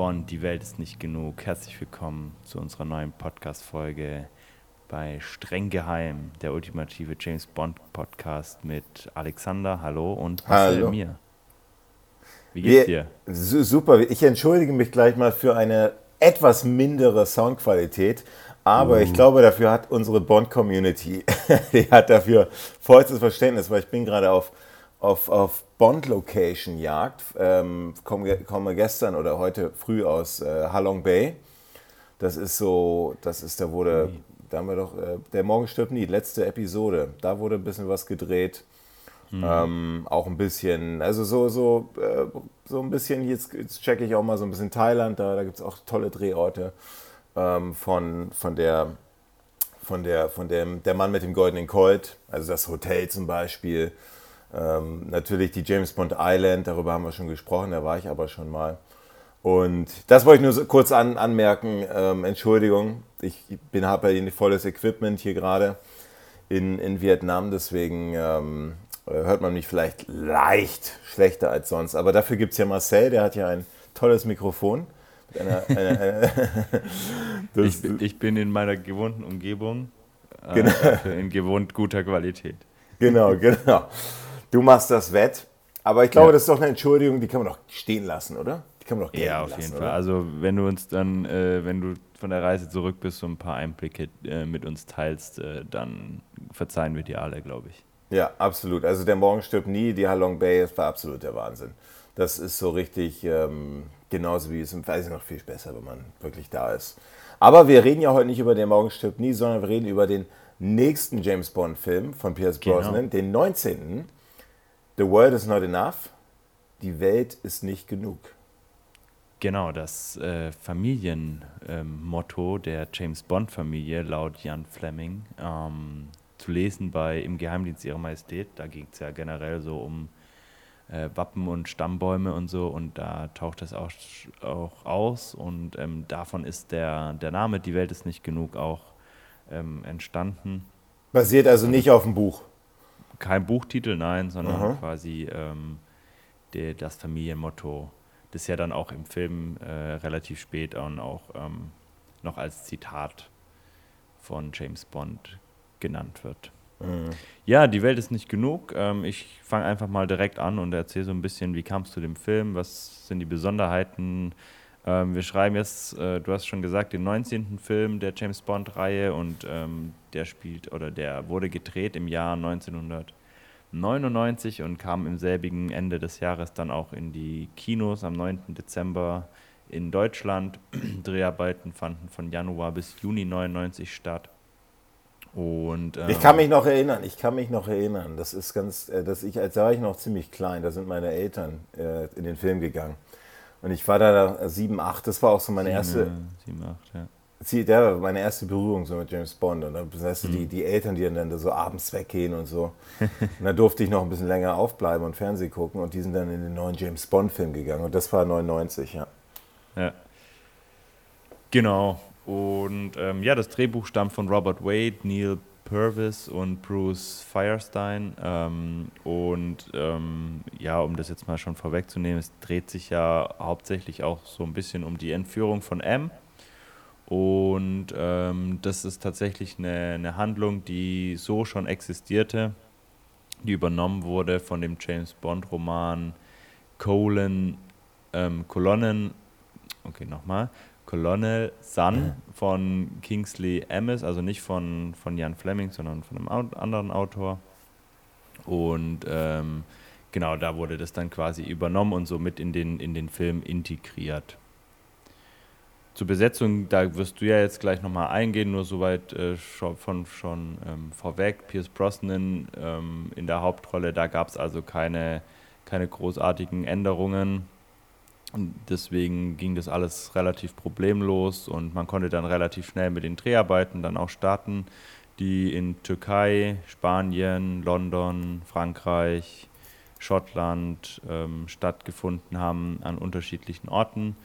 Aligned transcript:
Bond, 0.00 0.30
die 0.30 0.40
Welt 0.40 0.62
ist 0.62 0.78
nicht 0.78 0.98
genug. 0.98 1.44
Herzlich 1.44 1.78
willkommen 1.78 2.34
zu 2.42 2.58
unserer 2.58 2.86
neuen 2.86 3.12
Podcast-Folge 3.12 4.28
bei 4.88 5.18
Streng 5.20 5.68
Geheim, 5.68 6.30
der 6.40 6.54
ultimative 6.54 7.14
James 7.20 7.44
Bond 7.44 7.76
Podcast 7.92 8.64
mit 8.64 9.10
Alexander, 9.12 9.82
hallo, 9.82 10.14
und 10.14 10.48
hallo. 10.48 10.88
mir. 10.88 11.16
Wie 12.54 12.62
geht's 12.62 12.86
dir? 12.86 13.08
Super, 13.26 14.00
ich 14.00 14.22
entschuldige 14.22 14.72
mich 14.72 14.90
gleich 14.90 15.16
mal 15.16 15.32
für 15.32 15.54
eine 15.54 15.92
etwas 16.18 16.64
mindere 16.64 17.26
Soundqualität, 17.26 18.24
aber 18.64 18.96
uh. 18.96 19.00
ich 19.00 19.12
glaube, 19.12 19.42
dafür 19.42 19.70
hat 19.70 19.90
unsere 19.90 20.22
Bond-Community, 20.22 21.26
die 21.74 21.90
hat 21.90 22.08
dafür 22.08 22.48
vollstes 22.80 23.18
Verständnis, 23.18 23.68
weil 23.68 23.80
ich 23.80 23.88
bin 23.88 24.06
gerade 24.06 24.30
auf, 24.30 24.50
auf, 24.98 25.28
auf 25.28 25.62
Bond-Location-Jagd. 25.80 27.24
Ähm, 27.38 27.94
komme, 28.04 28.36
komme 28.44 28.74
gestern 28.74 29.14
oder 29.14 29.38
heute 29.38 29.70
früh 29.70 30.04
aus 30.04 30.42
äh, 30.42 30.68
Halong 30.68 31.02
Bay. 31.02 31.36
Das 32.18 32.36
ist 32.36 32.58
so, 32.58 33.16
das 33.22 33.42
ist, 33.42 33.62
da 33.62 33.72
wurde, 33.72 34.10
da 34.50 34.58
haben 34.58 34.68
wir 34.68 34.76
doch, 34.76 34.94
äh, 34.98 35.16
der 35.32 35.42
Morgen 35.42 35.66
stirbt 35.66 35.90
nie, 35.90 36.04
letzte 36.04 36.44
Episode. 36.44 37.14
Da 37.22 37.38
wurde 37.38 37.54
ein 37.54 37.64
bisschen 37.64 37.88
was 37.88 38.04
gedreht. 38.04 38.62
Mhm. 39.30 39.42
Ähm, 39.42 40.06
auch 40.10 40.26
ein 40.26 40.36
bisschen, 40.36 41.00
also 41.00 41.24
so, 41.24 41.48
so, 41.48 41.88
äh, 41.96 42.26
so 42.66 42.82
ein 42.82 42.90
bisschen, 42.90 43.26
jetzt, 43.26 43.54
jetzt 43.54 43.80
checke 43.80 44.04
ich 44.04 44.14
auch 44.14 44.22
mal 44.22 44.36
so 44.36 44.44
ein 44.44 44.50
bisschen 44.50 44.70
Thailand, 44.70 45.18
da, 45.18 45.34
da 45.34 45.44
gibt 45.44 45.56
es 45.56 45.62
auch 45.62 45.78
tolle 45.86 46.10
Drehorte 46.10 46.74
ähm, 47.36 47.74
von, 47.74 48.32
von 48.32 48.54
der, 48.54 48.88
von 49.82 50.02
der, 50.02 50.28
von 50.28 50.46
dem, 50.48 50.82
der 50.82 50.92
Mann 50.92 51.10
mit 51.10 51.22
dem 51.22 51.32
goldenen 51.32 51.66
Colt, 51.66 52.18
also 52.30 52.52
das 52.52 52.68
Hotel 52.68 53.08
zum 53.08 53.26
Beispiel. 53.26 53.92
Ähm, 54.52 55.06
natürlich 55.10 55.52
die 55.52 55.62
James 55.62 55.92
Bond 55.92 56.16
Island, 56.18 56.66
darüber 56.66 56.92
haben 56.92 57.04
wir 57.04 57.12
schon 57.12 57.28
gesprochen, 57.28 57.70
da 57.70 57.84
war 57.84 57.98
ich 57.98 58.08
aber 58.08 58.28
schon 58.28 58.50
mal. 58.50 58.78
Und 59.42 59.88
das 60.08 60.26
wollte 60.26 60.44
ich 60.44 60.54
nur 60.54 60.66
kurz 60.66 60.92
an, 60.92 61.16
anmerken. 61.16 61.84
Ähm, 61.94 62.24
Entschuldigung, 62.24 63.02
ich 63.22 63.42
bin 63.72 63.86
habe 63.86 64.12
ja 64.12 64.30
volles 64.30 64.64
Equipment 64.64 65.20
hier 65.20 65.34
gerade 65.34 65.76
in, 66.48 66.78
in 66.78 67.00
Vietnam, 67.00 67.50
deswegen 67.50 68.12
ähm, 68.14 68.74
hört 69.06 69.40
man 69.40 69.54
mich 69.54 69.66
vielleicht 69.66 70.06
leicht 70.08 70.98
schlechter 71.04 71.50
als 71.50 71.68
sonst. 71.68 71.94
Aber 71.94 72.12
dafür 72.12 72.36
gibt 72.36 72.52
es 72.52 72.58
ja 72.58 72.66
Marcel, 72.66 73.10
der 73.10 73.22
hat 73.22 73.36
ja 73.36 73.48
ein 73.48 73.64
tolles 73.94 74.24
Mikrofon. 74.24 74.86
Eine, 75.38 75.62
eine, 75.68 76.00
eine 77.54 77.66
ich, 77.66 77.84
ich, 78.00 78.18
bin 78.18 78.36
in 78.36 78.50
meiner 78.50 78.76
gewohnten 78.76 79.22
Umgebung, 79.22 79.92
äh, 80.46 80.54
genau. 80.54 80.72
in 81.04 81.30
gewohnt 81.30 81.72
guter 81.72 82.02
Qualität. 82.02 82.56
Genau, 82.98 83.36
genau. 83.40 83.84
Du 84.50 84.62
machst 84.62 84.90
das 84.90 85.12
wett. 85.12 85.46
Aber 85.82 86.04
ich 86.04 86.10
glaube, 86.10 86.28
ja. 86.28 86.32
das 86.32 86.42
ist 86.42 86.48
doch 86.48 86.58
eine 86.58 86.68
Entschuldigung, 86.68 87.20
die 87.20 87.26
kann 87.26 87.42
man 87.42 87.52
doch 87.52 87.58
stehen 87.68 88.04
lassen, 88.04 88.36
oder? 88.36 88.62
Die 88.82 88.84
kann 88.84 88.98
man 88.98 89.06
doch 89.08 89.14
Ja, 89.14 89.42
auf 89.42 89.50
lassen, 89.50 89.62
jeden 89.62 89.72
oder? 89.74 89.86
Fall. 89.86 89.90
Also 89.90 90.26
wenn 90.40 90.56
du 90.56 90.66
uns 90.66 90.88
dann, 90.88 91.24
äh, 91.24 91.64
wenn 91.64 91.80
du 91.80 91.94
von 92.18 92.30
der 92.30 92.42
Reise 92.42 92.68
zurück 92.68 92.96
bist, 93.00 93.18
so 93.18 93.26
ein 93.26 93.38
paar 93.38 93.54
Einblicke 93.56 94.08
äh, 94.24 94.44
mit 94.44 94.66
uns 94.66 94.84
teilst, 94.84 95.38
äh, 95.38 95.64
dann 95.70 96.20
verzeihen 96.52 96.94
wir 96.94 97.02
dir 97.02 97.22
alle, 97.22 97.40
glaube 97.40 97.68
ich. 97.70 97.82
Ja, 98.10 98.30
absolut. 98.38 98.84
Also 98.84 99.04
der 99.04 99.16
Morgen 99.16 99.40
stirbt 99.40 99.68
nie, 99.68 99.92
die 99.94 100.06
Halong 100.06 100.38
Bay, 100.38 100.60
das 100.60 100.76
war 100.76 100.86
absolut 100.86 101.22
der 101.22 101.34
Wahnsinn. 101.34 101.70
Das 102.14 102.38
ist 102.38 102.58
so 102.58 102.70
richtig, 102.70 103.24
ähm, 103.24 103.84
genauso 104.10 104.50
wie 104.50 104.60
es 104.60 104.72
im 104.72 104.84
Fernsehen 104.84 105.12
noch 105.12 105.22
viel 105.22 105.40
besser, 105.42 105.74
wenn 105.74 105.84
man 105.84 106.04
wirklich 106.20 106.50
da 106.50 106.72
ist. 106.72 106.98
Aber 107.38 107.68
wir 107.68 107.84
reden 107.84 108.02
ja 108.02 108.12
heute 108.12 108.26
nicht 108.26 108.40
über 108.40 108.54
den 108.54 108.68
Morgen 108.68 108.90
stirbt 108.90 109.20
nie, 109.20 109.32
sondern 109.32 109.62
wir 109.62 109.68
reden 109.68 109.86
über 109.86 110.06
den 110.06 110.26
nächsten 110.58 111.22
James 111.22 111.50
Bond-Film 111.50 112.12
von 112.12 112.34
Pierce 112.34 112.60
genau. 112.60 112.76
Brosnan, 112.76 113.08
genau. 113.08 113.10
den 113.10 113.30
19. 113.30 114.04
The 115.00 115.08
world 115.08 115.32
is 115.32 115.46
not 115.46 115.62
enough. 115.62 116.10
Die 116.82 117.00
Welt 117.00 117.32
ist 117.42 117.64
nicht 117.64 117.88
genug. 117.88 118.18
Genau, 119.38 119.72
das 119.72 120.18
äh, 120.18 120.52
Familienmotto 120.52 122.56
ähm, 122.56 122.62
der 122.62 122.86
James 122.92 123.22
Bond-Familie 123.22 124.02
laut 124.02 124.44
Jan 124.44 124.66
Fleming 124.66 125.24
ähm, 125.38 126.08
zu 126.36 126.52
lesen 126.52 126.90
bei 126.90 127.18
Im 127.18 127.38
Geheimdienst 127.38 127.82
Ihrer 127.86 127.96
Majestät. 127.96 128.48
Da 128.56 128.66
ging 128.66 128.88
es 128.92 128.98
ja 128.98 129.10
generell 129.10 129.62
so 129.62 129.78
um 129.78 130.10
äh, 130.90 131.08
Wappen 131.14 131.48
und 131.48 131.70
Stammbäume 131.70 132.34
und 132.34 132.48
so 132.48 132.66
und 132.66 132.98
da 132.98 133.28
taucht 133.28 133.62
das 133.62 133.72
auch, 133.72 133.90
auch 134.42 134.84
aus 134.84 135.34
und 135.34 135.78
ähm, 135.78 136.04
davon 136.08 136.44
ist 136.44 136.72
der, 136.72 137.14
der 137.14 137.30
Name 137.30 137.58
Die 137.58 137.72
Welt 137.72 137.90
ist 137.90 138.04
nicht 138.04 138.22
genug 138.22 138.54
auch 138.54 138.82
ähm, 139.50 139.82
entstanden. 139.86 140.66
Basiert 141.10 141.46
also 141.46 141.68
nicht 141.68 141.90
auf 141.90 142.02
dem 142.02 142.12
Buch 142.12 142.42
kein 143.20 143.46
Buchtitel, 143.46 143.96
nein, 143.96 144.30
sondern 144.30 144.56
Aha. 144.56 144.74
quasi 144.74 145.28
ähm, 145.30 145.78
der, 146.54 146.74
das 146.74 146.96
Familienmotto, 146.96 147.90
das 148.32 148.48
ja 148.48 148.56
dann 148.56 148.72
auch 148.72 148.90
im 148.90 149.04
Film 149.04 149.56
äh, 149.58 149.70
relativ 149.70 150.40
spät 150.40 150.74
und 150.74 150.98
auch 150.98 151.22
ähm, 151.34 151.70
noch 152.22 152.38
als 152.38 152.64
Zitat 152.64 153.30
von 154.18 154.50
James 154.52 154.84
Bond 154.84 155.38
genannt 155.78 156.24
wird. 156.24 156.50
Mhm. 156.80 157.10
Ja, 157.46 157.66
die 157.66 157.82
Welt 157.82 157.98
ist 157.98 158.10
nicht 158.10 158.28
genug. 158.28 158.72
Ähm, 158.74 159.04
ich 159.04 159.40
fange 159.42 159.64
einfach 159.64 159.88
mal 159.88 160.06
direkt 160.06 160.38
an 160.38 160.58
und 160.58 160.72
erzähle 160.72 161.04
so 161.04 161.10
ein 161.10 161.22
bisschen, 161.22 161.54
wie 161.54 161.62
kam 161.62 161.82
es 161.82 161.92
zu 161.92 162.00
dem 162.00 162.16
Film, 162.16 162.54
was 162.54 163.06
sind 163.06 163.20
die 163.20 163.26
Besonderheiten. 163.26 164.34
Ähm, 164.90 165.14
wir 165.14 165.22
schreiben 165.22 165.54
jetzt, 165.56 165.96
äh, 165.98 166.20
du 166.20 166.32
hast 166.32 166.46
schon 166.46 166.62
gesagt, 166.62 166.92
den 166.92 167.02
19. 167.04 167.58
Film 167.58 168.00
der 168.00 168.12
James 168.16 168.42
Bond-Reihe 168.42 169.14
und 169.14 169.46
ähm, 169.48 169.94
der 170.12 170.24
spielt 170.24 170.72
oder 170.72 170.90
der 170.90 171.28
wurde 171.28 171.48
gedreht 171.48 171.94
im 171.94 172.08
Jahr 172.08 172.32
1999 172.34 174.62
und 174.62 174.78
kam 174.78 175.06
im 175.06 175.16
selbigen 175.18 175.70
Ende 175.70 176.00
des 176.00 176.18
Jahres 176.18 176.52
dann 176.54 176.72
auch 176.72 176.92
in 176.92 177.12
die 177.12 177.48
Kinos 177.56 178.02
am 178.02 178.14
9. 178.14 178.40
Dezember 178.48 179.28
in 179.68 179.92
Deutschland. 179.92 180.58
Dreharbeiten 181.04 181.72
fanden 181.72 182.08
von 182.08 182.32
Januar 182.32 182.72
bis 182.72 182.96
Juni 183.00 183.24
99 183.24 183.94
statt. 183.94 184.28
Und, 185.32 185.96
ähm, 185.96 186.08
ich 186.08 186.18
kann 186.18 186.34
mich 186.34 186.48
noch 186.48 186.66
erinnern, 186.66 187.04
ich 187.04 187.16
kann 187.16 187.36
mich 187.36 187.50
noch 187.50 187.68
erinnern. 187.68 188.16
Das 188.16 188.34
ist 188.34 188.52
ganz, 188.52 188.88
äh, 188.88 189.04
dass 189.04 189.22
ich, 189.22 189.38
als 189.38 189.54
war 189.54 189.72
ich 189.72 189.78
noch 189.78 189.96
ziemlich 189.96 190.32
klein, 190.32 190.62
da 190.62 190.72
sind 190.72 190.88
meine 190.88 191.12
Eltern 191.12 191.60
äh, 191.78 192.06
in 192.16 192.24
den 192.24 192.34
Film 192.34 192.58
gegangen. 192.58 192.96
Und 193.62 193.70
ich 193.70 193.86
war 193.86 193.98
da 193.98 194.48
7, 194.48 194.80
8, 194.80 195.06
das 195.06 195.22
war 195.22 195.30
auch 195.30 195.40
so 195.40 195.52
meine 195.52 195.68
7, 195.68 195.76
erste. 195.76 196.10
7, 196.46 196.62
8, 196.62 196.94
ja 196.94 197.06
der 197.52 197.82
war 197.82 197.96
meine 197.96 198.20
erste 198.20 198.44
Berührung 198.44 198.84
so 198.84 198.96
mit 198.96 199.10
James 199.10 199.32
Bond. 199.34 199.64
Und 199.64 199.74
dann 199.74 199.90
weißt 199.92 200.24
du, 200.24 200.28
die, 200.28 200.40
mhm. 200.40 200.48
die 200.48 200.64
Eltern, 200.64 200.94
die 200.94 201.02
dann 201.02 201.38
so 201.38 201.50
abends 201.50 201.92
weggehen 201.92 202.34
und 202.34 202.46
so. 202.46 202.72
und 203.00 203.44
da 203.44 203.52
durfte 203.52 203.82
ich 203.82 203.90
noch 203.90 204.02
ein 204.02 204.10
bisschen 204.10 204.28
länger 204.28 204.54
aufbleiben 204.56 205.06
und 205.06 205.16
Fernsehen 205.16 205.50
gucken. 205.50 205.80
Und 205.80 205.94
die 205.94 206.02
sind 206.02 206.12
dann 206.12 206.30
in 206.30 206.42
den 206.42 206.54
neuen 206.54 206.74
James 206.74 207.06
Bond-Film 207.06 207.52
gegangen. 207.52 207.84
Und 207.84 207.94
das 207.94 208.12
war 208.12 208.24
99, 208.24 208.94
ja. 208.94 209.06
Ja. 209.76 209.92
Genau. 211.50 211.98
Und 212.26 212.92
ähm, 212.96 213.22
ja, 213.22 213.34
das 213.34 213.48
Drehbuch 213.48 213.86
stammt 213.86 214.12
von 214.12 214.28
Robert 214.28 214.62
Wade, 214.62 214.96
Neil 215.02 215.38
Purvis 215.64 216.28
und 216.28 216.62
Bruce 216.62 217.22
Firestein. 217.22 218.14
Ähm, 218.22 218.90
und 219.04 219.70
ähm, 219.74 220.42
ja, 220.58 220.80
um 220.80 220.96
das 220.96 221.08
jetzt 221.08 221.28
mal 221.28 221.38
schon 221.38 221.56
vorwegzunehmen, 221.56 222.18
es 222.18 222.32
dreht 222.40 222.70
sich 222.70 222.90
ja 222.90 223.34
hauptsächlich 223.38 224.02
auch 224.02 224.24
so 224.24 224.44
ein 224.44 224.52
bisschen 224.52 224.84
um 224.84 224.98
die 224.98 225.12
Entführung 225.12 225.62
von 225.62 225.80
M 225.80 226.10
und 227.10 227.88
ähm, 227.92 228.60
das 228.62 228.84
ist 228.84 229.02
tatsächlich 229.02 229.58
eine, 229.58 229.94
eine 229.94 230.16
Handlung, 230.16 230.64
die 230.64 231.16
so 231.16 231.44
schon 231.44 231.66
existierte, 231.66 232.54
die 233.42 233.50
übernommen 233.50 234.04
wurde 234.04 234.38
von 234.38 234.60
dem 234.60 234.76
James 234.78 235.14
Bond-Roman 235.14 236.12
Colon, 236.78 237.58
ähm, 238.12 238.46
Kolonnen, 238.46 239.10
okay, 239.82 240.04
nochmal, 240.04 240.50
Colonel 240.90 241.52
Sun 241.60 242.14
von 242.34 242.90
Kingsley 243.00 243.64
Amis, 243.68 244.02
also 244.02 244.22
nicht 244.22 244.40
von, 244.40 244.92
von 245.00 245.16
Jan 245.16 245.36
Fleming, 245.36 245.70
sondern 245.70 246.02
von 246.02 246.18
einem 246.18 246.50
anderen 246.56 246.90
Autor. 246.90 247.38
Und 248.44 249.00
ähm, 249.08 249.62
genau, 250.10 250.34
da 250.34 250.56
wurde 250.56 250.76
das 250.76 250.92
dann 250.92 251.08
quasi 251.08 251.44
übernommen 251.44 251.92
und 251.92 252.06
somit 252.06 252.40
in 252.40 252.52
den, 252.52 252.80
in 252.80 252.92
den 252.92 253.08
Film 253.08 253.40
integriert. 253.44 254.36
Zur 255.94 256.08
Besetzung, 256.08 256.68
da 256.68 256.96
wirst 256.96 257.20
du 257.20 257.26
ja 257.26 257.38
jetzt 257.38 257.60
gleich 257.60 257.82
nochmal 257.82 258.08
eingehen, 258.08 258.50
nur 258.50 258.64
soweit 258.64 259.12
äh, 259.12 259.36
schon, 259.36 259.76
von, 259.76 260.06
schon 260.06 260.58
ähm, 260.66 260.90
vorweg. 260.90 261.46
Pierce 261.46 261.68
Brosnan 261.68 262.48
ähm, 262.60 263.12
in 263.14 263.28
der 263.28 263.42
Hauptrolle, 263.42 263.92
da 263.92 264.08
gab 264.08 264.26
es 264.26 264.36
also 264.36 264.60
keine, 264.60 265.22
keine 265.66 265.86
großartigen 265.86 266.64
Änderungen. 266.64 267.46
Und 268.32 268.54
deswegen 268.68 269.36
ging 269.36 269.54
das 269.54 269.68
alles 269.68 270.14
relativ 270.14 270.54
problemlos 270.54 271.48
und 271.48 271.74
man 271.74 271.86
konnte 271.86 272.08
dann 272.08 272.24
relativ 272.24 272.66
schnell 272.66 272.90
mit 272.90 273.02
den 273.02 273.16
Dreharbeiten 273.16 273.82
dann 273.82 273.96
auch 273.96 274.08
starten, 274.08 274.66
die 275.18 275.52
in 275.52 275.82
Türkei, 275.82 276.58
Spanien, 276.66 277.62
London, 277.62 278.42
Frankreich, 278.46 279.48
Schottland 279.98 281.02
ähm, 281.08 281.48
stattgefunden 281.48 282.38
haben 282.38 282.78
an 282.82 282.98
unterschiedlichen 282.98 283.68
Orten. 283.68 284.16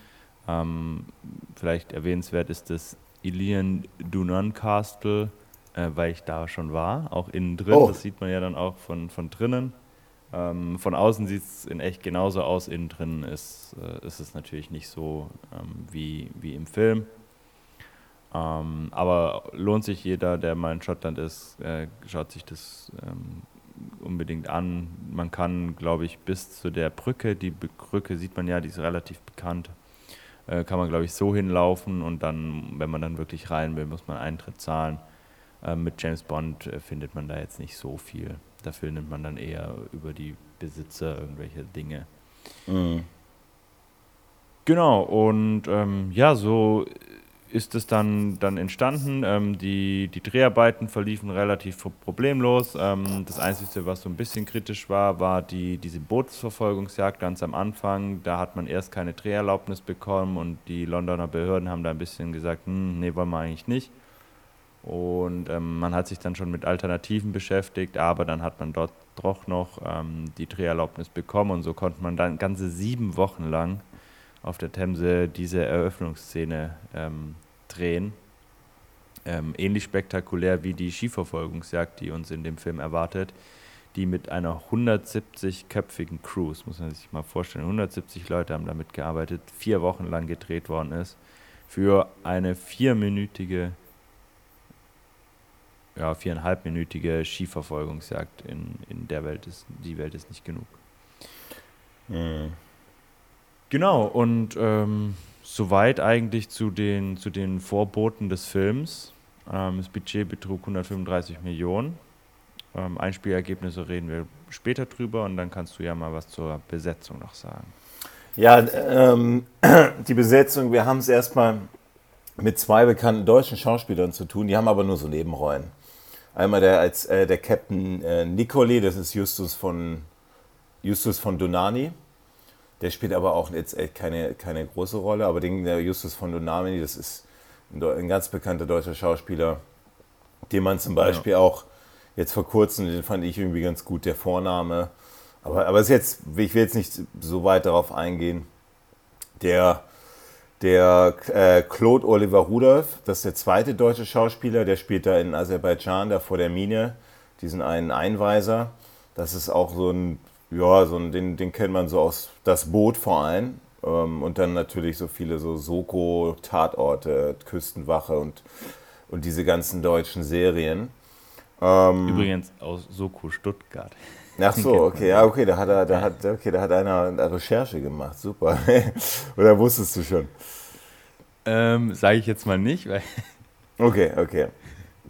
Ähm, 0.48 1.06
vielleicht 1.56 1.92
erwähnenswert 1.92 2.50
ist 2.50 2.70
das 2.70 2.98
Ilian 3.24 3.86
Dunan 4.00 4.54
Castle, 4.54 5.32
äh, 5.74 5.90
weil 5.96 6.12
ich 6.12 6.22
da 6.24 6.48
schon 6.48 6.72
war, 6.72 7.12
auch 7.12 7.28
innen 7.30 7.58
drin. 7.58 7.74
Oh. 7.74 7.88
Das 7.88 8.02
sieht 8.02 8.22
man 8.22 8.30
ja 8.30 8.40
dann 8.40 8.56
auch 8.56 8.78
von, 8.78 9.10
von 9.10 9.30
drinnen. 9.30 9.74
Ähm, 10.34 10.80
von 10.80 10.96
außen 10.96 11.28
sieht 11.28 11.44
es 11.44 11.66
in 11.66 11.80
echt 11.80 12.04
genauso 12.04 12.44
aus, 12.44 12.68
innen 12.68 12.90
drin 12.90 13.24
ist, 13.24 13.76
äh, 13.82 14.06
ist 14.06 14.20
es 14.20 14.34
natürlich 14.34 14.72
nicht 14.72 14.90
so 14.90 15.30
ähm, 15.54 15.86
wie, 15.92 16.30
wie 16.40 16.56
im 16.56 16.66
Film. 16.66 17.06
Ähm, 18.34 18.90
aber 18.92 19.44
lohnt 19.54 19.86
sich 19.86 20.04
jeder, 20.04 20.38
der 20.38 20.56
mal 20.56 20.74
in 20.74 20.82
Schottland 20.82 21.18
ist, 21.18 21.60
äh, 21.62 21.88
schaut 22.06 22.32
sich 22.32 22.44
das 22.44 22.92
ähm, 23.06 23.44
unbedingt 24.02 24.50
an. 24.50 24.88
Man 25.10 25.32
kann, 25.32 25.76
glaube 25.76 26.06
ich, 26.06 26.18
bis 26.20 26.60
zu 26.60 26.70
der 26.70 26.90
Brücke, 26.90 27.36
die 27.36 27.52
Brücke 27.52 28.18
sieht 28.18 28.36
man 28.36 28.48
ja, 28.48 28.60
die 28.60 28.70
ist 28.70 28.80
relativ 28.80 29.22
bekannt, 29.22 29.70
äh, 30.48 30.64
kann 30.64 30.80
man, 30.80 30.90
glaube 30.90 31.06
ich, 31.06 31.14
so 31.14 31.34
hinlaufen 31.34 32.02
und 32.02 32.24
dann, 32.24 32.74
wenn 32.78 32.90
man 32.90 33.02
dann 33.02 33.18
wirklich 33.18 33.52
rein 33.52 33.76
will, 33.76 33.86
muss 33.86 34.08
man 34.08 34.18
Eintritt 34.18 34.60
zahlen. 34.60 35.00
Äh, 35.64 35.76
mit 35.76 36.02
James 36.02 36.24
Bond 36.24 36.68
äh, 36.68 36.80
findet 36.80 37.16
man 37.16 37.28
da 37.28 37.38
jetzt 37.40 37.60
nicht 37.60 37.78
so 37.78 37.98
viel. 37.98 38.36
Dafür 38.66 38.92
nimmt 38.92 39.10
man 39.10 39.24
dann 39.24 39.38
eher 39.38 39.76
über 39.92 40.14
die 40.14 40.36
Besitzer 40.60 41.20
irgendwelche 41.20 41.64
Dinge. 41.64 42.06
Mhm. 42.68 43.04
Genau, 44.66 45.04
und 45.04 45.64
ähm, 45.68 46.12
ja, 46.12 46.34
so 46.34 46.86
ist 47.52 47.76
es 47.76 47.88
dann, 47.88 48.38
dann 48.40 48.58
entstanden. 48.58 49.24
Ähm, 49.24 49.58
die, 49.58 50.10
die 50.10 50.22
Dreharbeiten 50.22 50.90
verliefen 50.90 51.30
relativ 51.30 51.86
problemlos. 52.04 52.76
Ähm, 52.78 53.24
das 53.26 53.40
Einzige, 53.40 53.86
was 53.86 54.02
so 54.02 54.10
ein 54.10 54.16
bisschen 54.16 54.46
kritisch 54.46 54.90
war, 54.90 55.20
war 55.20 55.42
die, 55.42 55.78
diese 55.78 56.00
Bootsverfolgungsjagd 56.00 57.20
ganz 57.20 57.44
am 57.44 57.54
Anfang. 57.54 58.22
Da 58.24 58.40
hat 58.40 58.56
man 58.56 58.68
erst 58.68 58.92
keine 58.92 59.14
Dreherlaubnis 59.14 59.80
bekommen 59.80 60.38
und 60.38 60.58
die 60.68 60.86
Londoner 60.86 61.28
Behörden 61.28 61.70
haben 61.70 61.84
da 61.84 61.92
ein 61.92 61.98
bisschen 61.98 62.34
gesagt, 62.34 62.66
hm, 62.66 63.00
nee, 63.00 63.16
wollen 63.16 63.30
wir 63.30 63.40
eigentlich 63.40 63.68
nicht. 63.68 63.92
Und 64.86 65.50
ähm, 65.50 65.80
man 65.80 65.96
hat 65.96 66.08
sich 66.08 66.20
dann 66.20 66.36
schon 66.36 66.52
mit 66.52 66.64
Alternativen 66.64 67.32
beschäftigt, 67.32 67.98
aber 67.98 68.24
dann 68.24 68.44
hat 68.44 68.60
man 68.60 68.72
dort 68.72 68.94
doch 69.16 69.48
noch 69.48 69.82
ähm, 69.84 70.26
die 70.38 70.46
Dreherlaubnis 70.46 71.10
bekommen 71.10 71.50
und 71.50 71.64
so 71.64 71.74
konnte 71.74 72.04
man 72.04 72.16
dann 72.16 72.38
ganze 72.38 72.70
sieben 72.70 73.18
Wochen 73.18 73.50
lang 73.50 73.80
auf 74.44 74.60
der 74.60 74.72
Themse 74.72 75.28
diese 75.28 75.66
Eröffnungsszene 75.66 76.76
ähm, 76.94 77.34
drehen. 77.68 78.14
Ähm, 79.26 79.56
ähnlich 79.58 79.84
spektakulär 79.86 80.64
wie 80.64 80.76
die 80.76 80.92
Skiverfolgungsjagd, 80.92 82.00
die 82.02 82.12
uns 82.12 82.30
in 82.30 82.44
dem 82.44 82.58
Film 82.58 82.80
erwartet, 82.80 83.34
die 83.96 84.06
mit 84.06 84.30
einer 84.30 84.62
170-köpfigen 84.70 86.22
Crew, 86.22 86.50
das 86.50 86.68
muss 86.68 86.80
man 86.80 86.92
sich 86.92 87.12
mal 87.12 87.24
vorstellen, 87.24 87.66
170 87.66 88.30
Leute 88.30 88.54
haben 88.54 88.68
damit 88.68 88.94
gearbeitet, 88.94 89.42
vier 89.58 89.82
Wochen 89.82 90.06
lang 90.12 90.28
gedreht 90.28 90.70
worden 90.70 90.92
ist, 90.92 91.18
für 91.68 92.08
eine 92.24 92.54
vierminütige 92.54 93.72
ja, 95.96 96.14
viereinhalbminütige 96.14 97.24
Skiverfolgungsjagd 97.24 98.42
in, 98.42 98.76
in 98.90 99.08
der 99.08 99.24
Welt 99.24 99.48
ist, 99.48 99.66
die 99.84 99.98
Welt 99.98 100.14
ist 100.14 100.30
nicht 100.30 100.44
genug. 100.44 100.66
Mhm. 102.08 102.54
Genau, 103.70 104.06
und 104.06 104.56
ähm, 104.58 105.16
soweit 105.44 106.00
eigentlich 106.00 106.50
zu 106.50 106.70
den, 106.70 107.18
zu 107.18 107.30
den 107.30 107.60
Vorboten 107.60 108.30
des 108.30 108.46
Films. 108.46 109.14
Ähm, 109.52 109.78
das 109.78 109.90
Budget 109.90 110.28
betrug 110.30 110.62
135 110.62 111.42
Millionen. 111.42 111.98
Ähm, 112.76 112.98
Einspielergebnisse 112.98 113.88
reden 113.88 114.10
wir 114.10 114.28
später 114.50 114.86
drüber 114.86 115.24
und 115.24 115.38
dann 115.38 115.50
kannst 115.50 115.80
du 115.80 115.84
ja 115.84 115.96
mal 115.96 116.12
was 116.14 116.28
zur 116.28 116.62
Besetzung 116.68 117.20
noch 117.20 117.34
sagen. 117.34 117.66
Ja, 118.36 118.60
ähm, 118.60 119.46
die 120.08 120.14
Besetzung, 120.14 120.72
wir 120.72 120.86
haben 120.86 121.00
es 121.00 121.10
erstmal 121.10 121.60
mit 122.38 122.60
zwei 122.60 122.86
bekannten 122.86 123.26
deutschen 123.26 123.58
Schauspielern 123.58 124.12
zu 124.12 124.26
tun, 124.26 124.48
die 124.48 124.58
haben 124.58 124.68
aber 124.68 124.84
nur 124.84 124.98
so 124.98 125.08
Nebenrollen. 125.08 125.72
Einmal 126.36 126.60
der, 126.60 126.82
als, 126.82 127.06
äh, 127.06 127.26
der 127.26 127.38
Captain 127.38 128.04
äh, 128.04 128.26
Nicoli, 128.26 128.82
das 128.82 128.98
ist 128.98 129.14
Justus 129.14 129.54
von, 129.56 130.02
Justus 130.84 131.18
von 131.18 131.38
Donani. 131.38 131.92
Der 132.82 132.92
spielt 132.92 133.14
aber 133.14 133.34
auch 133.34 133.52
jetzt 133.52 133.78
keine, 133.96 134.34
keine 134.34 134.66
große 134.68 134.98
Rolle, 134.98 135.26
aber 135.26 135.40
den, 135.40 135.64
der 135.64 135.82
Justus 135.82 136.14
von 136.14 136.34
Donani, 136.34 136.82
das 136.82 136.98
ist 136.98 137.26
ein, 137.74 137.82
ein, 137.82 138.08
ganz 138.10 138.28
bekannter 138.28 138.66
deutscher 138.66 138.94
Schauspieler, 138.94 139.62
den 140.52 140.62
man 140.62 140.78
zum 140.78 140.94
Beispiel 140.94 141.32
ja. 141.32 141.38
auch 141.38 141.64
jetzt 142.18 142.34
vor 142.34 142.46
kurzem, 142.46 142.88
den 142.88 143.02
fand 143.04 143.24
ich 143.24 143.38
irgendwie 143.38 143.62
ganz 143.62 143.86
gut, 143.86 144.04
der 144.04 144.16
Vorname. 144.16 144.90
Aber, 145.42 145.66
aber 145.66 145.80
ist 145.80 145.88
jetzt, 145.88 146.20
ich 146.36 146.54
will 146.54 146.64
jetzt 146.64 146.76
nicht 146.76 147.00
so 147.22 147.46
weit 147.46 147.66
darauf 147.66 147.94
eingehen. 147.94 148.46
Der 149.42 149.84
der 150.62 151.16
äh, 151.34 151.62
Claude 151.62 152.08
Oliver 152.08 152.40
Rudolph, 152.40 153.00
das 153.06 153.20
ist 153.20 153.26
der 153.26 153.36
zweite 153.36 153.76
deutsche 153.76 154.06
Schauspieler, 154.06 154.66
der 154.66 154.78
spielt 154.78 155.06
da 155.06 155.20
in 155.20 155.36
Aserbaidschan, 155.36 156.10
da 156.10 156.20
vor 156.20 156.38
der 156.38 156.50
Mine, 156.50 156.96
diesen 157.42 157.62
einen 157.62 157.92
Einweiser. 157.92 158.72
Das 159.16 159.34
ist 159.34 159.50
auch 159.50 159.74
so 159.74 159.92
ein, 159.92 160.20
ja, 160.52 160.86
so 160.86 160.98
ein, 160.98 161.12
den, 161.12 161.38
den 161.38 161.52
kennt 161.52 161.74
man 161.74 161.88
so 161.88 162.00
aus 162.00 162.30
Das 162.44 162.72
Boot 162.72 162.98
vor 162.98 163.26
allem. 163.26 163.60
Ähm, 163.84 164.24
und 164.24 164.38
dann 164.38 164.54
natürlich 164.54 164.98
so 164.98 165.08
viele 165.08 165.40
so 165.40 165.58
Soko, 165.58 166.36
Tatorte, 166.42 167.36
Küstenwache 167.46 168.18
und, 168.18 168.44
und 169.10 169.26
diese 169.26 169.46
ganzen 169.46 169.82
deutschen 169.82 170.24
Serien. 170.24 170.90
Ähm, 171.62 172.10
Übrigens 172.10 172.52
aus 172.60 172.88
Soko 172.90 173.30
Stuttgart. 173.30 173.92
Ach 174.40 174.54
so, 174.56 174.84
okay, 174.84 175.10
ja, 175.10 175.24
okay, 175.24 175.46
da 175.46 175.56
hat 175.56 175.70
er, 175.70 175.86
da 175.86 176.02
hat, 176.02 176.26
okay, 176.26 176.52
da 176.52 176.62
hat 176.62 176.72
einer 176.72 177.04
eine 177.04 177.32
Recherche 177.32 177.82
gemacht, 177.82 178.20
super. 178.20 178.58
Oder 179.38 179.58
wusstest 179.58 179.96
du 179.96 180.04
schon? 180.04 180.28
Ähm, 181.46 181.94
Sage 181.94 182.18
ich 182.18 182.26
jetzt 182.26 182.46
mal 182.46 182.58
nicht, 182.58 182.88
weil. 182.88 183.02
Okay, 183.78 184.14
okay. 184.16 184.48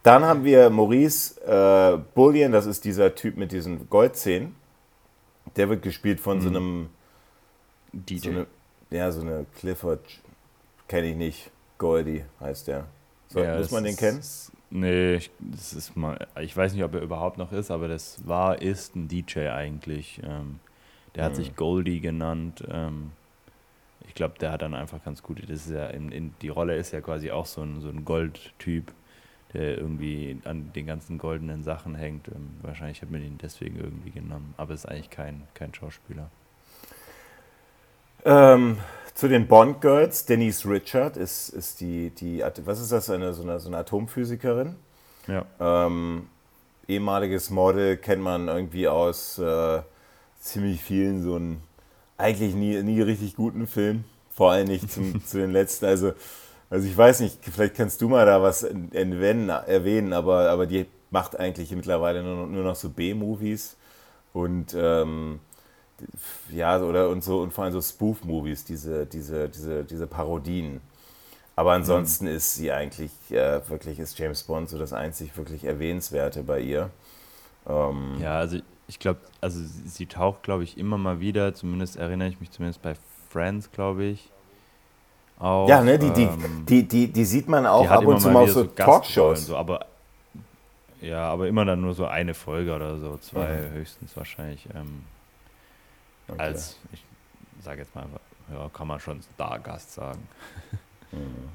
Dann 0.01 0.23
haben 0.23 0.43
wir 0.43 0.71
Maurice 0.71 1.39
äh, 1.45 1.99
Bullion, 2.15 2.51
das 2.51 2.65
ist 2.65 2.83
dieser 2.83 3.13
Typ 3.13 3.37
mit 3.37 3.51
diesen 3.51 3.87
Goldzähnen. 3.91 4.55
Der 5.55 5.69
wird 5.69 5.83
gespielt 5.83 6.19
von 6.19 6.37
mhm. 6.37 6.41
so 6.41 6.49
einem 6.49 6.89
DJ. 7.93 8.17
So 8.17 8.29
eine, 8.29 8.47
ja, 8.89 9.11
so 9.11 9.21
eine 9.21 9.45
Clifford, 9.59 9.99
kenne 10.87 11.09
ich 11.09 11.15
nicht. 11.15 11.51
Goldie 11.77 12.23
heißt 12.39 12.67
der. 12.67 12.85
So, 13.27 13.43
ja, 13.43 13.57
muss 13.57 13.69
man 13.69 13.83
den 13.83 13.95
kennen? 13.95 14.21
Nee, 14.75 15.15
ich, 15.15 15.31
das 15.39 15.71
ist 15.71 15.95
mal, 15.95 16.27
ich 16.41 16.55
weiß 16.55 16.73
nicht, 16.73 16.83
ob 16.83 16.93
er 16.95 17.01
überhaupt 17.01 17.37
noch 17.37 17.53
ist, 17.53 17.71
aber 17.71 17.87
das 17.87 18.27
war, 18.27 18.61
ist 18.61 18.93
ein 18.93 19.07
DJ 19.07 19.47
eigentlich. 19.47 20.19
Ähm, 20.21 20.59
der 21.15 21.23
hat 21.23 21.31
mhm. 21.31 21.35
sich 21.37 21.55
Goldie 21.55 22.01
genannt. 22.01 22.61
Ähm, 22.69 23.13
ich 24.05 24.15
glaube, 24.15 24.37
der 24.37 24.51
hat 24.51 24.63
dann 24.63 24.73
einfach 24.73 25.01
ganz 25.01 25.23
gut, 25.23 25.41
das 25.43 25.65
ist 25.65 25.71
ja 25.71 25.87
in, 25.87 26.11
in, 26.11 26.33
die 26.41 26.49
Rolle 26.49 26.75
ist 26.75 26.91
ja 26.91 26.99
quasi 26.99 27.31
auch 27.31 27.45
so 27.45 27.61
ein, 27.61 27.79
so 27.79 27.87
ein 27.87 28.03
Goldtyp, 28.03 28.91
der 29.53 29.77
irgendwie 29.77 30.41
an 30.43 30.73
den 30.73 30.85
ganzen 30.85 31.19
goldenen 31.19 31.63
Sachen 31.63 31.95
hängt. 31.95 32.27
Ähm, 32.27 32.49
wahrscheinlich 32.61 33.01
hat 33.01 33.09
man 33.09 33.23
ihn 33.23 33.37
deswegen 33.41 33.77
irgendwie 33.77 34.11
genommen, 34.11 34.55
aber 34.57 34.73
ist 34.73 34.85
eigentlich 34.85 35.09
kein, 35.09 35.43
kein 35.53 35.73
Schauspieler. 35.73 36.29
Ähm, 38.25 38.79
zu 39.15 39.29
den 39.29 39.47
Bond 39.47 39.79
Girls, 39.79 40.25
Denise 40.25 40.65
Richard 40.69 41.15
ist, 41.15 41.49
ist 41.49 41.79
die, 41.79 42.09
die, 42.09 42.43
was 42.65 42.81
ist 42.81 42.91
das, 42.91 43.09
eine, 43.09 43.33
so, 43.33 43.43
eine, 43.43 43.59
so 43.59 43.69
eine 43.69 43.77
Atomphysikerin? 43.77 44.75
Ja. 45.27 45.45
Ähm, 45.59 46.27
ehemaliges 46.87 47.49
Model 47.49 47.95
kennt 47.95 48.21
man 48.21 48.49
irgendwie 48.49 48.89
aus 48.89 49.39
äh, 49.39 49.81
ziemlich 50.39 50.81
vielen 50.81 51.23
so 51.23 51.35
einen 51.35 51.63
eigentlich 52.17 52.53
nie, 52.55 52.83
nie 52.83 53.01
richtig 53.01 53.37
guten 53.37 53.67
Filmen. 53.67 54.03
Vor 54.31 54.51
allem 54.51 54.67
nicht 54.67 54.91
zum, 54.91 55.25
zu 55.25 55.37
den 55.37 55.51
letzten. 55.51 55.85
Also, 55.85 56.11
also 56.69 56.85
ich 56.85 56.95
weiß 56.95 57.21
nicht, 57.21 57.37
vielleicht 57.41 57.75
kannst 57.75 58.01
du 58.01 58.09
mal 58.09 58.25
da 58.25 58.41
was 58.41 58.63
erwähnen, 58.63 59.47
erwähnen 59.47 60.11
aber, 60.11 60.49
aber 60.49 60.65
die 60.65 60.87
macht 61.09 61.39
eigentlich 61.39 61.71
mittlerweile 61.71 62.21
nur, 62.21 62.47
nur 62.47 62.63
noch 62.63 62.75
so 62.75 62.89
B-Movies. 62.89 63.77
Und 64.33 64.75
ähm, 64.77 65.39
ja, 66.49 66.79
oder 66.81 67.09
und 67.09 67.23
so 67.23 67.41
und 67.41 67.53
vor 67.53 67.63
allem 67.63 67.73
so 67.73 67.81
Spoof-Movies, 67.81 68.65
diese, 68.65 69.05
diese, 69.05 69.49
diese, 69.49 69.83
diese 69.83 70.07
Parodien. 70.07 70.81
Aber 71.55 71.71
ansonsten 71.71 72.25
mhm. 72.25 72.35
ist 72.35 72.55
sie 72.55 72.71
eigentlich 72.71 73.11
äh, 73.29 73.61
wirklich, 73.69 73.99
ist 73.99 74.17
James 74.19 74.43
Bond 74.43 74.69
so 74.69 74.77
das 74.77 74.93
einzig 74.93 75.37
wirklich 75.37 75.63
Erwähnenswerte 75.63 76.43
bei 76.43 76.59
ihr. 76.59 76.89
Ähm, 77.67 78.15
ja, 78.19 78.37
also 78.39 78.57
ich 78.87 78.99
glaube, 78.99 79.19
also 79.41 79.59
sie, 79.59 79.87
sie 79.87 80.05
taucht, 80.05 80.43
glaube 80.43 80.63
ich, 80.63 80.77
immer 80.77 80.97
mal 80.97 81.19
wieder, 81.19 81.53
zumindest 81.53 81.95
erinnere 81.95 82.27
ich 82.27 82.39
mich 82.39 82.51
zumindest 82.51 82.81
bei 82.81 82.95
Friends, 83.29 83.71
glaube 83.71 84.03
ich. 84.03 84.29
Auf, 85.39 85.67
ja, 85.67 85.81
ne, 85.81 85.99
die, 85.99 86.11
die, 86.11 86.23
ähm, 86.23 86.65
die, 86.67 86.87
die, 86.87 87.07
die 87.11 87.25
sieht 87.25 87.47
man 87.47 87.65
auch 87.65 87.89
ab 87.89 88.05
und 88.05 88.19
zu 88.19 88.29
mal 88.29 88.43
auf 88.43 88.51
so 88.51 88.63
Talkshows. 88.63 89.47
So, 89.47 89.57
aber, 89.57 89.85
ja, 91.01 91.29
aber 91.29 91.47
immer 91.47 91.65
dann 91.65 91.81
nur 91.81 91.93
so 91.93 92.05
eine 92.05 92.33
Folge 92.33 92.73
oder 92.73 92.97
so, 92.97 93.17
zwei 93.17 93.47
mhm. 93.47 93.73
höchstens 93.73 94.15
wahrscheinlich. 94.15 94.67
Ähm, 94.73 95.03
Okay. 96.27 96.41
Als, 96.41 96.77
ich 96.91 97.03
sage 97.63 97.81
jetzt 97.81 97.95
mal, 97.95 98.05
ja, 98.53 98.69
kann 98.73 98.87
man 98.87 98.99
schon 98.99 99.21
Stargast 99.35 99.93
sagen. 99.93 100.27
Mhm. 101.11 101.49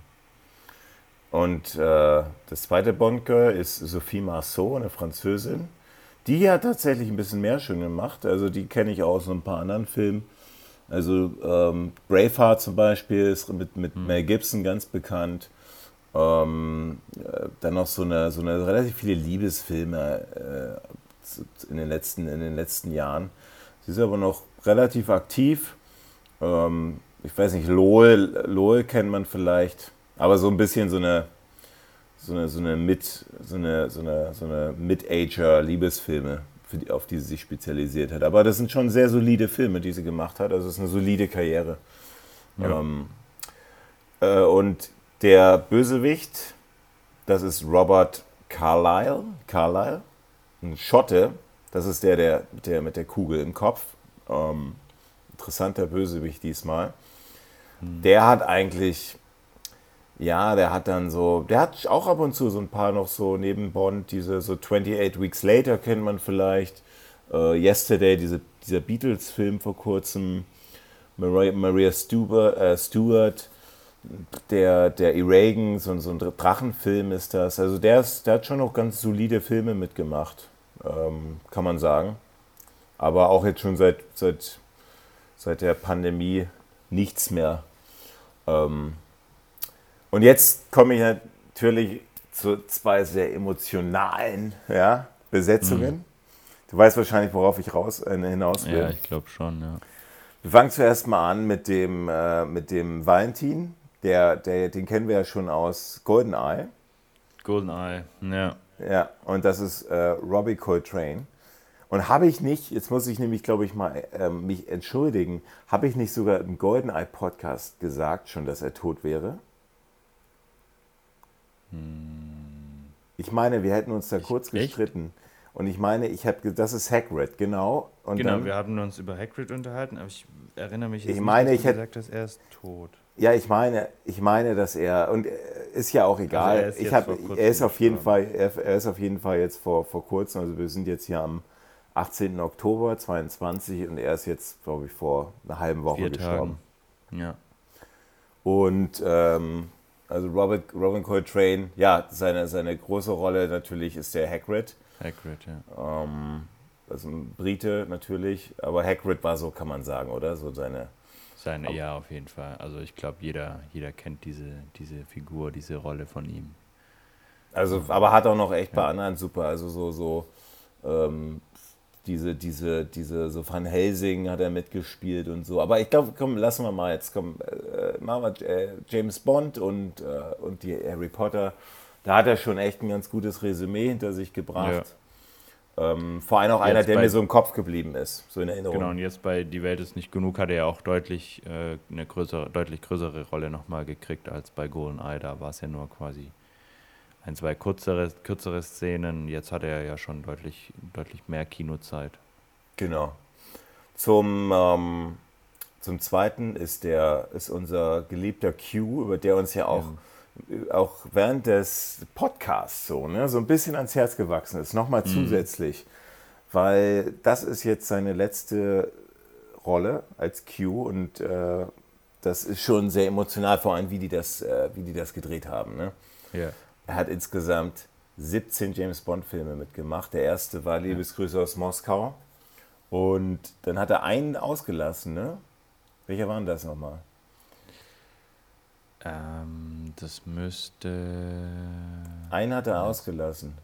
Und 1.31 1.75
äh, 1.75 2.23
das 2.49 2.63
zweite 2.63 2.93
Bond-Girl 2.93 3.55
ist 3.55 3.77
Sophie 3.77 4.21
Marceau, 4.21 4.77
eine 4.77 4.89
Französin. 4.89 5.69
Die 6.27 6.49
hat 6.49 6.63
tatsächlich 6.63 7.09
ein 7.09 7.17
bisschen 7.17 7.41
mehr 7.41 7.59
schön 7.59 7.81
gemacht. 7.81 8.27
Also 8.27 8.49
die 8.49 8.67
kenne 8.67 8.91
ich 8.91 9.03
auch 9.03 9.17
aus 9.17 9.29
ein 9.29 9.43
paar 9.43 9.61
anderen 9.61 9.87
Filmen. 9.87 10.25
Also 10.89 11.33
ähm, 11.43 11.93
Braveheart 12.09 12.61
zum 12.61 12.75
Beispiel 12.75 13.27
ist 13.27 13.53
mit, 13.53 13.77
mit 13.77 13.95
mhm. 13.95 14.07
Mel 14.07 14.25
Gibson 14.25 14.65
ganz 14.65 14.87
bekannt. 14.87 15.51
Ähm, 16.15 16.99
äh, 17.17 17.49
dann 17.61 17.75
noch 17.75 17.87
so 17.87 18.03
eine, 18.03 18.33
so 18.33 18.41
eine 18.41 18.67
relativ 18.67 18.97
viele 18.97 19.15
Liebesfilme 19.15 20.81
äh, 20.81 21.71
in, 21.71 21.77
den 21.77 21.89
letzten, 21.89 22.27
in 22.27 22.41
den 22.41 22.57
letzten 22.57 22.93
Jahren. 22.93 23.31
Sie 23.85 23.93
ist 23.93 23.99
aber 23.99 24.17
noch 24.17 24.43
relativ 24.65 25.09
aktiv. 25.11 25.75
Ähm, 26.41 27.01
ich 27.23 27.37
weiß 27.37 27.53
nicht, 27.55 27.69
Lowell, 27.69 28.45
Lowell 28.47 28.85
kennt 28.85 29.11
man 29.11 29.25
vielleicht, 29.25 29.93
aber 30.17 30.39
so 30.39 30.49
ein 30.49 30.57
bisschen 30.57 30.89
so 30.89 30.97
eine 30.97 31.27
so 32.23 32.35
eine, 32.35 32.49
so 32.49 32.59
eine 32.59 32.77
Mid, 32.77 33.25
so 33.41 33.57
eine, 33.57 33.89
so 33.91 34.01
eine, 34.01 34.35
so 34.35 34.45
eine 34.45 34.75
Mid-Ager-Liebesfilme, 34.77 36.43
die, 36.73 36.91
auf 36.91 37.07
die 37.07 37.19
sie 37.19 37.25
sich 37.25 37.41
spezialisiert 37.41 38.13
hat. 38.13 38.23
Aber 38.23 38.45
das 38.45 38.59
sind 38.59 38.71
schon 38.71 38.91
sehr 38.91 39.09
solide 39.09 39.49
Filme, 39.49 39.81
die 39.81 39.93
sie 39.93 40.03
gemacht 40.03 40.39
hat. 40.39 40.53
Also 40.53 40.69
es 40.69 40.75
ist 40.75 40.81
eine 40.81 40.89
solide 40.89 41.29
Karriere. 41.29 41.79
Ja. 42.59 42.81
Ähm, 42.81 43.07
äh, 44.21 44.41
und 44.41 44.91
der 45.23 45.59
Bösewicht, 45.59 46.55
das 47.27 47.43
ist 47.43 47.65
Robert 47.65 48.23
Carlyle, 48.49 49.25
Carlyle, 49.47 50.03
ein 50.63 50.77
Schotte. 50.77 51.33
Das 51.71 51.87
ist 51.87 52.03
der, 52.03 52.17
der, 52.17 52.43
der 52.65 52.83
mit 52.83 52.97
der 52.97 53.05
Kugel 53.05 53.41
im 53.41 53.55
Kopf. 53.55 53.83
Ähm, 54.29 54.75
interessanter 55.33 55.87
Bösewicht 55.87 56.43
diesmal. 56.43 56.93
Hm. 57.81 58.03
Der 58.03 58.27
hat 58.27 58.43
eigentlich 58.43 59.17
ja, 60.21 60.55
der 60.55 60.71
hat 60.71 60.87
dann 60.87 61.11
so, 61.11 61.47
der 61.49 61.61
hat 61.61 61.87
auch 61.87 62.07
ab 62.07 62.21
und 62.21 62.35
zu 62.35 62.51
so 62.51 62.59
ein 62.59 62.69
paar 62.69 62.93
noch 62.93 63.09
so 63.09 63.39
neben 63.39 63.73
Bond, 63.73 64.13
diese 64.13 64.43
so 64.43 64.53
28 64.53 65.19
Weeks 65.19 65.43
Later 65.43 65.79
kennt 65.79 66.03
man 66.03 66.19
vielleicht. 66.19 66.83
Uh, 67.33 67.55
Yesterday, 67.55 68.17
diese, 68.17 68.41
dieser 68.67 68.81
Beatles-Film 68.81 69.61
vor 69.61 69.75
kurzem. 69.77 70.45
Maria, 71.17 71.53
Maria 71.53 71.91
Stewart, 71.91 72.57
äh, 72.59 72.77
Stewart, 72.77 73.49
der, 74.51 74.91
der 74.91 75.15
Reagan, 75.15 75.79
so, 75.79 75.97
so 75.99 76.11
ein 76.11 76.19
Drachenfilm 76.19 77.13
ist 77.13 77.33
das. 77.33 77.59
Also 77.59 77.79
der, 77.79 78.01
ist, 78.01 78.27
der 78.27 78.35
hat 78.35 78.47
schon 78.47 78.59
noch 78.59 78.75
ganz 78.75 79.01
solide 79.01 79.41
Filme 79.41 79.75
mitgemacht, 79.75 80.50
ähm, 80.85 81.41
kann 81.51 81.65
man 81.65 81.79
sagen. 81.79 82.17
Aber 82.99 83.31
auch 83.31 83.45
jetzt 83.45 83.61
schon 83.61 83.77
seit, 83.77 83.99
seit, 84.15 84.59
seit 85.37 85.61
der 85.63 85.75
Pandemie 85.75 86.47
nichts 86.91 87.31
mehr. 87.31 87.63
Ähm, 88.47 88.95
und 90.11 90.23
jetzt 90.23 90.71
komme 90.71 90.95
ich 90.95 91.19
natürlich 91.55 92.03
zu 92.33 92.65
zwei 92.67 93.05
sehr 93.05 93.35
emotionalen 93.35 94.55
ja, 94.69 95.07
Besetzungen. 95.31 95.97
Mhm. 95.97 96.05
Du 96.71 96.77
weißt 96.77 96.97
wahrscheinlich, 96.97 97.35
worauf 97.35 97.59
ich 97.59 97.75
raus, 97.75 98.01
äh, 98.01 98.17
hinaus 98.17 98.67
will. 98.67 98.79
Ja, 98.79 98.91
ich 98.91 99.03
glaube 99.03 99.29
schon, 99.29 99.61
ja. 99.61 99.79
Wir 100.43 100.51
fangen 100.53 100.71
zuerst 100.71 101.07
mal 101.07 101.31
an 101.31 101.47
mit 101.47 101.69
dem, 101.69 102.09
äh, 102.09 102.45
mit 102.45 102.71
dem 102.71 103.05
Valentin. 103.05 103.75
Der, 104.03 104.37
der, 104.37 104.71
den 104.71 104.87
kennen 104.87 105.09
wir 105.09 105.17
ja 105.17 105.25
schon 105.25 105.49
aus 105.49 106.01
Goldeneye. 106.05 106.69
Goldeneye, 107.45 108.05
ja. 108.23 108.57
Ja, 108.89 109.11
und 109.25 109.45
das 109.45 109.61
ist 109.61 109.83
äh, 109.83 110.11
Robbie 110.11 110.57
Coltrane. 110.57 111.27
Und 111.89 112.09
habe 112.09 112.29
ich 112.29 112.41
nicht, 112.41 112.71
jetzt 112.71 112.91
muss 112.91 113.09
ich 113.09 113.19
nämlich, 113.19 113.43
glaube 113.43 113.65
ich, 113.65 113.75
mal 113.75 114.05
äh, 114.13 114.31
mich 114.31 114.69
entschuldigen, 114.69 115.43
habe 115.67 115.89
ich 115.89 115.97
nicht 115.97 116.13
sogar 116.13 116.41
im 116.41 116.57
Goldeneye-Podcast 116.57 117.81
gesagt 117.81 118.29
schon, 118.29 118.47
dass 118.47 118.63
er 118.63 118.73
tot 118.73 119.03
wäre? 119.03 119.39
Ich 123.17 123.33
meine, 123.33 123.63
wir 123.63 123.75
hätten 123.75 123.91
uns 123.91 124.09
da 124.09 124.21
kurz 124.21 124.53
echt? 124.55 124.69
gestritten. 124.69 125.13
Und 125.53 125.67
ich 125.67 125.79
meine, 125.79 126.07
ich 126.07 126.27
habe 126.27 126.53
das 126.53 126.73
ist 126.73 126.91
Hagrid, 126.93 127.39
genau. 127.39 127.91
Und 128.05 128.19
genau, 128.19 128.31
dann, 128.31 128.45
wir 128.45 128.55
haben 128.55 128.79
uns 128.79 128.99
über 128.99 129.19
Hagrid 129.19 129.51
unterhalten, 129.51 129.99
aber 129.99 130.07
ich 130.07 130.27
erinnere 130.55 130.91
mich 130.91 131.05
jetzt 131.05 131.17
ich 131.17 131.21
meine, 131.21 131.51
nicht, 131.51 131.65
dass 131.65 131.71
ich 131.71 131.77
gesagt, 131.77 131.97
dass 131.97 132.09
er 132.09 132.25
ist 132.25 132.41
tot. 132.51 132.91
Ja, 133.21 133.35
ich 133.35 133.51
meine, 133.51 133.89
ich 134.07 134.23
meine, 134.23 134.55
dass 134.55 134.75
er 134.75 135.11
und 135.11 135.27
ist 135.75 135.93
ja 135.93 136.07
auch 136.07 136.19
also 136.19 136.25
egal. 136.25 136.57
Also 136.57 136.63
er, 136.63 136.69
ist 136.69 136.81
ich 136.81 136.95
hab, 136.95 137.09
er 137.37 137.49
ist 137.49 137.61
auf 137.61 137.79
jeden 137.79 137.99
Fall, 137.99 138.27
er, 138.33 138.57
er, 138.57 138.77
ist 138.77 138.87
auf 138.87 138.99
jeden 138.99 139.21
Fall 139.21 139.41
jetzt 139.41 139.59
vor, 139.59 139.85
vor 139.85 140.07
kurzem. 140.07 140.41
Also 140.41 140.57
wir 140.57 140.71
sind 140.71 140.87
jetzt 140.87 141.05
hier 141.05 141.21
am 141.21 141.43
18. 141.93 142.41
Oktober 142.41 142.97
22 142.97 143.89
und 143.89 143.99
er 143.99 144.15
ist 144.15 144.25
jetzt, 144.25 144.65
glaube 144.65 144.87
ich, 144.87 144.93
vor 144.93 145.35
einer 145.45 145.59
halben 145.59 145.85
Woche 145.85 145.99
Vier 145.99 146.11
gestorben. 146.11 146.59
Tagen. 147.11 147.21
Ja. 147.21 147.35
Und 148.43 149.03
ähm, 149.05 149.69
also 150.09 150.29
Robert, 150.29 150.73
Robin 150.75 151.03
Coltrane, 151.03 151.69
ja, 151.77 152.07
seine, 152.11 152.49
seine 152.49 152.75
große 152.75 153.11
Rolle 153.11 153.49
natürlich 153.49 153.99
ist 153.99 154.15
der 154.15 154.31
Hagrid. 154.31 154.77
Hagrid, 154.99 155.41
ja. 155.47 156.05
Ähm, 156.05 156.49
also 156.89 157.11
ein 157.11 157.35
Brite 157.37 157.85
natürlich, 157.87 158.55
aber 158.63 158.83
Hagrid 158.83 159.23
war 159.23 159.37
so, 159.37 159.51
kann 159.51 159.69
man 159.69 159.83
sagen, 159.83 160.11
oder? 160.11 160.37
So 160.37 160.53
seine. 160.53 160.89
Seine, 161.43 161.73
ja, 161.73 161.97
auf 161.97 162.11
jeden 162.11 162.29
Fall. 162.29 162.57
Also 162.59 162.81
ich 162.81 162.95
glaube, 162.95 163.17
jeder, 163.21 163.61
jeder 163.73 163.93
kennt 163.93 164.27
diese, 164.27 164.63
diese 164.77 165.07
Figur, 165.07 165.51
diese 165.51 165.77
Rolle 165.77 166.05
von 166.05 166.27
ihm. 166.29 166.51
Also, 167.55 167.83
aber 167.89 168.13
hat 168.13 168.27
auch 168.27 168.37
noch 168.37 168.53
echt 168.53 168.73
bei 168.73 168.85
anderen 168.85 169.17
super, 169.17 169.45
also 169.45 169.71
so, 169.71 169.91
so 169.91 170.27
ähm, 170.85 171.41
diese, 172.07 172.35
diese, 172.35 172.85
diese, 172.85 173.31
so 173.31 173.49
Van 173.49 173.65
Helsing 173.65 174.29
hat 174.29 174.41
er 174.41 174.51
mitgespielt 174.51 175.29
und 175.29 175.47
so. 175.47 175.63
Aber 175.63 175.81
ich 175.81 175.89
glaube, 175.89 176.13
komm, 176.17 176.37
lassen 176.37 176.63
wir 176.63 176.73
mal 176.73 176.93
jetzt, 176.93 177.15
komm, 177.15 177.37
äh, 177.41 177.97
machen 178.05 178.23
wir 178.23 178.47
äh, 178.47 178.69
James 178.89 179.19
Bond 179.19 179.57
und, 179.57 180.03
äh, 180.03 180.05
und 180.43 180.63
die 180.63 180.77
Harry 180.77 181.09
Potter. 181.09 181.55
Da 182.03 182.17
hat 182.17 182.27
er 182.27 182.37
schon 182.37 182.59
echt 182.59 182.83
ein 182.83 182.91
ganz 182.91 183.09
gutes 183.09 183.43
Resümee 183.43 183.89
hinter 183.89 184.13
sich 184.13 184.35
gebracht. 184.35 184.73
Ja. 184.73 184.83
Ähm, 185.81 186.21
vor 186.21 186.41
allem 186.41 186.53
auch 186.53 186.61
jetzt 186.61 186.69
einer, 186.69 186.85
der 186.85 186.99
mir 186.99 187.09
so 187.09 187.21
im 187.21 187.29
Kopf 187.29 187.55
geblieben 187.55 187.95
ist, 187.95 188.31
so 188.31 188.43
in 188.43 188.51
Erinnerung. 188.51 188.79
Genau, 188.79 188.91
und 188.91 188.99
jetzt 188.99 189.23
bei 189.23 189.45
Die 189.45 189.63
Welt 189.63 189.81
ist 189.81 189.97
nicht 189.97 190.13
genug 190.13 190.39
hat 190.39 190.51
er 190.51 190.57
ja 190.57 190.65
auch 190.67 190.83
deutlich 190.83 191.41
äh, 191.47 191.79
eine 191.91 192.05
größere, 192.05 192.51
deutlich 192.51 192.83
größere 192.83 193.27
Rolle 193.31 193.49
nochmal 193.49 193.87
gekriegt 193.87 194.29
als 194.29 194.51
bei 194.51 194.69
GoldenEye. 194.69 195.19
Da 195.19 195.41
war 195.41 195.51
es 195.51 195.63
ja 195.63 195.69
nur 195.69 195.89
quasi 195.89 196.31
ein, 197.25 197.35
zwei 197.35 197.55
kürzere, 197.55 198.11
kürzere 198.23 198.63
Szenen. 198.63 199.27
Jetzt 199.29 199.53
hat 199.53 199.63
er 199.63 199.83
ja 199.83 199.97
schon 199.97 200.23
deutlich, 200.23 200.73
deutlich 200.93 201.23
mehr 201.29 201.47
Kinozeit. 201.47 202.13
Genau. 202.77 203.13
Zum, 203.95 204.53
ähm, 204.53 205.17
zum 205.81 205.99
Zweiten 205.99 206.57
ist, 206.57 206.85
der, 206.85 207.29
ist 207.33 207.49
unser 207.49 208.03
geliebter 208.03 208.53
Q, 208.53 209.03
über 209.03 209.17
der 209.17 209.37
uns 209.37 209.55
ja 209.55 209.67
auch, 209.67 209.85
ja. 209.85 209.99
Auch 210.71 211.07
während 211.13 211.47
des 211.47 211.99
Podcasts 212.15 212.87
so, 212.87 213.09
ne, 213.09 213.29
so 213.29 213.39
ein 213.39 213.47
bisschen 213.47 213.77
ans 213.77 213.95
Herz 213.95 214.17
gewachsen 214.17 214.61
ist. 214.61 214.75
Nochmal 214.75 215.03
mhm. 215.03 215.11
zusätzlich. 215.11 215.87
Weil 216.53 217.15
das 217.23 217.45
ist 217.45 217.65
jetzt 217.65 217.87
seine 217.87 218.13
letzte 218.13 218.91
Rolle 219.65 220.03
als 220.19 220.45
Q 220.45 220.83
und 220.83 221.21
äh, 221.21 221.67
das 222.23 222.45
ist 222.45 222.61
schon 222.61 222.91
sehr 222.91 223.07
emotional, 223.07 223.59
vor 223.59 223.75
allem 223.77 223.91
wie 223.91 223.99
die 223.99 224.09
das, 224.09 224.43
äh, 224.43 224.71
wie 224.75 224.83
die 224.83 224.93
das 224.93 225.15
gedreht 225.15 225.47
haben. 225.47 225.77
Ne? 225.77 225.93
Ja. 226.33 226.51
Er 226.87 226.95
hat 226.95 227.09
insgesamt 227.09 227.87
17 228.19 228.75
James 228.75 229.01
Bond-Filme 229.01 229.55
mitgemacht. 229.55 230.13
Der 230.13 230.23
erste 230.23 230.65
war 230.65 230.81
Liebesgrüße 230.81 231.41
aus 231.41 231.57
Moskau. 231.57 232.15
Und 232.91 233.39
dann 233.63 233.79
hat 233.79 233.91
er 233.91 234.03
einen 234.03 234.37
ausgelassen, 234.37 235.15
ne? 235.15 235.39
Welcher 236.09 236.27
war 236.27 236.37
denn 236.37 236.47
das 236.47 236.65
nochmal? 236.65 236.99
Ähm, 239.05 239.93
das 239.97 240.27
müsste. 240.27 240.89
Einen 242.31 242.55
hat 242.55 242.67
er 242.67 242.83
ausgelassen. 242.83 243.57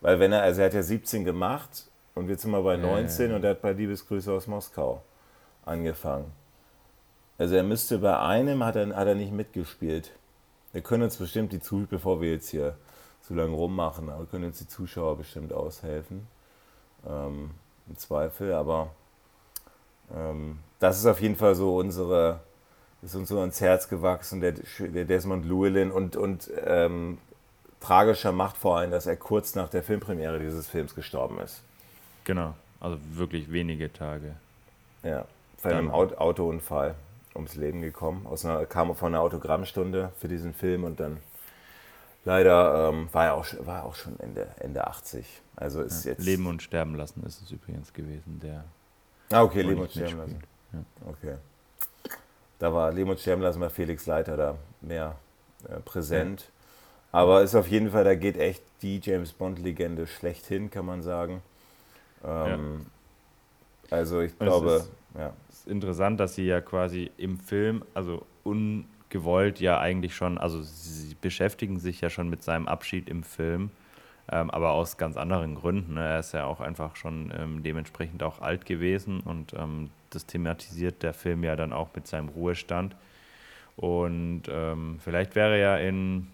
Weil 0.00 0.18
wenn 0.18 0.32
er, 0.32 0.42
also 0.42 0.60
er 0.60 0.66
hat 0.66 0.74
ja 0.74 0.82
17 0.82 1.24
gemacht 1.24 1.86
und 2.14 2.28
jetzt 2.28 2.42
sind 2.42 2.50
wir 2.50 2.62
bei 2.62 2.76
19 2.76 3.30
äh. 3.30 3.34
und 3.34 3.44
er 3.44 3.50
hat 3.50 3.62
bei 3.62 3.72
Liebesgrüße 3.72 4.32
aus 4.32 4.46
Moskau 4.46 5.02
angefangen. 5.64 6.32
Also 7.38 7.54
er 7.54 7.62
müsste 7.62 7.98
bei 7.98 8.18
einem 8.18 8.64
hat 8.64 8.76
er, 8.76 8.94
hat 8.96 9.06
er 9.06 9.14
nicht 9.14 9.32
mitgespielt. 9.32 10.12
Wir 10.72 10.82
können 10.82 11.04
uns 11.04 11.16
bestimmt 11.16 11.52
die 11.52 11.60
Zuschauer, 11.60 11.88
bevor 11.88 12.20
wir 12.20 12.32
jetzt 12.32 12.48
hier 12.48 12.76
so 13.22 13.34
lange 13.34 13.54
rummachen, 13.54 14.08
aber 14.08 14.26
können 14.26 14.44
uns 14.44 14.58
die 14.58 14.68
Zuschauer 14.68 15.16
bestimmt 15.16 15.52
aushelfen. 15.52 16.26
Ähm, 17.06 17.50
Im 17.88 17.96
Zweifel, 17.96 18.52
aber 18.52 18.90
ähm, 20.14 20.58
das 20.78 20.98
ist 20.98 21.06
auf 21.06 21.20
jeden 21.20 21.36
Fall 21.36 21.54
so 21.54 21.76
unsere, 21.76 22.40
ist 23.02 23.14
uns 23.14 23.28
so 23.28 23.40
ans 23.40 23.60
Herz 23.60 23.88
gewachsen, 23.88 24.40
der, 24.40 24.54
der 24.78 25.04
Desmond 25.04 25.46
Llewellyn 25.46 25.90
und, 25.90 26.16
und 26.16 26.50
ähm, 26.64 27.18
tragischer 27.80 28.32
macht 28.32 28.56
vor 28.56 28.78
allem, 28.78 28.90
dass 28.90 29.06
er 29.06 29.16
kurz 29.16 29.54
nach 29.54 29.68
der 29.68 29.82
Filmpremiere 29.82 30.38
dieses 30.38 30.68
Films 30.68 30.94
gestorben 30.94 31.38
ist. 31.40 31.62
Genau, 32.24 32.54
also 32.78 32.98
wirklich 33.12 33.50
wenige 33.50 33.92
Tage. 33.92 34.36
Ja, 35.02 35.24
bei 35.62 35.74
einem 35.74 35.90
Autounfall 35.90 36.94
ums 37.34 37.54
Leben 37.54 37.80
gekommen. 37.80 38.26
Aus 38.26 38.44
einer, 38.44 38.66
kam 38.66 38.94
von 38.94 39.14
einer 39.14 39.22
Autogrammstunde 39.22 40.12
für 40.18 40.28
diesen 40.28 40.52
Film 40.54 40.84
und 40.84 41.00
dann 41.00 41.18
leider 42.24 42.90
ähm, 42.90 43.08
war 43.12 43.26
er 43.26 43.34
auch, 43.34 43.46
war 43.60 43.84
auch 43.84 43.94
schon 43.94 44.18
Ende, 44.20 44.48
Ende 44.58 44.86
80. 44.86 45.26
Also 45.56 45.82
ist 45.82 46.04
ja, 46.04 46.12
jetzt. 46.12 46.24
Leben 46.24 46.46
und 46.46 46.62
Sterben 46.62 46.94
lassen 46.94 47.22
ist 47.26 47.42
es 47.42 47.50
übrigens 47.50 47.92
gewesen, 47.92 48.40
der. 48.42 48.64
Ah, 49.32 49.42
okay, 49.42 49.62
Leben 49.62 49.80
und 49.80 49.90
Sterben 49.90 50.18
lassen. 50.18 50.42
Ja. 50.72 50.78
Okay. 51.06 51.34
Da 52.60 52.72
war 52.72 52.92
Sterben 53.18 53.42
lassen 53.42 53.58
bei 53.58 53.68
Felix 53.68 54.06
Leiter 54.06 54.36
da 54.36 54.56
mehr 54.80 55.16
äh, 55.68 55.80
präsent. 55.80 56.42
Ja. 56.42 57.18
Aber 57.18 57.42
ist 57.42 57.56
auf 57.56 57.66
jeden 57.66 57.90
Fall, 57.90 58.04
da 58.04 58.14
geht 58.14 58.36
echt 58.36 58.62
die 58.82 59.00
James 59.02 59.32
Bond-Legende 59.32 60.06
schlechthin, 60.06 60.70
kann 60.70 60.86
man 60.86 61.02
sagen. 61.02 61.42
Ähm, 62.24 62.86
also 63.90 64.20
ich 64.20 64.38
glaube, 64.38 64.84
ja 65.18 65.32
interessant, 65.66 66.20
dass 66.20 66.34
sie 66.34 66.46
ja 66.46 66.60
quasi 66.60 67.10
im 67.16 67.38
Film, 67.38 67.82
also 67.94 68.26
ungewollt 68.44 69.60
ja 69.60 69.80
eigentlich 69.80 70.14
schon, 70.14 70.38
also 70.38 70.62
sie 70.62 71.16
beschäftigen 71.20 71.78
sich 71.78 72.00
ja 72.00 72.10
schon 72.10 72.28
mit 72.28 72.42
seinem 72.42 72.68
Abschied 72.68 73.08
im 73.08 73.22
Film. 73.22 73.70
Ähm, 74.32 74.50
aber 74.50 74.70
aus 74.70 74.96
ganz 74.96 75.16
anderen 75.16 75.56
Gründen. 75.56 75.94
Ne? 75.94 76.06
Er 76.06 76.20
ist 76.20 76.32
ja 76.32 76.44
auch 76.44 76.60
einfach 76.60 76.94
schon 76.94 77.32
ähm, 77.36 77.62
dementsprechend 77.64 78.22
auch 78.22 78.40
alt 78.40 78.64
gewesen 78.64 79.20
und 79.20 79.54
ähm, 79.54 79.90
das 80.10 80.26
thematisiert 80.26 81.02
der 81.02 81.14
Film 81.14 81.44
ja 81.44 81.56
dann 81.56 81.72
auch 81.72 81.88
mit 81.94 82.06
seinem 82.06 82.28
Ruhestand. 82.28 82.96
Und 83.76 84.42
ähm, 84.50 84.98
vielleicht 85.02 85.34
wäre 85.34 85.58
ja 85.58 85.76
in 85.76 86.28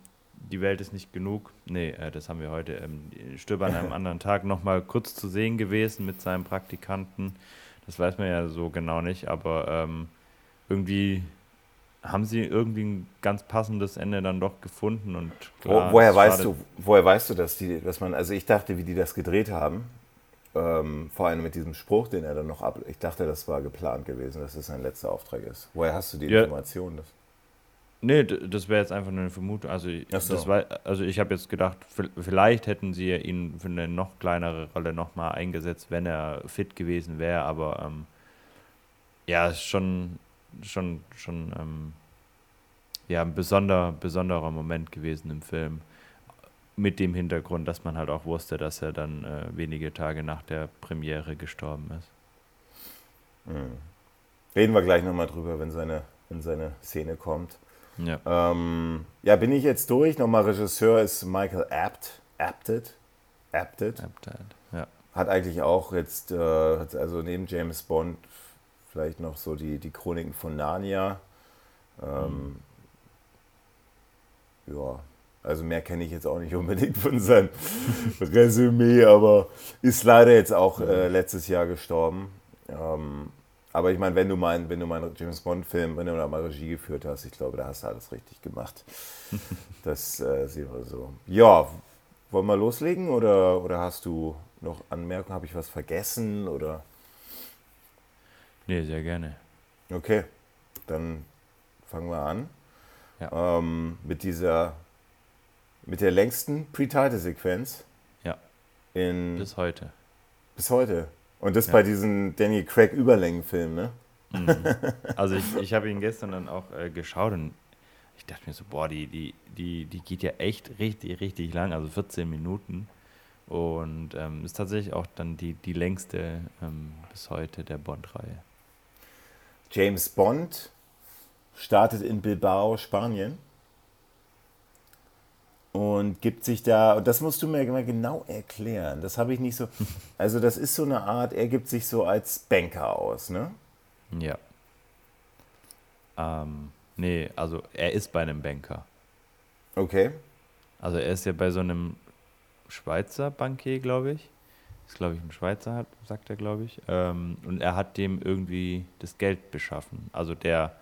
Die 0.51 0.61
Welt 0.61 0.81
ist 0.81 0.93
nicht 0.93 1.13
genug, 1.13 1.53
nee, 1.65 1.91
äh, 1.91 2.11
das 2.11 2.29
haben 2.29 2.41
wir 2.41 2.51
heute, 2.51 2.75
ähm, 2.75 3.11
Stirb 3.37 3.63
an 3.63 3.75
einem 3.75 3.93
anderen 3.99 4.19
Tag 4.19 4.45
nochmal 4.45 4.81
kurz 4.83 5.15
zu 5.15 5.29
sehen 5.29 5.59
gewesen 5.59 6.07
mit 6.07 6.21
seinem 6.21 6.45
Praktikanten. 6.45 7.35
Das 7.87 7.99
weiß 7.99 8.19
man 8.19 8.29
ja 8.29 8.49
so 8.49 8.69
genau 8.71 9.01
nicht, 9.01 9.29
aber 9.29 9.69
ähm, 9.69 10.09
irgendwie 10.69 11.23
haben 12.03 12.25
sie 12.25 12.43
irgendwie 12.43 12.85
ein 12.85 13.07
ganz 13.21 13.43
passendes 13.43 13.97
Ende 13.97 14.23
dann 14.23 14.41
doch 14.41 14.61
gefunden 14.61 15.17
und 15.17 15.33
klar, 15.61 15.91
Wo, 15.91 15.95
woher 15.95 16.15
weißt 16.15 16.45
du, 16.45 16.57
woher 16.79 17.05
weißt 17.05 17.31
du, 17.31 17.35
dass 17.35 17.59
die, 17.59 17.81
dass 17.81 18.01
man, 18.01 18.15
also 18.15 18.33
ich 18.33 18.47
dachte, 18.47 18.79
wie 18.79 18.85
die 18.85 18.95
das 18.95 19.15
gedreht 19.15 19.51
haben, 19.51 19.85
ähm, 20.57 21.11
vor 21.15 21.29
allem 21.29 21.43
mit 21.43 21.55
diesem 21.55 21.75
Spruch, 21.75 22.09
den 22.09 22.25
er 22.25 22.35
dann 22.35 22.47
noch 22.47 22.63
ab, 22.63 22.81
ich 22.89 22.99
dachte, 22.99 23.27
das 23.27 23.47
war 23.47 23.63
geplant 23.63 24.07
gewesen, 24.07 24.41
dass 24.41 24.51
es 24.51 24.57
das 24.57 24.67
sein 24.67 24.83
letzter 24.83 25.13
Auftrag 25.13 25.43
ist. 25.43 25.69
Woher 25.75 25.95
hast 25.95 26.15
du 26.15 26.19
die 26.19 26.27
ja. 26.27 26.45
Information? 26.45 26.97
Dass 26.97 27.07
Nee, 28.03 28.25
das 28.25 28.69
wäre 28.69 28.81
jetzt 28.81 28.93
einfach 28.93 29.11
nur 29.11 29.23
eine 29.23 29.31
Vermutung. 29.31 29.71
Also, 29.71 29.89
so. 29.89 30.05
das 30.11 30.47
war, 30.47 30.67
also 30.85 31.03
ich 31.03 31.19
habe 31.19 31.35
jetzt 31.35 31.49
gedacht, 31.49 31.79
vielleicht 32.21 32.67
hätten 32.67 32.93
sie 32.93 33.13
ihn 33.13 33.55
für 33.59 33.69
eine 33.69 33.89
noch 33.89 34.19
kleinere 34.21 34.69
Rolle 34.75 34.93
nochmal 34.93 35.33
eingesetzt, 35.33 35.87
wenn 35.91 36.05
er 36.05 36.43
fit 36.47 36.77
gewesen 36.77 37.19
wäre, 37.19 37.43
aber 37.43 37.83
ähm, 37.85 38.07
ja, 39.27 39.49
ist 39.49 39.63
schon, 39.63 40.19
schon, 40.63 41.03
schon 41.17 41.53
ähm, 41.59 41.93
ja, 43.09 43.23
ein 43.23 43.35
besonder, 43.35 43.95
besonderer 43.99 44.51
Moment 44.51 44.93
gewesen 44.93 45.31
im 45.31 45.43
Film. 45.43 45.81
Mit 46.79 47.01
dem 47.01 47.15
Hintergrund, 47.15 47.67
dass 47.67 47.85
man 47.85 47.97
halt 47.97 48.11
auch 48.11 48.27
wusste, 48.27 48.59
dass 48.59 48.83
er 48.83 48.93
dann 48.93 49.25
äh, 49.25 49.47
wenige 49.57 49.95
Tage 49.95 50.23
nach 50.23 50.43
der 50.43 50.69
Premiere 50.83 51.35
gestorben 51.35 51.91
ist. 51.99 52.11
Mhm. 53.47 53.79
Reden 54.55 54.75
wir 54.75 54.83
gleich 54.83 55.03
nochmal 55.03 55.27
drüber, 55.27 55.59
wenn 55.59 55.71
seine, 55.71 56.03
wenn 56.29 56.43
seine 56.43 56.73
Szene 56.83 57.17
kommt. 57.17 57.59
Ja. 57.99 58.21
Ähm, 58.27 59.07
ja, 59.23 59.37
bin 59.37 59.53
ich 59.53 59.65
jetzt 59.65 59.89
durch. 59.91 60.19
Nochmal 60.19 60.43
Regisseur 60.45 61.01
ist 61.01 61.25
Michael 61.25 61.67
Apt. 61.71 62.21
Apted. 62.39 62.95
Apted. 63.53 64.03
Apted, 64.03 64.41
ja. 64.73 64.87
Hat 65.15 65.29
eigentlich 65.29 65.63
auch 65.63 65.93
jetzt, 65.93 66.31
äh, 66.31 66.37
also 66.37 67.23
neben 67.23 67.47
James 67.47 67.83
Bond, 67.83 68.19
vielleicht 68.93 69.21
noch 69.21 69.37
so 69.37 69.55
die, 69.57 69.79
die 69.79 69.91
Chroniken 69.91 70.35
von 70.35 70.57
Narnia. 70.57 71.21
Ähm, 72.03 72.61
mhm. 74.67 74.75
Ja, 74.75 75.01
also 75.47 75.65
mehr 75.65 75.81
kenne 75.81 76.05
ich 76.05 76.11
jetzt 76.11 76.27
auch 76.27 76.39
nicht 76.39 76.55
unbedingt 76.55 76.97
von 76.97 77.19
seinem 77.21 77.49
Resümee, 78.21 79.05
aber 79.05 79.49
ist 79.81 80.05
leider 80.05 80.33
jetzt 80.33 80.53
auch 80.53 80.81
äh, 80.81 81.09
letztes 81.09 81.49
Jahr 81.49 81.67
gestorben. 81.67 82.31
Ähm, 82.69 83.31
aber 83.73 83.93
ich 83.93 83.99
meine, 83.99 84.15
wenn 84.15 84.29
du 84.29 84.37
mal, 84.37 84.69
wenn 84.69 84.81
du 84.81 84.87
mal 84.87 85.03
einen 85.03 85.15
James 85.15 85.41
Bond-Film, 85.41 85.97
wenn 85.97 86.07
du 86.07 86.17
da 86.17 86.27
mal 86.27 86.43
Regie 86.43 86.71
geführt 86.71 87.05
hast, 87.05 87.27
ich 87.27 87.33
glaube, 87.33 87.59
da 87.59 87.67
hast 87.67 87.83
du 87.83 87.89
alles 87.89 88.11
richtig 88.11 88.41
gemacht. 88.43 88.85
das 89.85 90.19
äh, 90.21 90.47
sehen 90.49 90.69
wir 90.73 90.85
so. 90.85 91.13
Ja, 91.27 91.69
wollen 92.31 92.47
wir 92.47 92.57
loslegen 92.57 93.11
oder, 93.11 93.63
oder 93.63 93.79
hast 93.79 94.05
du 94.07 94.35
noch 94.61 94.83
Anmerkungen? 94.91 95.35
Habe 95.35 95.47
ich 95.47 95.55
was 95.55 95.69
vergessen 95.69 96.49
oder? 96.49 96.83
Nee, 98.67 98.83
sehr 98.83 99.03
gerne. 99.03 99.37
Okay, 99.91 100.25
dann 100.87 101.25
fangen 101.89 102.11
wir 102.11 102.19
an. 102.19 102.49
Ja. 103.21 103.59
Ähm, 103.59 103.99
mit 104.03 104.23
dieser, 104.23 104.75
mit 105.87 106.01
der 106.01 106.11
längsten 106.11 106.67
Pre-Title-Sequenz. 106.73 107.85
Ja. 108.25 108.37
In, 108.93 109.39
bis 109.39 109.57
heute. 109.57 109.91
Bis 110.57 110.71
heute. 110.71 111.09
Und 111.41 111.57
das 111.57 111.69
ja. 111.69 111.73
bei 111.73 111.83
diesen 111.83 112.35
Daniel 112.37 112.65
Craig 112.65 112.93
Überlängenfilmen, 112.93 113.75
ne? 113.75 113.93
Mhm. 114.33 114.57
Also 115.17 115.37
ich, 115.37 115.57
ich 115.57 115.73
habe 115.73 115.89
ihn 115.89 116.01
gestern 116.01 116.33
dann 116.33 116.49
auch 116.49 116.65
äh, 116.77 116.91
geschaut 116.91 117.33
und 117.33 117.55
ich 118.19 118.27
dachte 118.27 118.43
mir 118.47 118.55
so, 118.55 118.65
boah, 118.69 118.89
die, 118.89 119.07
die, 119.07 119.35
die, 119.57 119.85
die 119.85 120.01
geht 120.01 120.23
ja 120.23 120.33
echt 120.39 120.79
richtig, 120.79 121.21
richtig 121.21 121.55
lang, 121.55 121.73
also 121.73 121.87
14 121.89 122.29
Minuten. 122.29 122.89
Und 123.47 124.11
ähm, 124.17 124.45
ist 124.45 124.57
tatsächlich 124.57 124.93
auch 124.93 125.07
dann 125.15 125.37
die, 125.37 125.55
die 125.55 125.73
längste 125.73 126.41
ähm, 126.61 126.93
bis 127.13 127.31
heute 127.31 127.63
der 127.63 127.79
Bond-Reihe. 127.79 128.39
James 129.71 130.09
Bond 130.09 130.71
startet 131.55 132.03
in 132.03 132.21
Bilbao, 132.21 132.77
Spanien 132.77 133.39
und 135.77 136.23
gibt 136.23 136.43
sich 136.43 136.63
da, 136.63 136.95
und 136.95 137.07
das 137.07 137.21
musst 137.21 137.43
du 137.43 137.47
mir 137.47 137.71
mal 137.71 137.85
genau 137.85 138.25
erklären, 138.29 139.03
das 139.03 139.19
habe 139.19 139.35
ich 139.35 139.41
nicht 139.41 139.57
so, 139.57 139.69
also 140.19 140.41
das 140.41 140.57
ist 140.57 140.75
so 140.75 140.85
eine 140.85 141.03
Art, 141.03 141.35
er 141.35 141.49
gibt 141.49 141.69
sich 141.69 141.87
so 141.87 142.05
als 142.05 142.39
Banker 142.39 142.99
aus, 142.99 143.29
ne? 143.29 143.51
Ja. 144.19 144.39
Ähm, 146.17 146.73
nee, 146.97 147.29
also 147.37 147.63
er 147.75 147.93
ist 147.93 148.11
bei 148.11 148.23
einem 148.23 148.41
Banker. 148.41 148.87
Okay. 149.75 150.13
Also 150.81 150.97
er 150.97 151.13
ist 151.13 151.27
ja 151.27 151.33
bei 151.33 151.51
so 151.51 151.61
einem 151.61 151.97
Schweizer 152.69 153.31
Bankier, 153.31 153.81
glaube 153.81 154.13
ich. 154.13 154.31
Ist, 154.89 154.97
glaube 154.97 155.17
ich, 155.17 155.21
ein 155.21 155.33
Schweizer, 155.33 155.85
sagt 156.07 156.31
er, 156.31 156.37
glaube 156.37 156.65
ich. 156.65 156.81
Ähm, 156.89 157.37
und 157.45 157.61
er 157.61 157.77
hat 157.77 157.99
dem 157.99 158.23
irgendwie 158.23 158.87
das 159.01 159.19
Geld 159.19 159.51
beschaffen. 159.51 160.09
Also 160.13 160.35
der 160.35 160.75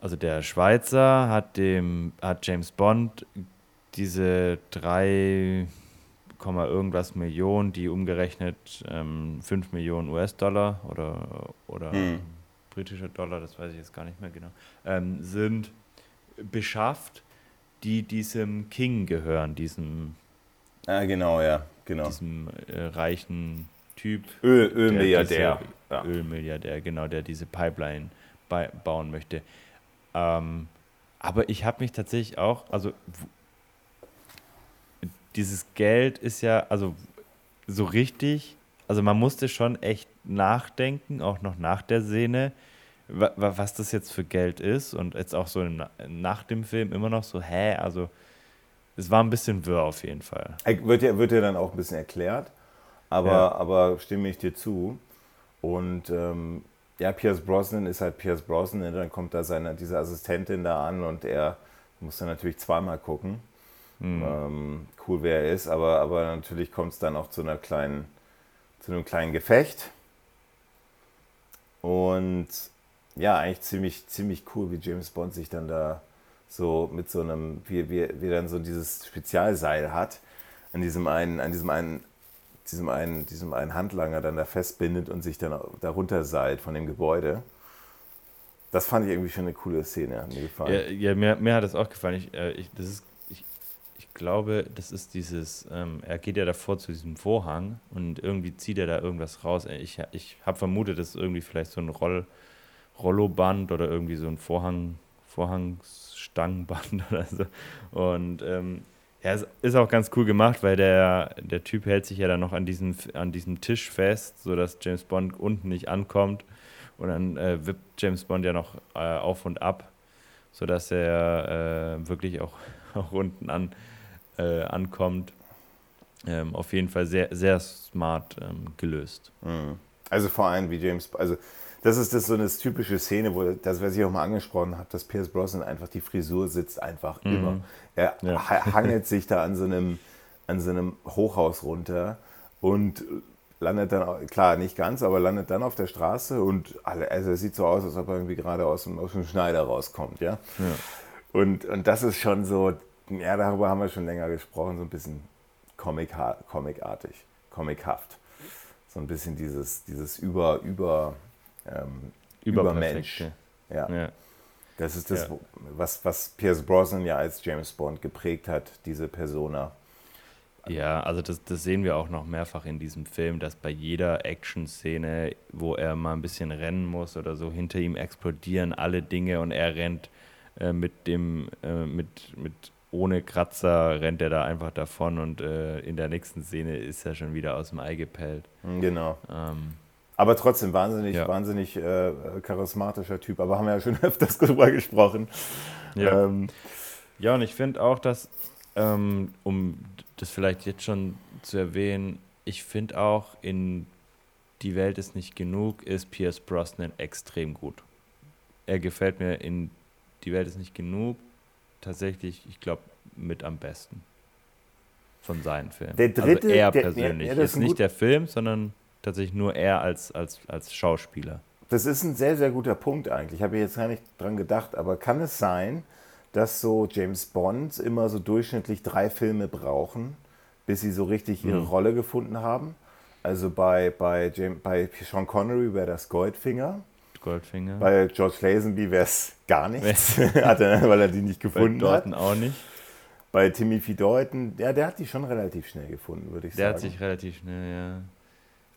also 0.00 0.16
der 0.16 0.42
Schweizer 0.42 1.28
hat 1.28 1.56
dem, 1.56 2.12
hat 2.22 2.46
James 2.46 2.70
Bond 2.72 3.26
diese 3.94 4.58
drei 4.70 5.66
irgendwas 6.42 7.14
Millionen, 7.14 7.72
die 7.72 7.88
umgerechnet 7.88 8.84
ähm, 8.88 9.40
5 9.42 9.72
Millionen 9.72 10.08
US-Dollar 10.08 10.80
oder, 10.88 11.50
oder 11.66 11.92
hm. 11.92 12.20
britische 12.70 13.10
Dollar, 13.10 13.40
das 13.40 13.58
weiß 13.58 13.72
ich 13.72 13.78
jetzt 13.78 13.92
gar 13.92 14.04
nicht 14.04 14.20
mehr 14.20 14.30
genau, 14.30 14.48
ähm, 14.86 15.18
sind 15.20 15.70
beschafft, 16.50 17.22
die 17.82 18.02
diesem 18.02 18.70
King 18.70 19.04
gehören, 19.04 19.54
diesem 19.54 20.14
Ah, 20.86 21.04
genau, 21.04 21.40
ja, 21.40 21.66
genau. 21.84 22.06
Diesem 22.06 22.48
äh, 22.66 22.86
reichen 22.86 23.68
Typ. 23.96 24.24
Öl, 24.42 24.72
Ölmilliardär. 24.74 25.60
Ja. 25.90 26.04
Ölmilliardär, 26.04 26.80
genau, 26.80 27.06
der 27.06 27.22
diese 27.22 27.46
Pipeline 27.46 28.08
bauen 28.84 29.10
möchte. 29.10 29.42
Ähm, 30.14 30.68
aber 31.18 31.48
ich 31.48 31.64
habe 31.64 31.82
mich 31.82 31.92
tatsächlich 31.92 32.38
auch, 32.38 32.70
also 32.70 32.92
dieses 35.36 35.66
Geld 35.74 36.18
ist 36.18 36.40
ja, 36.40 36.66
also 36.68 36.94
so 37.66 37.84
richtig, 37.84 38.56
also 38.88 39.02
man 39.02 39.18
musste 39.18 39.48
schon 39.48 39.80
echt 39.82 40.08
nachdenken, 40.24 41.22
auch 41.22 41.42
noch 41.42 41.56
nach 41.58 41.82
der 41.82 42.02
Szene, 42.02 42.52
was 43.08 43.74
das 43.74 43.92
jetzt 43.92 44.12
für 44.12 44.24
Geld 44.24 44.60
ist 44.60 44.94
und 44.94 45.14
jetzt 45.14 45.34
auch 45.34 45.46
so 45.46 45.66
nach 46.08 46.42
dem 46.44 46.64
Film 46.64 46.92
immer 46.92 47.10
noch 47.10 47.24
so, 47.24 47.40
hä, 47.40 47.74
also 47.74 48.08
es 48.96 49.10
war 49.10 49.22
ein 49.22 49.30
bisschen 49.30 49.66
wirr 49.66 49.82
auf 49.82 50.04
jeden 50.04 50.22
Fall. 50.22 50.56
Wird 50.64 51.02
ja, 51.02 51.16
wird 51.16 51.32
ja 51.32 51.40
dann 51.40 51.56
auch 51.56 51.72
ein 51.72 51.76
bisschen 51.76 51.96
erklärt, 51.96 52.50
aber, 53.08 53.30
ja. 53.30 53.52
aber 53.52 53.98
stimme 53.98 54.28
ich 54.28 54.38
dir 54.38 54.54
zu. 54.54 54.98
Und 55.60 56.10
ähm, 56.10 56.64
ja, 57.00 57.12
Pierce 57.12 57.40
Brosnan 57.40 57.86
ist 57.86 58.02
halt 58.02 58.18
Pierce 58.18 58.42
Brosnan, 58.42 58.94
dann 58.94 59.10
kommt 59.10 59.32
da 59.32 59.42
seine, 59.42 59.74
diese 59.74 59.98
Assistentin 59.98 60.62
da 60.62 60.86
an 60.86 61.02
und 61.02 61.24
er 61.24 61.56
muss 62.00 62.18
dann 62.18 62.28
natürlich 62.28 62.58
zweimal 62.58 62.98
gucken. 62.98 63.40
Mhm. 64.00 64.22
Ähm, 64.22 64.88
cool, 65.08 65.22
wer 65.22 65.40
er 65.40 65.52
ist, 65.54 65.66
aber, 65.66 66.00
aber 66.00 66.36
natürlich 66.36 66.70
kommt 66.70 66.92
es 66.92 66.98
dann 66.98 67.16
auch 67.16 67.30
zu 67.30 67.40
einer 67.40 67.56
kleinen, 67.56 68.04
zu 68.80 68.92
einem 68.92 69.06
kleinen 69.06 69.32
Gefecht. 69.32 69.90
Und 71.80 72.48
ja, 73.16 73.38
eigentlich 73.38 73.62
ziemlich, 73.62 74.06
ziemlich 74.06 74.44
cool, 74.54 74.70
wie 74.70 74.76
James 74.76 75.08
Bond 75.08 75.32
sich 75.32 75.48
dann 75.48 75.68
da 75.68 76.02
so 76.50 76.90
mit 76.92 77.10
so 77.10 77.22
einem, 77.22 77.62
wie, 77.66 77.88
wie, 77.88 78.08
wie 78.20 78.28
dann 78.28 78.48
so 78.48 78.58
dieses 78.58 79.06
Spezialseil 79.06 79.94
hat, 79.94 80.20
an 80.74 80.82
diesem 80.82 81.06
einen, 81.06 81.40
an 81.40 81.50
diesem 81.50 81.70
einen 81.70 82.04
diesem 82.70 82.88
einen, 82.88 83.26
diesem 83.26 83.52
einen 83.52 83.74
Handlanger 83.74 84.20
dann 84.20 84.36
da 84.36 84.44
festbindet 84.44 85.08
und 85.08 85.22
sich 85.22 85.38
dann 85.38 85.58
darunter 85.80 86.24
seilt 86.24 86.60
von 86.60 86.74
dem 86.74 86.86
Gebäude. 86.86 87.42
Das 88.70 88.86
fand 88.86 89.06
ich 89.06 89.12
irgendwie 89.12 89.30
schon 89.30 89.44
eine 89.44 89.52
coole 89.52 89.84
Szene, 89.84 90.22
hat 90.22 90.32
mir 90.32 90.42
gefallen. 90.42 90.72
Ja, 90.72 91.10
ja 91.10 91.14
mir, 91.14 91.36
mir, 91.36 91.54
hat 91.54 91.64
es 91.64 91.74
auch 91.74 91.88
gefallen. 91.88 92.16
Ich, 92.16 92.34
äh, 92.34 92.52
ich, 92.52 92.70
das 92.74 92.86
ist, 92.86 93.04
ich, 93.28 93.44
ich 93.98 94.14
glaube, 94.14 94.64
das 94.74 94.92
ist 94.92 95.14
dieses, 95.14 95.66
ähm, 95.72 96.00
er 96.06 96.18
geht 96.18 96.36
ja 96.36 96.44
davor 96.44 96.78
zu 96.78 96.92
diesem 96.92 97.16
Vorhang 97.16 97.80
und 97.90 98.20
irgendwie 98.20 98.56
zieht 98.56 98.78
er 98.78 98.86
da 98.86 99.00
irgendwas 99.00 99.44
raus. 99.44 99.66
Ich, 99.66 100.00
ich 100.12 100.36
habe 100.46 100.58
vermutet, 100.58 100.98
das 100.98 101.10
ist 101.10 101.16
irgendwie 101.16 101.40
vielleicht 101.40 101.72
so 101.72 101.80
ein 101.80 101.88
Roll, 101.88 102.26
Rolloband 102.98 103.72
oder 103.72 103.88
irgendwie 103.88 104.16
so 104.16 104.28
ein 104.28 104.38
Vorhang, 104.38 104.98
Vorhangstangenband 105.26 107.04
oder 107.10 107.26
so. 107.26 107.46
Und 107.90 108.42
ähm, 108.42 108.82
ja, 109.22 109.34
es 109.34 109.46
ist 109.62 109.74
auch 109.74 109.88
ganz 109.88 110.10
cool 110.16 110.24
gemacht, 110.24 110.62
weil 110.62 110.76
der, 110.76 111.34
der 111.40 111.62
Typ 111.62 111.86
hält 111.86 112.06
sich 112.06 112.18
ja 112.18 112.28
dann 112.28 112.40
noch 112.40 112.52
an 112.52 112.64
diesem, 112.64 112.96
an 113.12 113.32
diesem 113.32 113.60
Tisch 113.60 113.90
fest, 113.90 114.42
sodass 114.42 114.78
James 114.80 115.04
Bond 115.04 115.38
unten 115.38 115.68
nicht 115.68 115.88
ankommt. 115.88 116.44
Und 116.96 117.08
dann 117.08 117.36
äh, 117.36 117.66
wippt 117.66 118.00
James 118.00 118.24
Bond 118.24 118.44
ja 118.44 118.52
noch 118.52 118.76
äh, 118.94 118.98
auf 118.98 119.46
und 119.46 119.62
ab, 119.62 119.90
sodass 120.52 120.90
er 120.90 121.98
äh, 121.98 122.08
wirklich 122.08 122.40
auch, 122.40 122.54
auch 122.94 123.12
unten 123.12 123.50
an 123.50 123.72
äh, 124.38 124.62
ankommt. 124.62 125.32
Ähm, 126.26 126.54
auf 126.54 126.72
jeden 126.72 126.88
Fall 126.88 127.06
sehr, 127.06 127.28
sehr 127.30 127.58
smart 127.60 128.36
ähm, 128.40 128.66
gelöst. 128.76 129.32
Mhm. 129.42 129.78
Also 130.10 130.28
vor 130.28 130.46
allem 130.46 130.70
wie 130.70 130.76
James, 130.76 131.14
also 131.14 131.36
das 131.82 131.96
ist 131.96 132.12
das 132.12 132.26
so 132.26 132.34
eine 132.34 132.48
typische 132.48 132.98
Szene, 132.98 133.34
wo 133.34 133.52
das, 133.52 133.80
was 133.80 133.96
ich 133.96 134.04
auch 134.04 134.10
mal 134.10 134.22
angesprochen 134.22 134.76
habe, 134.76 134.86
dass 134.90 135.04
Pierce 135.04 135.28
Brosnan 135.28 135.62
einfach 135.62 135.88
die 135.88 136.00
Frisur 136.00 136.48
sitzt 136.48 136.82
einfach 136.82 137.24
mhm. 137.24 137.34
immer. 137.34 137.60
Er 137.96 138.16
ja. 138.22 138.48
hangelt 138.72 139.06
sich 139.06 139.26
da 139.26 139.42
an 139.42 139.56
so 139.56 139.64
einem 139.64 139.98
an 140.46 140.60
so 140.60 140.70
einem 140.70 140.96
Hochhaus 141.06 141.62
runter 141.62 142.18
und 142.60 143.04
landet 143.60 143.92
dann, 143.92 144.26
klar, 144.26 144.56
nicht 144.56 144.76
ganz, 144.76 145.02
aber 145.02 145.20
landet 145.20 145.50
dann 145.50 145.62
auf 145.62 145.74
der 145.74 145.86
Straße 145.86 146.42
und 146.42 146.74
also 146.84 147.30
es 147.30 147.40
sieht 147.40 147.54
so 147.54 147.66
aus, 147.66 147.84
als 147.84 147.96
ob 147.96 148.08
er 148.08 148.14
irgendwie 148.14 148.36
gerade 148.36 148.66
aus 148.66 148.84
dem, 148.84 148.98
aus 148.98 149.12
dem 149.12 149.24
Schneider 149.24 149.62
rauskommt, 149.62 150.20
ja. 150.20 150.38
ja. 150.58 150.64
Und, 151.32 151.64
und 151.66 151.86
das 151.86 152.02
ist 152.02 152.18
schon 152.18 152.44
so, 152.44 152.72
ja, 153.08 153.36
darüber 153.36 153.68
haben 153.68 153.80
wir 153.80 153.88
schon 153.88 154.06
länger 154.06 154.28
gesprochen, 154.28 154.78
so 154.78 154.82
ein 154.82 154.88
bisschen 154.88 155.22
comic 155.76 156.10
comicartig, 156.48 157.14
comichaft. 157.50 158.18
So 158.88 158.98
ein 158.98 159.06
bisschen 159.06 159.36
dieses, 159.36 159.84
dieses 159.84 160.18
über, 160.18 160.60
über, 160.62 161.14
ähm, 161.74 162.12
Übermensch. 162.44 163.24
Ja. 163.68 163.88
ja. 163.88 164.12
Das 164.78 164.96
ist 164.96 165.10
das, 165.10 165.28
ja. 165.28 165.38
was, 165.76 166.04
was 166.04 166.30
Pierce 166.36 166.62
Brosnan 166.62 167.04
ja 167.04 167.16
als 167.16 167.44
James 167.44 167.70
Bond 167.72 168.00
geprägt 168.00 168.48
hat, 168.48 168.72
diese 168.86 169.08
Persona. 169.08 169.72
Ja, 170.68 171.00
also 171.00 171.22
das, 171.22 171.42
das 171.44 171.62
sehen 171.62 171.84
wir 171.84 171.96
auch 171.96 172.08
noch 172.08 172.26
mehrfach 172.26 172.66
in 172.66 172.78
diesem 172.78 173.06
Film, 173.06 173.38
dass 173.38 173.56
bei 173.56 173.70
jeder 173.70 174.24
Action-Szene, 174.24 175.34
wo 175.52 175.74
er 175.74 175.96
mal 175.96 176.12
ein 176.12 176.22
bisschen 176.22 176.50
rennen 176.50 176.86
muss 176.86 177.16
oder 177.16 177.36
so, 177.36 177.50
hinter 177.50 177.78
ihm 177.78 177.96
explodieren 177.96 178.72
alle 178.72 179.02
Dinge 179.02 179.40
und 179.40 179.52
er 179.52 179.74
rennt 179.74 180.10
äh, 180.58 180.72
mit 180.72 181.06
dem, 181.06 181.48
äh, 181.62 181.86
mit, 181.86 182.36
mit 182.36 182.52
ohne 182.90 183.22
Kratzer 183.22 184.00
rennt 184.00 184.20
er 184.20 184.30
da 184.30 184.44
einfach 184.44 184.70
davon 184.70 185.18
und 185.18 185.40
äh, 185.40 185.80
in 185.80 185.96
der 185.96 186.08
nächsten 186.08 186.42
Szene 186.42 186.76
ist 186.76 187.06
er 187.06 187.14
schon 187.14 187.34
wieder 187.34 187.56
aus 187.56 187.70
dem 187.70 187.80
Ei 187.80 187.94
gepellt. 187.94 188.44
Genau. 188.62 189.16
Ähm, 189.30 189.74
aber 190.20 190.36
trotzdem 190.36 190.74
wahnsinnig, 190.74 191.16
ja. 191.16 191.26
wahnsinnig 191.26 191.76
äh, 191.76 192.12
charismatischer 192.42 193.18
Typ. 193.20 193.40
Aber 193.40 193.56
haben 193.56 193.64
wir 193.64 193.72
ja 193.72 193.80
schon 193.80 193.96
öfters 194.02 194.36
drüber 194.36 194.70
gesprochen. 194.70 195.28
Ja, 195.94 196.24
ähm, 196.24 196.48
ja 197.18 197.34
und 197.34 197.40
ich 197.40 197.54
finde 197.54 197.82
auch, 197.82 197.98
dass, 197.98 198.28
ähm, 198.76 199.32
um 199.44 199.78
das 200.18 200.28
vielleicht 200.28 200.66
jetzt 200.66 200.82
schon 200.82 201.16
zu 201.40 201.56
erwähnen, 201.56 202.18
ich 202.44 202.64
finde 202.64 202.98
auch 203.00 203.34
in 203.40 203.86
Die 204.60 204.76
Welt 204.76 204.98
ist 204.98 205.16
nicht 205.16 205.36
genug, 205.36 205.84
ist 205.84 206.10
Pierce 206.10 206.38
Brosnan 206.38 206.92
extrem 206.98 207.54
gut. 207.54 207.82
Er 208.66 208.78
gefällt 208.78 209.20
mir 209.20 209.36
in 209.36 209.70
Die 210.24 210.32
Welt 210.32 210.46
ist 210.46 210.58
nicht 210.58 210.74
genug 210.74 211.16
tatsächlich, 211.80 212.42
ich 212.46 212.60
glaube, 212.60 212.82
mit 213.16 213.42
am 213.42 213.56
besten 213.56 214.02
von 215.22 215.42
seinen 215.42 215.72
Filmen. 215.72 215.96
Der 215.96 216.08
also 216.08 216.20
dritte, 216.20 216.48
also 216.48 216.58
er 216.58 216.70
persönlich. 216.72 217.28
Der, 217.28 217.36
ja, 217.38 217.42
ist 217.42 217.56
nicht 217.56 217.78
der 217.78 217.88
Film, 217.88 218.26
sondern 218.26 218.74
tatsächlich 219.02 219.34
nur 219.34 219.54
er 219.56 219.80
als, 219.80 220.12
als, 220.12 220.40
als 220.48 220.72
Schauspieler. 220.74 221.40
Das 221.68 221.86
ist 221.86 222.02
ein 222.02 222.16
sehr, 222.16 222.36
sehr 222.36 222.50
guter 222.50 222.74
Punkt 222.74 223.08
eigentlich. 223.08 223.40
Ich 223.40 223.42
habe 223.42 223.58
jetzt 223.58 223.76
gar 223.76 223.88
nicht 223.88 224.02
dran 224.18 224.36
gedacht, 224.36 224.74
aber 224.74 224.96
kann 224.96 225.20
es 225.20 225.38
sein, 225.38 225.84
dass 226.32 226.60
so 226.60 226.88
James 226.90 227.26
Bond 227.26 227.78
immer 227.78 228.08
so 228.08 228.18
durchschnittlich 228.18 228.82
drei 228.82 229.10
Filme 229.10 229.48
brauchen, 229.48 230.16
bis 230.66 230.80
sie 230.80 230.92
so 230.92 231.04
richtig 231.04 231.44
ihre 231.44 231.60
mhm. 231.60 231.66
Rolle 231.66 231.94
gefunden 231.94 232.38
haben. 232.38 232.74
Also 233.22 233.50
bei, 233.50 233.90
bei, 233.90 234.32
James, 234.34 234.60
bei 234.62 234.88
Sean 235.08 235.26
Connery 235.26 235.74
wäre 235.74 235.86
das 235.86 236.08
Goldfinger. 236.08 236.80
Goldfinger. 237.20 237.76
Bei 237.76 238.06
George 238.06 238.36
Lazenby 238.40 238.90
wäre 238.90 239.04
es 239.04 239.32
gar 239.46 239.68
nichts, 239.70 240.16
hat 240.34 240.60
er, 240.60 240.88
weil 240.88 241.02
er 241.02 241.08
die 241.08 241.22
nicht 241.22 241.40
gefunden 241.40 241.78
bei 241.78 241.86
Dalton 241.86 242.14
hat. 242.14 242.20
auch 242.20 242.34
nicht. 242.34 242.54
Bei 243.32 243.48
Timothy 243.50 243.94
Dalton, 243.94 244.54
ja, 244.58 244.72
der 244.72 244.88
hat 244.88 244.98
die 244.98 245.06
schon 245.06 245.24
relativ 245.24 245.68
schnell 245.68 245.86
gefunden, 245.86 246.32
würde 246.32 246.48
ich 246.48 246.54
der 246.56 246.72
sagen. 246.72 246.80
Der 246.80 246.88
hat 246.88 246.92
sich 246.92 247.00
relativ 247.00 247.36
schnell, 247.36 247.72
ja. 247.72 248.02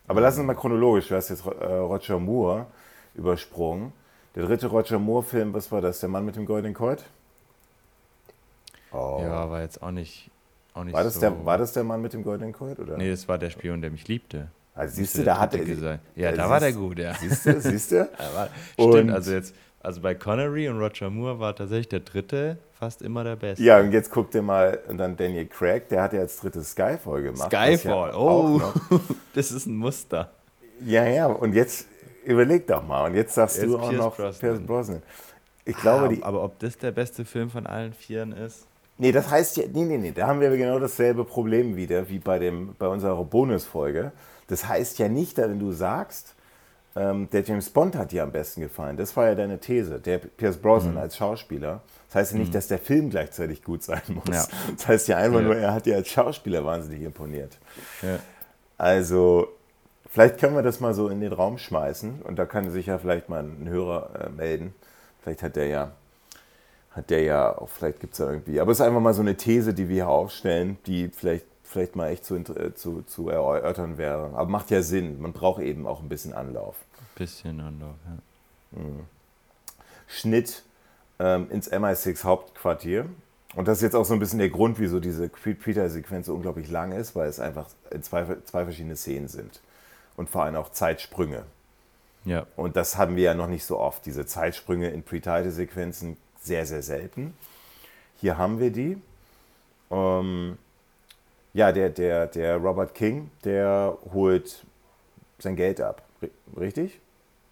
Aber 0.06 0.20
lass 0.20 0.36
uns 0.36 0.46
mal 0.46 0.54
chronologisch, 0.54 1.08
du 1.08 1.16
hast 1.16 1.30
jetzt 1.30 1.46
äh, 1.46 1.64
Roger 1.64 2.18
Moore 2.18 2.66
übersprungen. 3.14 3.92
Der 4.34 4.44
dritte 4.44 4.66
Roger 4.66 4.98
Moore-Film, 4.98 5.54
was 5.54 5.70
war 5.70 5.80
das? 5.80 6.00
Der 6.00 6.08
Mann 6.08 6.24
mit 6.24 6.36
dem 6.36 6.44
goldenen 6.44 6.74
Colt? 6.74 7.04
Oh. 8.92 9.18
Ja, 9.20 9.50
war 9.50 9.62
jetzt 9.62 9.82
auch 9.82 9.90
nicht, 9.90 10.30
auch 10.74 10.84
nicht 10.84 10.94
war 10.94 11.04
das 11.04 11.14
so. 11.14 11.20
Der, 11.20 11.44
war 11.44 11.58
das 11.58 11.72
der 11.72 11.84
Mann 11.84 12.02
mit 12.02 12.12
dem 12.12 12.22
goldenen 12.22 12.52
Colt? 12.52 12.78
Oder? 12.78 12.96
Nee, 12.96 13.10
das 13.10 13.28
war 13.28 13.38
der 13.38 13.50
Spion, 13.50 13.80
der 13.80 13.90
mich 13.90 14.06
liebte. 14.08 14.48
Also 14.74 14.96
siehst 14.96 15.18
du, 15.18 15.22
da 15.22 15.38
hat 15.38 15.54
er 15.54 15.64
gesagt. 15.64 16.00
Ja, 16.16 16.32
da 16.32 16.50
war 16.50 16.58
der 16.58 16.72
gut, 16.72 16.98
ja. 16.98 17.14
Siehst 17.14 17.46
du, 17.46 17.60
siehst 17.60 17.92
du? 17.92 18.08
Stimmt, 18.74 19.12
also 19.12 19.32
jetzt, 19.32 19.54
also 19.84 20.00
bei 20.00 20.14
Connery 20.14 20.68
und 20.68 20.78
Roger 20.78 21.10
Moore 21.10 21.38
war 21.38 21.54
tatsächlich 21.54 21.88
der 21.88 22.00
dritte 22.00 22.58
fast 22.72 23.02
immer 23.02 23.22
der 23.24 23.36
beste. 23.36 23.62
Ja, 23.62 23.80
und 23.80 23.92
jetzt 23.92 24.10
guck 24.10 24.30
dir 24.30 24.42
mal, 24.42 24.80
und 24.88 24.98
dann 24.98 25.16
Daniel 25.16 25.46
Craig, 25.46 25.88
der 25.88 26.02
hat 26.02 26.12
ja 26.12 26.20
als 26.20 26.38
drittes 26.38 26.72
Skyfall 26.72 27.22
gemacht. 27.22 27.50
Skyfall, 27.52 28.10
ja 28.10 28.16
oh, 28.16 28.60
das 29.34 29.52
ist 29.52 29.66
ein 29.66 29.76
Muster. 29.76 30.30
Ja, 30.84 31.04
ja, 31.06 31.26
und 31.26 31.54
jetzt 31.54 31.86
überleg 32.24 32.66
doch 32.66 32.86
mal, 32.86 33.06
und 33.06 33.14
jetzt 33.14 33.34
sagst 33.34 33.58
jetzt 33.58 33.66
du 33.66 33.78
auch 33.78 33.88
Pierce 33.88 34.02
noch 34.02 34.16
Brosnan. 34.16 34.40
Pierce 34.40 34.60
Brosnan. 34.60 35.02
Ich 35.64 35.76
glaube, 35.76 36.04
ah, 36.06 36.08
die, 36.08 36.22
aber 36.22 36.42
ob 36.42 36.58
das 36.58 36.76
der 36.76 36.92
beste 36.92 37.24
Film 37.24 37.48
von 37.48 37.66
allen 37.66 37.92
Vieren 37.94 38.32
ist? 38.32 38.66
Nee, 38.98 39.12
das 39.12 39.30
heißt 39.30 39.56
ja, 39.56 39.64
nee, 39.72 39.84
nee, 39.84 39.98
nee, 39.98 40.12
da 40.12 40.26
haben 40.26 40.40
wir 40.40 40.50
genau 40.56 40.78
dasselbe 40.78 41.24
Problem 41.24 41.76
wieder 41.76 42.08
wie 42.08 42.18
bei, 42.18 42.38
dem, 42.38 42.74
bei 42.78 42.86
unserer 42.86 43.24
Bonusfolge. 43.24 44.12
Das 44.46 44.68
heißt 44.68 44.98
ja 44.98 45.08
nicht, 45.08 45.38
wenn 45.38 45.58
du 45.58 45.72
sagst, 45.72 46.34
ähm, 46.96 47.28
der 47.30 47.42
James 47.42 47.70
Bond 47.70 47.96
hat 47.96 48.12
dir 48.12 48.22
am 48.22 48.32
besten 48.32 48.60
gefallen. 48.60 48.96
Das 48.96 49.16
war 49.16 49.26
ja 49.26 49.34
deine 49.34 49.58
These, 49.58 49.98
der 49.98 50.18
Pierce 50.18 50.56
Brosnan 50.56 50.94
mhm. 50.94 51.00
als 51.00 51.16
Schauspieler. 51.16 51.82
Das 52.08 52.14
heißt 52.16 52.32
ja 52.32 52.38
nicht, 52.38 52.48
mhm. 52.48 52.52
dass 52.54 52.68
der 52.68 52.78
Film 52.78 53.10
gleichzeitig 53.10 53.62
gut 53.64 53.82
sein 53.82 54.02
muss. 54.08 54.28
Ja. 54.28 54.46
Das 54.76 54.88
heißt 54.88 55.08
ja 55.08 55.16
einfach 55.16 55.40
ja. 55.40 55.46
nur, 55.46 55.56
er 55.56 55.74
hat 55.74 55.86
dir 55.86 55.96
als 55.96 56.08
Schauspieler 56.08 56.64
wahnsinnig 56.64 57.02
imponiert. 57.02 57.58
Ja. 58.02 58.18
Also, 58.78 59.48
vielleicht 60.08 60.38
können 60.38 60.54
wir 60.54 60.62
das 60.62 60.80
mal 60.80 60.94
so 60.94 61.08
in 61.08 61.20
den 61.20 61.32
Raum 61.32 61.58
schmeißen 61.58 62.22
und 62.22 62.38
da 62.38 62.44
kann 62.46 62.70
sich 62.70 62.86
ja 62.86 62.98
vielleicht 62.98 63.28
mal 63.28 63.42
ein 63.42 63.68
Hörer 63.68 64.26
äh, 64.26 64.30
melden. 64.30 64.74
Vielleicht 65.22 65.42
hat 65.42 65.56
der 65.56 65.66
ja 65.66 65.92
hat 66.94 67.10
der 67.10 67.22
ja, 67.22 67.58
auch, 67.58 67.68
vielleicht 67.68 68.00
gibt 68.00 68.12
es 68.12 68.18
da 68.18 68.30
irgendwie, 68.30 68.60
aber 68.60 68.70
es 68.70 68.78
ist 68.78 68.86
einfach 68.86 69.00
mal 69.00 69.14
so 69.14 69.22
eine 69.22 69.36
These, 69.36 69.74
die 69.74 69.88
wir 69.88 69.94
hier 69.94 70.08
aufstellen, 70.08 70.78
die 70.86 71.08
vielleicht, 71.08 71.46
vielleicht 71.74 71.96
mal 71.96 72.08
echt 72.08 72.24
zu, 72.24 72.36
äh, 72.36 72.74
zu, 72.74 73.02
zu 73.02 73.28
erörtern 73.28 73.98
wäre. 73.98 74.30
Aber 74.34 74.48
macht 74.48 74.70
ja 74.70 74.80
Sinn, 74.80 75.20
man 75.20 75.32
braucht 75.32 75.60
eben 75.60 75.86
auch 75.86 76.00
ein 76.00 76.08
bisschen 76.08 76.32
Anlauf. 76.32 76.76
Ein 76.98 77.06
bisschen 77.16 77.60
Anlauf, 77.60 77.96
ja. 78.06 78.80
Mhm. 78.80 79.00
Schnitt 80.06 80.62
ähm, 81.18 81.50
ins 81.50 81.70
MI6 81.70 82.24
Hauptquartier. 82.24 83.06
Und 83.56 83.68
das 83.68 83.78
ist 83.78 83.82
jetzt 83.82 83.96
auch 83.96 84.04
so 84.04 84.14
ein 84.14 84.20
bisschen 84.20 84.38
der 84.38 84.50
Grund, 84.50 84.78
wieso 84.78 85.00
diese 85.00 85.28
Peter-Sequenz 85.28 86.26
so 86.26 86.34
unglaublich 86.34 86.70
lang 86.70 86.92
ist, 86.92 87.14
weil 87.14 87.28
es 87.28 87.38
einfach 87.38 87.68
zwei, 88.00 88.24
zwei 88.44 88.64
verschiedene 88.64 88.96
Szenen 88.96 89.28
sind. 89.28 89.60
Und 90.16 90.28
vor 90.30 90.44
allem 90.44 90.56
auch 90.56 90.70
Zeitsprünge. 90.70 91.44
Ja. 92.24 92.46
Und 92.56 92.76
das 92.76 92.96
haben 92.96 93.16
wir 93.16 93.24
ja 93.24 93.34
noch 93.34 93.48
nicht 93.48 93.64
so 93.64 93.78
oft. 93.78 94.06
Diese 94.06 94.26
Zeitsprünge 94.26 94.90
in 94.90 95.02
Pre-Title-Sequenzen 95.02 96.16
sehr, 96.40 96.66
sehr 96.66 96.82
selten. 96.82 97.34
Hier 98.20 98.38
haben 98.38 98.58
wir 98.58 98.70
die. 98.70 98.96
Ähm, 99.90 100.58
ja, 101.54 101.72
der, 101.72 101.88
der, 101.88 102.26
der 102.26 102.56
Robert 102.56 102.94
King, 102.94 103.30
der 103.44 103.96
holt 104.12 104.64
sein 105.38 105.56
Geld 105.56 105.80
ab, 105.80 106.02
richtig? 106.58 107.00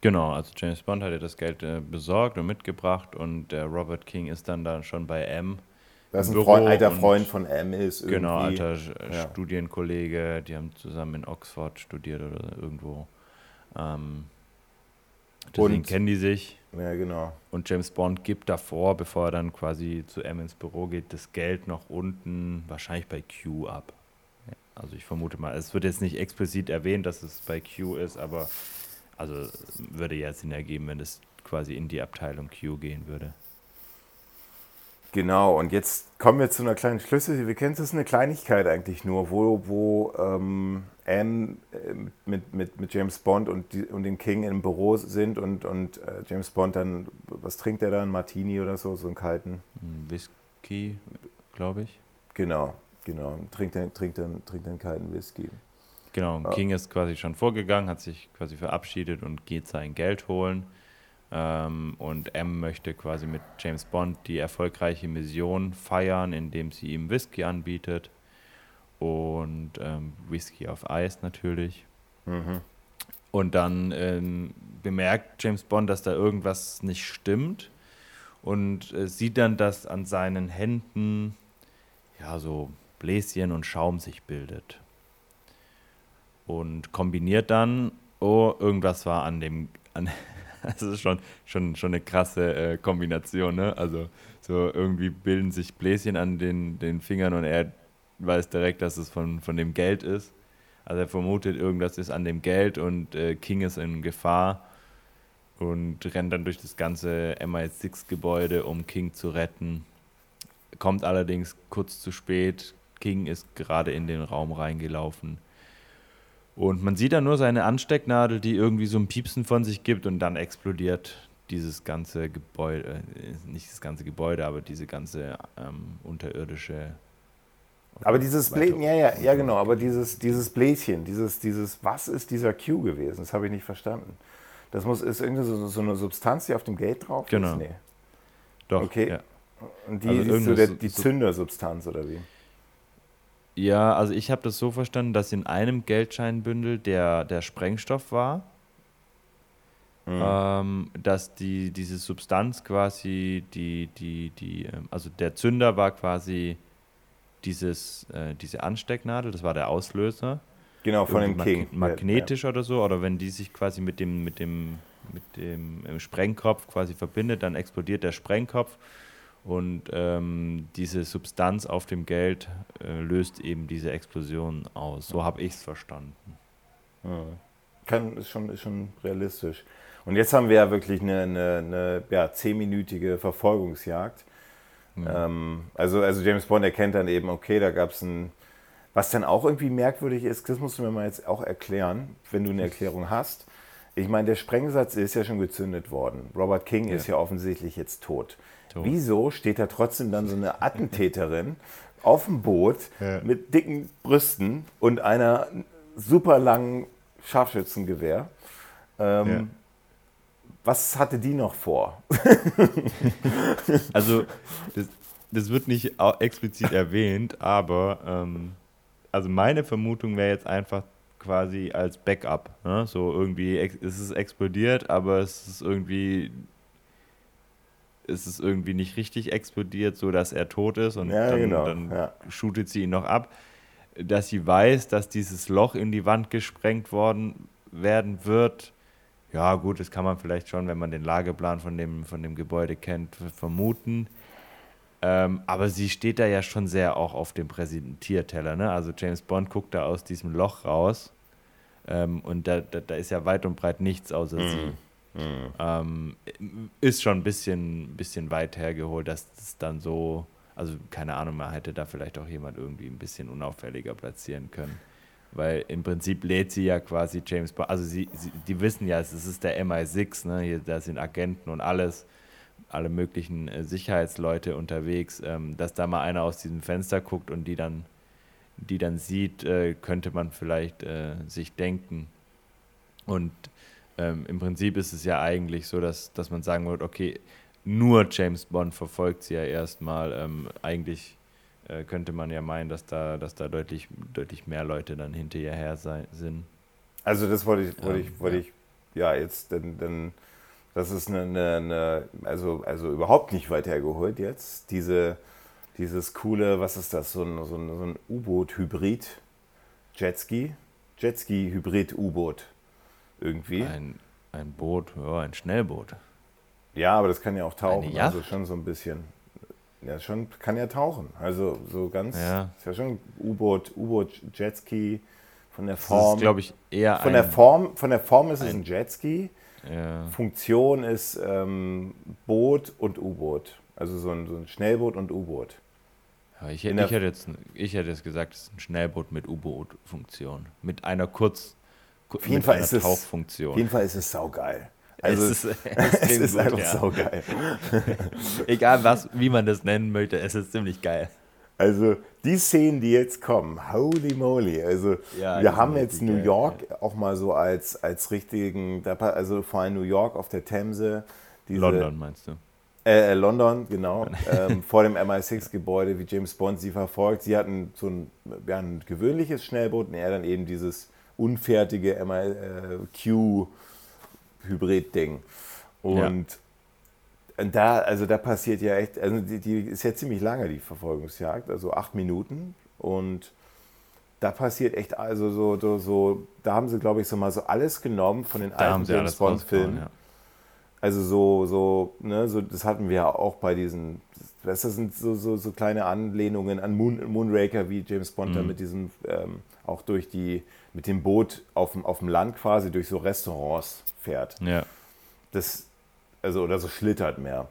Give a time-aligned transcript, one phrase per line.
[0.01, 4.05] Genau, also James Bond hat ja das Geld äh, besorgt und mitgebracht und der Robert
[4.05, 5.61] King ist dann da schon bei M.
[6.11, 9.31] Das ist ein Freund, alter Freund von M ist Genau, alter ja.
[9.31, 13.07] Studienkollege, die haben zusammen in Oxford studiert oder irgendwo.
[13.79, 14.25] Ähm,
[15.55, 16.59] deswegen und, kennen die sich.
[16.77, 17.33] Ja, genau.
[17.51, 21.33] Und James Bond gibt davor, bevor er dann quasi zu M ins Büro geht, das
[21.33, 23.93] Geld noch unten, wahrscheinlich bei Q ab.
[24.75, 28.17] Also ich vermute mal, es wird jetzt nicht explizit erwähnt, dass es bei Q ist,
[28.17, 28.49] aber
[29.19, 33.35] also würde ja Sinn ergeben, wenn es quasi in die Abteilung Q gehen würde.
[35.13, 37.47] Genau, und jetzt kommen wir zu einer kleinen Schlüssel.
[37.47, 41.93] Wir kennen es eine Kleinigkeit eigentlich nur, wo, wo ähm, Anne äh,
[42.25, 45.99] mit, mit, mit James Bond und, die, und dem King im Büro sind und, und
[45.99, 48.09] äh, James Bond dann, was trinkt er dann?
[48.09, 49.63] Martini oder so, so einen kalten?
[50.09, 50.97] Whisky,
[51.53, 52.01] glaube ich.
[52.33, 52.73] Genau,
[53.05, 53.39] genau.
[53.51, 55.51] Trinkt dann, trinkt dann, trinkt dann kalten Whisky.
[56.15, 60.29] Genau, und King ist quasi schon vorgegangen, hat sich quasi verabschiedet und geht sein Geld
[60.29, 60.65] holen.
[61.35, 67.09] Ähm, und M möchte quasi mit James Bond die erfolgreiche Mission feiern, indem sie ihm
[67.09, 68.11] Whisky anbietet.
[68.99, 71.87] Und ähm, Whisky auf Eis natürlich.
[72.27, 72.61] Mhm.
[73.31, 77.71] Und dann ähm, bemerkt James Bond, dass da irgendwas nicht stimmt
[78.43, 81.37] und äh, sieht dann, dass an seinen Händen
[82.21, 84.79] ja so Bläschen und Schaum sich bildet.
[86.47, 90.11] Und kombiniert dann, oh, irgendwas war an dem, an,
[90.79, 93.77] das ist schon, schon, schon eine krasse äh, Kombination, ne?
[93.77, 94.09] Also
[94.41, 97.73] so irgendwie bilden sich Bläschen an den, den Fingern und er
[98.19, 100.33] weiß direkt, dass es von, von dem Geld ist.
[100.85, 104.67] Also er vermutet, irgendwas ist an dem Geld und äh, King ist in Gefahr
[105.59, 109.85] und rennt dann durch das ganze MI6-Gebäude, um King zu retten.
[110.79, 112.75] Kommt allerdings kurz zu spät.
[113.01, 115.39] King ist gerade in den Raum reingelaufen.
[116.55, 120.07] Und man sieht dann nur seine Anstecknadel, die irgendwie so ein Piepsen von sich gibt
[120.07, 125.99] und dann explodiert dieses ganze Gebäude, äh, nicht das ganze Gebäude, aber diese ganze ähm,
[126.03, 126.95] unterirdische
[128.05, 132.31] aber dieses Bläschen, ja, ja, ja, genau, aber dieses, dieses Bläschen, dieses, dieses, was ist
[132.31, 133.19] dieser Q gewesen?
[133.19, 134.17] Das habe ich nicht verstanden.
[134.71, 137.53] Das muss, ist irgendwie so, so eine Substanz, die auf dem Gate drauf genau.
[137.53, 137.59] ist?
[137.59, 137.71] Nee.
[138.69, 138.83] Doch.
[138.83, 139.11] Okay.
[139.11, 139.21] Ja.
[139.87, 142.19] Und die also ist so der, die Zündersubstanz oder wie?
[143.55, 148.45] Ja, also ich habe das so verstanden, dass in einem Geldscheinbündel der, der Sprengstoff war.
[150.07, 150.21] Mhm.
[150.21, 156.57] Ähm, dass die, diese Substanz quasi, die, die, die, ähm, also der Zünder war quasi
[157.45, 160.41] dieses, äh, diese Anstecknadel, das war der Auslöser.
[160.83, 161.69] Genau, von dem King.
[161.71, 162.49] Magnetisch ja.
[162.49, 164.79] oder so, oder wenn die sich quasi mit dem, mit dem,
[165.13, 168.77] mit dem äh, Sprengkopf quasi verbindet, dann explodiert der Sprengkopf
[169.45, 172.49] und ähm, diese Substanz auf dem Geld
[172.83, 175.09] äh, löst eben diese Explosion aus.
[175.09, 176.15] So habe ich es verstanden.
[177.05, 177.25] Ja.
[177.87, 179.65] Kann, ist, schon, ist schon realistisch.
[180.05, 184.25] Und jetzt haben wir ja wirklich eine, eine, eine ja, zehnminütige Verfolgungsjagd
[184.95, 185.09] Mhm.
[185.09, 188.33] Ähm, also, also James Bond erkennt dann eben, okay, da gab es ein.
[188.95, 192.45] Was dann auch irgendwie merkwürdig ist, das musst du mir mal jetzt auch erklären, wenn
[192.45, 193.47] du eine Erklärung hast.
[193.95, 196.29] Ich meine, der Sprengsatz ist ja schon gezündet worden.
[196.37, 196.97] Robert King ja.
[196.97, 198.37] ist ja offensichtlich jetzt tot.
[198.75, 201.57] Wieso steht da trotzdem dann so eine Attentäterin
[202.03, 203.21] auf dem Boot ja.
[203.23, 205.49] mit dicken Brüsten und einer
[205.97, 206.87] super langen
[207.25, 208.29] Scharfschützengewehr?
[208.99, 209.45] Ähm, ja.
[210.65, 212.03] Was hatte die noch vor?
[213.93, 214.25] also,
[214.75, 214.87] das,
[215.33, 218.53] das, wird nicht explizit erwähnt, aber ähm,
[219.11, 220.85] also meine Vermutung wäre jetzt einfach
[221.19, 222.51] quasi als Backup.
[222.65, 222.87] Ne?
[222.87, 226.31] So irgendwie, es ist explodiert, aber es ist irgendwie
[228.07, 231.67] es ist irgendwie nicht richtig explodiert, so dass er tot ist und ja, dann, genau.
[231.67, 232.13] dann ja.
[232.29, 233.33] shootet sie ihn noch ab.
[233.95, 238.73] Dass sie weiß, dass dieses Loch in die Wand gesprengt worden werden wird,
[239.33, 242.35] ja, gut, das kann man vielleicht schon, wenn man den Lageplan von dem, von dem
[242.35, 244.07] Gebäude kennt, vermuten.
[245.01, 248.57] Ähm, aber sie steht da ja schon sehr auch auf dem Präsentierteller.
[248.57, 248.71] Ne?
[248.71, 251.13] Also James Bond guckt da aus diesem Loch raus
[251.89, 254.49] ähm, und da, da, da, ist ja weit und breit nichts außer mm.
[254.49, 254.73] sie.
[255.15, 255.53] Mm.
[255.59, 256.17] Ähm,
[256.81, 261.53] ist schon ein bisschen, bisschen weit hergeholt, dass das dann so, also keine Ahnung, man
[261.53, 264.79] hätte da vielleicht auch jemand irgendwie ein bisschen unauffälliger platzieren können.
[265.33, 267.71] Weil im Prinzip lädt sie ja quasi James Bond.
[267.71, 270.41] Also sie, sie die wissen ja, es ist der MI6, ne?
[270.43, 272.07] Hier, da sind Agenten und alles,
[272.69, 275.23] alle möglichen äh, Sicherheitsleute unterwegs.
[275.25, 277.87] Ähm, dass da mal einer aus diesem Fenster guckt und die dann,
[278.59, 282.09] die dann sieht, äh, könnte man vielleicht äh, sich denken.
[283.07, 283.33] Und
[283.99, 287.21] ähm, im Prinzip ist es ja eigentlich so, dass, dass man sagen würde, okay,
[287.65, 290.13] nur James Bond verfolgt sie ja erstmal.
[290.13, 291.17] Ähm, eigentlich
[291.69, 295.39] äh, könnte man ja meinen, dass da, dass da deutlich, deutlich mehr Leute dann hinter
[295.39, 296.45] ihr her sein, sind.
[297.05, 298.43] Also das wollte ich, wollte ich, wollte ja.
[298.43, 298.53] ich,
[298.95, 300.13] ja, jetzt, denn, denn
[300.75, 304.71] das ist eine, eine, eine, also, also überhaupt nicht weit hergeholt jetzt.
[304.71, 305.19] Diese,
[305.79, 309.21] dieses coole, was ist das, so ein, so ein, so ein U-Boot-Hybrid,
[309.95, 310.55] Jetski,
[310.99, 312.47] Jetski-Hybrid-U-Boot
[313.23, 313.65] irgendwie.
[313.65, 313.99] Ein,
[314.33, 315.97] ein Boot, ja, ein Schnellboot.
[316.75, 319.05] Ja, aber das kann ja auch tauchen, also schon so ein bisschen.
[319.83, 321.11] Ja, schon, kann ja tauchen.
[321.19, 322.51] Also so ganz, ja.
[322.57, 325.01] ist ja schon U-Boot, U-Boot, Jetski
[325.51, 326.21] von der Form.
[326.21, 329.31] glaube ich, eher von der Form, von der Form ist ein, es ein Jetski.
[329.69, 330.07] Ja.
[330.07, 331.95] Funktion ist ähm,
[332.27, 333.59] Boot und U-Boot.
[333.77, 335.57] Also so ein, so ein Schnellboot und U-Boot.
[336.41, 340.47] Ja, ich, ich, hätte jetzt, ich hätte jetzt gesagt, es ist ein Schnellboot mit U-Boot-Funktion.
[340.63, 341.57] Mit einer Kurz,
[342.15, 343.53] auf jeden Fall ist es, Tauchfunktion.
[343.53, 344.69] Auf jeden Fall ist es saugeil.
[345.01, 346.79] Also es ist, es ist gut, einfach ja.
[346.79, 347.23] saugeil.
[348.47, 351.09] Egal was, wie man das nennen möchte, es ist ziemlich geil.
[351.59, 354.63] Also die Szenen, die jetzt kommen, holy moly.
[354.63, 359.43] Also Ja, wir haben jetzt New geil, York auch mal so als, als richtigen, also
[359.43, 361.05] vor allem New York auf der Themse.
[361.49, 362.33] Diese, London meinst du?
[362.85, 364.07] Äh, äh, London, genau.
[364.31, 367.23] ähm, vor dem MI6-Gebäude, wie James Bond sie verfolgt.
[367.23, 368.11] Sie hatten so ein,
[368.47, 371.95] ja, ein gewöhnliches Schnellboot und er dann eben dieses unfertige
[374.45, 375.23] MIQ-Hybrid-Ding.
[375.83, 376.39] Und
[377.39, 380.59] und da, also da passiert ja echt, also die, die ist ja ziemlich lange, die
[380.59, 382.55] Verfolgungsjagd, also acht Minuten.
[382.79, 383.33] Und
[384.21, 387.43] da passiert echt, also so, so, so da haben sie, glaube ich, so mal so
[387.45, 389.79] alles genommen von den Da alten James Bond-Filmen.
[389.79, 389.91] ja.
[390.81, 394.03] Also so, so, ne, so, das hatten wir ja auch bei diesen,
[394.45, 398.47] das sind so, so, so kleine Anlehnungen an Moon, Moonraker, wie James Bond da Mhm.
[398.49, 400.43] mit diesem, ähm, auch durch die,
[400.75, 404.37] mit dem Boot auf dem, auf dem Land quasi durch so Restaurants fährt.
[404.41, 404.65] Ja.
[405.33, 405.67] Das,
[406.23, 407.49] also, oder so schlittert mehr.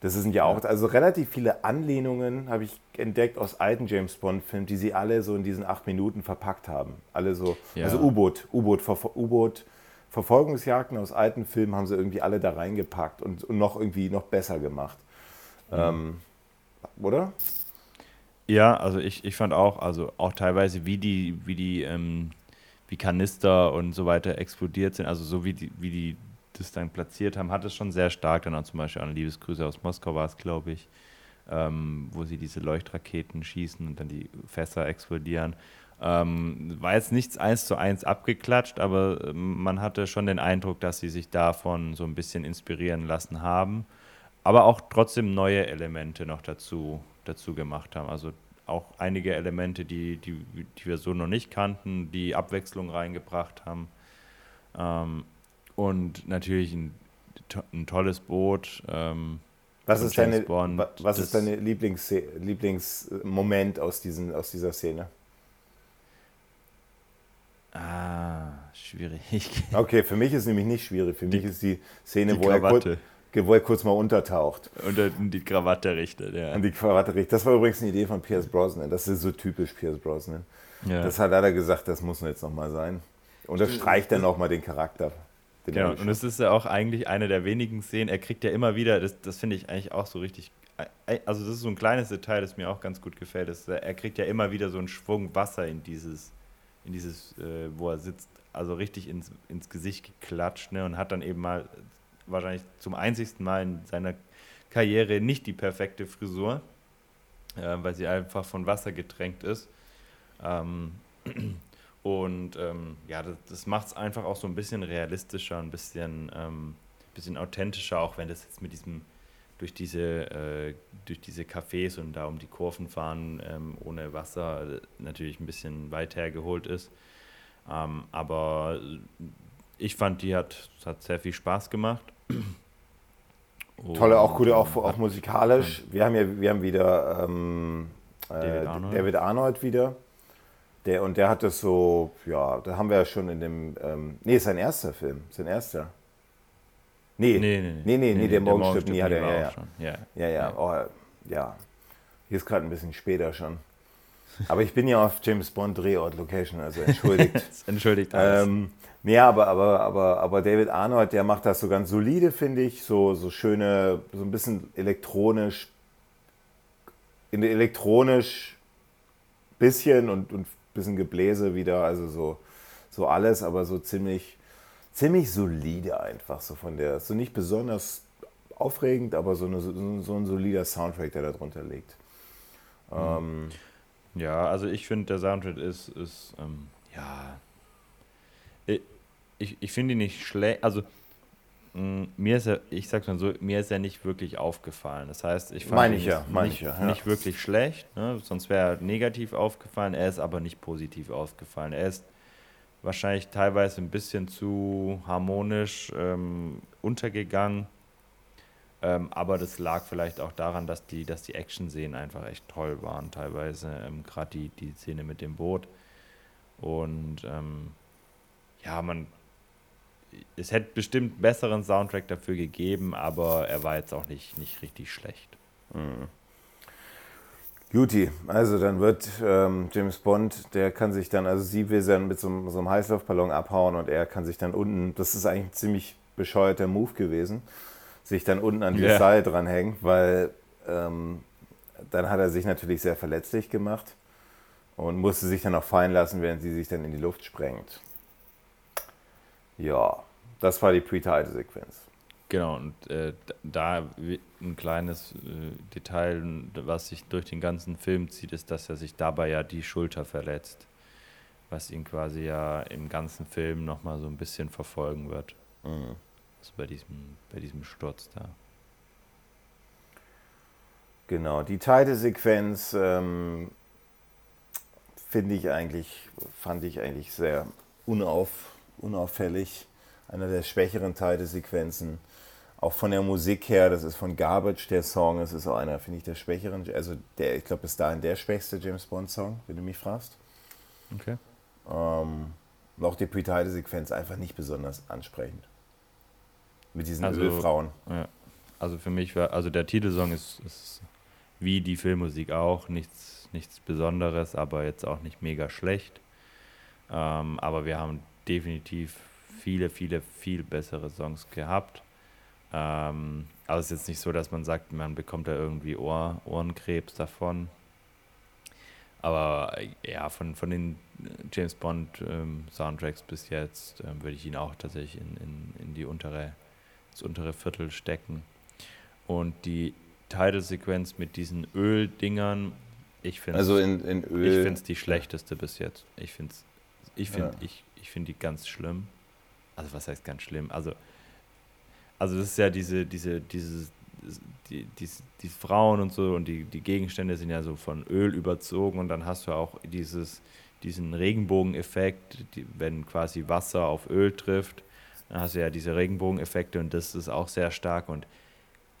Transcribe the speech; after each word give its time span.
Das 0.00 0.12
sind 0.12 0.34
ja 0.34 0.44
auch, 0.44 0.62
also 0.64 0.86
relativ 0.86 1.30
viele 1.30 1.64
Anlehnungen 1.64 2.50
habe 2.50 2.64
ich 2.64 2.78
entdeckt 2.96 3.38
aus 3.38 3.58
alten 3.58 3.86
James 3.86 4.14
Bond-Filmen, 4.16 4.66
die 4.66 4.76
sie 4.76 4.92
alle 4.92 5.22
so 5.22 5.34
in 5.34 5.42
diesen 5.44 5.64
acht 5.64 5.86
Minuten 5.86 6.22
verpackt 6.22 6.68
haben. 6.68 6.96
Alle 7.14 7.34
so, 7.34 7.56
Ja. 7.74 7.84
also 7.86 7.98
U-Boot, 7.98 8.46
U-Boot, 8.52 8.82
U-Boot, 9.16 9.64
Verfolgungsjagden 10.10 10.98
aus 10.98 11.10
alten 11.10 11.46
Filmen 11.46 11.74
haben 11.74 11.86
sie 11.86 11.96
irgendwie 11.96 12.20
alle 12.20 12.38
da 12.38 12.50
reingepackt 12.50 13.22
und, 13.22 13.44
und 13.44 13.56
noch 13.56 13.76
irgendwie 13.76 14.10
noch 14.10 14.24
besser 14.24 14.58
gemacht. 14.58 14.98
Ähm, 15.72 16.18
oder? 17.00 17.32
Ja, 18.46 18.76
also 18.76 18.98
ich, 18.98 19.24
ich 19.24 19.34
fand 19.36 19.54
auch, 19.54 19.78
also 19.78 20.12
auch 20.18 20.34
teilweise, 20.34 20.84
wie 20.84 20.98
die, 20.98 21.40
wie 21.46 21.54
die, 21.54 21.82
ähm, 21.82 22.30
wie 22.94 22.96
Kanister 22.96 23.72
und 23.72 23.92
so 23.92 24.06
weiter 24.06 24.38
explodiert 24.38 24.94
sind, 24.94 25.06
also 25.06 25.24
so 25.24 25.44
wie 25.44 25.52
die, 25.52 25.72
wie 25.78 25.90
die 25.90 26.16
das 26.52 26.70
dann 26.70 26.90
platziert 26.90 27.36
haben, 27.36 27.50
hat 27.50 27.64
es 27.64 27.74
schon 27.74 27.90
sehr 27.90 28.08
stark 28.08 28.44
dann 28.44 28.54
auch 28.54 28.62
zum 28.62 28.78
Beispiel 28.78 29.02
an 29.02 29.16
Liebesgrüße 29.16 29.66
aus 29.66 29.82
Moskau 29.82 30.14
war 30.14 30.26
es, 30.26 30.36
glaube 30.36 30.70
ich, 30.70 30.88
ähm, 31.50 32.08
wo 32.12 32.22
sie 32.22 32.36
diese 32.36 32.60
Leuchtraketen 32.60 33.42
schießen 33.42 33.84
und 33.84 33.98
dann 33.98 34.06
die 34.06 34.30
Fässer 34.46 34.86
explodieren. 34.86 35.56
Ähm, 36.00 36.76
war 36.80 36.94
jetzt 36.94 37.10
nichts 37.10 37.36
eins 37.36 37.66
zu 37.66 37.74
eins 37.74 38.04
abgeklatscht, 38.04 38.78
aber 38.78 39.18
ähm, 39.24 39.60
man 39.60 39.80
hatte 39.80 40.06
schon 40.06 40.26
den 40.26 40.38
Eindruck, 40.38 40.78
dass 40.78 41.00
sie 41.00 41.08
sich 41.08 41.28
davon 41.30 41.94
so 41.94 42.04
ein 42.04 42.14
bisschen 42.14 42.44
inspirieren 42.44 43.08
lassen 43.08 43.42
haben, 43.42 43.86
aber 44.44 44.66
auch 44.66 44.82
trotzdem 44.88 45.34
neue 45.34 45.66
Elemente 45.66 46.26
noch 46.26 46.42
dazu, 46.42 47.02
dazu 47.24 47.54
gemacht 47.54 47.96
haben. 47.96 48.08
Also 48.08 48.32
auch 48.66 48.84
einige 48.98 49.34
Elemente, 49.34 49.84
die, 49.84 50.16
die, 50.16 50.44
die 50.78 50.86
wir 50.86 50.98
so 50.98 51.12
noch 51.14 51.26
nicht 51.26 51.50
kannten, 51.50 52.10
die 52.12 52.34
Abwechslung 52.34 52.90
reingebracht 52.90 53.64
haben. 53.66 53.88
Ähm, 54.78 55.24
und 55.76 56.26
natürlich 56.28 56.72
ein, 56.72 56.94
ein 57.72 57.86
tolles 57.86 58.20
Boot. 58.20 58.82
Ähm, 58.88 59.40
Was 59.86 60.00
ist, 60.02 60.16
deine, 60.16 60.40
Bond, 60.40 60.78
wa- 60.78 60.90
was 61.00 61.18
ist 61.18 61.34
deine 61.34 61.56
Lieblings 61.56 62.10
Lieblingsmoment 62.40 63.78
aus, 63.80 64.00
diesen, 64.00 64.34
aus 64.34 64.50
dieser 64.50 64.72
Szene? 64.72 65.08
ah, 67.72 68.52
schwierig. 68.72 69.20
Okay, 69.72 70.02
für 70.04 70.16
mich 70.16 70.32
ist 70.32 70.46
nämlich 70.46 70.66
nicht 70.66 70.84
schwierig. 70.86 71.16
Für 71.18 71.26
mich 71.26 71.44
ist 71.44 71.62
die 71.62 71.80
Szene, 72.06 72.34
Die 72.34 72.38
wo 72.38 72.50
er, 72.50 72.60
kurz, 72.60 72.84
Wo 73.34 73.54
er 73.54 73.60
kurz 73.60 73.84
mal 73.84 73.90
untertaucht. 73.90 74.70
Und 74.86 74.96
dann 74.96 75.30
die 75.30 75.40
Krawatte 75.40 75.96
richtet, 75.96 76.34
ja. 76.34 76.54
Und 76.54 76.62
die 76.62 76.70
Krawatte 76.70 77.14
riecht. 77.14 77.32
Das 77.32 77.44
war 77.44 77.54
übrigens 77.54 77.80
eine 77.80 77.90
Idee 77.90 78.06
von 78.06 78.20
Pierce 78.20 78.46
Brosnan. 78.46 78.90
Das 78.90 79.08
ist 79.08 79.20
so 79.20 79.32
typisch 79.32 79.72
Pierce 79.72 79.98
Brosnan. 79.98 80.44
ja. 80.86 81.02
Das 81.02 81.18
hat 81.18 81.32
er 81.32 81.52
gesagt, 81.52 81.88
das 81.88 82.00
muss 82.02 82.20
jetzt 82.20 82.42
nochmal 82.42 82.70
sein. 82.70 83.00
Und 83.46 83.60
das 83.60 83.74
streicht 83.74 84.12
dann 84.12 84.22
nochmal 84.22 84.48
den 84.48 84.62
Charakter. 84.62 85.12
Den 85.66 85.74
Genau, 85.74 85.90
und 85.92 86.08
es 86.08 86.22
ist 86.22 86.40
ja 86.40 86.50
auch 86.50 86.66
eigentlich 86.66 87.08
eine 87.08 87.28
der 87.28 87.44
wenigen 87.44 87.82
Szenen, 87.82 88.08
er 88.08 88.18
kriegt 88.18 88.44
ja 88.44 88.50
immer 88.50 88.74
wieder, 88.76 89.00
das, 89.00 89.20
das 89.20 89.38
finde 89.38 89.56
ich 89.56 89.68
eigentlich 89.68 89.92
auch 89.92 90.06
so 90.06 90.18
richtig, 90.18 90.50
also 91.24 91.44
das 91.44 91.54
ist 91.54 91.60
so 91.60 91.68
ein 91.68 91.74
kleines 91.74 92.08
Detail, 92.10 92.42
das 92.42 92.56
mir 92.56 92.68
auch 92.68 92.80
ganz 92.80 93.00
gut 93.00 93.16
gefällt, 93.16 93.48
ist, 93.48 93.68
er 93.68 93.94
kriegt 93.94 94.18
ja 94.18 94.24
immer 94.24 94.50
wieder 94.50 94.68
so 94.68 94.78
einen 94.78 94.88
Schwung 94.88 95.34
Wasser 95.34 95.66
in 95.66 95.82
dieses, 95.82 96.32
in 96.84 96.92
dieses, 96.92 97.36
äh, 97.38 97.68
wo 97.76 97.90
er 97.90 97.98
sitzt, 97.98 98.28
also 98.52 98.74
richtig 98.74 99.08
ins, 99.08 99.30
ins 99.48 99.68
Gesicht 99.70 100.12
geklatscht, 100.20 100.72
ne, 100.72 100.84
und 100.84 100.96
hat 100.98 101.12
dann 101.12 101.22
eben 101.22 101.40
mal 101.40 101.66
wahrscheinlich 102.26 102.62
zum 102.78 102.94
einzigsten 102.94 103.44
Mal 103.44 103.62
in 103.62 103.86
seiner 103.86 104.14
Karriere 104.70 105.20
nicht 105.20 105.46
die 105.46 105.52
perfekte 105.52 106.06
Frisur, 106.06 106.60
äh, 107.56 107.76
weil 107.82 107.94
sie 107.94 108.06
einfach 108.06 108.44
von 108.44 108.66
Wasser 108.66 108.92
getränkt 108.92 109.44
ist. 109.44 109.68
Ähm, 110.42 110.92
und 112.02 112.56
ähm, 112.56 112.96
ja, 113.08 113.22
das, 113.22 113.36
das 113.48 113.66
macht 113.66 113.88
es 113.88 113.92
einfach 113.94 114.24
auch 114.24 114.36
so 114.36 114.46
ein 114.46 114.54
bisschen 114.54 114.82
realistischer, 114.82 115.58
ein 115.58 115.70
bisschen, 115.70 116.30
ähm, 116.34 116.74
bisschen 117.14 117.36
authentischer, 117.36 118.00
auch 118.00 118.18
wenn 118.18 118.28
das 118.28 118.42
jetzt 118.42 118.62
mit 118.62 118.72
diesem, 118.72 119.02
durch 119.58 119.72
diese, 119.72 120.30
äh, 120.30 120.74
durch 121.04 121.20
diese 121.20 121.42
Cafés 121.42 121.98
und 121.98 122.14
da 122.14 122.26
um 122.26 122.38
die 122.38 122.46
Kurven 122.46 122.88
fahren 122.88 123.40
ähm, 123.46 123.78
ohne 123.80 124.12
Wasser 124.12 124.76
äh, 124.76 124.80
natürlich 124.98 125.38
ein 125.38 125.46
bisschen 125.46 125.90
weit 125.90 126.16
hergeholt 126.16 126.66
ist. 126.66 126.90
Ähm, 127.70 128.04
aber 128.12 128.80
ich 129.78 129.96
fand, 129.96 130.22
die 130.22 130.34
hat, 130.34 130.70
hat 130.84 131.02
sehr 131.02 131.20
viel 131.20 131.32
Spaß 131.32 131.70
gemacht. 131.70 132.13
Tolle, 133.96 134.18
auch 134.18 134.30
Und, 134.32 134.36
gute, 134.38 134.56
auch, 134.56 134.74
auch 134.76 134.88
hat- 134.88 134.98
musikalisch. 134.98 135.84
Wir 135.90 136.04
haben 136.04 136.14
ja 136.14 136.40
wir 136.40 136.50
haben 136.50 136.62
wieder 136.62 137.24
ähm, 137.24 137.90
äh, 138.30 138.34
David 138.34 138.66
Arnold. 138.68 138.94
David 138.98 139.14
Arnold 139.16 139.62
wieder. 139.62 139.94
Der, 140.86 141.02
und 141.02 141.16
der 141.16 141.28
hat 141.30 141.42
das 141.42 141.60
so, 141.60 142.10
ja, 142.26 142.60
da 142.60 142.76
haben 142.76 142.90
wir 142.90 142.98
ja 142.98 143.04
schon 143.06 143.28
in 143.30 143.40
dem, 143.40 143.74
ähm, 143.82 144.18
nee, 144.22 144.36
ist 144.36 144.44
sein 144.44 144.58
erster 144.58 144.92
Film, 144.92 145.22
sein 145.30 145.46
erster. 145.46 145.88
Nee, 147.16 147.38
Nee, 147.38 147.60
nee, 147.60 147.72
nee, 147.84 147.96
nee, 147.96 148.14
nee, 148.14 148.28
der 148.28 148.40
Morgenstück 148.40 148.88
nie 148.88 149.02
hat 149.02 149.12
er, 149.12 149.20
ja, 149.20 149.40
ja. 149.40 149.50
schon. 149.50 149.64
ja. 149.78 149.94
Ja, 150.14 150.28
ja, 150.28 150.52
oh, 150.56 150.74
ja. 151.30 151.56
Hier 152.28 152.36
ist 152.36 152.44
gerade 152.44 152.66
ein 152.66 152.70
bisschen 152.70 152.92
später 152.92 153.32
schon. 153.32 153.58
Aber 154.48 154.62
ich 154.62 154.74
bin 154.74 154.88
ja 154.88 155.04
auf 155.06 155.20
James 155.22 155.50
Bond 155.50 155.78
Drehort 155.78 156.16
Location, 156.16 156.60
also 156.60 156.80
entschuldigt. 156.82 157.44
Entschuldigt 157.66 158.14
alles. 158.14 158.46
ähm, 158.46 158.70
nee, 159.04 159.18
aber, 159.18 159.48
aber, 159.48 159.80
aber, 159.80 160.20
aber 160.20 160.42
David 160.42 160.70
Arnold, 160.70 161.12
der 161.14 161.24
macht 161.24 161.46
das 161.46 161.60
so 161.60 161.68
ganz 161.68 161.90
solide, 161.90 162.32
finde 162.32 162.62
ich. 162.62 162.84
So, 162.84 163.14
so 163.14 163.30
schöne, 163.30 164.02
so 164.12 164.22
ein 164.22 164.32
bisschen 164.32 164.72
elektronisch, 164.76 165.68
in 167.32 167.42
elektronisch 167.42 168.56
bisschen 169.58 170.10
und, 170.10 170.32
und 170.32 170.46
bisschen 170.74 170.96
Gebläse 170.96 171.54
wieder, 171.56 171.84
also 171.84 172.08
so, 172.08 172.38
so 172.90 173.06
alles, 173.08 173.42
aber 173.42 173.64
so 173.66 173.78
ziemlich, 173.80 174.38
ziemlich 174.92 175.32
solide 175.32 176.00
einfach, 176.00 176.40
so 176.40 176.56
von 176.56 176.76
der, 176.76 177.00
so 177.00 177.14
nicht 177.14 177.34
besonders 177.34 178.02
aufregend, 178.56 179.14
aber 179.14 179.36
so, 179.36 179.46
eine, 179.46 179.60
so, 179.60 179.70
ein 179.72 180.26
solider 180.26 180.64
Soundtrack, 180.64 181.12
der 181.12 181.22
da 181.22 181.32
drunter 181.32 181.64
liegt. 181.64 181.96
Ähm, 182.92 183.54
Ja, 184.16 184.48
also 184.48 184.66
ich 184.68 184.86
finde, 184.88 185.06
der 185.06 185.18
Soundtrack 185.20 185.58
ist, 185.58 185.88
ist 185.90 186.34
ähm, 186.38 186.68
ja, 186.94 187.40
ich, 189.44 189.56
ich, 189.60 189.72
finde 189.72 189.92
ihn 189.92 189.98
nicht 189.98 190.24
schlecht, 190.24 190.64
also 190.64 190.82
mh, 191.74 192.08
mir 192.16 192.36
ist 192.36 192.46
er, 192.46 192.60
ich 192.70 192.88
sag's 192.88 193.06
mal 193.06 193.18
so, 193.18 193.32
mir 193.40 193.60
ist 193.60 193.70
er 193.70 193.78
nicht 193.78 194.04
wirklich 194.04 194.38
aufgefallen. 194.38 195.08
Das 195.08 195.24
heißt, 195.24 195.52
ich 195.52 195.64
fand 195.64 195.76
Meine 195.76 195.94
ihn 195.94 196.00
ich 196.00 196.06
ja, 196.06 196.24
meine 196.30 196.48
nicht, 196.48 196.60
ich 196.60 196.66
ja, 196.66 196.78
ja. 196.78 196.86
nicht 196.86 197.06
wirklich 197.06 197.40
schlecht, 197.40 197.94
ne? 197.96 198.18
sonst 198.22 198.48
wäre 198.48 198.76
er 198.76 198.80
negativ 198.80 199.32
aufgefallen, 199.32 199.94
er 199.94 200.08
ist 200.08 200.18
aber 200.18 200.40
nicht 200.40 200.60
positiv 200.60 201.10
aufgefallen. 201.10 201.72
Er 201.72 201.86
ist 201.88 202.04
wahrscheinlich 202.82 203.28
teilweise 203.28 203.80
ein 203.80 203.90
bisschen 203.90 204.28
zu 204.28 205.02
harmonisch 205.06 205.92
ähm, 205.96 206.60
untergegangen. 206.82 207.66
Ähm, 208.82 209.10
aber 209.12 209.38
das 209.38 209.58
lag 209.58 209.84
vielleicht 209.84 210.20
auch 210.20 210.32
daran, 210.32 210.66
dass 210.66 210.86
die, 210.86 211.04
dass 211.06 211.22
die 211.22 211.34
Action-Szenen 211.34 211.94
einfach 211.94 212.26
echt 212.26 212.46
toll 212.48 212.82
waren, 212.82 213.10
teilweise. 213.10 213.70
Ähm, 213.86 214.02
Gerade 214.02 214.30
die, 214.32 214.48
die 214.50 214.72
Szene 214.72 215.04
mit 215.04 215.22
dem 215.22 215.36
Boot. 215.36 215.66
Und 216.60 217.24
ähm, 217.24 217.72
ja, 218.62 218.82
man. 218.82 219.06
Es 220.36 220.52
hätte 220.52 220.70
bestimmt 220.74 221.12
einen 221.14 221.22
besseren 221.22 221.64
Soundtrack 221.64 222.08
dafür 222.08 222.34
gegeben, 222.36 222.94
aber 222.94 223.48
er 223.48 223.62
war 223.62 223.76
jetzt 223.76 223.92
auch 223.92 224.08
nicht, 224.08 224.36
nicht 224.38 224.62
richtig 224.62 224.92
schlecht. 224.92 225.28
Guti, 227.72 228.10
also 228.28 228.58
dann 228.60 228.78
wird 228.78 229.08
ähm, 229.20 229.68
James 229.72 229.98
Bond, 229.98 230.54
der 230.54 230.70
kann 230.70 230.92
sich 230.92 231.08
dann, 231.08 231.26
also 231.26 231.42
sie 231.42 231.68
will 231.68 231.84
dann 231.84 232.06
mit 232.06 232.20
so, 232.20 232.28
einem- 232.28 232.48
so 232.50 232.58
einem 232.58 232.68
Heißluftballon 232.70 233.32
abhauen 233.32 233.74
und 233.74 233.88
er 233.88 234.06
kann 234.06 234.24
sich 234.24 234.38
dann 234.38 234.54
unten, 234.54 234.94
das 234.94 235.16
ist 235.16 235.26
eigentlich 235.26 235.46
ein 235.46 235.52
ziemlich 235.52 235.96
bescheuerter 236.14 236.68
Move 236.68 236.92
gewesen, 236.92 237.42
sich 238.04 238.22
dann 238.22 238.38
unten 238.38 238.62
an 238.62 238.74
die 238.76 238.82
Ja. 238.84 238.98
Seil 238.98 239.24
dranhängen, 239.24 239.76
weil 239.80 240.30
ähm, 240.68 241.24
dann 241.90 242.08
hat 242.08 242.20
er 242.20 242.30
sich 242.30 242.44
natürlich 242.44 242.80
sehr 242.80 242.94
verletzlich 242.94 243.50
gemacht 243.50 243.96
und 244.76 244.96
musste 244.96 245.26
sich 245.26 245.42
dann 245.42 245.56
auch 245.56 245.64
fallen 245.64 245.92
lassen, 245.92 246.22
während 246.22 246.42
sie 246.42 246.54
sich 246.54 246.68
dann 246.68 246.84
in 246.84 246.92
die 246.92 246.98
Luft 246.98 247.24
sprengt. 247.24 247.80
Ja, 249.58 250.03
das 250.40 250.60
war 250.62 250.72
die 250.72 250.80
Pre-Title-Sequenz. 250.80 251.80
Genau, 252.28 252.56
und 252.56 252.90
äh, 252.90 253.12
da 253.42 253.88
ein 254.40 254.56
kleines 254.56 255.12
äh, 255.12 255.52
Detail, 255.74 256.22
was 256.54 256.88
sich 256.88 257.04
durch 257.04 257.26
den 257.26 257.40
ganzen 257.40 257.76
Film 257.76 258.10
zieht, 258.10 258.32
ist, 258.32 258.50
dass 258.50 258.68
er 258.68 258.76
sich 258.76 258.96
dabei 258.96 259.28
ja 259.28 259.42
die 259.42 259.62
Schulter 259.62 260.04
verletzt. 260.04 260.66
Was 261.50 261.70
ihn 261.70 261.84
quasi 261.84 262.24
ja 262.24 262.62
im 262.62 262.88
ganzen 262.88 263.26
Film 263.26 263.64
nochmal 263.64 264.00
so 264.00 264.06
ein 264.06 264.16
bisschen 264.16 264.48
verfolgen 264.48 265.10
wird. 265.10 265.34
Mhm. 265.62 265.96
Also 266.40 266.52
bei 266.56 266.66
diesem, 266.66 267.16
bei 267.32 267.40
diesem 267.40 267.62
Sturz 267.62 268.08
da. 268.14 268.28
Genau, 271.06 271.42
die 271.42 271.58
Titelsequenz 271.58 272.74
ähm, 272.76 273.50
finde 275.10 275.34
ich 275.34 275.50
eigentlich, 275.50 276.08
fand 276.40 276.64
ich 276.64 276.80
eigentlich 276.80 277.12
sehr 277.12 277.46
unauf, 277.86 278.30
unauffällig. 278.78 279.66
Einer 280.08 280.28
der 280.28 280.42
schwächeren 280.42 280.94
Titelsequenzen. 280.94 281.98
Auch 282.58 282.72
von 282.72 282.90
der 282.90 283.02
Musik 283.02 283.48
her, 283.48 283.68
das 283.68 283.82
ist 283.82 283.96
von 283.96 284.16
Garbage 284.16 284.68
der 284.68 284.82
Song, 284.82 285.20
es 285.20 285.32
ist 285.32 285.46
auch 285.46 285.56
einer, 285.56 285.78
finde 285.78 285.98
ich, 285.98 286.04
der 286.04 286.14
schwächeren, 286.14 286.64
also 286.74 286.96
der, 287.18 287.36
ich 287.36 287.44
glaube, 287.44 287.62
bis 287.62 287.76
dahin 287.76 288.00
der 288.00 288.16
schwächste 288.16 288.56
James 288.56 288.86
Bond 288.86 289.10
Song, 289.10 289.40
wenn 289.46 289.56
du 289.56 289.62
mich 289.62 289.76
fragst. 289.76 290.16
Okay. 290.94 291.18
Ähm, 291.70 292.32
auch 292.80 292.94
die 292.94 293.06
Pre-Title-Sequenz 293.06 293.92
einfach 293.92 294.16
nicht 294.16 294.34
besonders 294.34 294.82
ansprechend. 294.88 295.44
Mit 296.72 296.86
diesen 296.86 297.04
also, 297.04 297.20
Ölfrauen. 297.20 297.68
Ja. 297.88 298.08
Also 298.58 298.78
für 298.78 298.90
mich 298.90 299.14
war, 299.14 299.32
also 299.32 299.50
der 299.50 299.66
Titelsong 299.66 300.12
ist, 300.12 300.40
ist 300.46 300.80
wie 301.40 301.60
die 301.60 301.76
Filmmusik 301.76 302.32
auch, 302.32 302.68
nichts, 302.68 303.28
nichts 303.32 303.60
Besonderes, 303.60 304.34
aber 304.34 304.64
jetzt 304.64 304.86
auch 304.86 305.02
nicht 305.02 305.22
mega 305.22 305.50
schlecht. 305.50 306.00
Ähm, 306.90 307.38
aber 307.40 307.64
wir 307.64 307.78
haben 307.78 308.00
definitiv 308.26 308.96
viele, 309.40 309.70
viele, 309.70 310.00
viel 310.00 310.42
bessere 310.42 310.90
Songs 310.90 311.28
gehabt. 311.30 311.82
Ähm, 312.52 313.26
aber 313.46 313.60
es 313.60 313.66
ist 313.66 313.78
jetzt 313.80 313.88
nicht 313.88 314.00
so, 314.00 314.12
dass 314.12 314.30
man 314.30 314.44
sagt, 314.44 314.72
man 314.72 314.94
bekommt 314.94 315.28
da 315.28 315.34
irgendwie 315.34 315.76
Ohr, 315.76 316.20
Ohrenkrebs 316.24 316.94
davon. 316.94 317.48
Aber 319.02 319.58
ja, 319.84 320.08
von, 320.08 320.34
von 320.34 320.48
den 320.48 320.76
James 321.32 321.54
Bond 321.54 322.02
ähm, 322.08 322.44
Soundtracks 322.50 323.02
bis 323.02 323.28
jetzt 323.28 323.82
ähm, 323.82 324.02
würde 324.02 324.16
ich 324.16 324.24
ihn 324.24 324.36
auch 324.36 324.54
tatsächlich 324.54 324.96
in, 324.96 325.16
in, 325.18 325.54
in 325.66 325.74
die 325.74 325.84
untere, 325.84 326.32
das 326.90 327.02
untere 327.02 327.32
Viertel 327.32 327.70
stecken. 327.70 328.22
Und 329.06 329.34
die 329.44 329.74
Title-Sequenz 330.08 330.96
mit 330.96 331.16
diesen 331.16 331.46
Öldingern, 331.54 332.52
ich 333.02 333.20
finde 333.20 333.38
also 333.38 333.58
in, 333.58 333.84
in 333.84 334.04
Öl. 334.04 334.46
Ich 334.46 334.62
die 334.62 334.76
schlechteste 334.76 335.36
bis 335.36 335.58
jetzt. 335.58 335.84
Ich 335.96 336.12
finde 336.12 336.34
ich 336.96 337.10
find, 337.10 337.34
ja. 337.34 337.40
ich, 337.40 337.64
ich 337.76 337.90
find 337.90 338.08
die 338.08 338.14
ganz 338.14 338.46
schlimm. 338.46 338.86
Also 339.56 339.72
was 339.72 339.88
heißt 339.88 340.04
ganz 340.04 340.22
schlimm? 340.22 340.50
Also, 340.50 340.72
also 341.98 342.16
das 342.18 342.26
ist 342.26 342.38
ja 342.38 342.50
diese, 342.50 342.84
diese, 342.84 343.20
diese, 343.20 343.68
die, 344.50 344.64
die, 344.78 344.88
die 345.22 345.28
Frauen 345.28 345.80
und 345.80 345.92
so 345.92 346.14
und 346.14 346.26
die, 346.26 346.44
die 346.44 346.60
Gegenstände 346.60 347.16
sind 347.16 347.30
ja 347.30 347.42
so 347.42 347.56
von 347.56 347.84
Öl 347.88 348.14
überzogen 348.14 348.78
und 348.78 348.88
dann 348.88 349.06
hast 349.06 349.26
du 349.26 349.32
auch 349.32 349.58
dieses, 349.64 350.20
diesen 350.62 350.94
Regenbogeneffekt, 350.94 352.24
die, 352.34 352.46
wenn 352.58 352.86
quasi 352.86 353.24
Wasser 353.28 353.66
auf 353.66 353.88
Öl 353.88 354.12
trifft, 354.12 354.62
dann 355.08 355.20
hast 355.20 355.34
du 355.34 355.40
ja 355.40 355.50
diese 355.50 355.76
Regenbogeneffekte 355.76 356.60
und 356.60 356.74
das 356.74 356.94
ist 356.94 357.08
auch 357.08 357.28
sehr 357.28 357.50
stark 357.50 357.88
und 357.88 358.06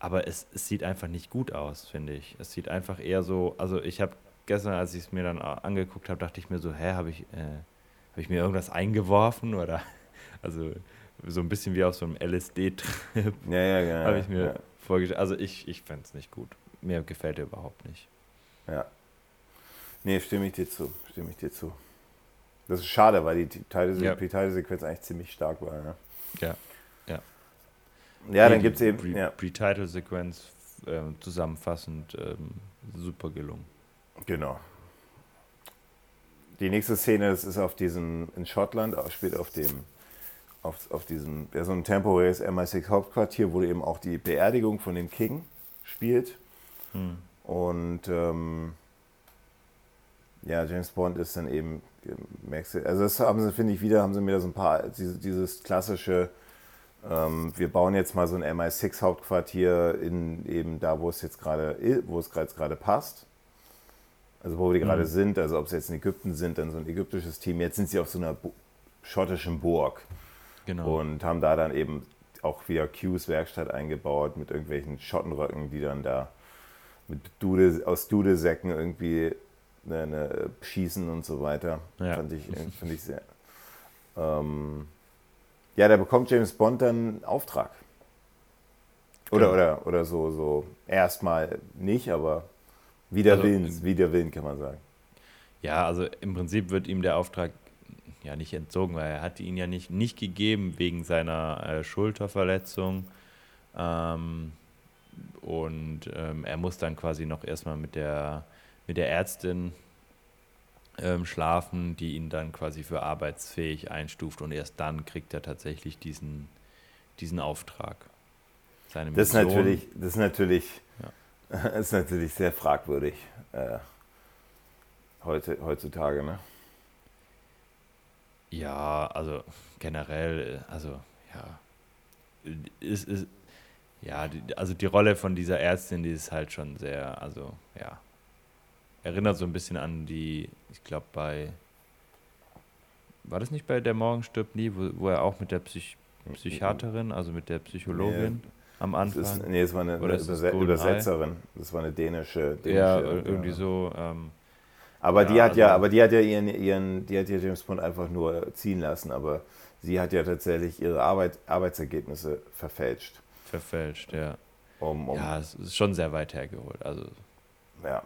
aber 0.00 0.26
es, 0.28 0.46
es 0.52 0.68
sieht 0.68 0.84
einfach 0.84 1.08
nicht 1.08 1.30
gut 1.30 1.52
aus, 1.52 1.88
finde 1.88 2.12
ich. 2.12 2.36
Es 2.38 2.52
sieht 2.52 2.68
einfach 2.68 3.00
eher 3.00 3.22
so, 3.22 3.54
also 3.56 3.80
ich 3.80 4.02
habe 4.02 4.12
gestern, 4.44 4.74
als 4.74 4.92
ich 4.92 5.04
es 5.04 5.12
mir 5.12 5.22
dann 5.22 5.40
angeguckt 5.40 6.10
habe, 6.10 6.20
dachte 6.20 6.40
ich 6.40 6.50
mir 6.50 6.58
so, 6.58 6.74
hä, 6.74 6.92
habe 6.92 7.08
ich, 7.08 7.20
äh, 7.32 7.62
hab 8.12 8.18
ich 8.18 8.28
mir 8.28 8.40
irgendwas 8.40 8.68
eingeworfen 8.68 9.54
oder, 9.54 9.80
also 10.44 10.72
so 11.26 11.40
ein 11.40 11.48
bisschen 11.48 11.74
wie 11.74 11.84
auf 11.84 11.94
so 11.94 12.06
einem 12.06 12.16
LSD-Trip. 12.16 13.34
Ja, 13.48 13.58
ja, 13.58 13.80
ja. 13.80 14.04
Habe 14.04 14.18
ich 14.20 14.28
mir 14.28 14.44
ja. 14.44 14.54
vorgestellt. 14.78 15.18
Also 15.18 15.36
ich, 15.36 15.66
ich 15.68 15.82
fände 15.82 16.02
es 16.04 16.14
nicht 16.14 16.30
gut. 16.30 16.48
Mir 16.80 17.02
gefällt 17.02 17.38
er 17.38 17.44
überhaupt 17.44 17.84
nicht. 17.86 18.08
Ja. 18.66 18.86
Nee, 20.02 20.20
stimme 20.20 20.46
ich 20.46 20.52
dir 20.52 20.68
zu. 20.68 20.92
Stimme 21.10 21.30
ich 21.30 21.36
dir 21.36 21.50
zu. 21.50 21.72
Das 22.68 22.80
ist 22.80 22.86
schade, 22.86 23.24
weil 23.24 23.44
die 23.46 23.62
Teile-Sequenz 23.64 24.82
ja. 24.82 24.88
eigentlich 24.88 25.00
ziemlich 25.00 25.32
stark 25.32 25.60
war. 25.62 25.80
Ne? 25.82 25.94
Ja. 26.40 26.56
Ja, 28.30 28.48
dann 28.48 28.62
gibt 28.62 28.76
es 28.76 28.82
eben. 28.82 28.98
Pre- 28.98 29.08
ja. 29.08 29.30
Pre-Title-Sequenz 29.30 30.52
äh, 30.86 31.00
zusammenfassend 31.20 32.16
ähm, 32.18 32.52
super 32.94 33.30
gelungen. 33.30 33.64
Genau. 34.26 34.58
Die 36.60 36.70
nächste 36.70 36.96
Szene 36.96 37.30
das 37.30 37.44
ist 37.44 37.58
auf 37.58 37.74
diesem, 37.74 38.28
in 38.36 38.46
Schottland, 38.46 38.94
spielt 39.12 39.36
auf 39.36 39.50
dem, 39.50 39.84
auf, 40.64 40.90
auf 40.90 41.04
diesem, 41.04 41.46
ja, 41.54 41.64
so 41.64 41.70
ein 41.70 41.84
temporäres 41.84 42.42
MI6 42.42 42.88
Hauptquartier, 42.88 43.52
wo 43.52 43.62
eben 43.62 43.82
auch 43.82 43.98
die 43.98 44.18
Beerdigung 44.18 44.80
von 44.80 44.96
dem 44.96 45.08
King 45.08 45.44
spielt. 45.84 46.36
Hm. 46.92 47.18
Und 47.44 48.08
ähm, 48.08 48.72
ja, 50.42 50.64
James 50.64 50.90
Bond 50.90 51.18
ist 51.18 51.36
dann 51.36 51.48
eben, 51.48 51.82
also 52.84 53.02
das 53.02 53.20
haben 53.20 53.40
sie, 53.40 53.52
finde 53.52 53.72
ich, 53.74 53.80
wieder, 53.80 54.02
haben 54.02 54.14
sie 54.14 54.20
mir 54.20 54.32
da 54.32 54.40
so 54.40 54.48
ein 54.48 54.52
paar, 54.52 54.88
dieses, 54.88 55.20
dieses 55.20 55.62
klassische 55.62 56.30
ähm, 57.10 57.52
wir 57.56 57.70
bauen 57.70 57.94
jetzt 57.94 58.14
mal 58.14 58.26
so 58.26 58.36
ein 58.36 58.42
MI6-Hauptquartier 58.42 60.00
in 60.00 60.46
eben 60.46 60.80
da, 60.80 61.00
wo 61.00 61.10
es 61.10 61.20
jetzt 61.22 61.38
gerade, 61.40 61.76
wo 62.06 62.18
es 62.18 62.30
gerade 62.30 62.76
passt. 62.76 63.26
Also 64.42 64.58
wo 64.58 64.72
wir 64.72 64.80
mhm. 64.80 64.84
gerade 64.84 65.06
sind, 65.06 65.38
also 65.38 65.58
ob 65.58 65.68
sie 65.68 65.76
jetzt 65.76 65.90
in 65.90 65.96
Ägypten 65.96 66.34
sind, 66.34 66.58
dann 66.58 66.70
so 66.70 66.78
ein 66.78 66.88
ägyptisches 66.88 67.38
Team. 67.38 67.60
Jetzt 67.60 67.76
sind 67.76 67.88
sie 67.88 67.98
auf 67.98 68.08
so 68.08 68.18
einer 68.18 68.36
schottischen 69.02 69.60
Burg. 69.60 70.02
Genau. 70.66 71.00
Und 71.00 71.24
haben 71.24 71.40
da 71.40 71.56
dann 71.56 71.74
eben 71.74 72.06
auch 72.42 72.68
wieder 72.68 72.86
Qs 72.86 73.28
Werkstatt 73.28 73.70
eingebaut 73.70 74.36
mit 74.36 74.50
irgendwelchen 74.50 74.98
Schottenröcken, 74.98 75.70
die 75.70 75.80
dann 75.80 76.02
da 76.02 76.28
mit 77.08 77.20
Dude, 77.38 77.82
aus 77.86 78.08
Dudesäcken 78.08 78.70
irgendwie 78.70 79.34
eine, 79.86 80.02
eine 80.02 80.50
schießen 80.62 81.08
und 81.08 81.24
so 81.24 81.42
weiter. 81.42 81.80
Ja. 81.98 82.14
Fand, 82.16 82.32
ich, 82.32 82.44
fand 82.78 82.92
ich 82.92 83.02
sehr. 83.02 83.22
Ähm, 84.16 84.86
ja, 85.76 85.88
da 85.88 85.96
bekommt 85.96 86.30
James 86.30 86.52
Bond 86.52 86.82
dann 86.82 86.88
einen 86.88 87.24
Auftrag. 87.24 87.70
Oder, 89.30 89.46
genau. 89.46 89.54
oder, 89.54 89.86
oder 89.86 90.04
so, 90.04 90.30
so 90.30 90.66
erstmal 90.86 91.58
nicht, 91.74 92.10
aber 92.10 92.44
wider 93.10 93.32
also, 93.32 93.44
Willens, 93.44 93.82
wider 93.82 94.12
Willen 94.12 94.30
kann 94.30 94.44
man 94.44 94.58
sagen. 94.58 94.78
Ja, 95.62 95.86
also 95.86 96.06
im 96.20 96.34
Prinzip 96.34 96.70
wird 96.70 96.86
ihm 96.86 97.02
der 97.02 97.16
Auftrag 97.16 97.50
ja 98.24 98.36
nicht 98.36 98.52
entzogen, 98.52 98.94
weil 98.94 99.10
er 99.10 99.22
hat 99.22 99.40
ihn 99.40 99.56
ja 99.56 99.66
nicht, 99.66 99.90
nicht 99.90 100.18
gegeben 100.18 100.74
wegen 100.78 101.04
seiner 101.04 101.64
äh, 101.66 101.84
Schulterverletzung. 101.84 103.06
Ähm, 103.76 104.52
und 105.40 106.00
ähm, 106.14 106.44
er 106.44 106.56
muss 106.56 106.78
dann 106.78 106.96
quasi 106.96 107.26
noch 107.26 107.44
erstmal 107.44 107.76
mit 107.76 107.94
der, 107.94 108.44
mit 108.86 108.96
der 108.96 109.10
Ärztin 109.10 109.72
ähm, 110.98 111.26
schlafen, 111.26 111.96
die 111.96 112.16
ihn 112.16 112.30
dann 112.30 112.52
quasi 112.52 112.82
für 112.82 113.02
arbeitsfähig 113.02 113.90
einstuft 113.90 114.42
und 114.42 114.52
erst 114.52 114.78
dann 114.78 115.04
kriegt 115.04 115.34
er 115.34 115.42
tatsächlich 115.42 115.98
diesen, 115.98 116.48
diesen 117.20 117.40
Auftrag. 117.40 117.96
Seine 118.88 119.12
das, 119.12 119.28
ist 119.28 119.34
natürlich, 119.34 119.88
das 119.94 120.10
ist 120.10 120.16
natürlich, 120.16 120.64
ja. 121.50 121.58
ist 121.70 121.92
natürlich 121.92 122.32
sehr 122.32 122.52
fragwürdig 122.52 123.14
äh, 123.52 123.78
heute, 125.24 125.58
heutzutage, 125.62 126.22
ne? 126.22 126.38
Ja, 128.58 129.06
also 129.08 129.42
generell, 129.78 130.64
also 130.68 131.00
ja, 131.34 132.52
ist, 132.80 133.08
ist, 133.08 133.26
ja, 134.02 134.28
die, 134.28 134.56
also 134.56 134.74
die 134.74 134.86
Rolle 134.86 135.16
von 135.16 135.34
dieser 135.34 135.58
Ärztin, 135.58 136.02
die 136.02 136.10
ist 136.10 136.30
halt 136.30 136.52
schon 136.52 136.76
sehr, 136.76 137.20
also 137.20 137.52
ja, 137.78 137.98
erinnert 139.02 139.36
so 139.36 139.44
ein 139.44 139.52
bisschen 139.52 139.76
an 139.76 140.06
die, 140.06 140.48
ich 140.70 140.82
glaube 140.84 141.06
bei, 141.12 141.48
war 143.24 143.40
das 143.40 143.50
nicht 143.50 143.66
bei 143.66 143.80
Der 143.80 143.94
Morgen 143.94 144.22
stirbt 144.22 144.54
nie, 144.56 144.72
wo, 144.74 144.90
wo 144.94 145.08
er 145.08 145.22
auch 145.22 145.40
mit 145.40 145.50
der 145.50 145.58
Psych 145.60 145.96
Psychiaterin, 146.32 147.12
also 147.12 147.32
mit 147.32 147.50
der 147.50 147.58
Psychologin 147.58 148.40
nee, 148.42 148.50
am 148.78 148.94
Anfang. 148.94 149.22
Ist, 149.22 149.46
nee, 149.46 149.60
es 149.60 149.74
war 149.74 149.82
eine, 149.82 149.96
eine 149.96 150.04
Überse 150.04 150.50
Übersetzerin, 150.50 151.36
das 151.54 151.70
war 151.74 151.82
eine 151.82 151.92
dänische. 151.92 152.56
dänische 152.64 152.78
ja, 152.78 152.98
irgendwie 153.00 153.50
ja. 153.50 153.54
so. 153.54 153.92
Ähm, 153.94 154.30
aber 155.04 155.22
ja, 155.22 155.28
die 155.28 155.42
hat 155.42 155.50
also, 155.50 155.60
ja, 155.60 155.74
aber 155.74 155.88
die 155.90 156.02
hat 156.02 156.12
ja 156.12 156.20
ihren, 156.20 156.48
ihren, 156.48 157.04
die 157.04 157.18
hat 157.18 157.28
ja 157.28 157.36
James 157.36 157.62
Bond 157.62 157.78
einfach 157.78 158.08
nur 158.08 158.54
ziehen 158.54 158.80
lassen, 158.80 159.12
aber 159.12 159.42
sie 159.82 160.00
hat 160.00 160.14
ja 160.14 160.22
tatsächlich 160.22 160.80
ihre 160.80 161.02
Arbeit, 161.02 161.38
Arbeitsergebnisse 161.46 162.40
verfälscht. 162.54 163.20
Verfälscht, 163.44 164.14
ja. 164.14 164.38
Um, 164.80 165.10
um 165.10 165.16
ja, 165.16 165.38
es 165.38 165.56
ist 165.56 165.76
schon 165.76 165.92
sehr 165.94 166.10
weit 166.12 166.32
hergeholt. 166.32 166.82
Also. 166.82 167.04
Ja. 167.82 168.02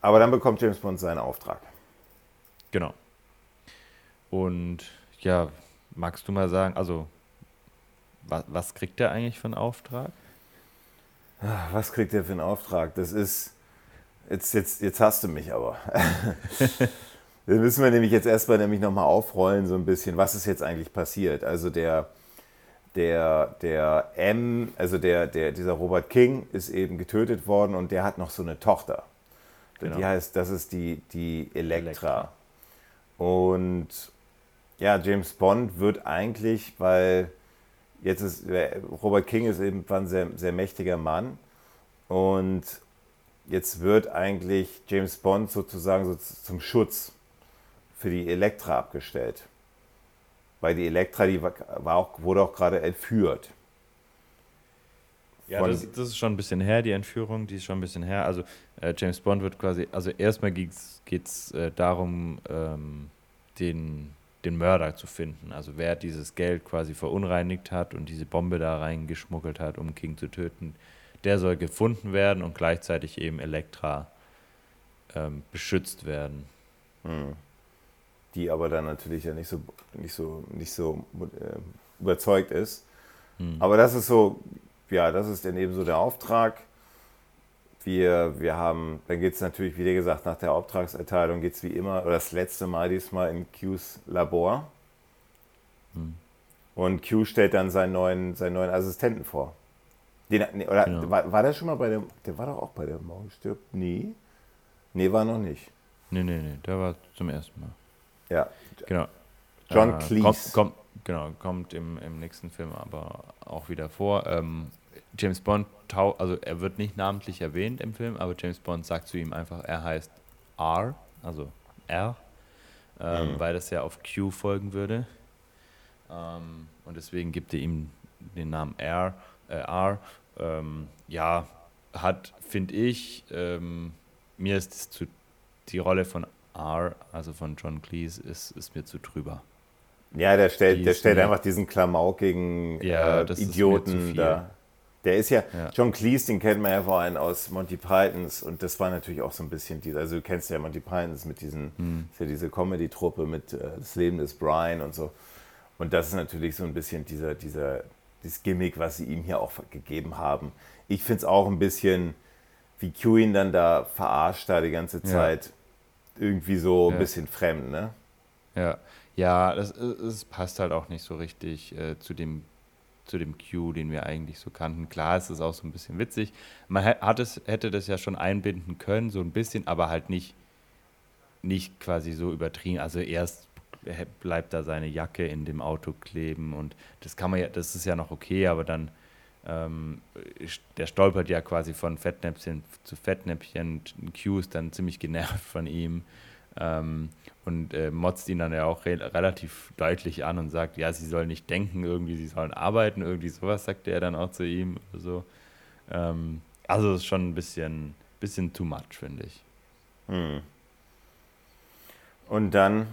Aber 0.00 0.18
dann 0.18 0.32
bekommt 0.32 0.60
James 0.60 0.78
Bond 0.78 0.98
seinen 0.98 1.18
Auftrag. 1.18 1.60
Genau. 2.72 2.94
Und 4.30 4.90
ja, 5.20 5.50
magst 5.94 6.26
du 6.26 6.32
mal 6.32 6.48
sagen, 6.48 6.76
also 6.76 7.06
was, 8.22 8.42
was 8.48 8.74
kriegt 8.74 8.98
er 8.98 9.12
eigentlich 9.12 9.38
für 9.38 9.46
einen 9.46 9.54
Auftrag? 9.54 10.10
Ah, 11.42 11.68
was 11.70 11.92
kriegt 11.92 12.12
er 12.12 12.24
für 12.24 12.32
einen 12.32 12.40
Auftrag? 12.40 12.96
Das 12.96 13.12
ist, 13.12 13.54
Jetzt, 14.30 14.54
jetzt, 14.54 14.80
jetzt 14.80 15.00
hast 15.00 15.24
du 15.24 15.28
mich 15.28 15.52
aber. 15.52 15.76
Dann 17.46 17.60
müssen 17.60 17.82
wir 17.82 17.90
nämlich 17.90 18.12
jetzt 18.12 18.26
erstmal 18.26 18.58
nämlich 18.58 18.80
nochmal 18.80 19.04
aufrollen, 19.04 19.66
so 19.66 19.74
ein 19.74 19.84
bisschen, 19.84 20.16
was 20.16 20.36
ist 20.36 20.46
jetzt 20.46 20.62
eigentlich 20.62 20.92
passiert. 20.92 21.42
Also 21.42 21.68
der, 21.68 22.08
der, 22.94 23.56
der 23.60 24.12
M, 24.14 24.72
also 24.76 24.98
der, 24.98 25.26
der, 25.26 25.50
dieser 25.50 25.72
Robert 25.72 26.08
King 26.10 26.46
ist 26.52 26.68
eben 26.68 26.96
getötet 26.96 27.48
worden 27.48 27.74
und 27.74 27.90
der 27.90 28.04
hat 28.04 28.18
noch 28.18 28.30
so 28.30 28.42
eine 28.42 28.60
Tochter. 28.60 29.02
Genau. 29.80 29.96
Die 29.96 30.04
heißt, 30.04 30.36
das 30.36 30.50
ist 30.50 30.70
die, 30.70 31.02
die 31.12 31.50
Elektra. 31.52 31.80
Elektra. 31.80 32.32
Und 33.18 34.12
ja, 34.78 34.96
James 34.96 35.32
Bond 35.32 35.80
wird 35.80 36.06
eigentlich, 36.06 36.74
weil 36.78 37.32
jetzt 38.00 38.20
ist 38.20 38.44
Robert 39.02 39.26
King 39.26 39.46
ist 39.46 39.58
eben 39.58 39.84
ein 39.88 40.06
sehr, 40.06 40.28
sehr 40.36 40.52
mächtiger 40.52 40.96
Mann 40.96 41.36
und 42.06 42.62
jetzt 43.50 43.80
wird 43.80 44.08
eigentlich 44.08 44.68
James 44.88 45.16
Bond 45.16 45.50
sozusagen 45.50 46.04
so 46.04 46.14
zum 46.14 46.60
Schutz 46.60 47.12
für 47.96 48.10
die 48.10 48.28
Elektra 48.28 48.78
abgestellt. 48.78 49.42
Weil 50.60 50.74
die 50.74 50.86
Elektra, 50.86 51.26
die 51.26 51.42
war 51.42 51.96
auch, 51.96 52.22
wurde 52.22 52.42
auch 52.42 52.54
gerade 52.54 52.80
entführt. 52.80 53.50
Ja, 55.48 55.66
das, 55.66 55.90
das, 55.90 56.08
ist 56.08 56.16
schon 56.16 56.34
ein 56.34 56.36
bisschen 56.36 56.60
her, 56.60 56.80
die 56.80 56.92
Entführung, 56.92 57.46
die 57.46 57.56
ist 57.56 57.64
schon 57.64 57.78
ein 57.78 57.80
bisschen 57.80 58.04
her. 58.04 58.24
Also 58.24 58.44
äh, 58.80 58.94
James 58.96 59.18
Bond 59.18 59.42
wird 59.42 59.58
quasi, 59.58 59.88
also 59.90 60.10
erstmal 60.10 60.52
geht 60.52 60.70
es 61.24 61.50
äh, 61.52 61.72
darum, 61.74 62.38
ähm, 62.48 63.10
den, 63.58 64.12
den 64.44 64.56
Mörder 64.56 64.94
zu 64.94 65.08
finden. 65.08 65.50
Also 65.52 65.72
wer 65.76 65.96
dieses 65.96 66.36
Geld 66.36 66.64
quasi 66.64 66.94
verunreinigt 66.94 67.72
hat 67.72 67.94
und 67.94 68.08
diese 68.08 68.26
Bombe 68.26 68.60
da 68.60 68.78
reingeschmuggelt 68.78 69.58
hat, 69.58 69.76
um 69.76 69.94
King 69.96 70.16
zu 70.16 70.28
töten, 70.28 70.76
der 71.24 71.38
soll 71.38 71.56
gefunden 71.56 72.12
werden 72.12 72.42
und 72.42 72.54
gleichzeitig 72.54 73.20
eben 73.20 73.40
Elektra 73.40 74.10
ähm, 75.14 75.42
beschützt 75.52 76.06
werden. 76.06 76.46
Hm. 77.04 77.34
Die 78.34 78.50
aber 78.50 78.68
dann 78.68 78.86
natürlich 78.86 79.24
ja 79.24 79.34
nicht 79.34 79.48
so, 79.48 79.60
nicht 79.94 80.14
so, 80.14 80.44
nicht 80.50 80.72
so 80.72 81.04
äh, 81.20 81.58
überzeugt 82.00 82.50
ist. 82.52 82.84
Hm. 83.38 83.56
Aber 83.58 83.76
das 83.76 83.94
ist 83.94 84.06
so, 84.06 84.40
ja, 84.88 85.10
das 85.10 85.28
ist 85.28 85.44
dann 85.44 85.56
eben 85.56 85.74
so 85.74 85.84
der 85.84 85.98
Auftrag. 85.98 86.60
Wir, 87.82 88.38
wir 88.38 88.56
haben, 88.56 89.00
dann 89.08 89.20
geht 89.20 89.34
es 89.34 89.40
natürlich, 89.40 89.76
wie 89.78 89.94
gesagt, 89.94 90.26
nach 90.26 90.36
der 90.36 90.52
Auftragserteilung 90.52 91.40
geht 91.40 91.54
es 91.54 91.62
wie 91.62 91.68
immer, 91.68 92.02
oder 92.02 92.12
das 92.12 92.32
letzte 92.32 92.66
Mal 92.66 92.90
diesmal 92.90 93.34
in 93.34 93.50
Qs 93.52 94.00
Labor. 94.06 94.70
Hm. 95.94 96.14
Und 96.74 97.06
Q 97.06 97.24
stellt 97.24 97.54
dann 97.54 97.70
seinen 97.70 97.92
neuen, 97.92 98.36
seinen 98.36 98.54
neuen 98.54 98.70
Assistenten 98.70 99.24
vor. 99.24 99.54
Den, 100.30 100.46
nee, 100.54 100.66
oder 100.66 100.84
genau. 100.84 101.10
war, 101.10 101.30
war 101.30 101.42
der 101.42 101.52
schon 101.52 101.66
mal 101.66 101.74
bei 101.74 101.88
der, 101.88 102.02
der 102.24 102.38
war 102.38 102.46
doch 102.46 102.58
auch 102.58 102.70
bei 102.70 102.86
der 102.86 102.98
Maul 102.98 103.28
stirbt? 103.30 103.74
Nee. 103.74 104.12
Nee, 104.94 105.10
war 105.10 105.24
noch 105.24 105.38
nicht. 105.38 105.70
Nee, 106.10 106.22
nee, 106.22 106.38
nee, 106.38 106.58
der 106.64 106.78
war 106.78 106.94
zum 107.16 107.28
ersten 107.28 107.60
Mal. 107.60 107.70
Ja. 108.28 108.48
Genau. 108.86 109.06
John 109.68 109.94
äh, 109.94 109.98
Cleese. 109.98 110.22
Kommt, 110.22 110.52
kommt, 110.52 110.74
genau, 111.04 111.30
kommt 111.38 111.74
im, 111.74 111.98
im 111.98 112.18
nächsten 112.18 112.50
Film 112.50 112.72
aber 112.72 113.24
auch 113.44 113.68
wieder 113.68 113.88
vor. 113.88 114.26
Ähm, 114.26 114.70
James 115.18 115.40
Bond, 115.40 115.66
also 115.94 116.36
er 116.40 116.60
wird 116.60 116.78
nicht 116.78 116.96
namentlich 116.96 117.40
erwähnt 117.40 117.80
im 117.80 117.94
Film, 117.94 118.16
aber 118.16 118.34
James 118.38 118.58
Bond 118.58 118.86
sagt 118.86 119.08
zu 119.08 119.18
ihm 119.18 119.32
einfach, 119.32 119.64
er 119.64 119.82
heißt 119.82 120.10
R, 120.58 120.94
also 121.22 121.50
R, 121.88 122.16
ähm, 123.00 123.32
mhm. 123.32 123.40
weil 123.40 123.54
das 123.54 123.70
ja 123.70 123.82
auf 123.82 123.98
Q 124.02 124.30
folgen 124.30 124.72
würde. 124.72 125.06
Ähm, 126.10 126.68
und 126.84 126.96
deswegen 126.96 127.32
gibt 127.32 127.54
er 127.54 127.60
ihm 127.60 127.90
den 128.36 128.50
Namen 128.50 128.74
R, 128.78 129.14
äh, 129.48 129.54
R 129.54 129.98
ähm, 130.40 130.88
ja, 131.08 131.46
hat, 131.92 132.32
finde 132.46 132.74
ich, 132.74 133.24
ähm, 133.30 133.92
mir 134.38 134.56
ist 134.56 134.92
zu, 134.92 135.06
die 135.68 135.78
Rolle 135.78 136.04
von 136.04 136.26
R, 136.54 136.94
also 137.12 137.32
von 137.32 137.56
John 137.56 137.82
Cleese, 137.82 138.22
ist, 138.22 138.52
ist 138.52 138.74
mir 138.74 138.84
zu 138.84 138.98
drüber. 138.98 139.42
Ja, 140.14 140.36
der 140.36 140.48
stellt, 140.48 140.84
der 140.84 140.94
stellt 140.94 141.18
einfach 141.18 141.38
diesen 141.38 141.66
klamaukigen 141.66 142.82
ja, 142.82 143.22
äh, 143.22 143.32
Idioten 143.34 144.14
da. 144.14 144.50
Der 145.04 145.16
ist 145.16 145.30
ja, 145.30 145.44
ja, 145.54 145.70
John 145.72 145.92
Cleese, 145.92 146.26
den 146.26 146.40
kennt 146.40 146.60
man 146.60 146.72
ja 146.72 146.82
vor 146.82 147.00
allem 147.00 147.16
aus 147.16 147.48
Monty 147.48 147.78
Pythons 147.78 148.42
und 148.42 148.62
das 148.62 148.78
war 148.80 148.90
natürlich 148.90 149.22
auch 149.22 149.32
so 149.32 149.42
ein 149.42 149.48
bisschen 149.48 149.80
dieser, 149.80 150.00
also 150.00 150.16
du 150.16 150.22
kennst 150.22 150.50
ja 150.50 150.58
Monty 150.58 150.80
Pythons 150.80 151.24
mit 151.24 151.40
diesen, 151.40 151.72
hm. 151.76 152.08
ist 152.12 152.20
ja 152.20 152.26
diese 152.26 152.50
Comedy-Truppe 152.50 153.24
mit 153.24 153.54
äh, 153.54 153.70
Das 153.78 153.94
Leben 153.94 154.18
des 154.18 154.34
Brian 154.34 154.82
und 154.82 154.94
so. 154.94 155.10
Und 155.78 155.94
das 155.94 156.08
ist 156.08 156.14
natürlich 156.14 156.54
so 156.54 156.64
ein 156.64 156.74
bisschen 156.74 157.06
dieser, 157.06 157.34
dieser, 157.34 157.84
das 158.22 158.42
Gimmick, 158.42 158.78
was 158.78 158.98
sie 158.98 159.04
ihm 159.04 159.22
hier 159.22 159.40
auch 159.40 159.52
gegeben 159.70 160.18
haben. 160.18 160.52
Ich 160.88 161.02
finde 161.02 161.18
es 161.18 161.24
auch 161.24 161.46
ein 161.46 161.58
bisschen, 161.58 162.14
wie 162.78 162.92
Q 162.92 163.16
ihn 163.16 163.32
dann 163.32 163.52
da 163.52 163.84
verarscht 163.84 164.48
da 164.48 164.60
die 164.60 164.70
ganze 164.70 165.02
Zeit, 165.02 165.52
ja. 166.18 166.26
irgendwie 166.26 166.56
so 166.56 166.88
ein 166.88 166.94
ja. 166.94 166.98
bisschen 166.98 167.26
fremd, 167.26 167.70
ne? 167.70 167.94
Ja, 168.54 168.78
ja, 169.16 169.54
das, 169.54 169.72
das 169.72 170.24
passt 170.24 170.58
halt 170.58 170.72
auch 170.72 170.88
nicht 170.88 171.02
so 171.02 171.16
richtig 171.16 171.76
äh, 171.76 171.98
zu 171.98 172.14
dem 172.14 172.42
zu 173.10 173.18
dem 173.18 173.34
Q, 173.36 173.72
den 173.72 173.90
wir 173.90 174.06
eigentlich 174.06 174.38
so 174.38 174.50
kannten. 174.50 174.88
Klar, 174.88 175.16
es 175.16 175.30
ist 175.30 175.40
auch 175.40 175.52
so 175.52 175.66
ein 175.66 175.72
bisschen 175.72 175.98
witzig. 175.98 176.32
Man 176.68 176.84
hat 176.84 177.18
es, 177.18 177.42
hätte 177.44 177.72
das 177.72 177.88
ja 177.88 177.98
schon 177.98 178.14
einbinden 178.14 178.78
können, 178.78 179.10
so 179.10 179.20
ein 179.20 179.32
bisschen, 179.32 179.66
aber 179.66 179.88
halt 179.88 180.10
nicht, 180.10 180.34
nicht 181.42 181.80
quasi 181.80 182.12
so 182.12 182.32
übertrieben. 182.32 182.78
Also 182.78 183.00
erst 183.00 183.48
bleibt 184.20 184.52
da 184.52 184.62
seine 184.62 184.86
Jacke 184.86 185.26
in 185.26 185.44
dem 185.44 185.62
Auto 185.62 185.92
kleben 185.92 186.54
und 186.54 186.76
das 187.00 187.16
kann 187.16 187.30
man 187.30 187.40
ja, 187.40 187.48
das 187.48 187.74
ist 187.74 187.84
ja 187.84 187.96
noch 187.96 188.10
okay, 188.10 188.46
aber 188.46 188.64
dann 188.64 188.90
ähm, 189.46 190.02
der 190.76 190.86
stolpert 190.86 191.30
ja 191.30 191.40
quasi 191.40 191.72
von 191.72 191.96
Fettnäpfchen 191.96 192.62
zu 192.84 192.94
Fettnäpfchen 192.94 193.82
Q 194.22 194.38
ist 194.38 194.54
dann 194.54 194.72
ziemlich 194.72 194.98
genervt 194.98 195.44
von 195.44 195.66
ihm 195.66 196.02
ähm, 196.58 197.08
und 197.44 197.72
äh, 197.74 197.90
motzt 197.90 198.28
ihn 198.28 198.38
dann 198.38 198.52
ja 198.52 198.64
auch 198.64 198.84
re 198.84 198.98
relativ 199.14 199.72
deutlich 199.76 200.24
an 200.24 200.38
und 200.38 200.50
sagt, 200.50 200.76
ja, 200.76 200.92
sie 200.92 201.06
sollen 201.06 201.28
nicht 201.28 201.48
denken, 201.48 201.84
irgendwie, 201.84 202.16
sie 202.16 202.26
sollen 202.26 202.52
arbeiten, 202.52 203.02
irgendwie 203.02 203.28
sowas 203.28 203.64
sagt 203.64 203.88
er 203.88 204.00
dann 204.00 204.14
auch 204.14 204.30
zu 204.30 204.44
ihm. 204.44 204.76
So. 204.92 205.24
Ähm, 205.90 206.42
also 206.66 206.94
ist 206.94 207.06
schon 207.06 207.30
ein 207.30 207.34
bisschen, 207.34 207.94
bisschen 208.20 208.52
too 208.52 208.64
much, 208.64 208.92
finde 208.92 209.24
ich. 209.24 209.40
Hm. 210.08 210.40
Und 212.28 212.52
dann 212.52 212.86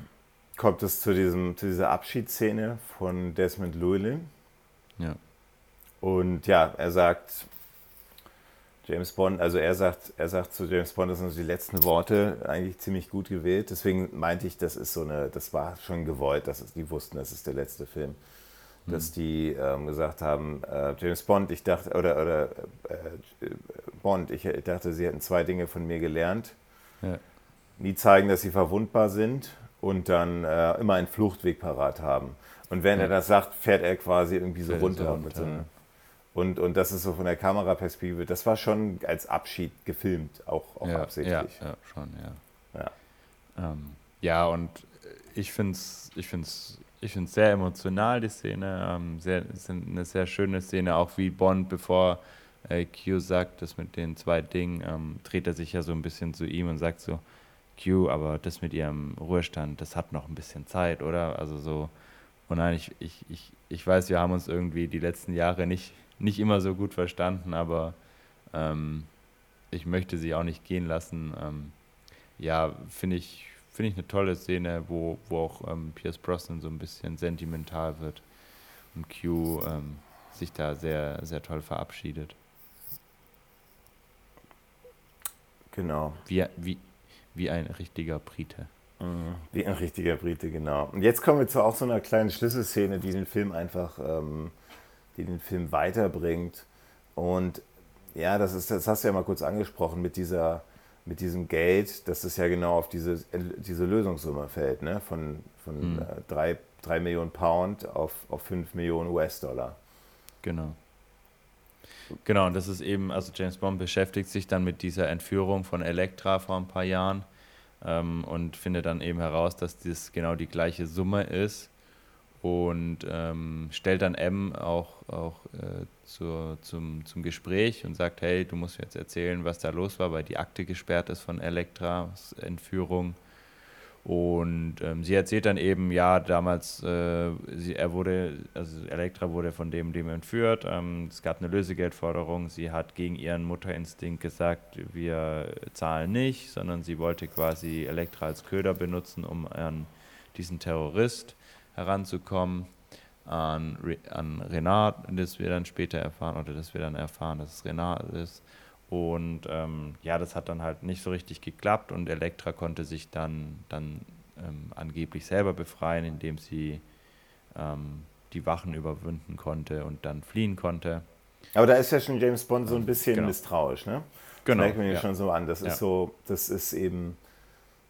kommt 0.57 0.83
es 0.83 1.01
zu, 1.01 1.13
diesem, 1.13 1.55
zu 1.55 1.67
dieser 1.67 1.91
Abschiedsszene 1.91 2.79
von 2.97 3.35
Desmond 3.35 3.75
Llewellyn. 3.75 4.27
Ja. 4.97 5.15
Und 6.01 6.47
ja, 6.47 6.73
er 6.77 6.91
sagt, 6.91 7.45
James 8.85 9.11
Bond, 9.11 9.39
also 9.39 9.57
er 9.57 9.75
sagt, 9.75 10.13
er 10.17 10.29
sagt 10.29 10.53
zu 10.53 10.65
James 10.65 10.93
Bond, 10.93 11.11
das 11.11 11.19
sind 11.19 11.35
die 11.35 11.43
letzten 11.43 11.83
Worte 11.83 12.37
eigentlich 12.47 12.79
ziemlich 12.79 13.09
gut 13.09 13.29
gewählt. 13.29 13.69
Deswegen 13.69 14.17
meinte 14.17 14.47
ich, 14.47 14.57
das 14.57 14.75
ist 14.75 14.93
so 14.93 15.01
eine, 15.01 15.29
das 15.29 15.53
war 15.53 15.77
schon 15.77 16.05
gewollt, 16.05 16.47
dass 16.47 16.61
es, 16.61 16.73
die 16.73 16.89
wussten, 16.89 17.17
das 17.17 17.31
ist 17.31 17.47
der 17.47 17.53
letzte 17.53 17.85
Film. 17.85 18.15
Mhm. 18.85 18.91
Dass 18.91 19.11
die 19.11 19.51
ähm, 19.51 19.87
gesagt 19.87 20.21
haben, 20.21 20.63
äh, 20.63 20.95
James 20.97 21.21
Bond, 21.23 21.51
ich 21.51 21.63
dachte, 21.63 21.91
oder, 21.91 22.21
oder 22.21 22.43
äh, 22.89 23.49
Bond, 24.01 24.31
ich 24.31 24.43
dachte, 24.63 24.93
sie 24.93 25.05
hätten 25.05 25.21
zwei 25.21 25.43
Dinge 25.43 25.67
von 25.67 25.85
mir 25.85 25.99
gelernt. 25.99 26.53
Ja. 27.01 27.19
Nie 27.77 27.93
zeigen, 27.93 28.27
dass 28.27 28.41
sie 28.41 28.51
verwundbar 28.51 29.09
sind 29.09 29.51
und 29.87 30.09
dann 30.09 30.43
äh, 30.43 30.73
immer 30.79 30.95
einen 30.95 31.07
Fluchtweg 31.07 31.59
parat 31.59 32.01
haben. 32.01 32.35
Und 32.69 32.83
wenn 32.83 32.99
ja. 32.99 33.05
er 33.05 33.09
das 33.09 33.27
sagt, 33.27 33.55
fährt 33.55 33.83
er 33.83 33.95
quasi 33.95 34.35
irgendwie 34.35 34.61
so 34.61 34.75
runter. 34.75 35.09
runter 35.09 35.35
so 35.35 35.43
einem, 35.43 35.65
und, 36.33 36.59
und 36.59 36.77
das 36.77 36.91
ist 36.91 37.03
so 37.03 37.13
von 37.13 37.25
der 37.25 37.35
Kameraperspektive, 37.35 38.25
das 38.25 38.45
war 38.45 38.57
schon 38.57 38.99
als 39.07 39.25
Abschied 39.25 39.71
gefilmt, 39.85 40.43
auch, 40.45 40.75
auch 40.79 40.87
ja, 40.87 41.01
absichtlich. 41.01 41.59
Ja, 41.59 41.67
ja, 41.67 41.77
schon, 41.93 42.09
ja. 42.21 42.81
Ja, 42.81 43.71
ähm, 43.71 43.85
ja 44.21 44.45
und 44.45 44.69
ich 45.33 45.51
finde 45.51 45.71
es 45.71 46.11
ich 46.15 46.27
find's, 46.27 46.79
ich 46.99 47.13
find's 47.13 47.33
sehr 47.33 47.51
emotional, 47.51 48.21
die 48.21 48.29
Szene. 48.29 48.87
Ähm, 48.89 49.19
sehr, 49.19 49.43
ist 49.53 49.69
eine 49.69 50.03
sehr 50.03 50.27
schöne 50.27 50.61
Szene, 50.61 50.95
auch 50.95 51.11
wie 51.17 51.29
Bond, 51.29 51.69
bevor 51.69 52.19
äh, 52.69 52.85
Q 52.85 53.19
sagt, 53.19 53.61
das 53.61 53.77
mit 53.77 53.95
den 53.95 54.17
zwei 54.17 54.41
Dingen, 54.41 54.83
ähm, 54.85 55.19
dreht 55.23 55.47
er 55.47 55.53
sich 55.53 55.73
ja 55.73 55.81
so 55.81 55.91
ein 55.91 56.01
bisschen 56.01 56.33
zu 56.33 56.45
ihm 56.45 56.69
und 56.69 56.77
sagt 56.77 56.99
so, 56.99 57.19
Q, 57.81 58.09
aber 58.09 58.37
das 58.37 58.61
mit 58.61 58.73
ihrem 58.73 59.15
Ruhestand, 59.19 59.81
das 59.81 59.95
hat 59.95 60.11
noch 60.11 60.27
ein 60.27 60.35
bisschen 60.35 60.67
Zeit, 60.67 61.01
oder? 61.01 61.39
Also 61.39 61.57
so, 61.57 61.89
und 62.49 62.57
nein, 62.57 62.75
ich, 62.75 62.95
ich, 62.99 63.25
ich, 63.29 63.51
ich 63.69 63.85
weiß, 63.85 64.09
wir 64.09 64.19
haben 64.19 64.31
uns 64.31 64.47
irgendwie 64.47 64.87
die 64.87 64.99
letzten 64.99 65.33
Jahre 65.33 65.67
nicht, 65.67 65.93
nicht 66.19 66.39
immer 66.39 66.61
so 66.61 66.73
gut 66.75 66.93
verstanden, 66.93 67.53
aber 67.53 67.93
ähm, 68.53 69.03
ich 69.71 69.85
möchte 69.85 70.17
sie 70.17 70.33
auch 70.33 70.43
nicht 70.43 70.65
gehen 70.65 70.87
lassen. 70.87 71.33
Ähm, 71.41 71.71
ja, 72.39 72.73
finde 72.89 73.17
ich, 73.17 73.47
finde 73.71 73.89
ich 73.89 73.95
eine 73.95 74.07
tolle 74.07 74.35
Szene, 74.35 74.83
wo, 74.87 75.17
wo 75.29 75.39
auch 75.39 75.67
ähm, 75.67 75.91
Pierce 75.93 76.17
Brosnan 76.17 76.61
so 76.61 76.67
ein 76.67 76.79
bisschen 76.79 77.17
sentimental 77.17 77.99
wird 77.99 78.21
und 78.95 79.05
Q 79.09 79.61
ähm, 79.67 79.97
sich 80.31 80.51
da 80.53 80.75
sehr, 80.75 81.19
sehr 81.23 81.41
toll 81.41 81.61
verabschiedet. 81.61 82.35
Genau. 85.71 86.13
Wie, 86.25 86.43
wie, 86.55 86.77
wie 87.37 87.49
ein 87.49 87.67
richtiger 87.67 88.19
Brite. 88.19 88.67
Mhm. 88.99 89.35
Wie 89.51 89.65
ein 89.65 89.73
richtiger 89.73 90.15
Brite, 90.15 90.49
genau. 90.49 90.89
Und 90.91 91.01
jetzt 91.01 91.21
kommen 91.21 91.39
wir 91.39 91.47
zu 91.47 91.61
auch 91.61 91.75
so 91.75 91.85
einer 91.85 91.99
kleinen 91.99 92.31
Schlüsselszene, 92.31 92.99
die 92.99 93.11
den 93.11 93.25
Film 93.25 93.51
einfach, 93.51 93.99
ähm, 93.99 94.51
die 95.17 95.23
den 95.23 95.39
Film 95.39 95.71
weiterbringt. 95.71 96.65
Und 97.15 97.61
ja, 98.15 98.37
das 98.37 98.53
ist, 98.53 98.71
das 98.71 98.87
hast 98.87 99.03
du 99.03 99.09
ja 99.09 99.13
mal 99.13 99.23
kurz 99.23 99.41
angesprochen 99.41 100.01
mit 100.01 100.17
dieser, 100.17 100.63
mit 101.05 101.19
diesem 101.19 101.47
Geld, 101.47 102.07
dass 102.07 102.23
es 102.23 102.37
ja 102.37 102.47
genau 102.47 102.77
auf 102.77 102.89
diese, 102.89 103.23
diese 103.33 103.85
Lösungssumme 103.85 104.49
fällt, 104.49 104.81
ne? 104.81 104.99
von, 104.99 105.43
von 105.63 105.93
mhm. 105.93 105.99
äh, 105.99 106.05
drei, 106.27 106.57
drei 106.81 106.99
Millionen 106.99 107.31
Pound 107.31 107.87
auf, 107.87 108.13
auf 108.29 108.41
5 108.41 108.73
Millionen 108.73 109.11
US-Dollar. 109.11 109.75
Genau. 110.41 110.73
Genau, 112.23 112.47
und 112.47 112.53
das 112.53 112.67
ist 112.67 112.81
eben, 112.81 113.11
also 113.11 113.31
James 113.35 113.57
Bond 113.57 113.79
beschäftigt 113.79 114.29
sich 114.29 114.47
dann 114.47 114.63
mit 114.63 114.81
dieser 114.81 115.09
Entführung 115.09 115.63
von 115.63 115.81
Elektra 115.81 116.39
vor 116.39 116.57
ein 116.57 116.67
paar 116.67 116.83
Jahren 116.83 117.25
ähm, 117.83 118.23
und 118.23 118.55
findet 118.55 118.85
dann 118.85 119.01
eben 119.01 119.19
heraus, 119.19 119.55
dass 119.55 119.77
das 119.77 120.11
genau 120.11 120.35
die 120.35 120.47
gleiche 120.47 120.87
Summe 120.87 121.23
ist 121.23 121.69
und 122.41 122.99
ähm, 123.09 123.67
stellt 123.71 124.01
dann 124.01 124.15
M 124.15 124.55
auch, 124.55 125.07
auch 125.09 125.45
äh, 125.53 125.85
zur, 126.05 126.57
zum, 126.61 127.05
zum 127.05 127.23
Gespräch 127.23 127.85
und 127.85 127.95
sagt, 127.95 128.21
hey, 128.21 128.45
du 128.45 128.55
musst 128.55 128.77
mir 128.77 128.85
jetzt 128.85 128.95
erzählen, 128.95 129.43
was 129.43 129.59
da 129.59 129.69
los 129.69 129.99
war, 129.99 130.11
weil 130.11 130.23
die 130.23 130.37
Akte 130.37 130.65
gesperrt 130.65 131.09
ist 131.09 131.21
von 131.21 131.41
Elektra, 131.41 132.13
Entführung. 132.41 133.15
Und 134.07 134.75
ähm, 134.83 135.03
sie 135.03 135.15
erzählt 135.15 135.45
dann 135.45 135.57
eben, 135.57 135.91
ja, 135.91 136.21
damals, 136.21 136.81
äh, 136.81 137.31
sie, 137.57 137.75
er 137.75 137.91
wurde, 137.91 138.37
also 138.53 138.87
Elektra 138.87 139.33
wurde 139.33 139.51
von 139.51 139.69
dem, 139.69 139.91
dem 139.91 140.07
entführt. 140.07 140.65
Ähm, 140.65 141.09
es 141.11 141.21
gab 141.21 141.39
eine 141.39 141.49
Lösegeldforderung. 141.49 142.47
Sie 142.47 142.71
hat 142.71 142.95
gegen 142.95 143.17
ihren 143.17 143.43
Mutterinstinkt 143.43 144.21
gesagt, 144.21 144.79
wir 144.93 145.53
zahlen 145.73 146.13
nicht, 146.13 146.51
sondern 146.51 146.83
sie 146.83 146.99
wollte 146.99 147.27
quasi 147.27 147.83
Elektra 147.83 148.27
als 148.27 148.45
Köder 148.45 148.73
benutzen, 148.73 149.25
um 149.25 149.45
an 149.45 149.87
diesen 150.37 150.59
Terrorist 150.59 151.35
heranzukommen. 151.75 152.65
An, 153.25 153.77
an 154.09 154.41
Renat, 154.41 155.03
das 155.11 155.37
wir 155.37 155.49
dann 155.49 155.65
später 155.65 155.97
erfahren, 155.97 156.37
oder 156.37 156.53
das 156.53 156.73
wir 156.73 156.79
dann 156.79 156.95
erfahren, 156.95 157.39
dass 157.39 157.55
es 157.55 157.65
Renat 157.65 158.09
ist. 158.13 158.41
Und 158.89 159.41
ähm, 159.49 159.95
ja, 160.01 160.17
das 160.17 160.35
hat 160.35 160.47
dann 160.49 160.61
halt 160.61 160.83
nicht 160.83 161.03
so 161.03 161.11
richtig 161.11 161.41
geklappt 161.41 161.91
und 161.91 162.07
Elektra 162.09 162.53
konnte 162.53 162.85
sich 162.85 163.09
dann, 163.09 163.59
dann 163.67 164.01
ähm, 164.37 164.71
angeblich 164.75 165.25
selber 165.25 165.53
befreien, 165.53 166.05
indem 166.05 166.37
sie 166.37 166.79
ähm, 167.57 168.03
die 168.33 168.45
Wachen 168.45 168.73
überwinden 168.73 169.35
konnte 169.35 169.83
und 169.83 170.05
dann 170.05 170.21
fliehen 170.23 170.55
konnte. 170.55 171.01
Aber 171.53 171.67
da 171.67 171.73
ist 171.73 171.91
ja 171.91 171.99
schon 171.99 172.19
James 172.19 172.45
Bond 172.45 172.69
so 172.69 172.75
ein 172.75 172.85
bisschen 172.85 173.15
genau. 173.15 173.27
misstrauisch, 173.27 173.85
ne? 173.85 174.03
Genau. 174.45 174.63
Das 174.63 174.67
merkt 174.67 174.77
man 174.77 174.87
ja 174.87 174.99
schon 174.99 175.15
so 175.15 175.31
an. 175.31 175.47
Das 175.47 175.61
ja. 175.61 175.67
ist 175.67 175.79
so, 175.79 176.15
das 176.27 176.49
ist 176.49 176.73
eben, 176.73 177.17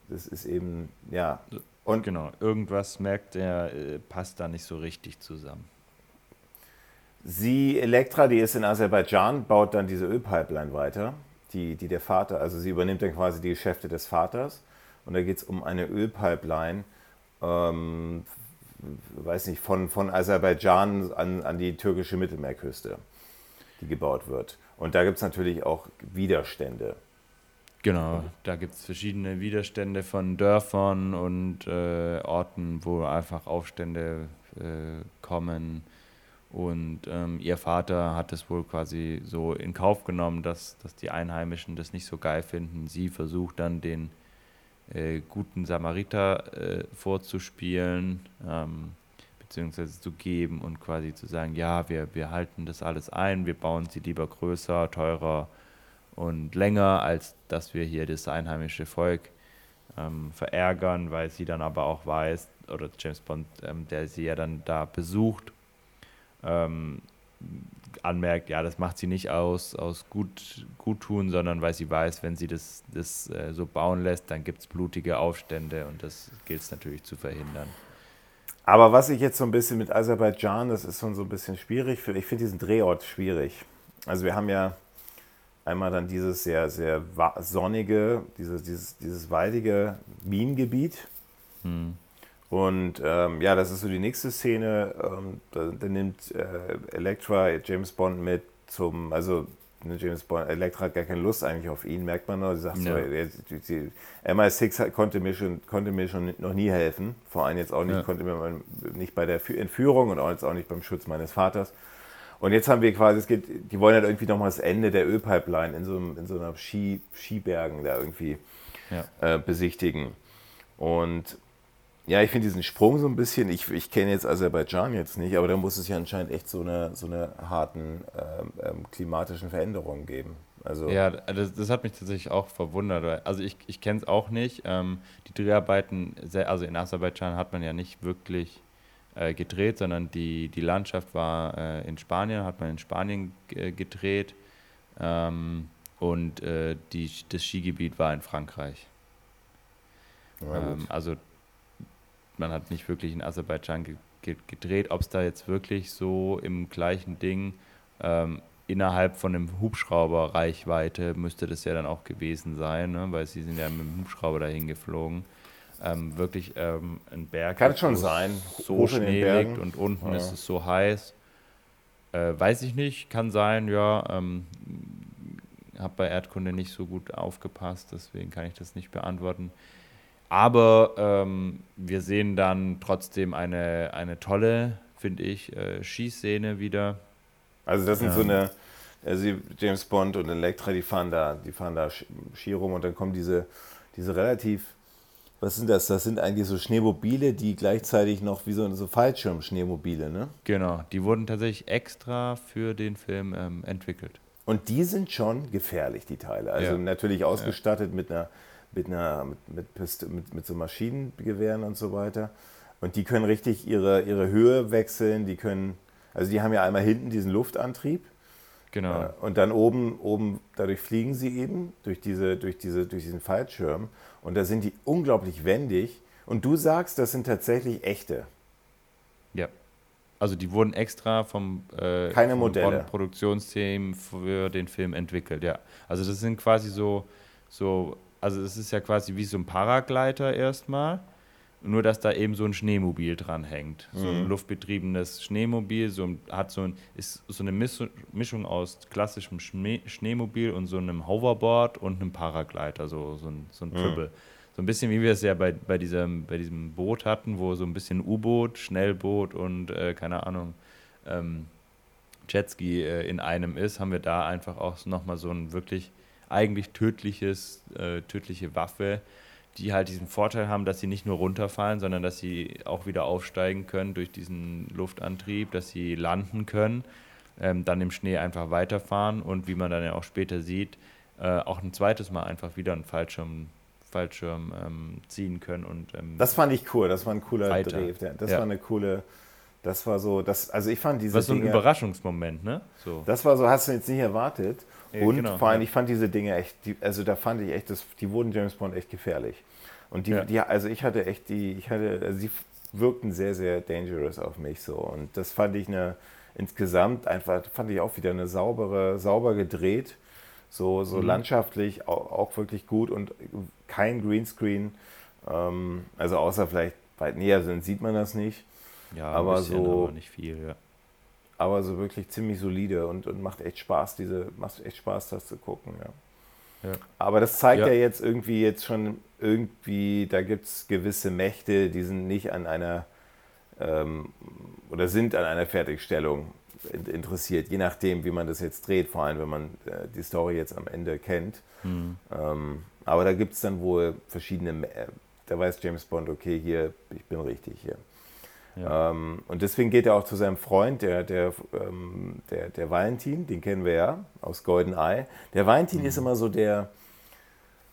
das 0.10 0.26
ist 0.26 0.46
eben, 0.46 0.90
ja. 1.12 1.40
Und 1.84 2.04
genau, 2.04 2.32
irgendwas 2.40 3.00
merkt 3.00 3.36
er, 3.36 3.74
äh, 3.74 4.00
passt 4.00 4.40
da 4.40 4.48
nicht 4.48 4.64
so 4.64 4.78
richtig 4.78 5.20
zusammen. 5.20 5.66
Sie, 7.30 7.78
Elektra, 7.78 8.30
die 8.30 8.40
ist 8.40 8.56
in 8.56 8.64
Aserbaidschan, 8.64 9.48
baut 9.48 9.74
dann 9.74 9.86
diese 9.86 10.06
Ölpipeline 10.06 10.72
weiter, 10.72 11.14
die, 11.52 11.76
die 11.76 11.90
der 11.90 12.00
Vater, 12.00 12.40
also 12.40 12.58
sie 12.58 12.70
übernimmt 12.70 13.02
dann 13.02 13.14
quasi 13.14 13.42
die 13.42 13.50
Geschäfte 13.50 13.90
des 13.90 14.08
Vaters. 14.08 14.64
Und 15.06 15.14
da 15.14 15.22
geht 15.22 15.36
es 15.36 15.44
um 15.44 15.62
eine 15.62 15.88
Ölpipeline, 15.88 16.86
ähm, 17.42 18.26
weiß 19.10 19.48
nicht, 19.48 19.60
von, 19.60 19.90
von 19.90 20.10
Aserbaidschan 20.10 21.12
an, 21.12 21.44
an 21.44 21.58
die 21.58 21.76
türkische 21.76 22.16
Mittelmeerküste, 22.16 22.98
die 23.82 23.88
gebaut 23.88 24.30
wird. 24.30 24.58
Und 24.78 24.96
da 24.96 25.04
gibt 25.04 25.18
es 25.18 25.22
natürlich 25.22 25.66
auch 25.66 25.90
Widerstände. 26.00 26.96
Genau, 27.84 28.24
da 28.44 28.56
gibt 28.56 28.74
es 28.74 28.86
verschiedene 28.86 29.42
Widerstände 29.42 30.02
von 30.02 30.38
Dörfern 30.38 31.14
und 31.14 31.68
äh, 31.68 32.22
Orten, 32.24 32.80
wo 32.86 33.04
einfach 33.04 33.48
Aufstände 33.48 34.30
äh, 34.56 35.04
kommen 35.22 35.84
und 36.50 37.02
ähm, 37.08 37.40
ihr 37.40 37.58
Vater 37.58 38.16
hat 38.16 38.32
es 38.32 38.50
wohl 38.50 38.64
quasi 38.64 39.22
so 39.26 39.54
in 39.54 39.74
Kauf 39.74 40.06
genommen, 40.06 40.44
dass, 40.44 40.78
dass 40.80 40.96
die 40.96 41.12
Einheimischen 41.12 41.76
das 41.76 41.92
nicht 41.92 42.06
so 42.06 42.18
geil 42.18 42.42
finden. 42.42 42.88
Sie 42.88 43.10
versucht 43.10 43.60
dann 43.60 43.82
den 43.82 44.10
äh, 44.94 45.20
guten 45.28 45.66
Samariter 45.66 46.54
äh, 46.54 46.84
vorzuspielen, 46.94 48.22
ähm, 48.48 48.92
beziehungsweise 49.40 50.00
zu 50.00 50.12
geben 50.12 50.62
und 50.62 50.80
quasi 50.80 51.14
zu 51.14 51.28
sagen, 51.28 51.56
ja, 51.56 51.90
wir, 51.90 52.08
wir 52.16 52.32
halten 52.32 52.66
das 52.66 52.82
alles 52.82 53.10
ein, 53.10 53.46
wir 53.46 53.54
bauen 53.54 53.88
sie 53.90 54.00
lieber 54.00 54.28
größer, 54.28 54.90
teurer 54.90 55.50
und 56.16 56.56
länger, 56.56 57.02
als 57.04 57.36
dass 57.50 57.74
wir 57.74 57.84
hier 57.84 58.06
das 58.06 58.28
einheimische 58.30 58.86
Volk 58.86 59.30
ähm, 59.98 60.32
verärgern, 60.32 61.12
weil 61.12 61.30
sie 61.30 61.46
dann 61.46 61.62
aber 61.62 61.84
auch 61.86 62.06
weiß, 62.06 62.48
oder 62.70 62.90
James 62.98 63.20
Bond, 63.20 63.48
ähm, 63.64 63.88
der 63.90 64.08
sie 64.08 64.24
ja 64.24 64.36
dann 64.36 64.62
da 64.66 64.86
besucht, 64.86 65.52
ähm, 66.44 67.02
anmerkt, 68.04 68.50
ja, 68.50 68.64
das 68.64 68.78
macht 68.78 68.98
sie 68.98 69.08
nicht 69.08 69.30
aus, 69.30 69.76
aus 69.76 70.06
gut, 70.10 70.66
Guttun, 70.78 71.30
sondern 71.30 71.62
weil 71.62 71.74
sie 71.74 71.90
weiß, 71.90 72.24
wenn 72.24 72.36
sie 72.36 72.48
das, 72.48 72.84
das 72.94 73.30
äh, 73.30 73.54
so 73.54 73.66
bauen 73.66 74.04
lässt, 74.04 74.30
dann 74.30 74.44
gibt 74.44 74.60
es 74.60 74.68
blutige 74.68 75.18
Aufstände 75.18 75.86
und 75.88 76.04
das 76.04 76.32
gilt 76.46 76.62
es 76.62 76.72
natürlich 76.72 77.04
zu 77.04 77.16
verhindern. 77.16 77.68
Aber 78.64 78.92
was 78.92 79.10
ich 79.10 79.22
jetzt 79.22 79.38
so 79.38 79.46
ein 79.46 79.52
bisschen 79.52 79.78
mit 79.78 79.92
Aserbaidschan, 79.92 80.70
das 80.70 80.84
ist 80.84 81.00
schon 81.00 81.16
so 81.16 81.22
ein 81.22 81.30
bisschen 81.30 81.58
schwierig, 81.58 82.00
für, 82.00 82.12
ich 82.18 82.26
finde 82.26 82.44
diesen 82.44 82.60
Drehort 82.60 83.04
schwierig. 83.04 83.64
Also 84.06 84.26
wir 84.26 84.36
haben 84.36 84.50
ja 84.50 84.76
einmal 85.64 85.92
dann 85.92 86.08
dieses 86.08 86.44
sehr, 86.44 86.70
sehr 86.70 87.02
sonnige, 87.40 88.24
dieses, 88.38 88.64
dieses, 88.64 88.98
dieses 88.98 89.30
waldige 89.30 89.98
Minengebiet. 90.24 91.08
Hm. 91.64 91.96
Und 92.50 93.02
ähm, 93.04 93.42
ja, 93.42 93.56
das 93.56 93.72
ist 93.72 93.82
so 93.82 93.90
die 93.90 94.00
nächste 94.00 94.32
Szene. 94.32 94.96
Ähm, 95.04 95.42
da, 95.52 95.72
da, 95.78 95.88
nimmt 95.88 96.34
äh, 96.34 96.96
Elektra 96.96 97.50
James 97.64 97.92
Bond 97.92 98.22
mit 98.22 98.44
zum, 98.68 99.12
also 99.12 99.48
ne, 99.84 99.98
James 99.98 100.24
Bond, 100.24 100.50
Elektra 100.50 100.86
hat 100.86 100.94
gar 100.94 101.04
keine 101.04 101.20
Lust 101.20 101.44
eigentlich 101.44 101.70
auf 101.70 101.84
ihn, 101.84 102.06
merkt 102.06 102.30
man 102.30 102.40
noch. 102.40 102.56
Sie 102.56 102.62
sagt 102.62 102.78
ja. 102.78 102.96
so, 102.96 103.42
die, 103.50 103.60
die, 103.60 103.92
MI6 104.26 104.92
konnte 104.92 105.20
mir, 105.20 105.34
schon, 105.34 105.62
konnte 105.68 105.92
mir 105.92 106.08
schon 106.08 106.34
noch 106.38 106.54
nie 106.54 106.70
helfen. 106.70 107.16
Vor 107.30 107.46
allem 107.46 107.58
jetzt 107.58 107.74
auch 107.74 107.84
nicht, 107.84 107.96
ja. 107.96 108.04
konnte 108.04 108.24
mir 108.24 108.62
nicht 108.94 109.14
bei 109.14 109.26
der 109.26 109.42
Entführung 109.50 110.10
und 110.10 110.20
auch 110.20 110.30
jetzt 110.30 110.44
auch 110.44 110.54
nicht 110.54 110.70
beim 110.70 110.82
Schutz 110.82 111.06
meines 111.06 111.34
Vaters. 111.34 111.74
Und 112.40 112.54
jetzt 112.54 112.70
haben 112.70 112.82
wir 112.82 112.94
quasi, 112.94 113.20
es 113.20 113.28
geht, 113.28 113.72
die 113.72 113.80
wollen 113.80 113.96
halt 113.96 114.06
irgendwie 114.06 114.28
nochmal 114.28 114.48
das 114.48 114.60
Ende 114.60 114.92
der 114.92 115.08
Ölpipeline 115.08 115.76
in 115.76 115.84
so, 115.84 115.98
in 115.98 116.28
so 116.28 116.36
einer 116.36 116.56
Ski, 116.56 117.02
Skibergen 117.14 117.84
da 117.84 117.98
irgendwie 117.98 118.38
ja. 118.90 119.36
äh, 119.36 119.40
besichtigen. 119.40 120.12
Und 120.78 121.38
ja, 122.08 122.22
ich 122.22 122.32
finde 122.32 122.48
diesen 122.48 122.64
Sprung 122.64 123.00
so 123.00 123.08
ein 123.08 123.18
bisschen, 123.18 123.50
ich, 123.50 123.70
ich 123.70 123.92
kenne 123.92 124.12
jetzt 124.12 124.26
Aserbaidschan 124.26 124.94
jetzt 124.94 125.18
nicht, 125.18 125.38
aber 125.38 125.50
da 125.50 125.58
muss 125.58 125.76
es 125.76 125.90
ja 125.90 125.98
anscheinend 125.98 126.32
echt 126.32 126.48
so 126.48 126.62
eine, 126.62 126.96
so 126.96 127.06
eine 127.06 127.34
harten 127.38 128.06
ähm, 128.18 128.54
ähm, 128.64 128.86
klimatischen 128.92 129.50
Veränderungen 129.50 130.06
geben. 130.06 130.38
Also 130.64 130.90
ja, 130.90 131.10
das, 131.10 131.54
das, 131.54 131.70
hat 131.70 131.84
mich 131.84 131.94
tatsächlich 131.94 132.32
auch 132.32 132.48
verwundert. 132.48 133.26
Also 133.28 133.44
ich, 133.44 133.58
ich 133.68 133.82
kenne 133.82 134.00
es 134.00 134.08
auch 134.08 134.30
nicht. 134.30 134.64
Ähm, 134.64 135.00
die 135.28 135.34
Dreharbeiten, 135.34 136.16
also 136.46 136.66
in 136.66 136.78
Aserbaidschan 136.78 137.36
hat 137.36 137.52
man 137.52 137.62
ja 137.62 137.74
nicht 137.74 138.02
wirklich 138.02 138.62
äh, 139.16 139.34
gedreht, 139.34 139.78
sondern 139.78 140.10
die, 140.10 140.48
die 140.48 140.62
Landschaft 140.62 141.14
war 141.14 141.58
äh, 141.58 141.88
in 141.88 141.98
Spanien, 141.98 142.46
hat 142.46 142.62
man 142.62 142.72
in 142.72 142.78
Spanien 142.78 143.34
äh, 143.50 143.72
gedreht 143.74 144.34
ähm, 145.00 145.70
und 146.00 146.42
äh, 146.42 146.78
die, 146.94 147.12
das 147.30 147.44
Skigebiet 147.44 148.00
war 148.00 148.14
in 148.14 148.22
Frankreich. 148.22 148.88
Ja, 150.40 150.78
also 150.90 151.16
man 152.40 152.52
hat 152.52 152.72
nicht 152.72 152.88
wirklich 152.88 153.14
in 153.14 153.22
Aserbaidschan 153.22 153.84
ge 153.84 153.96
ge 154.22 154.36
gedreht. 154.48 154.92
Ob 154.92 155.02
es 155.02 155.10
da 155.10 155.22
jetzt 155.22 155.48
wirklich 155.48 155.92
so 155.92 156.40
im 156.42 156.70
gleichen 156.70 157.20
Ding 157.20 157.54
ähm, 158.02 158.42
innerhalb 158.68 159.16
von 159.16 159.34
einem 159.34 159.62
Hubschrauber 159.62 160.36
Reichweite 160.36 161.14
müsste 161.14 161.48
das 161.48 161.64
ja 161.64 161.74
dann 161.74 161.86
auch 161.86 162.04
gewesen 162.04 162.56
sein, 162.56 162.92
ne? 162.92 163.08
weil 163.12 163.26
sie 163.26 163.42
sind 163.42 163.58
ja 163.58 163.70
mit 163.70 163.80
dem 163.80 164.00
Hubschrauber 164.02 164.40
dahin 164.40 164.68
geflogen. 164.68 165.26
Ähm, 165.84 166.18
wirklich 166.18 166.54
ähm, 166.56 167.00
ein 167.12 167.28
Berg. 167.28 167.58
Kann 167.58 167.78
schon 167.78 167.96
sein. 167.96 168.32
So 168.58 168.88
Schnee 168.88 169.24
liegt 169.24 169.60
und 169.60 169.76
unten 169.76 170.08
ja. 170.08 170.16
ist 170.16 170.32
es 170.32 170.46
so 170.46 170.66
heiß. 170.66 171.14
Äh, 172.14 172.34
weiß 172.38 172.64
ich 172.64 172.74
nicht, 172.74 173.10
kann 173.10 173.32
sein, 173.32 173.68
ja. 173.68 174.04
Ähm, 174.10 174.48
habe 175.78 175.94
bei 175.96 176.08
Erdkunde 176.08 176.52
nicht 176.52 176.72
so 176.72 176.88
gut 176.88 177.14
aufgepasst, 177.14 177.90
deswegen 177.92 178.32
kann 178.32 178.48
ich 178.48 178.56
das 178.56 178.74
nicht 178.74 178.90
beantworten. 178.90 179.52
Aber 180.30 180.96
ähm, 180.98 181.60
wir 181.76 182.02
sehen 182.02 182.36
dann 182.36 182.80
trotzdem 182.80 183.34
eine, 183.34 183.92
eine 183.94 184.20
tolle, 184.20 184.78
finde 184.98 185.24
ich, 185.24 185.56
äh, 185.56 185.84
Schießszene 185.84 186.60
wieder. 186.60 187.00
Also 187.66 187.86
das 187.86 188.00
sind 188.00 188.10
ähm. 188.10 188.14
so 188.14 188.22
eine, 188.22 188.50
also 189.06 189.34
James 189.58 189.86
Bond 189.86 190.18
und 190.18 190.30
Elektra, 190.30 190.72
die 190.72 190.82
fahren 190.82 191.12
da, 191.12 191.36
die 191.36 191.52
fahren 191.52 191.76
da 191.76 191.90
Ski 192.36 192.54
rum 192.54 192.74
und 192.74 192.84
dann 192.84 192.96
kommen 192.96 193.14
diese, 193.14 193.46
diese 193.96 194.16
relativ, 194.16 194.66
was 195.40 195.56
sind 195.56 195.70
das? 195.70 195.88
Das 195.88 196.04
sind 196.04 196.20
eigentlich 196.20 196.48
so 196.48 196.58
Schneemobile, 196.58 197.34
die 197.34 197.56
gleichzeitig 197.56 198.22
noch 198.22 198.46
wie 198.48 198.54
so, 198.54 198.74
so 198.74 198.88
Fallschirm-Schneemobile, 198.88 200.10
ne? 200.10 200.30
Genau, 200.44 200.84
die 200.92 201.04
wurden 201.04 201.28
tatsächlich 201.28 201.68
extra 201.68 202.36
für 202.36 202.74
den 202.74 202.98
Film 202.98 203.34
ähm, 203.38 203.64
entwickelt. 203.66 204.20
Und 204.46 204.70
die 204.70 204.84
sind 204.84 205.12
schon 205.12 205.52
gefährlich, 205.52 206.06
die 206.06 206.18
Teile. 206.18 206.54
Also 206.54 206.72
ja. 206.72 206.78
natürlich 206.78 207.24
ausgestattet 207.24 207.92
ja. 207.92 207.96
mit 207.96 208.10
einer 208.10 208.30
mit, 208.78 208.88
einer, 208.88 209.26
mit, 209.26 209.38
mit, 209.48 210.10
mit, 210.10 210.34
mit 210.34 210.46
so 210.46 210.54
Maschinengewehren 210.54 211.64
und 211.64 211.76
so 211.76 211.92
weiter. 211.92 212.30
Und 212.80 212.96
die 212.96 213.04
können 213.04 213.26
richtig 213.26 213.68
ihre, 213.68 214.04
ihre 214.04 214.30
Höhe 214.30 214.72
wechseln, 214.72 215.26
die 215.26 215.36
können, 215.36 215.78
also 216.14 216.32
die 216.32 216.42
haben 216.42 216.54
ja 216.54 216.64
einmal 216.64 216.84
hinten 216.84 217.10
diesen 217.10 217.32
Luftantrieb, 217.32 218.06
Genau. 218.72 219.04
Äh, 219.04 219.10
und 219.22 219.38
dann 219.38 219.52
oben, 219.52 220.00
oben, 220.00 220.40
dadurch 220.56 220.80
fliegen 220.80 221.14
sie 221.14 221.38
eben 221.40 221.74
durch, 221.84 222.00
diese, 222.00 222.38
durch, 222.38 222.58
diese, 222.58 222.86
durch 222.86 223.04
diesen 223.04 223.20
Fallschirm. 223.20 223.90
Und 224.22 224.36
da 224.36 224.46
sind 224.46 224.64
die 224.64 224.74
unglaublich 224.84 225.46
wendig. 225.46 226.02
Und 226.26 226.44
du 226.46 226.56
sagst, 226.56 227.00
das 227.00 227.12
sind 227.12 227.26
tatsächlich 227.26 227.84
echte. 227.84 228.28
Ja. 229.34 229.48
Also 230.20 230.36
die 230.36 230.52
wurden 230.52 230.74
extra 230.74 231.24
vom, 231.24 231.64
äh, 231.78 232.10
Keine 232.10 232.32
vom 232.32 232.40
Modelle. 232.40 232.86
Produktionsteam 232.90 233.94
für 233.94 234.50
den 234.50 234.68
Film 234.68 234.94
entwickelt, 234.94 235.44
ja. 235.44 235.60
Also 235.88 236.04
das 236.04 236.20
sind 236.20 236.38
quasi 236.38 236.70
so, 236.70 237.06
so, 237.50 237.98
also 238.22 238.42
es 238.42 238.58
ist 238.58 238.72
ja 238.72 238.80
quasi 238.80 239.16
wie 239.16 239.26
so 239.26 239.38
ein 239.38 239.46
Paragleiter 239.46 240.34
erstmal. 240.34 241.00
Nur, 241.60 241.82
dass 241.82 242.00
da 242.00 242.14
eben 242.14 242.36
so 242.36 242.46
ein 242.46 242.54
Schneemobil 242.54 243.16
dran 243.16 243.44
hängt. 243.44 243.90
So 243.92 244.08
ein 244.08 244.24
mhm. 244.24 244.30
luftbetriebenes 244.30 245.24
Schneemobil, 245.24 245.90
so 245.90 246.16
hat 246.30 246.52
so 246.52 246.62
ein, 246.62 246.78
ist 246.96 247.24
so 247.28 247.44
eine 247.44 247.52
Mischung 247.52 248.46
aus 248.46 248.80
klassischem 248.92 249.40
Schnee, 249.40 249.82
Schneemobil 249.88 250.52
und 250.52 250.68
so 250.68 250.78
einem 250.78 251.08
Hoverboard 251.08 251.80
und 251.80 252.00
einem 252.00 252.12
Paragleiter, 252.12 252.88
so, 252.88 253.16
so 253.16 253.30
ein, 253.30 253.48
so 253.50 253.66
ein 253.66 253.72
Triple. 253.72 254.06
Mhm. 254.06 254.12
So 254.56 254.62
ein 254.62 254.66
bisschen 254.68 254.92
wie 254.92 255.02
wir 255.02 255.12
es 255.12 255.24
ja 255.24 255.34
bei, 255.34 255.52
bei, 255.52 255.78
diesem, 255.80 256.26
bei 256.26 256.38
diesem 256.38 256.74
Boot 256.74 257.06
hatten, 257.06 257.40
wo 257.40 257.56
so 257.56 257.64
ein 257.64 257.74
bisschen 257.74 258.02
U-Boot, 258.02 258.60
Schnellboot 258.60 259.34
und 259.34 259.72
äh, 259.72 259.96
keine 259.96 260.26
Ahnung, 260.26 260.54
ähm, 261.08 261.48
Jetski 262.30 262.84
äh, 262.84 263.08
in 263.08 263.20
einem 263.20 263.58
ist, 263.58 263.80
haben 263.80 263.92
wir 263.92 264.00
da 264.00 264.28
einfach 264.28 264.58
auch 264.58 264.86
nochmal 264.86 265.18
so 265.18 265.32
ein 265.32 265.54
wirklich 265.54 265.92
eigentlich 266.30 266.70
tödliches, 266.70 267.62
äh, 267.78 268.02
tödliche 268.02 268.56
Waffe, 268.56 269.02
die 269.58 269.74
halt 269.74 269.90
diesen 269.90 270.08
Vorteil 270.08 270.48
haben, 270.48 270.66
dass 270.66 270.80
sie 270.80 270.88
nicht 270.88 271.06
nur 271.06 271.18
runterfallen, 271.18 271.80
sondern 271.80 272.04
dass 272.04 272.20
sie 272.20 272.60
auch 272.66 272.86
wieder 272.86 273.06
aufsteigen 273.06 273.66
können 273.66 273.94
durch 273.94 274.12
diesen 274.12 274.68
Luftantrieb, 274.70 275.52
dass 275.52 275.70
sie 275.70 275.96
landen 275.96 276.46
können, 276.46 276.84
ähm, 277.40 277.66
dann 277.66 277.82
im 277.82 277.92
Schnee 277.92 278.18
einfach 278.18 278.52
weiterfahren 278.52 279.22
und 279.22 279.48
wie 279.48 279.56
man 279.56 279.72
dann 279.72 279.84
ja 279.84 279.94
auch 279.94 280.04
später 280.04 280.42
sieht, 280.42 280.78
äh, 281.20 281.40
auch 281.40 281.64
ein 281.64 281.74
zweites 281.74 282.12
Mal 282.12 282.24
einfach 282.24 282.56
wieder 282.58 282.74
einen 282.74 282.84
Fallschirm 282.84 283.48
Fallschirm 283.90 284.54
ähm, 284.66 285.02
ziehen 285.08 285.40
können. 285.40 285.64
Und, 285.64 285.94
ähm, 285.96 286.18
das 286.18 286.34
fand 286.34 286.52
ich 286.52 286.74
cool, 286.74 286.90
das 286.90 287.06
war 287.06 287.14
ein 287.14 287.22
cooler 287.22 287.50
weiter. 287.50 287.72
Dreh. 287.72 287.94
Das 288.18 288.32
ja. 288.32 288.38
war 288.38 288.44
eine 288.44 288.58
coole, 288.58 289.04
das 289.68 289.86
war 289.86 290.00
so, 290.00 290.22
das, 290.22 290.50
also 290.50 290.70
ich 290.70 290.80
fand 290.80 291.02
diese 291.02 291.18
Das 291.18 291.30
war 291.30 291.36
so 291.36 291.42
ein 291.42 291.48
Überraschungsmoment, 291.48 292.44
ne? 292.44 292.62
So. 292.84 293.04
Das 293.06 293.26
war 293.26 293.36
so, 293.38 293.48
hast 293.48 293.68
du 293.68 293.74
jetzt 293.74 293.90
nicht 293.90 294.00
erwartet. 294.00 294.66
Ja, 294.94 295.02
und 295.02 295.18
genau, 295.18 295.38
vor 295.38 295.50
allem, 295.50 295.62
ja. 295.62 295.66
ich 295.66 295.72
fand 295.72 295.90
diese 295.90 296.08
Dinge 296.08 296.36
echt, 296.36 296.56
die, 296.66 296.78
also 296.80 297.04
da 297.04 297.16
fand 297.16 297.42
ich 297.42 297.52
echt, 297.52 297.70
das, 297.70 297.86
die 298.00 298.10
wurden 298.10 298.32
James 298.32 298.56
Bond 298.56 298.76
echt 298.76 298.90
gefährlich. 298.90 299.44
Und 299.90 300.08
die, 300.08 300.12
ja. 300.12 300.24
die, 300.24 300.40
also 300.40 300.70
ich 300.70 300.84
hatte 300.84 301.06
echt 301.06 301.30
die, 301.30 301.52
ich 301.54 301.70
hatte, 301.70 302.00
also 302.02 302.18
sie 302.18 302.32
wirkten 302.72 303.12
sehr, 303.12 303.36
sehr 303.36 303.62
dangerous 303.62 304.20
auf 304.20 304.38
mich 304.38 304.62
so. 304.62 304.76
Und 304.76 305.16
das 305.18 305.34
fand 305.34 305.56
ich 305.56 305.68
eine, 305.68 305.96
insgesamt 306.36 307.08
einfach, 307.08 307.44
fand 307.52 307.70
ich 307.70 307.80
auch 307.82 307.98
wieder 307.98 308.12
eine 308.12 308.28
saubere, 308.28 309.00
sauber 309.00 309.36
gedreht 309.36 309.98
so, 310.50 310.84
so 310.84 310.98
mhm. 310.98 311.08
landschaftlich 311.08 311.88
auch, 311.88 312.12
auch, 312.12 312.38
wirklich 312.38 312.68
gut 312.68 312.90
und 312.90 313.14
kein 313.68 314.02
Greenscreen. 314.02 314.74
Ähm, 315.30 315.86
also 315.98 316.18
außer 316.18 316.48
vielleicht 316.48 316.76
weit 316.98 317.18
näher 317.18 317.44
sind, 317.44 317.64
sieht 317.64 317.82
man 317.82 317.94
das 317.94 318.14
nicht. 318.14 318.46
Ja, 318.96 319.12
aber 319.12 319.38
bisschen, 319.38 319.64
so 319.64 319.84
aber 319.84 319.92
nicht 319.92 320.10
viel, 320.10 320.38
ja. 320.48 320.56
Aber 321.38 321.62
so 321.62 321.78
wirklich 321.78 322.10
ziemlich 322.10 322.40
solide 322.40 322.88
und, 322.88 323.06
und 323.06 323.22
macht 323.22 323.42
echt 323.42 323.60
Spaß, 323.60 323.96
diese, 323.96 324.30
macht 324.38 324.66
echt 324.66 324.78
Spaß, 324.78 325.10
das 325.10 325.28
zu 325.28 325.38
gucken, 325.38 325.74
ja. 325.80 326.70
ja. 326.70 326.76
Aber 326.98 327.20
das 327.20 327.38
zeigt 327.40 327.62
ja. 327.62 327.68
ja 327.68 327.74
jetzt 327.74 328.02
irgendwie 328.02 328.42
jetzt 328.42 328.66
schon 328.66 329.00
irgendwie, 329.20 330.08
da 330.08 330.22
gibt 330.22 330.46
es 330.46 330.68
gewisse 330.68 331.12
Mächte, 331.12 331.70
die 331.70 331.84
sind 331.84 332.08
nicht 332.08 332.32
an 332.32 332.48
einer 332.48 332.86
ähm, 333.60 334.14
oder 334.70 334.88
sind 334.88 335.16
an 335.16 335.26
einer 335.26 335.46
Fertigstellung 335.46 336.34
interessiert, 336.92 337.50
je 337.50 337.58
nachdem, 337.58 338.04
wie 338.04 338.12
man 338.12 338.28
das 338.28 338.40
jetzt 338.40 338.68
dreht, 338.68 338.90
vor 338.90 339.04
allem 339.04 339.20
wenn 339.20 339.30
man 339.30 339.44
äh, 339.66 339.88
die 339.96 340.04
Story 340.04 340.36
jetzt 340.36 340.58
am 340.58 340.68
Ende 340.68 341.00
kennt. 341.00 341.42
Mhm. 341.64 341.98
Ähm, 342.12 342.64
aber 342.86 343.04
da 343.04 343.14
gibt 343.14 343.34
es 343.34 343.42
dann 343.42 343.60
wohl 343.60 343.96
verschiedene, 344.08 344.66
äh, 344.74 344.88
da 345.28 345.38
weiß 345.38 345.60
James 345.62 345.86
Bond, 345.86 346.10
okay, 346.10 346.40
hier, 346.40 346.74
ich 346.90 347.04
bin 347.06 347.20
richtig 347.20 347.60
hier. 347.62 347.78
Ja. 348.60 348.92
Ähm, 348.92 349.24
und 349.28 349.42
deswegen 349.42 349.70
geht 349.70 349.86
er 349.86 349.96
auch 349.96 350.06
zu 350.06 350.16
seinem 350.16 350.38
Freund, 350.38 350.82
der, 350.82 351.04
der, 351.04 351.34
ähm, 351.54 352.22
der, 352.30 352.50
der 352.50 352.70
Valentin, 352.70 353.28
den 353.28 353.42
kennen 353.42 353.66
wir 353.66 353.74
ja 353.74 354.06
aus 354.22 354.44
Golden 354.44 354.72
Eye. 354.74 355.06
Der 355.34 355.46
Valentin 355.46 355.82
mhm. 355.82 355.86
ist 355.86 355.98
immer 355.98 356.16
so 356.16 356.30
der, 356.30 356.70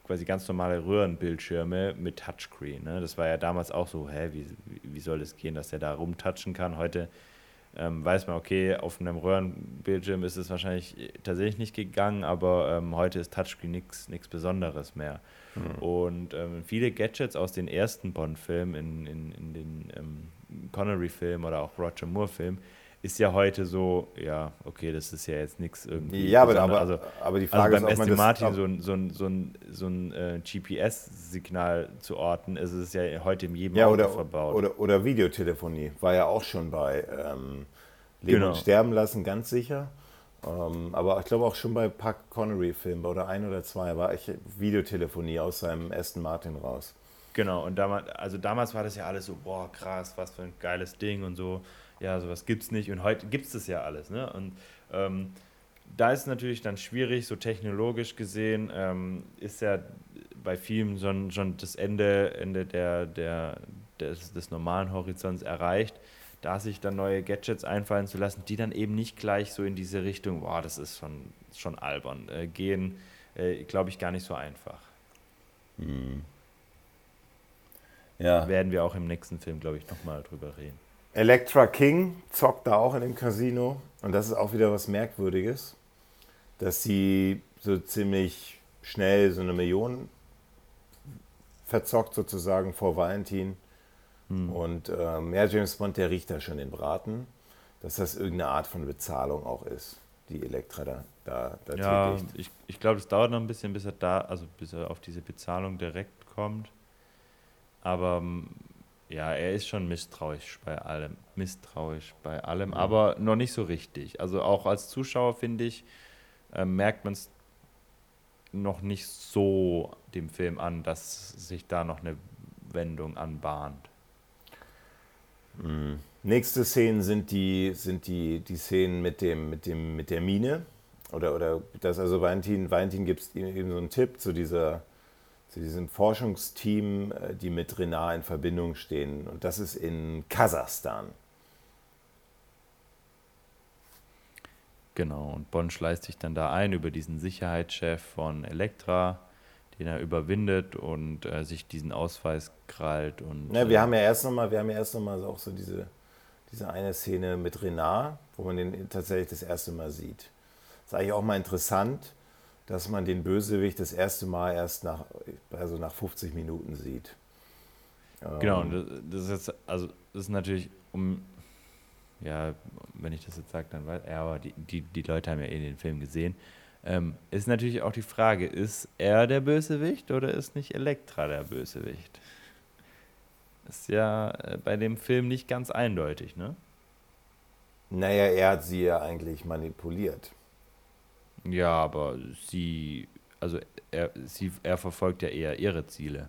quasi 0.04 0.24
ganz 0.24 0.48
normale 0.48 0.84
Röhrenbildschirme 0.84 1.94
mit 1.94 2.18
Touchscreen. 2.18 2.82
Ne? 2.84 3.00
Das 3.00 3.18
war 3.18 3.28
ja 3.28 3.36
damals 3.36 3.70
auch 3.70 3.86
so, 3.86 4.08
hä, 4.08 4.30
wie, 4.32 4.46
wie 4.82 5.00
soll 5.00 5.18
das 5.18 5.36
gehen, 5.36 5.54
dass 5.54 5.72
er 5.74 5.78
da 5.78 5.92
rumtouchen 5.92 6.54
kann? 6.54 6.78
Heute 6.78 7.08
ähm, 7.76 8.04
weiß 8.04 8.26
man, 8.26 8.36
okay, 8.36 8.76
auf 8.76 9.00
einem 9.00 9.16
Röhrenbildschirm 9.16 10.24
ist 10.24 10.36
es 10.36 10.50
wahrscheinlich 10.50 11.12
tatsächlich 11.22 11.58
nicht 11.58 11.74
gegangen, 11.74 12.22
aber 12.22 12.76
ähm, 12.76 12.94
heute 12.94 13.18
ist 13.18 13.32
Touchscreen 13.32 13.70
nichts 13.70 14.28
Besonderes 14.28 14.94
mehr. 14.94 15.20
Mhm. 15.54 15.82
Und 15.82 16.34
ähm, 16.34 16.64
viele 16.64 16.90
Gadgets 16.90 17.34
aus 17.36 17.52
den 17.52 17.68
ersten 17.68 18.12
Bond-Filmen, 18.12 18.74
in, 18.74 19.06
in, 19.06 19.32
in 19.32 19.54
den 19.54 19.92
ähm, 19.96 20.68
Connery-Filmen 20.72 21.44
oder 21.44 21.60
auch 21.60 21.78
Roger 21.78 22.06
Moore-Filmen, 22.06 22.58
ist 23.02 23.18
ja 23.18 23.32
heute 23.32 23.66
so, 23.66 24.08
ja, 24.16 24.52
okay, 24.64 24.92
das 24.92 25.12
ist 25.12 25.26
ja 25.26 25.34
jetzt 25.34 25.58
nichts 25.58 25.86
irgendwie. 25.86 26.28
Ja, 26.28 26.42
aber, 26.42 26.58
aber, 26.60 26.78
also, 26.80 26.98
aber 27.20 27.40
die 27.40 27.48
Frage 27.48 27.74
also 27.74 27.86
beim 27.86 27.94
ist, 27.94 27.98
ob 27.98 28.02
Aston 28.04 28.16
Martin 28.16 28.54
so 28.54 28.64
ein, 28.64 28.80
so 28.80 28.92
ein, 28.92 29.10
so 29.10 29.26
ein, 29.26 29.58
so 29.70 29.86
ein 29.88 30.12
äh, 30.12 30.40
GPS-Signal 30.40 31.88
zu 31.98 32.16
orten, 32.16 32.56
ist 32.56 32.70
es 32.70 32.92
ja 32.92 33.02
heute 33.24 33.46
in 33.46 33.56
jedem 33.56 33.76
ja, 33.76 33.86
Auto 33.86 33.94
oder, 33.94 34.08
verbaut. 34.08 34.54
Oder, 34.54 34.78
oder 34.78 35.04
Videotelefonie, 35.04 35.90
war 36.00 36.14
ja 36.14 36.26
auch 36.26 36.44
schon 36.44 36.70
bei 36.70 37.04
ähm, 37.10 37.66
Leben 38.20 38.38
genau. 38.38 38.48
und 38.50 38.56
Sterben 38.56 38.92
lassen, 38.92 39.24
ganz 39.24 39.50
sicher. 39.50 39.88
Ähm, 40.46 40.94
aber 40.94 41.18
ich 41.18 41.24
glaube 41.26 41.44
auch 41.44 41.56
schon 41.56 41.74
bei 41.74 41.88
Puck 41.88 42.16
Connery-Filmen 42.30 43.04
oder 43.04 43.26
ein 43.26 43.48
oder 43.48 43.64
zwei 43.64 43.96
war 43.96 44.14
ich 44.14 44.30
Videotelefonie 44.58 45.40
aus 45.40 45.58
seinem 45.58 45.90
Aston 45.90 46.22
Martin 46.22 46.54
raus. 46.54 46.94
Genau, 47.32 47.64
und 47.66 47.76
damals, 47.76 48.08
also 48.10 48.38
damals 48.38 48.74
war 48.74 48.84
das 48.84 48.94
ja 48.94 49.06
alles 49.06 49.26
so, 49.26 49.36
boah, 49.42 49.70
krass, 49.72 50.12
was 50.16 50.30
für 50.30 50.42
ein 50.42 50.52
geiles 50.60 50.98
Ding 50.98 51.24
und 51.24 51.34
so 51.34 51.62
ja, 52.02 52.20
sowas 52.20 52.44
gibt 52.44 52.64
es 52.64 52.70
nicht 52.70 52.90
und 52.90 53.02
heute 53.02 53.26
gibt 53.26 53.46
es 53.46 53.52
das 53.52 53.66
ja 53.66 53.82
alles. 53.82 54.10
Ne? 54.10 54.30
Und 54.32 54.52
ähm, 54.92 55.32
da 55.96 56.12
ist 56.12 56.20
es 56.20 56.26
natürlich 56.26 56.60
dann 56.60 56.76
schwierig, 56.76 57.26
so 57.26 57.36
technologisch 57.36 58.16
gesehen, 58.16 58.70
ähm, 58.74 59.22
ist 59.38 59.62
ja 59.62 59.78
bei 60.42 60.56
vielen 60.56 60.98
schon, 60.98 61.30
schon 61.30 61.56
das 61.56 61.76
Ende, 61.76 62.34
Ende 62.34 62.66
der, 62.66 63.06
der, 63.06 63.58
des, 64.00 64.32
des 64.32 64.50
normalen 64.50 64.92
Horizonts 64.92 65.42
erreicht, 65.42 65.94
da 66.40 66.58
sich 66.58 66.80
dann 66.80 66.96
neue 66.96 67.22
Gadgets 67.22 67.64
einfallen 67.64 68.08
zu 68.08 68.18
lassen, 68.18 68.42
die 68.48 68.56
dann 68.56 68.72
eben 68.72 68.96
nicht 68.96 69.16
gleich 69.16 69.52
so 69.52 69.62
in 69.62 69.76
diese 69.76 70.02
Richtung, 70.02 70.40
boah, 70.40 70.60
das 70.60 70.78
ist 70.78 70.98
schon, 70.98 71.32
schon 71.54 71.78
albern, 71.78 72.28
äh, 72.28 72.48
gehen, 72.48 72.98
äh, 73.36 73.62
glaube 73.62 73.90
ich, 73.90 73.98
gar 73.98 74.10
nicht 74.10 74.24
so 74.24 74.34
einfach. 74.34 74.80
Mhm. 75.76 76.22
Ja. 78.18 78.48
Werden 78.48 78.72
wir 78.72 78.82
auch 78.82 78.96
im 78.96 79.06
nächsten 79.06 79.38
Film, 79.38 79.60
glaube 79.60 79.78
ich, 79.78 79.88
nochmal 79.88 80.22
drüber 80.22 80.56
reden. 80.56 80.81
Elektra 81.14 81.66
King 81.66 82.22
zockt 82.30 82.66
da 82.66 82.76
auch 82.76 82.94
in 82.94 83.02
dem 83.02 83.14
Casino 83.14 83.80
und 84.02 84.12
das 84.12 84.26
ist 84.26 84.34
auch 84.34 84.52
wieder 84.52 84.72
was 84.72 84.88
Merkwürdiges, 84.88 85.76
dass 86.58 86.82
sie 86.82 87.42
so 87.60 87.78
ziemlich 87.78 88.60
schnell 88.82 89.32
so 89.32 89.40
eine 89.40 89.52
Million 89.52 90.08
verzockt 91.66 92.14
sozusagen 92.14 92.72
vor 92.72 92.96
Valentin. 92.96 93.56
Hm. 94.28 94.52
Und 94.52 94.88
ähm, 94.88 95.34
ja, 95.34 95.44
James 95.46 95.76
Bond, 95.76 95.96
der 95.96 96.10
riecht 96.10 96.30
da 96.30 96.40
schon 96.40 96.58
den 96.58 96.70
Braten, 96.70 97.26
dass 97.80 97.96
das 97.96 98.14
irgendeine 98.14 98.48
Art 98.48 98.66
von 98.66 98.86
Bezahlung 98.86 99.44
auch 99.46 99.64
ist, 99.66 99.98
die 100.28 100.42
Elektra 100.42 100.84
da, 100.84 101.04
da, 101.24 101.58
da 101.64 101.74
ja, 101.74 102.16
tätigt. 102.16 102.30
Ich, 102.38 102.50
ich 102.66 102.80
glaube, 102.80 102.98
es 102.98 103.08
dauert 103.08 103.30
noch 103.30 103.40
ein 103.40 103.46
bisschen, 103.46 103.72
bis 103.72 103.84
er 103.84 103.92
da, 103.92 104.22
also 104.22 104.46
bis 104.58 104.72
er 104.72 104.90
auf 104.90 105.00
diese 105.00 105.20
Bezahlung 105.20 105.78
direkt 105.78 106.26
kommt. 106.34 106.70
Aber 107.82 108.18
ähm, 108.18 108.48
ja, 109.12 109.34
er 109.34 109.52
ist 109.52 109.68
schon 109.68 109.88
misstrauisch 109.88 110.58
bei 110.64 110.78
allem. 110.78 111.16
Misstrauisch 111.36 112.14
bei 112.22 112.42
allem, 112.42 112.70
mhm. 112.70 112.74
aber 112.74 113.16
noch 113.18 113.36
nicht 113.36 113.52
so 113.52 113.62
richtig. 113.62 114.20
Also 114.20 114.42
auch 114.42 114.66
als 114.66 114.88
Zuschauer, 114.88 115.34
finde 115.34 115.64
ich, 115.64 115.84
äh, 116.52 116.64
merkt 116.64 117.04
man 117.04 117.12
es 117.12 117.30
noch 118.52 118.82
nicht 118.82 119.06
so 119.06 119.92
dem 120.14 120.28
Film 120.28 120.58
an, 120.58 120.82
dass 120.82 121.30
sich 121.48 121.66
da 121.66 121.84
noch 121.84 122.00
eine 122.00 122.16
Wendung 122.72 123.16
anbahnt. 123.16 123.88
Mhm. 125.58 125.98
Nächste 126.22 126.64
Szenen 126.64 127.02
sind 127.02 127.30
die, 127.30 127.72
sind 127.74 128.06
die, 128.06 128.40
die 128.40 128.56
Szenen 128.56 129.02
mit, 129.02 129.20
dem, 129.20 129.50
mit, 129.50 129.66
dem, 129.66 129.96
mit 129.96 130.10
der 130.10 130.20
Mine. 130.20 130.64
Oder, 131.10 131.34
oder 131.34 131.62
das, 131.80 131.98
also 131.98 132.20
Valentin, 132.20 132.70
Valentin 132.70 133.04
gibt 133.04 133.20
es 133.20 133.34
eben 133.34 133.70
so 133.70 133.76
einen 133.76 133.90
Tipp 133.90 134.20
zu 134.20 134.32
dieser 134.32 134.82
zu 135.52 135.60
diesem 135.60 135.88
Forschungsteam, 135.88 137.12
äh, 137.12 137.34
die 137.34 137.50
mit 137.50 137.78
Renard 137.78 138.16
in 138.16 138.22
Verbindung 138.22 138.74
stehen. 138.74 139.28
Und 139.28 139.44
das 139.44 139.58
ist 139.58 139.74
in 139.74 140.24
Kasachstan. 140.30 141.08
Genau, 144.94 145.32
und 145.34 145.50
Bonn 145.50 145.70
schleißt 145.70 146.04
sich 146.04 146.16
dann 146.16 146.34
da 146.34 146.52
ein 146.52 146.72
über 146.72 146.90
diesen 146.90 147.18
Sicherheitschef 147.18 148.02
von 148.02 148.44
Elektra, 148.44 149.18
den 149.78 149.86
er 149.86 150.00
überwindet 150.00 150.76
und 150.76 151.26
äh, 151.26 151.44
sich 151.44 151.66
diesen 151.66 151.92
Ausweis 151.92 152.50
krallt. 152.66 153.20
Und, 153.20 153.52
ja, 153.52 153.68
wir 153.68 153.76
äh, 153.76 153.80
haben 153.80 153.92
ja 153.92 154.00
erst 154.00 154.24
nochmal, 154.24 154.50
wir 154.50 154.58
haben 154.58 154.70
ja 154.70 154.76
erst 154.76 154.94
nochmal 154.94 155.22
auch 155.22 155.38
so 155.38 155.50
diese, 155.50 155.86
diese 156.50 156.70
eine 156.70 156.94
Szene 156.94 157.36
mit 157.36 157.62
Renard, 157.62 158.18
wo 158.36 158.44
man 158.44 158.56
den 158.56 158.88
tatsächlich 158.88 159.28
das 159.28 159.42
erste 159.42 159.72
Mal 159.72 159.90
sieht. 159.90 160.30
Das 160.84 160.92
ist 160.92 160.94
eigentlich 160.94 161.12
auch 161.12 161.22
mal 161.22 161.36
interessant 161.36 162.14
dass 162.66 162.88
man 162.88 163.04
den 163.04 163.22
Bösewicht 163.22 163.80
das 163.80 163.92
erste 163.92 164.26
Mal 164.26 164.54
erst 164.54 164.84
nach, 164.84 165.04
also 165.50 165.76
nach 165.76 165.92
50 165.92 166.34
Minuten 166.34 166.76
sieht. 166.76 167.14
Genau, 168.40 168.62
ähm, 168.62 169.02
das 169.10 169.22
ist 169.22 169.30
jetzt, 169.30 169.54
also 169.66 169.88
das 170.12 170.22
ist 170.22 170.28
natürlich, 170.28 170.70
um, 170.92 171.22
ja, 172.20 172.54
wenn 172.94 173.12
ich 173.12 173.24
das 173.24 173.36
jetzt 173.36 173.50
sage, 173.50 173.66
dann 173.70 173.86
weiß 173.86 174.02
ja, 174.06 174.22
aber 174.22 174.38
die, 174.38 174.52
die, 174.52 174.82
die 174.82 175.02
Leute 175.02 175.30
haben 175.30 175.40
ja 175.40 175.46
eh 175.46 175.58
den 175.58 175.76
Film 175.76 175.98
gesehen. 175.98 176.36
Ähm, 176.84 177.14
ist 177.30 177.46
natürlich 177.46 177.82
auch 177.82 177.92
die 177.92 178.02
Frage, 178.02 178.46
ist 178.46 178.88
er 178.98 179.26
der 179.26 179.40
Bösewicht 179.40 180.10
oder 180.10 180.32
ist 180.32 180.56
nicht 180.56 180.74
Elektra 180.74 181.28
der 181.28 181.44
Bösewicht? 181.44 182.20
Ist 183.68 183.88
ja 183.88 184.30
äh, 184.30 184.58
bei 184.58 184.76
dem 184.76 184.96
Film 184.96 185.28
nicht 185.28 185.46
ganz 185.48 185.70
eindeutig, 185.70 186.36
ne? 186.36 186.56
Naja, 187.90 188.24
er 188.26 188.50
hat 188.52 188.64
sie 188.64 188.84
ja 188.84 189.00
eigentlich 189.00 189.44
manipuliert. 189.44 190.32
Ja, 191.44 191.70
aber 191.70 192.16
sie, 192.46 193.08
also 193.40 193.58
er, 193.90 194.10
sie, 194.26 194.52
er 194.62 194.76
verfolgt 194.76 195.22
ja 195.22 195.28
eher 195.28 195.58
ihre 195.58 195.86
Ziele. 195.86 196.28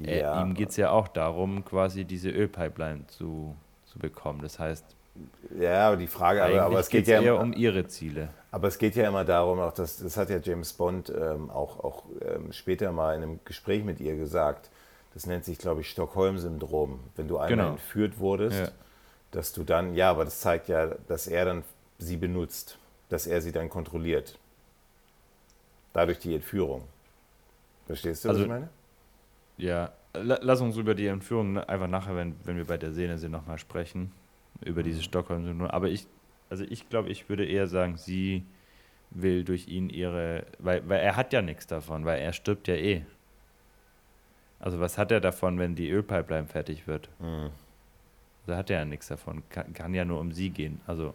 Ja. 0.00 0.10
Er, 0.10 0.42
ihm 0.42 0.54
geht 0.54 0.70
es 0.70 0.76
ja 0.76 0.90
auch 0.90 1.08
darum, 1.08 1.64
quasi 1.64 2.04
diese 2.04 2.30
Ölpipeline 2.30 3.06
zu, 3.08 3.54
zu 3.84 3.98
bekommen. 3.98 4.40
Das 4.42 4.58
heißt, 4.58 4.84
Ja, 5.58 5.88
aber 5.88 5.96
die 5.96 6.06
Frage, 6.06 6.42
aber, 6.42 6.62
aber 6.62 6.78
es 6.80 6.88
geht 6.88 7.06
ja 7.06 7.20
eher 7.20 7.38
um 7.38 7.52
ihre 7.52 7.86
Ziele. 7.86 8.30
Aber 8.50 8.68
es 8.68 8.78
geht 8.78 8.96
ja 8.96 9.08
immer 9.08 9.24
darum, 9.24 9.60
auch 9.60 9.72
das, 9.72 9.98
das 9.98 10.16
hat 10.16 10.30
ja 10.30 10.38
James 10.38 10.72
Bond 10.72 11.10
ähm, 11.10 11.50
auch, 11.50 11.82
auch 11.84 12.04
ähm, 12.20 12.52
später 12.52 12.92
mal 12.92 13.14
in 13.16 13.22
einem 13.22 13.40
Gespräch 13.44 13.84
mit 13.84 14.00
ihr 14.00 14.16
gesagt. 14.16 14.70
Das 15.14 15.26
nennt 15.26 15.44
sich, 15.44 15.58
glaube 15.58 15.82
ich, 15.82 15.90
Stockholm-Syndrom. 15.90 17.00
Wenn 17.16 17.28
du 17.28 17.36
einmal 17.36 17.48
genau. 17.48 17.70
entführt 17.72 18.18
wurdest, 18.18 18.58
ja. 18.58 18.68
dass 19.30 19.52
du 19.52 19.62
dann, 19.62 19.94
ja, 19.94 20.10
aber 20.10 20.24
das 20.24 20.40
zeigt 20.40 20.68
ja, 20.68 20.86
dass 21.06 21.26
er 21.26 21.44
dann 21.44 21.64
sie 21.98 22.16
benutzt, 22.16 22.78
dass 23.08 23.26
er 23.26 23.40
sie 23.40 23.52
dann 23.52 23.68
kontrolliert. 23.68 24.38
Dadurch 25.92 26.18
die 26.18 26.34
Entführung. 26.34 26.84
Verstehst 27.86 28.24
du, 28.24 28.30
also, 28.30 28.40
was 28.40 28.44
ich 28.44 28.50
meine? 28.50 28.68
Ja, 29.58 29.92
lass 30.14 30.60
uns 30.60 30.76
über 30.76 30.94
die 30.94 31.06
Entführung 31.06 31.58
einfach 31.58 31.88
nachher, 31.88 32.16
wenn, 32.16 32.34
wenn 32.44 32.56
wir 32.56 32.64
bei 32.64 32.78
der 32.78 32.92
Szene 32.92 33.18
sind, 33.18 33.32
nochmal 33.32 33.58
sprechen. 33.58 34.12
Über 34.64 34.82
diese 34.82 34.98
mhm. 34.98 35.04
Stockholm-Syndrom. 35.04 35.68
Aber 35.68 35.88
ich, 35.88 36.06
also 36.48 36.64
ich 36.64 36.88
glaube, 36.88 37.10
ich 37.10 37.28
würde 37.28 37.44
eher 37.44 37.66
sagen, 37.66 37.96
sie 37.96 38.44
will 39.10 39.44
durch 39.44 39.68
ihn 39.68 39.90
ihre, 39.90 40.46
weil, 40.58 40.88
weil 40.88 41.00
er 41.00 41.16
hat 41.16 41.32
ja 41.32 41.42
nichts 41.42 41.66
davon, 41.66 42.04
weil 42.04 42.20
er 42.20 42.32
stirbt 42.32 42.68
ja 42.68 42.74
eh. 42.74 43.04
Also 44.58 44.78
was 44.80 44.96
hat 44.96 45.10
er 45.10 45.20
davon, 45.20 45.58
wenn 45.58 45.74
die 45.74 45.90
Ölpipeline 45.90 46.46
fertig 46.46 46.86
wird? 46.86 47.10
Mhm. 47.18 47.50
Also 48.46 48.56
hat 48.56 48.70
er 48.70 48.78
ja 48.80 48.84
nichts 48.84 49.08
davon, 49.08 49.42
kann, 49.50 49.72
kann 49.74 49.94
ja 49.94 50.04
nur 50.04 50.20
um 50.20 50.32
sie 50.32 50.50
gehen. 50.50 50.80
Also 50.86 51.14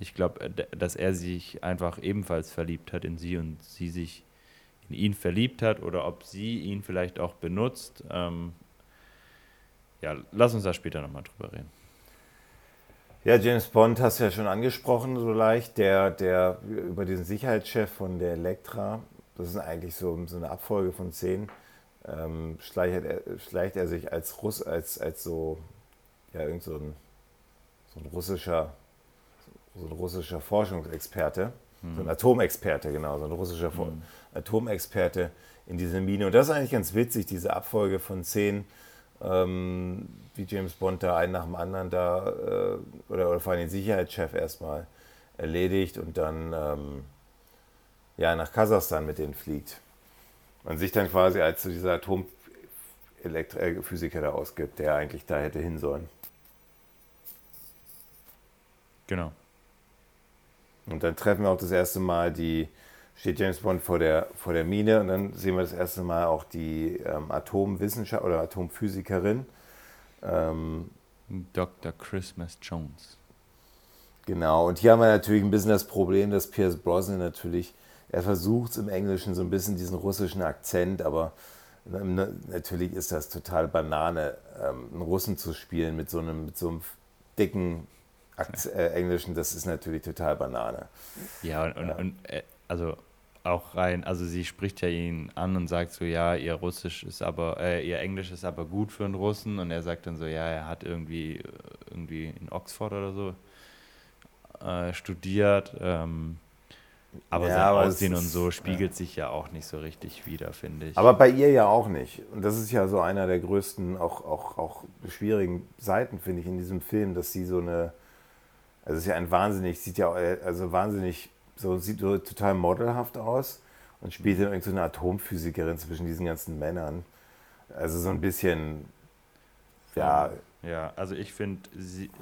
ich 0.00 0.14
glaube, 0.14 0.50
dass 0.50 0.96
er 0.96 1.12
sich 1.12 1.64
einfach 1.64 2.00
ebenfalls 2.00 2.52
verliebt 2.52 2.92
hat 2.92 3.04
in 3.04 3.18
sie 3.18 3.36
und 3.36 3.62
sie 3.62 3.90
sich 3.90 4.24
in 4.88 4.94
ihn 4.94 5.14
verliebt 5.14 5.60
hat 5.60 5.82
oder 5.82 6.06
ob 6.06 6.22
sie 6.22 6.60
ihn 6.60 6.82
vielleicht 6.82 7.18
auch 7.18 7.34
benutzt. 7.34 8.04
Ähm, 8.10 8.52
ja, 10.00 10.16
lass 10.32 10.54
uns 10.54 10.62
da 10.62 10.72
später 10.72 11.00
nochmal 11.00 11.24
drüber 11.24 11.52
reden. 11.52 11.70
Ja, 13.24 13.34
James 13.36 13.66
Bond 13.66 14.00
hast 14.00 14.20
du 14.20 14.24
ja 14.24 14.30
schon 14.30 14.46
angesprochen, 14.46 15.16
so 15.16 15.32
leicht, 15.32 15.76
der, 15.76 16.12
der 16.12 16.58
über 16.62 17.04
diesen 17.04 17.24
Sicherheitschef 17.24 17.90
von 17.90 18.20
der 18.20 18.32
Elektra, 18.32 19.00
das 19.36 19.48
ist 19.48 19.56
eigentlich 19.56 19.96
so, 19.96 20.24
so 20.26 20.36
eine 20.36 20.50
Abfolge 20.50 20.92
von 20.92 21.12
Szenen, 21.12 21.50
ähm, 22.06 22.56
schleicht, 22.60 23.04
er, 23.04 23.20
schleicht 23.40 23.76
er 23.76 23.88
sich 23.88 24.12
als 24.12 24.40
Russ, 24.42 24.62
als, 24.62 24.98
als 24.98 25.24
so, 25.24 25.58
ja, 26.32 26.42
irgend 26.42 26.62
so 26.62 26.76
ein, 26.76 26.94
so 27.92 28.00
ein 28.00 28.06
russischer, 28.06 28.72
so 29.78 29.86
ein 29.86 29.92
russischer 29.92 30.40
Forschungsexperte, 30.40 31.52
hm. 31.82 31.96
so 31.96 32.02
ein 32.02 32.08
Atomexperte, 32.08 32.92
genau, 32.92 33.18
so 33.18 33.24
ein 33.24 33.32
russischer 33.32 33.72
hm. 33.72 34.02
Atomexperte 34.34 35.30
in 35.66 35.78
diese 35.78 36.00
Mine. 36.00 36.26
Und 36.26 36.34
das 36.34 36.48
ist 36.48 36.54
eigentlich 36.54 36.72
ganz 36.72 36.94
witzig, 36.94 37.26
diese 37.26 37.54
Abfolge 37.54 37.98
von 37.98 38.24
Szenen, 38.24 38.64
ähm, 39.22 40.08
wie 40.34 40.44
James 40.44 40.72
Bond 40.74 41.02
da 41.02 41.16
einen 41.16 41.32
nach 41.32 41.44
dem 41.44 41.56
anderen 41.56 41.90
da, 41.90 42.28
äh, 42.28 42.78
oder, 43.08 43.30
oder 43.30 43.40
vor 43.40 43.52
allem 43.52 43.62
den 43.62 43.70
Sicherheitschef 43.70 44.34
erstmal 44.34 44.86
erledigt 45.36 45.98
und 45.98 46.16
dann 46.16 46.52
ähm, 46.52 47.04
ja, 48.16 48.36
nach 48.36 48.52
Kasachstan 48.52 49.04
mit 49.06 49.18
denen 49.18 49.34
fliegt. 49.34 49.80
Man 50.64 50.78
sich 50.78 50.90
dann 50.92 51.08
quasi 51.08 51.40
als 51.40 51.62
so 51.62 51.70
dieser 51.70 51.94
Atomphysiker 51.94 54.20
da 54.20 54.30
ausgibt, 54.30 54.80
der 54.80 54.96
eigentlich 54.96 55.24
da 55.24 55.38
hätte 55.38 55.60
hin 55.60 55.78
sollen. 55.78 56.08
Genau. 59.06 59.32
Und 60.90 61.02
dann 61.02 61.16
treffen 61.16 61.42
wir 61.42 61.50
auch 61.50 61.58
das 61.58 61.70
erste 61.70 62.00
Mal 62.00 62.32
die, 62.32 62.68
steht 63.14 63.38
James 63.38 63.58
Bond 63.58 63.82
vor 63.82 63.98
der, 63.98 64.28
vor 64.34 64.52
der 64.52 64.64
Mine 64.64 65.00
und 65.00 65.08
dann 65.08 65.32
sehen 65.34 65.54
wir 65.54 65.62
das 65.62 65.72
erste 65.72 66.02
Mal 66.02 66.26
auch 66.26 66.44
die 66.44 66.96
ähm, 66.98 67.30
Atomwissenschaft 67.30 68.24
oder 68.24 68.40
Atomphysikerin. 68.40 69.46
Ähm, 70.22 70.90
Dr. 71.52 71.92
Christmas 71.92 72.58
Jones. 72.62 73.18
Genau, 74.24 74.68
und 74.68 74.78
hier 74.78 74.92
haben 74.92 75.00
wir 75.00 75.08
natürlich 75.08 75.42
ein 75.42 75.50
bisschen 75.50 75.70
das 75.70 75.84
Problem, 75.84 76.30
dass 76.30 76.50
Pierce 76.50 76.76
Brosnan 76.76 77.18
natürlich, 77.18 77.74
er 78.10 78.22
versucht 78.22 78.76
im 78.76 78.88
Englischen 78.88 79.34
so 79.34 79.42
ein 79.42 79.50
bisschen 79.50 79.76
diesen 79.76 79.96
russischen 79.96 80.42
Akzent, 80.42 81.02
aber 81.02 81.32
natürlich 81.84 82.92
ist 82.92 83.12
das 83.12 83.30
total 83.30 83.68
Banane, 83.68 84.36
ähm, 84.62 84.88
einen 84.92 85.02
Russen 85.02 85.38
zu 85.38 85.54
spielen 85.54 85.96
mit 85.96 86.10
so 86.10 86.18
einem, 86.18 86.46
mit 86.46 86.58
so 86.58 86.68
einem 86.68 86.82
dicken 87.38 87.86
Akt, 88.38 88.66
äh, 88.66 88.90
Englischen, 88.92 89.34
das 89.34 89.54
ist 89.54 89.66
natürlich 89.66 90.02
total 90.02 90.36
Banane. 90.36 90.86
Ja, 91.42 91.64
und, 91.64 91.76
und, 91.76 91.90
und 91.90 92.30
äh, 92.30 92.42
also 92.68 92.96
auch 93.44 93.74
rein, 93.74 94.04
also 94.04 94.24
sie 94.24 94.44
spricht 94.44 94.80
ja 94.80 94.88
ihn 94.88 95.32
an 95.34 95.56
und 95.56 95.68
sagt 95.68 95.92
so, 95.92 96.04
ja, 96.04 96.34
ihr 96.34 96.54
Russisch 96.54 97.02
ist 97.04 97.22
aber, 97.22 97.58
äh, 97.58 97.86
ihr 97.86 97.98
Englisch 97.98 98.30
ist 98.30 98.44
aber 98.44 98.64
gut 98.64 98.92
für 98.92 99.04
einen 99.04 99.14
Russen 99.14 99.58
und 99.58 99.70
er 99.70 99.82
sagt 99.82 100.06
dann 100.06 100.16
so, 100.16 100.26
ja, 100.26 100.46
er 100.46 100.66
hat 100.66 100.84
irgendwie, 100.84 101.42
irgendwie 101.90 102.26
in 102.40 102.50
Oxford 102.50 102.92
oder 102.92 103.12
so 103.12 103.34
äh, 104.64 104.92
studiert, 104.92 105.74
ähm, 105.80 106.38
aber 107.30 107.48
ja, 107.48 107.54
sein 107.54 107.62
aber 107.62 107.86
Aussehen 107.86 108.14
und 108.14 108.28
so 108.28 108.50
spiegelt 108.50 108.90
ja. 108.92 108.96
sich 108.96 109.16
ja 109.16 109.28
auch 109.30 109.50
nicht 109.50 109.66
so 109.66 109.78
richtig 109.78 110.26
wieder, 110.26 110.52
finde 110.52 110.88
ich. 110.88 110.98
Aber 110.98 111.14
bei 111.14 111.30
ihr 111.30 111.50
ja 111.50 111.66
auch 111.66 111.88
nicht. 111.88 112.22
Und 112.32 112.44
das 112.44 112.58
ist 112.58 112.70
ja 112.70 112.86
so 112.86 113.00
einer 113.00 113.26
der 113.26 113.40
größten, 113.40 113.96
auch, 113.96 114.24
auch, 114.24 114.58
auch 114.58 114.84
schwierigen 115.08 115.66
Seiten, 115.78 116.18
finde 116.18 116.42
ich, 116.42 116.46
in 116.46 116.58
diesem 116.58 116.80
Film, 116.80 117.14
dass 117.14 117.32
sie 117.32 117.44
so 117.44 117.58
eine, 117.58 117.92
also 118.88 118.96
es 118.96 119.04
ist 119.04 119.06
ja 119.06 119.16
ein 119.16 119.30
wahnsinnig, 119.30 119.78
sieht 119.80 119.98
ja 119.98 120.10
also 120.10 120.72
wahnsinnig 120.72 121.28
so 121.56 121.76
sieht 121.76 122.00
so 122.00 122.16
total 122.16 122.54
modelhaft 122.54 123.18
aus 123.18 123.60
und 124.00 124.14
spielt 124.14 124.38
dann 124.38 124.52
irgendeine 124.52 124.76
so 124.76 124.82
Atomphysikerin 124.82 125.76
zwischen 125.76 126.06
diesen 126.06 126.24
ganzen 126.24 126.58
Männern. 126.58 127.04
Also 127.76 127.98
so 127.98 128.08
ein 128.08 128.20
bisschen, 128.20 128.86
ja. 129.94 130.30
Ja, 130.62 130.92
also 130.96 131.14
ich 131.14 131.32
finde 131.34 131.68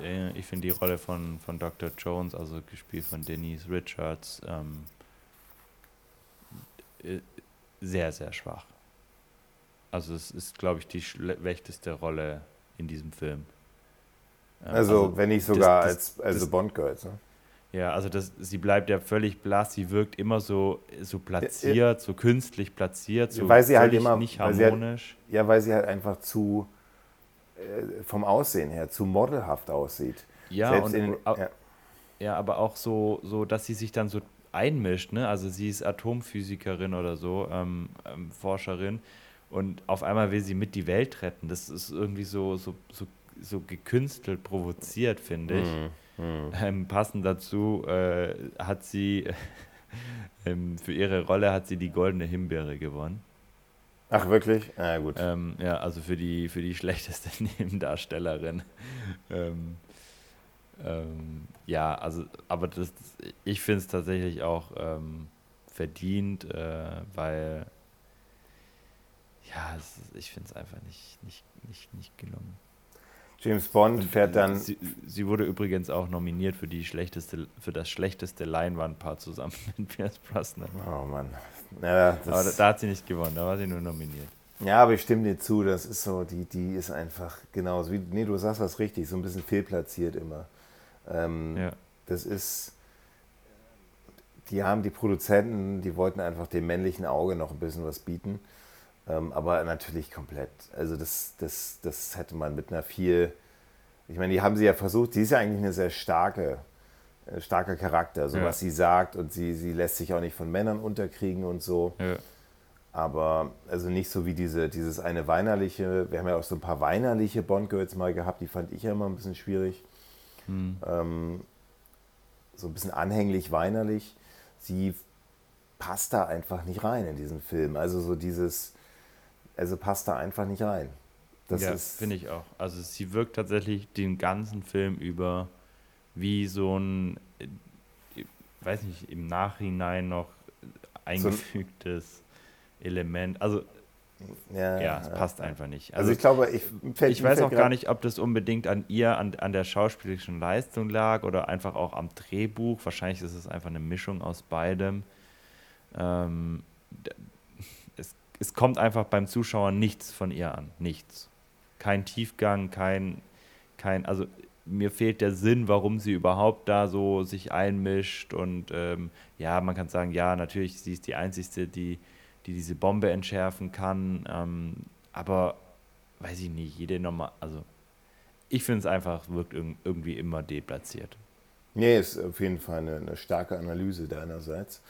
äh, 0.03 0.31
ich 0.33 0.45
find 0.45 0.63
die 0.63 0.71
Rolle 0.71 0.99
von, 0.99 1.39
von 1.39 1.59
Dr. 1.59 1.91
Jones, 1.97 2.35
also 2.35 2.61
gespielt 2.69 3.05
von 3.05 3.23
Denise 3.23 3.71
Richards, 3.71 4.43
ähm, 4.47 4.85
äh, 7.03 7.21
sehr, 7.81 8.13
sehr 8.13 8.33
schwach. 8.33 8.67
Also 9.91 10.15
es 10.15 10.33
ist, 10.33 10.59
glaube 10.59 10.81
ich, 10.81 10.89
die 10.89 11.01
schlechteste 11.01 11.93
Rolle 11.93 12.43
in 12.77 12.89
diesem 12.89 13.13
Film. 13.13 13.47
Also, 14.67 15.05
also, 15.05 15.17
wenn 15.17 15.29
nicht 15.29 15.45
sogar 15.45 15.85
das, 15.85 16.17
das, 16.17 16.21
als 16.21 16.35
also 16.37 16.51
Bond-Girls, 16.51 17.05
ne? 17.05 17.13
Ja, 17.73 17.93
also 17.93 18.09
das, 18.09 18.33
sie 18.39 18.59
bleibt 18.59 18.89
ja 18.89 19.01
völlig 19.01 19.43
blass, 19.43 19.75
sie 19.75 19.91
wirkt 19.91 20.19
immer 20.19 20.41
so, 20.41 20.81
so 21.03 21.19
platziert, 21.19 21.77
ja, 21.77 21.99
so 21.99 22.15
künstlich 22.15 22.75
platziert, 22.75 23.33
so 23.33 23.49
weil 23.49 23.63
sie 23.65 23.79
halt 23.79 23.93
immer, 23.93 24.17
nicht 24.17 24.41
harmonisch. 24.41 25.17
Halt, 25.27 25.35
ja, 25.35 25.47
weil 25.49 25.61
sie 25.61 25.75
halt 25.75 25.85
einfach 25.85 26.21
zu, 26.21 26.67
äh, 27.57 28.03
vom 28.05 28.25
Aussehen 28.25 28.71
her, 28.71 28.89
zu 28.89 29.05
modelhaft 29.05 29.71
aussieht. 29.71 30.25
Ja, 30.49 30.79
und, 30.79 30.95
in, 30.95 31.17
ja. 31.27 31.49
ja. 32.19 32.37
aber 32.37 32.59
auch 32.59 32.77
so, 32.77 33.21
so, 33.23 33.45
dass 33.45 33.67
sie 33.67 33.75
sich 33.75 33.93
dann 33.93 34.09
so 34.09 34.21
einmischt, 34.53 35.13
ne? 35.13 35.29
Also 35.29 35.51
sie 35.51 35.69
ist 35.69 35.85
Atomphysikerin 35.85 36.95
oder 36.95 37.17
so, 37.17 37.47
ähm, 37.51 37.91
ähm, 38.07 38.31
Forscherin, 38.31 39.01
und 39.51 39.83
auf 39.87 40.03
einmal 40.03 40.31
will 40.31 40.41
sie 40.41 40.55
mit 40.55 40.75
die 40.75 40.87
Welt 40.87 41.23
retten. 41.23 41.49
Das 41.49 41.69
ist 41.69 41.91
irgendwie 41.91 42.25
so, 42.25 42.57
so, 42.57 42.75
so, 42.93 43.07
so 43.41 43.61
gekünstelt 43.61 44.43
provoziert, 44.43 45.21
finde 45.21 45.61
ich. 45.61 45.69
Mhm. 45.69 45.91
Mhm. 46.19 46.53
Ähm, 46.55 46.89
passend 46.89 47.27
dazu 47.27 47.85
äh, 47.87 48.35
hat 48.59 48.85
sie 48.85 49.25
ähm, 50.47 50.79
für 50.79 50.93
ihre 50.93 51.27
Rolle 51.27 51.53
hat 51.53 51.67
sie 51.67 51.77
die 51.77 51.91
goldene 51.91 52.25
Himbeere 52.25 52.79
gewonnen. 52.79 53.23
Ach 54.09 54.29
wirklich? 54.29 54.71
Ja 54.79 54.99
gut. 54.99 55.17
Ähm, 55.19 55.57
ja, 55.59 55.79
also 55.79 56.01
für 56.01 56.17
die 56.17 56.49
für 56.49 56.63
die 56.63 56.75
schlechteste 56.77 57.45
Nebendarstellerin. 57.59 58.63
Ähm, 59.31 59.77
ähm, 60.85 61.49
ja, 61.67 61.95
also 61.95 62.25
aber 62.49 62.69
das, 62.69 62.93
ich 63.45 63.61
finde 63.61 63.79
es 63.79 63.87
tatsächlich 63.87 64.43
auch 64.43 64.73
ähm, 64.77 65.29
verdient, 65.73 66.45
äh, 66.45 67.03
weil 67.15 67.67
ja, 69.55 69.77
es, 69.77 70.01
ich 70.15 70.31
finde 70.31 70.49
es 70.49 70.57
einfach 70.57 70.81
nicht, 70.83 71.23
nicht, 71.23 71.45
nicht, 71.67 71.95
nicht 71.95 72.19
gelungen. 72.19 72.57
James 73.41 73.69
Bond 73.69 74.05
fährt 74.05 74.35
dann. 74.35 74.57
Sie, 74.57 74.79
sie, 75.07 75.27
wurde 75.27 75.45
übrigens 75.45 75.91
auch 75.91 76.09
nominiert 76.09 76.57
für, 76.57 76.67
die 76.67 76.85
schlechteste, 76.85 77.47
für 77.61 77.73
das 77.73 77.89
schlechteste 77.89 78.45
Leinwandpaar 78.45 79.19
zusammen 79.19 79.53
mit 79.77 79.89
Pierce 79.89 80.19
Brosnan. 80.19 80.69
Oh 80.87 81.05
Mann. 81.05 81.29
Ja, 81.83 82.19
aber 82.27 82.45
da, 82.45 82.51
da, 82.57 82.67
hat 82.69 82.81
sie 82.81 82.87
nicht 82.87 83.07
gewonnen, 83.07 83.35
da 83.35 83.45
war 83.45 83.59
sie 83.59 83.67
nur 83.67 83.81
nominiert. 83.81 84.29
Ja, 84.61 84.83
aber 84.83 84.95
ich 84.95 85.03
stimme 85.03 85.25
dir 85.25 85.39
zu, 85.39 85.63
das 85.63 85.85
ist 85.85 86.03
so, 86.03 86.25
die, 86.25 86.47
die 86.47 86.75
ist 86.75 86.91
einfach 86.91 87.37
genauso 87.53 87.93
wie. 87.93 87.99
Nee, 87.99 88.25
du 88.25 88.37
sagst 88.39 88.61
was 88.61 88.79
richtig, 88.79 89.09
so 89.09 89.17
ein 89.17 89.23
bisschen 89.23 89.43
fehlplatziert 89.43 90.17
immer. 90.17 90.47
Ähm, 91.09 91.57
ja. 91.57 91.73
Das 92.07 92.25
ist. 92.25 92.73
Die 94.51 94.63
haben 94.63 94.83
die 94.83 94.91
Produzenten, 94.91 95.83
die 95.83 95.97
wollten 95.97 96.21
einfach 96.21 96.47
dem 96.47 96.67
männlichen 96.67 97.05
Auge 97.05 97.35
noch 97.35 97.51
ein 97.51 97.59
bisschen 97.59 97.85
was 97.85 97.99
bieten. 97.99 98.39
Ähm, 99.09 99.33
aber 99.33 99.63
natürlich 99.65 100.11
komplett. 100.11 100.51
Also 100.77 100.97
das, 100.97 101.35
das, 101.39 101.79
das 101.83 102.17
hätte 102.17 102.35
man 102.35 102.55
mit 102.55 102.73
einer 102.73 102.83
viel, 102.83 103.33
ich 104.09 104.19
meine, 104.19 104.33
die 104.33 104.43
haben 104.43 104.57
sie 104.57 104.65
ja 104.65 104.75
versucht, 104.75 105.15
sie 105.15 105.23
ist 105.23 105.31
ja 105.31 105.39
eigentlich 105.39 105.63
eine 105.63 105.73
sehr 105.73 105.91
starke, 105.91 106.59
äh, 107.27 107.41
starker 107.41 107.77
Charakter, 107.77 108.29
so 108.29 108.39
ja. 108.39 108.45
was 108.45 108.59
sie 108.59 108.71
sagt 108.71 109.15
und 109.15 109.33
sie, 109.33 109.55
sie 109.55 109.73
lässt 109.73 109.97
sich 109.97 110.13
auch 110.13 110.21
nicht 110.21 110.35
von 110.35 110.51
Männern 110.51 110.81
unterkriegen 110.81 111.45
und 111.45 111.63
so. 111.63 111.95
Ja. 112.01 112.17
Aber 112.93 113.53
also 113.69 113.91
nicht 113.91 114.11
so 114.11 114.25
wie 114.25 114.35
diese, 114.35 114.69
dieses 114.69 114.99
eine 114.99 115.29
weinerliche, 115.29 116.11
wir 116.11 116.19
haben 116.19 116.29
ja 116.29 116.37
auch 116.37 116.43
so 116.43 116.55
ein 116.55 116.61
paar 116.61 116.81
weinerliche 116.81 117.43
Bond-Girls 117.43 117.95
mal 117.95 118.15
gehabt, 118.15 118.41
die 118.41 118.49
fand 118.49 118.73
ich 118.73 118.83
ja 118.85 118.93
immer 118.93 119.07
ein 119.07 119.15
bisschen 119.15 119.35
schwierig. 119.35 119.85
hm. 120.47 120.77
ähm, 120.87 121.41
so 122.57 122.69
ein 122.69 122.73
bisschen 122.73 122.91
anhänglich, 122.91 123.53
weinerlich. 123.53 124.17
Sie 124.59 124.95
passt 125.79 126.13
da 126.13 126.25
einfach 126.25 126.65
nicht 126.65 126.83
rein 126.83 127.07
in 127.07 127.17
diesen 127.17 127.43
Film. 127.43 127.77
Also 127.77 128.01
so 128.01 128.15
dieses, 128.15 128.73
also 129.57 129.77
passt 129.77 130.09
da 130.09 130.17
einfach 130.17 130.47
nicht 130.47 130.63
rein. 130.63 130.91
Das 131.49 131.63
ja, 131.63 131.77
finde 131.77 132.17
ich 132.17 132.29
auch. 132.29 132.45
Also 132.59 132.81
sie 132.83 133.13
wirkt 133.13 133.37
tatsächlich 133.37 133.89
den 133.93 134.19
ganzen 134.19 134.63
Film 134.63 134.97
über 134.97 135.49
wie 136.15 136.47
so 136.47 136.79
ein, 136.79 137.21
ich 138.15 138.23
äh, 138.23 138.27
weiß 138.63 138.83
nicht, 138.83 139.11
im 139.11 139.27
Nachhinein 139.29 140.09
noch 140.09 140.29
eingefügtes 141.05 142.19
so 142.19 142.87
Element. 142.87 143.41
Also 143.41 143.63
ja, 144.53 144.81
ja, 144.81 145.01
es 145.03 145.11
passt 145.11 145.41
einfach 145.41 145.67
nicht. 145.67 145.93
Also, 145.93 146.11
also 146.11 146.13
ich 146.13 146.19
glaube, 146.19 146.49
ich, 146.51 146.63
fällt, 146.95 147.13
ich 147.13 147.23
weiß 147.23 147.43
auch 147.43 147.51
gar 147.51 147.69
nicht, 147.69 147.89
ob 147.91 148.01
das 148.01 148.19
unbedingt 148.19 148.67
an 148.67 148.85
ihr, 148.89 149.19
an, 149.19 149.35
an 149.35 149.53
der 149.53 149.65
schauspielerischen 149.65 150.41
Leistung 150.41 150.89
lag 150.89 151.23
oder 151.23 151.49
einfach 151.49 151.75
auch 151.75 151.93
am 151.93 152.09
Drehbuch. 152.15 152.81
Wahrscheinlich 152.83 153.21
ist 153.21 153.35
es 153.35 153.47
einfach 153.47 153.69
eine 153.69 153.79
Mischung 153.79 154.23
aus 154.23 154.43
beidem. 154.43 155.03
Ähm, 155.97 156.63
es, 158.39 158.55
kommt 158.55 158.79
einfach 158.79 159.05
beim 159.05 159.27
Zuschauer 159.27 159.71
nichts 159.73 160.13
von 160.13 160.31
ihr 160.31 160.57
an. 160.57 160.71
Nichts. 160.79 161.31
Kein 161.79 162.05
Tiefgang, 162.05 162.71
kein, 162.71 163.23
kein, 163.77 164.07
also 164.07 164.27
mir 164.65 164.91
fehlt 164.91 165.21
der 165.21 165.33
Sinn, 165.33 165.69
warum 165.69 166.01
sie 166.01 166.13
überhaupt 166.13 166.69
da 166.69 166.89
so 166.89 167.23
sich 167.23 167.53
einmischt. 167.53 168.35
Und 168.35 168.67
ähm, 168.73 169.11
ja, 169.39 169.61
man 169.61 169.75
kann 169.75 169.89
sagen, 169.89 170.13
ja, 170.13 170.35
natürlich, 170.37 170.81
sie 170.81 170.93
ist 170.93 171.07
die 171.07 171.15
Einzige, 171.15 171.69
die 171.69 171.99
die 172.47 172.55
diese 172.55 172.75
Bombe 172.75 173.11
entschärfen 173.11 173.73
kann. 173.73 174.25
Ähm, 174.29 174.75
aber 175.13 175.57
weiß 176.21 176.41
ich 176.41 176.51
nicht, 176.51 176.79
jede 176.79 176.99
normal, 177.01 177.33
also 177.41 177.65
ich 178.49 178.63
finde 178.63 178.81
es 178.81 178.87
einfach, 178.87 179.29
wirkt 179.29 179.53
irgendwie 179.53 180.17
immer 180.17 180.43
deplatziert. 180.43 181.17
Nee, 181.75 181.99
ist 181.99 182.19
auf 182.19 182.41
jeden 182.41 182.59
Fall 182.59 182.79
eine, 182.79 182.97
eine 182.97 183.17
starke 183.17 183.59
Analyse 183.59 184.09
deinerseits. 184.09 184.81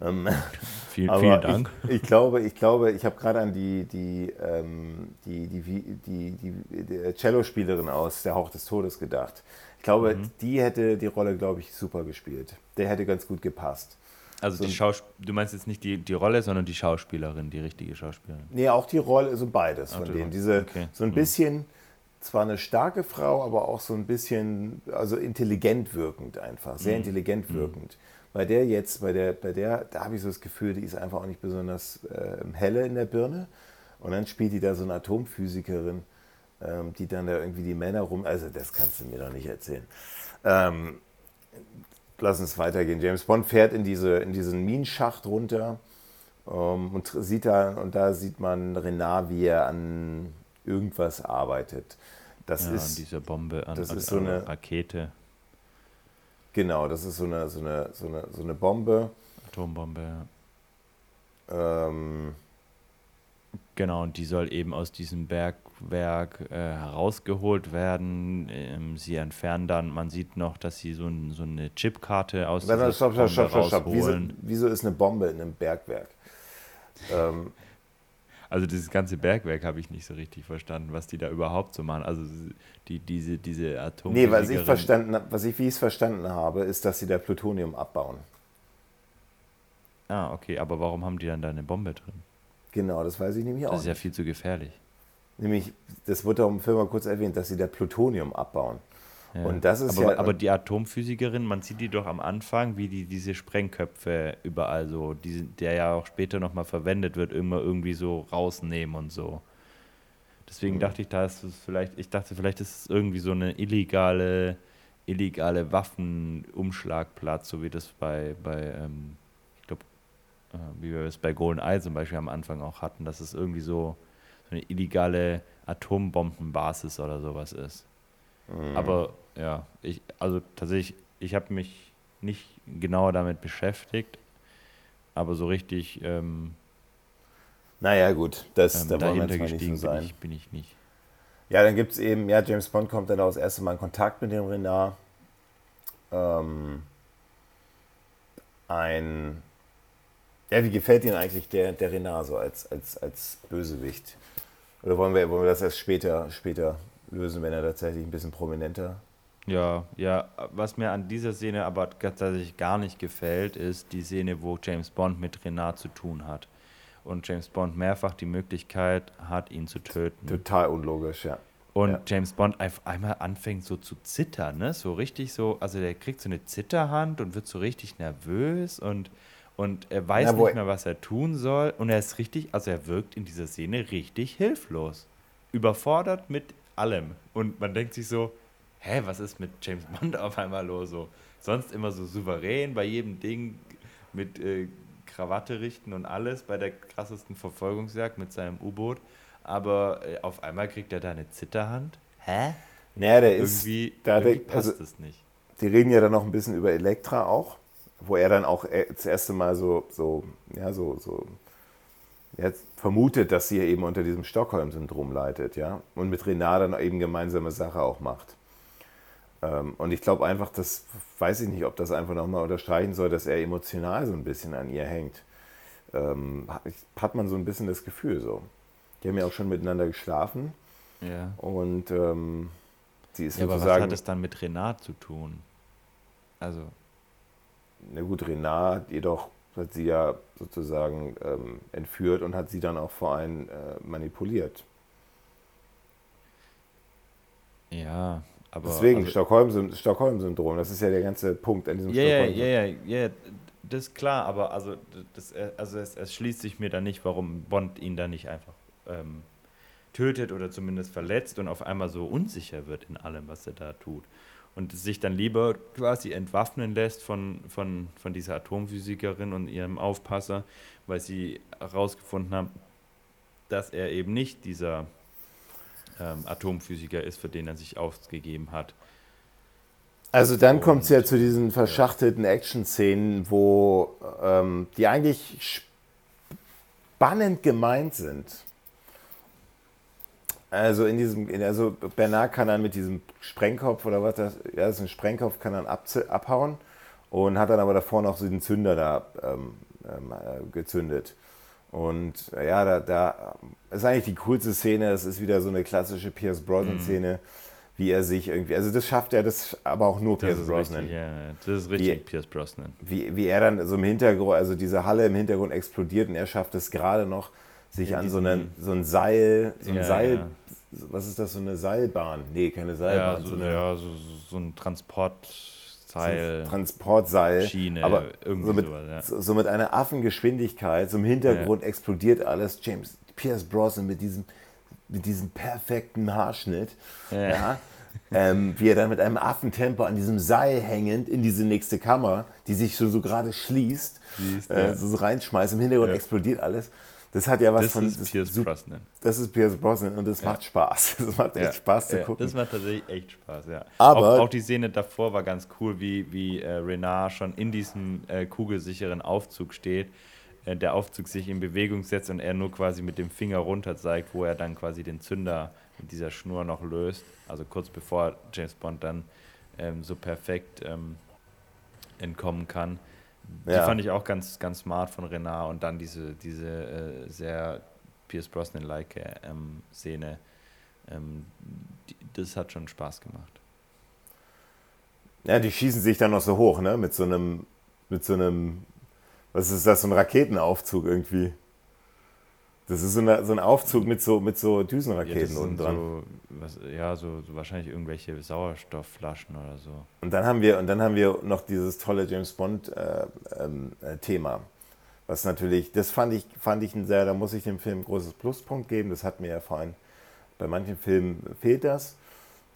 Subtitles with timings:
[0.00, 0.28] Ähm,
[0.90, 1.70] vielen, vielen Dank.
[1.84, 5.60] Ich, ich, glaube, ich glaube, ich habe gerade an die, die, ähm, die, die,
[6.06, 9.42] die, die, die Cello-Spielerin aus Der Hauch des Todes gedacht.
[9.78, 10.30] Ich glaube, mhm.
[10.40, 12.54] die hätte die Rolle, glaube ich, super gespielt.
[12.76, 13.96] Der hätte ganz gut gepasst.
[14.40, 17.60] Also so die Schaus du meinst jetzt nicht die, die Rolle, sondern die Schauspielerin, die
[17.60, 18.44] richtige Schauspielerin.
[18.50, 20.30] Nee, auch die Rolle, so also beides von denen.
[20.30, 20.88] Diese, okay.
[20.92, 21.14] So ein mhm.
[21.14, 21.64] bisschen,
[22.20, 27.04] zwar eine starke Frau, aber auch so ein bisschen, also intelligent wirkend einfach, sehr mhm.
[27.04, 27.54] intelligent mhm.
[28.32, 30.94] Bei der jetzt, bei der, bei der, da habe ich so das Gefühl, die ist
[30.94, 33.48] einfach auch nicht besonders äh, helle in der Birne.
[33.98, 36.04] Und dann spielt die da so eine Atomphysikerin,
[36.62, 39.46] ähm, die dann da irgendwie die Männer rum, also das kannst du mir doch nicht
[39.46, 39.84] erzählen.
[40.44, 41.00] Ähm,
[42.18, 43.00] lass uns weitergehen.
[43.00, 45.80] James Bond fährt in, diese, in diesen Minenschacht runter
[46.46, 50.32] ähm, und sieht da, und da sieht man Renard, wie er an
[50.64, 51.96] irgendwas arbeitet.
[52.46, 55.12] Das ja, ist an dieser Bombe, an, das an, ist so eine Rakete.
[56.52, 59.10] Genau, das ist so eine, so eine, so eine, so eine Bombe.
[59.46, 61.86] Atombombe, ja.
[61.88, 62.34] Ähm,
[63.74, 68.48] genau, und die soll eben aus diesem Berg Werk äh, herausgeholt werden.
[68.50, 72.66] Ähm, sie entfernen dann, man sieht noch, dass sie so, ein, so eine Chipkarte aus
[72.66, 73.84] dem Stopp, stopp, stopp, stopp, stopp.
[73.86, 76.08] Wieso, wieso, ist eine Bombe in einem Bergwerk?
[77.12, 77.52] Ähm.
[78.50, 81.84] Also dieses ganze Bergwerk habe ich nicht so richtig verstanden, was die da überhaupt so
[81.84, 82.02] machen.
[82.02, 82.22] Also
[82.88, 84.12] die, diese, diese Atom.
[84.12, 87.18] Nee, was ich verstanden was ich, wie ich es verstanden habe, ist, dass sie da
[87.18, 88.18] Plutonium abbauen.
[90.08, 92.14] Ah, okay, aber warum haben die dann da eine Bombe drin?
[92.72, 93.70] Genau, das weiß ich nämlich auch.
[93.70, 94.72] Das ist ja viel zu gefährlich.
[95.38, 95.72] Nämlich,
[96.06, 98.78] das wurde auch im Film mal kurz erwähnt, dass sie da Plutonium abbauen.
[99.34, 99.44] Ja.
[99.44, 102.88] Und das ist aber, ja, aber die Atomphysikerin, man sieht die doch am Anfang, wie
[102.88, 107.94] die diese Sprengköpfe überall so, die, der ja auch später nochmal verwendet wird, immer irgendwie
[107.94, 109.40] so rausnehmen und so.
[110.48, 110.80] Deswegen mhm.
[110.80, 114.56] dachte ich, da ist es vielleicht, ich dachte, vielleicht ist es irgendwie so eine illegale,
[115.06, 119.16] illegale Waffenumschlagplatz, so wie das bei, bei ähm,
[119.60, 119.82] ich glaube,
[120.54, 123.32] äh, wie wir es bei Golden Eye zum Beispiel am Anfang auch hatten, dass es
[123.32, 123.96] irgendwie so
[124.50, 127.86] eine illegale Atombombenbasis oder sowas ist.
[128.48, 128.76] Mhm.
[128.76, 134.18] Aber ja, ich, also tatsächlich, ich habe mich nicht genauer damit beschäftigt,
[135.14, 136.00] aber so richtig.
[136.02, 136.54] Ähm,
[137.80, 139.98] naja, gut, das, ähm, da wollen wir jetzt nicht so sein.
[139.98, 140.76] Bin ich, bin ich nicht.
[141.48, 143.78] Ja, dann gibt es eben, ja, James Bond kommt dann auch das erste Mal in
[143.78, 144.96] Kontakt mit dem Renard.
[146.12, 146.82] Ähm,
[148.68, 149.42] ein.
[150.50, 154.16] Ja, wie gefällt Ihnen eigentlich der, der Renard so als, als, als Bösewicht?
[154.82, 156.76] Oder wollen wir, wollen wir das erst später, später
[157.10, 159.00] lösen, wenn er tatsächlich ein bisschen prominenter
[159.50, 164.42] ja, ja, was mir an dieser Szene aber tatsächlich gar nicht gefällt, ist die Szene,
[164.42, 166.48] wo James Bond mit Renard zu tun hat.
[167.02, 170.26] Und James Bond mehrfach die Möglichkeit hat, ihn zu töten.
[170.26, 171.38] Total unlogisch, ja.
[171.72, 172.00] Und ja.
[172.06, 174.74] James Bond auf einmal anfängt so zu zittern, ne?
[174.74, 179.10] So richtig so, also der kriegt so eine Zitterhand und wird so richtig nervös und
[179.56, 181.74] und er weiß ja, nicht mehr, was er tun soll.
[181.76, 185.06] Und er ist richtig, also er wirkt in dieser Szene richtig hilflos.
[185.52, 187.10] Überfordert mit allem.
[187.34, 188.32] Und man denkt sich so,
[188.80, 190.90] hä, was ist mit James Bond auf einmal los?
[190.90, 191.08] So,
[191.40, 193.58] sonst immer so souverän bei jedem Ding
[194.12, 194.68] mit äh,
[195.06, 198.98] Krawatte richten und alles bei der krassesten Verfolgungsjagd mit seinem U-Boot.
[199.42, 201.98] Aber äh, auf einmal kriegt er da eine Zitterhand.
[202.18, 202.54] Hä?
[202.94, 203.96] Naja, der irgendwie, ist.
[204.04, 205.22] Da irgendwie passt also, es nicht.
[205.60, 207.60] Die reden ja dann noch ein bisschen über Elektra auch
[208.00, 210.24] wo er dann auch äh, das erste Mal so, so,
[210.56, 211.26] ja, so, so
[212.36, 216.98] ja, vermutet, dass sie eben unter diesem Stockholm-Syndrom leidet, ja, und mit Renard dann eben
[216.98, 218.36] gemeinsame Sache auch macht.
[219.42, 220.84] Ähm, und ich glaube einfach, das
[221.18, 224.54] weiß ich nicht, ob das einfach nochmal unterstreichen soll, dass er emotional so ein bisschen
[224.54, 225.22] an ihr hängt.
[225.92, 226.48] Ähm,
[226.96, 228.42] hat man so ein bisschen das Gefühl so.
[229.02, 230.52] Die haben ja auch schon miteinander geschlafen.
[231.00, 231.32] Ja.
[231.38, 232.50] Und ähm,
[233.16, 233.70] die ist ja, sozusagen.
[233.70, 235.38] Aber was hat es dann mit Renat zu tun?
[236.38, 236.60] Also.
[237.92, 242.90] Na gut, Renat jedoch hat sie ja sozusagen ähm, entführt und hat sie dann auch
[242.90, 243.52] vor einen äh,
[243.82, 244.64] manipuliert.
[247.70, 248.68] Ja, aber.
[248.68, 252.48] Deswegen, also, Stockholm-Syndrom, Stockholm das ist ja der ganze Punkt an diesem ja, Stockholm-Syndrom.
[252.48, 253.10] Ja, ja, ja,
[253.62, 254.76] das ist klar, aber also,
[255.14, 258.54] das, also es, es, schließt sich mir da nicht, warum Bond ihn da nicht einfach
[258.86, 259.22] ähm,
[259.92, 263.72] tötet oder zumindest verletzt und auf einmal so unsicher wird in allem, was er da
[263.74, 264.04] tut.
[264.56, 270.44] Und sich dann lieber quasi entwaffnen lässt von, von, von dieser Atomphysikerin und ihrem Aufpasser,
[270.88, 272.50] weil sie herausgefunden haben,
[273.48, 274.86] dass er eben nicht dieser
[276.00, 278.74] ähm, Atomphysiker ist, für den er sich ausgegeben hat.
[280.12, 282.30] Also dann kommt es ja zu diesen verschachtelten ja.
[282.30, 285.66] Action-Szenen, wo ähm, die eigentlich
[286.96, 288.26] spannend gemeint sind.
[290.50, 294.76] Also in diesem, also Bernard kann dann mit diesem Sprengkopf oder was das, ja, das
[294.76, 296.58] ist ein Sprengkopf, kann dann ab, abhauen
[297.10, 299.54] und hat dann aber davor noch so den Zünder da ähm,
[299.84, 301.14] ähm, äh, gezündet.
[301.70, 303.34] Und äh, ja, da, da
[303.70, 307.20] ist eigentlich die coolste Szene, das ist wieder so eine klassische Pierce Brosnan-Szene.
[307.22, 310.80] Mhm wie er sich irgendwie, also das schafft er, das aber auch nur Pierce Brosnan.
[310.80, 311.08] Richtig, ja,
[311.46, 312.74] das ist richtig wie, Pierce Brosnan.
[312.82, 316.26] Wie, wie er dann so im Hintergrund, also diese Halle im Hintergrund explodiert und er
[316.26, 317.30] schafft es gerade noch,
[317.70, 320.26] sich ja, an so, einen, so ein Seil, so ein ja, Seil, ja.
[320.90, 322.24] was ist das, so eine Seilbahn?
[322.34, 323.22] Nee, keine Seilbahn.
[323.22, 323.86] Ja, so, so, eine, ja, so,
[324.28, 325.59] so ein Transportseil.
[326.44, 327.46] So Transportseil.
[327.46, 332.58] Schiene, aber so mit, sowas, so mit einer Affengeschwindigkeit, so im Hintergrund explodiert alles.
[332.62, 334.24] James Pierce Brosnan mit diesem
[334.88, 336.70] mit diesem perfekten Haarschnitt,
[337.12, 337.28] ja.
[337.28, 337.58] ja
[338.12, 342.24] ähm, wie er dann mit einem Affentempo an diesem Seil hängend in diese nächste Kammer,
[342.46, 345.94] die sich so, so gerade schließt, Schließt, äh, so, so reinschmeißt, im Hintergrund ja.
[345.94, 346.70] explodiert alles.
[347.12, 347.86] Das hat ja was das von.
[347.86, 348.80] Ist das Pierce Brosnan.
[349.00, 350.28] Das ist Pierce Brosnan und das ja.
[350.30, 350.96] macht Spaß.
[351.06, 352.24] Das macht echt Spaß zu gucken.
[352.24, 353.64] Das macht tatsächlich echt Spaß, ja.
[353.78, 357.50] Aber auch, auch die Szene davor war ganz cool, wie, wie äh, Renard schon in
[357.50, 359.88] diesem äh, kugelsicheren Aufzug steht
[360.44, 363.76] äh, der Aufzug sich in Bewegung setzt und er nur quasi mit dem Finger runter
[363.76, 367.04] zeigt, wo er dann quasi den Zünder mit dieser Schnur noch löst.
[367.28, 369.04] Also kurz bevor James Bond dann
[369.58, 370.96] ähm, so perfekt ähm,
[371.98, 372.78] entkommen kann.
[373.46, 373.64] Die ja.
[373.64, 377.60] fand ich auch ganz, ganz smart von Renard und dann diese, diese äh, sehr
[378.08, 380.18] Pierce Brosnan-like ähm, Szene.
[380.90, 381.26] Ähm,
[381.88, 383.40] die, das hat schon Spaß gemacht.
[385.24, 386.76] Ja, die schießen sich dann noch so hoch, ne?
[386.76, 387.46] Mit so einem,
[387.88, 388.64] mit so einem
[389.32, 391.32] was ist das, so ein Raketenaufzug irgendwie?
[392.70, 395.74] Das ist so, eine, so ein Aufzug mit so, mit so Düsenraketen ja, unten dran.
[395.74, 399.72] So, was, ja, so, so, wahrscheinlich irgendwelche Sauerstoffflaschen oder so.
[400.02, 404.30] Und dann haben wir, und dann haben wir noch dieses tolle James Bond-Thema.
[404.30, 404.40] Äh, äh,
[405.08, 407.84] was natürlich, das fand ich, fand ich ein sehr, da muss ich dem Film ein
[407.84, 408.90] großes Pluspunkt geben.
[408.90, 409.74] Das hat mir ja vorhin,
[410.38, 411.96] bei manchen Filmen fehlt das.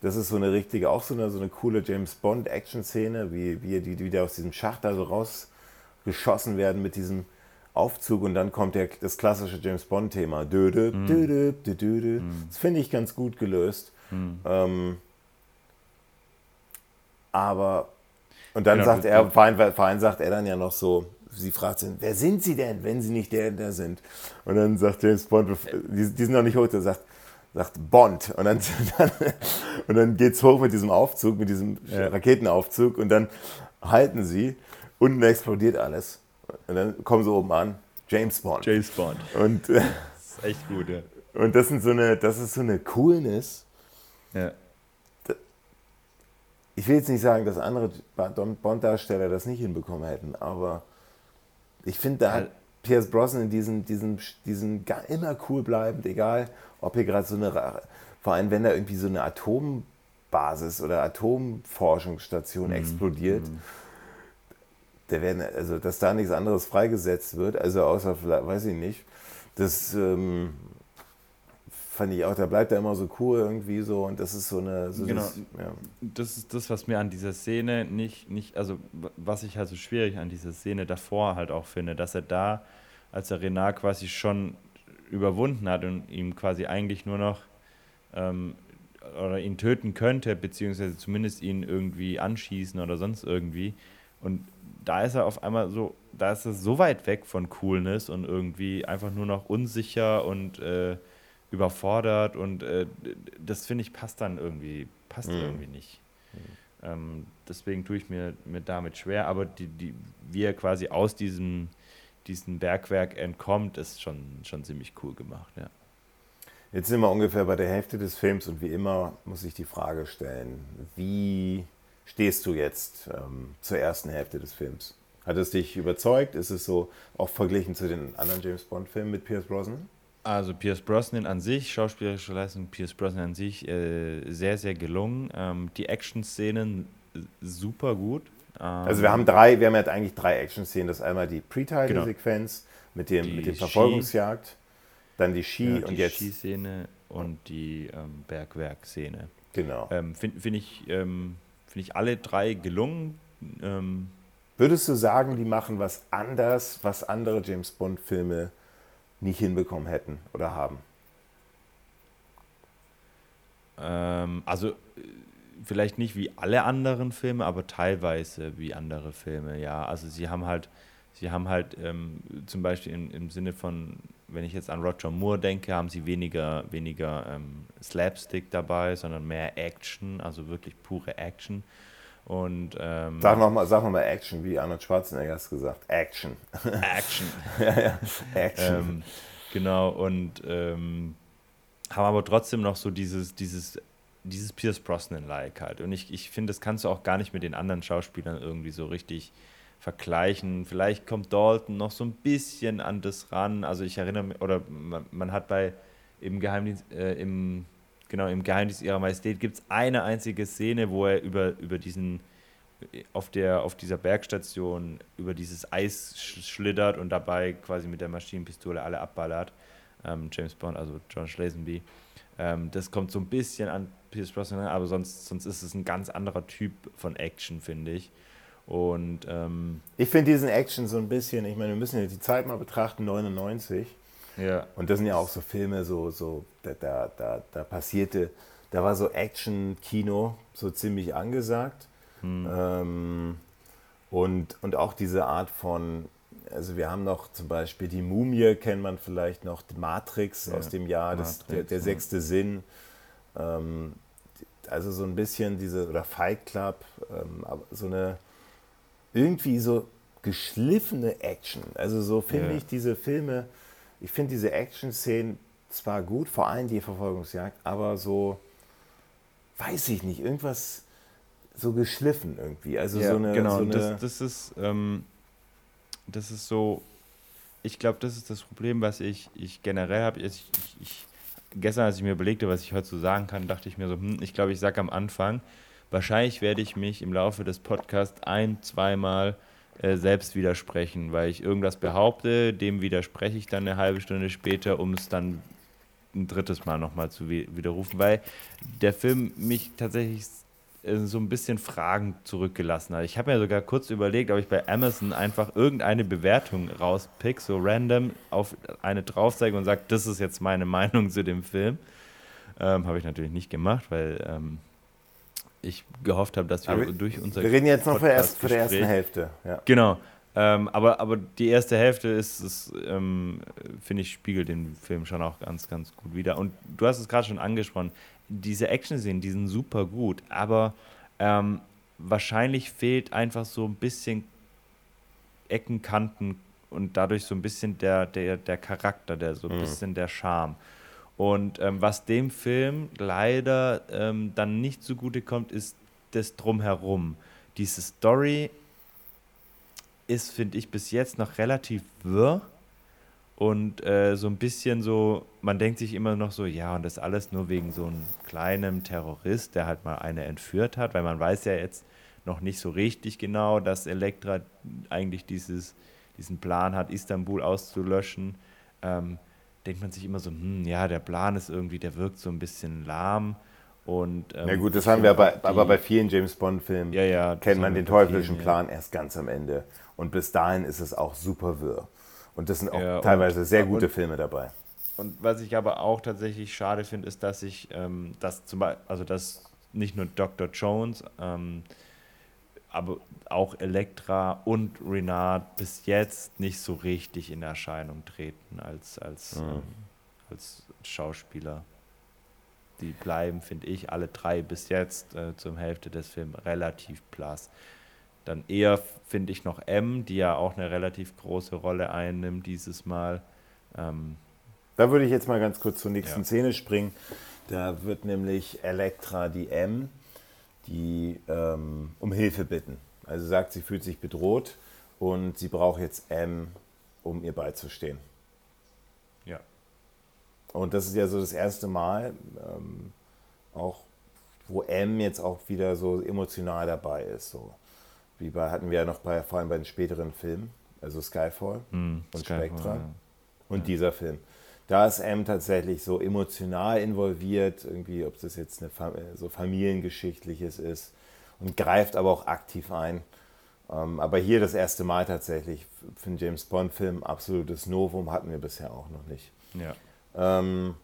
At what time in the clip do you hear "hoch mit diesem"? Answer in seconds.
30.44-30.90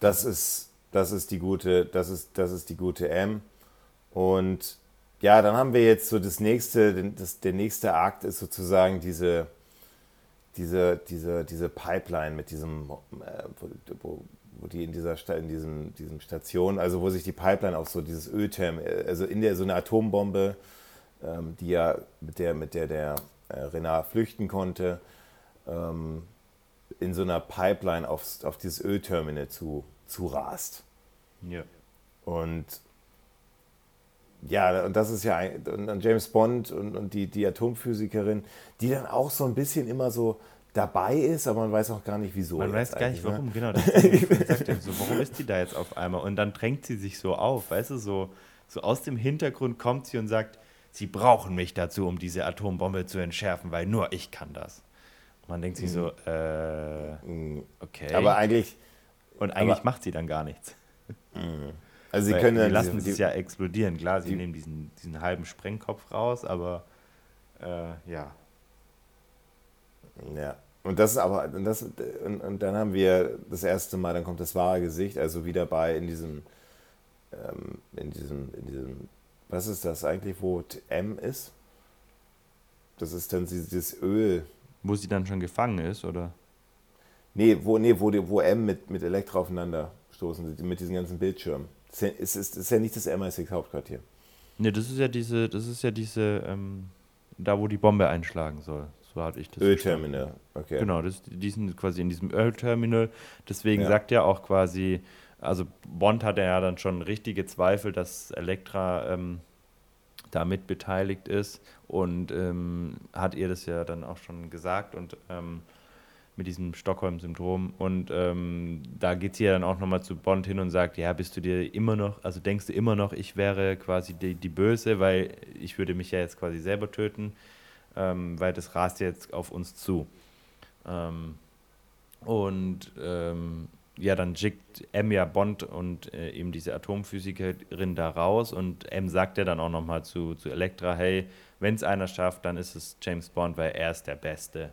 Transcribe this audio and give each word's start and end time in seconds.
das 0.00 0.24
ist, 0.24 0.70
das 0.92 1.12
ist 1.12 1.30
die 1.30 1.38
gute, 1.38 1.86
das 1.86 2.08
ist, 2.08 2.30
das 2.34 2.52
ist 2.52 2.68
die 2.68 2.76
gute 2.76 3.08
M. 3.08 3.42
Und 4.12 4.76
ja, 5.20 5.40
dann 5.40 5.56
haben 5.56 5.72
wir 5.72 5.84
jetzt 5.84 6.08
so 6.08 6.18
das 6.18 6.40
nächste, 6.40 7.10
das, 7.10 7.40
der 7.40 7.52
nächste 7.52 7.94
Akt 7.94 8.24
ist 8.24 8.38
sozusagen 8.38 9.00
diese, 9.00 9.46
diese, 10.56 10.96
diese, 11.08 11.44
diese 11.44 11.68
Pipeline 11.68 12.34
mit 12.36 12.50
diesem, 12.50 12.90
äh, 12.90 13.44
wo, 14.00 14.22
wo, 14.60 14.66
die 14.66 14.84
in 14.84 14.92
dieser 14.92 15.16
in 15.36 15.48
diesem, 15.48 15.94
diesem 15.94 16.20
Station, 16.20 16.78
also 16.78 17.00
wo 17.00 17.10
sich 17.10 17.22
die 17.22 17.32
Pipeline 17.32 17.76
auf 17.76 17.88
so 17.88 18.00
dieses 18.00 18.28
Ölterm, 18.28 18.78
also 19.06 19.24
in 19.24 19.40
der 19.40 19.56
so 19.56 19.62
eine 19.62 19.74
Atombombe, 19.74 20.56
ähm, 21.22 21.56
die 21.60 21.68
ja 21.68 21.98
mit 22.20 22.38
der, 22.38 22.54
mit 22.54 22.74
der 22.74 22.86
der 22.86 23.16
äh, 23.48 23.60
Renard 23.60 24.08
flüchten 24.08 24.48
konnte, 24.48 25.00
ähm, 25.66 26.22
in 27.00 27.14
so 27.14 27.22
einer 27.22 27.40
Pipeline 27.40 28.08
aufs, 28.08 28.44
auf 28.44 28.58
dieses 28.58 28.80
Ölterminal 28.80 29.48
zu, 29.48 29.84
zu 30.06 30.26
rast. 30.26 30.84
Ja. 31.48 31.62
Und 32.24 32.64
ja, 34.48 34.84
und 34.84 34.96
das 34.96 35.10
ist 35.10 35.24
ja 35.24 35.40
und 35.66 36.02
James 36.02 36.28
Bond 36.28 36.72
und, 36.72 36.96
und 36.96 37.14
die, 37.14 37.28
die 37.28 37.46
Atomphysikerin, 37.46 38.44
die 38.80 38.90
dann 38.90 39.06
auch 39.06 39.30
so 39.30 39.44
ein 39.44 39.54
bisschen 39.54 39.86
immer 39.88 40.10
so 40.10 40.40
dabei 40.72 41.16
ist, 41.16 41.46
aber 41.46 41.60
man 41.60 41.72
weiß 41.72 41.90
auch 41.90 42.02
gar 42.02 42.18
nicht 42.18 42.34
wieso. 42.34 42.58
Man 42.58 42.72
weiß 42.72 42.92
gar 42.92 43.10
nicht 43.10 43.22
warum, 43.24 43.46
ne? 43.46 43.50
genau. 43.52 43.72
Das 43.72 43.86
ist, 43.88 44.82
so, 44.82 44.90
warum 44.98 45.20
ist 45.20 45.38
die 45.38 45.46
da 45.46 45.58
jetzt 45.58 45.76
auf 45.76 45.96
einmal? 45.96 46.22
Und 46.22 46.36
dann 46.36 46.52
drängt 46.52 46.86
sie 46.86 46.96
sich 46.96 47.18
so 47.18 47.34
auf, 47.34 47.70
weißt 47.70 47.90
du, 47.90 47.98
so, 47.98 48.30
so 48.68 48.80
aus 48.80 49.02
dem 49.02 49.16
Hintergrund 49.16 49.78
kommt 49.78 50.06
sie 50.06 50.18
und 50.18 50.28
sagt, 50.28 50.58
sie 50.90 51.06
brauchen 51.06 51.54
mich 51.54 51.74
dazu, 51.74 52.08
um 52.08 52.18
diese 52.18 52.44
Atombombe 52.44 53.06
zu 53.06 53.18
entschärfen, 53.18 53.70
weil 53.70 53.86
nur 53.86 54.12
ich 54.12 54.30
kann 54.30 54.52
das. 54.54 54.82
Und 55.42 55.50
man 55.50 55.62
denkt 55.62 55.76
sich 55.76 55.90
so, 55.90 56.06
mhm. 56.06 56.10
äh, 56.26 57.26
mhm. 57.26 57.64
okay. 57.80 58.14
Aber 58.14 58.36
eigentlich. 58.36 58.76
Und 59.38 59.50
eigentlich 59.50 59.78
aber, 59.78 59.84
macht 59.84 60.02
sie 60.02 60.10
dann 60.10 60.26
gar 60.26 60.44
nichts. 60.44 60.74
Mhm. 61.34 61.72
Also 62.12 62.26
sie 62.26 62.34
können 62.34 62.62
die 62.62 62.70
lassen 62.70 62.98
es 62.98 63.16
ja 63.16 63.30
explodieren. 63.30 63.96
Klar, 63.96 64.20
sie 64.20 64.28
die, 64.28 64.36
nehmen 64.36 64.52
diesen, 64.52 64.90
diesen 64.98 65.22
halben 65.22 65.46
Sprengkopf 65.46 66.12
raus, 66.12 66.44
aber 66.44 66.84
äh, 67.60 67.94
ja. 68.06 68.32
Ja. 70.36 70.56
Und 70.84 70.98
das 70.98 71.12
ist 71.12 71.16
aber, 71.16 71.44
und, 71.54 71.64
das, 71.64 71.82
und, 71.82 72.40
und, 72.40 72.58
dann 72.60 72.74
haben 72.74 72.92
wir 72.92 73.38
das 73.48 73.64
erste 73.64 73.96
Mal, 73.96 74.12
dann 74.12 74.24
kommt 74.24 74.40
das 74.40 74.54
wahre 74.54 74.82
Gesicht, 74.82 75.16
also 75.16 75.46
wieder 75.46 75.64
bei 75.64 75.96
in 75.96 76.06
diesem, 76.06 76.42
ähm, 77.32 77.78
in 77.96 78.10
diesem, 78.10 78.52
in 78.54 78.66
diesem, 78.66 79.08
was 79.48 79.66
ist 79.66 79.84
das 79.84 80.04
eigentlich, 80.04 80.36
wo 80.40 80.62
M 80.88 81.18
ist? 81.18 81.52
Das 82.98 83.12
ist 83.12 83.32
dann 83.32 83.46
dieses 83.46 84.02
Öl. 84.02 84.44
Wo 84.82 84.96
sie 84.96 85.08
dann 85.08 85.24
schon 85.24 85.40
gefangen 85.40 85.78
ist, 85.78 86.04
oder? 86.04 86.32
Nee, 87.32 87.58
wo, 87.62 87.78
nee, 87.78 87.98
wo, 87.98 88.12
wo 88.28 88.40
M 88.40 88.66
mit, 88.66 88.90
mit 88.90 89.02
Elektro 89.02 89.40
aufeinander 89.40 89.92
stoßen, 90.10 90.56
mit 90.62 90.80
diesen 90.80 90.94
ganzen 90.94 91.18
Bildschirmen. 91.18 91.68
Das 91.92 92.02
ist, 92.02 92.36
ist, 92.36 92.56
ist 92.56 92.70
ja 92.70 92.78
nicht 92.78 92.96
das 92.96 93.06
MI6-Hauptquartier. 93.06 94.00
Ne, 94.58 94.72
das 94.72 94.90
ist 94.90 94.98
ja 94.98 95.08
diese, 95.08 95.48
das 95.48 95.66
ist 95.66 95.82
ja 95.82 95.90
diese, 95.90 96.42
ähm, 96.46 96.88
da 97.38 97.58
wo 97.58 97.68
die 97.68 97.76
Bombe 97.76 98.08
einschlagen 98.08 98.60
soll. 98.62 98.86
So 99.14 99.22
hatte 99.22 99.40
ich 99.40 99.50
das. 99.50 99.62
Ölterminal, 99.62 100.34
okay. 100.54 100.78
Genau, 100.78 101.02
das, 101.02 101.22
die 101.26 101.50
sind 101.50 101.76
quasi 101.76 102.00
in 102.00 102.08
diesem 102.08 102.32
Ölterminal. 102.32 103.10
Deswegen 103.48 103.82
ja. 103.82 103.88
sagt 103.88 104.10
er 104.10 104.24
auch 104.24 104.42
quasi, 104.42 105.00
also 105.40 105.66
Bond 105.86 106.24
hatte 106.24 106.40
ja 106.40 106.60
dann 106.60 106.78
schon 106.78 107.02
richtige 107.02 107.44
Zweifel, 107.44 107.92
dass 107.92 108.30
Elektra 108.30 109.12
ähm, 109.12 109.40
damit 110.30 110.66
beteiligt 110.66 111.28
ist 111.28 111.60
und 111.88 112.32
ähm, 112.32 112.96
hat 113.12 113.34
ihr 113.34 113.48
das 113.48 113.66
ja 113.66 113.84
dann 113.84 114.02
auch 114.02 114.16
schon 114.16 114.48
gesagt 114.48 114.94
und 114.94 115.16
ähm, 115.28 115.60
mit 116.36 116.46
diesem 116.46 116.74
Stockholm-Syndrom. 116.74 117.74
Und 117.78 118.10
ähm, 118.10 118.82
da 118.98 119.14
geht 119.14 119.36
sie 119.36 119.44
ja 119.44 119.52
dann 119.52 119.64
auch 119.64 119.78
nochmal 119.78 120.02
zu 120.02 120.16
Bond 120.16 120.46
hin 120.46 120.58
und 120.58 120.70
sagt, 120.70 120.96
ja, 120.96 121.12
bist 121.12 121.36
du 121.36 121.40
dir 121.40 121.74
immer 121.74 121.96
noch, 121.96 122.22
also 122.24 122.40
denkst 122.40 122.66
du 122.66 122.72
immer 122.72 122.96
noch, 122.96 123.12
ich 123.12 123.36
wäre 123.36 123.76
quasi 123.76 124.14
die, 124.14 124.34
die 124.34 124.48
Böse, 124.48 124.98
weil 124.98 125.34
ich 125.60 125.78
würde 125.78 125.94
mich 125.94 126.10
ja 126.10 126.20
jetzt 126.20 126.38
quasi 126.38 126.58
selber 126.58 126.90
töten, 126.90 127.32
ähm, 127.96 128.40
weil 128.40 128.52
das 128.52 128.74
rast 128.74 129.00
jetzt 129.00 129.34
auf 129.34 129.50
uns 129.50 129.74
zu. 129.74 130.06
Ähm, 130.86 131.34
und 132.24 132.92
ähm, 133.00 133.68
ja, 133.98 134.14
dann 134.14 134.34
schickt 134.34 134.86
M 134.92 135.12
ja 135.12 135.26
Bond 135.26 135.64
und 135.64 136.14
äh, 136.14 136.30
eben 136.30 136.50
diese 136.50 136.74
Atomphysikerin 136.74 137.94
da 137.94 138.08
raus 138.08 138.52
und 138.52 138.90
M 138.90 139.08
sagt 139.08 139.36
ja 139.36 139.44
dann 139.44 139.60
auch 139.60 139.68
nochmal 139.68 140.04
zu, 140.04 140.34
zu 140.34 140.48
Elektra, 140.48 140.94
hey, 140.94 141.26
wenn 141.60 141.74
es 141.74 141.82
einer 141.82 142.08
schafft, 142.08 142.44
dann 142.44 142.56
ist 142.56 142.74
es 142.74 142.96
James 143.02 143.28
Bond, 143.28 143.56
weil 143.58 143.72
er 143.72 143.90
ist 143.90 144.04
der 144.06 144.16
Beste. 144.16 144.72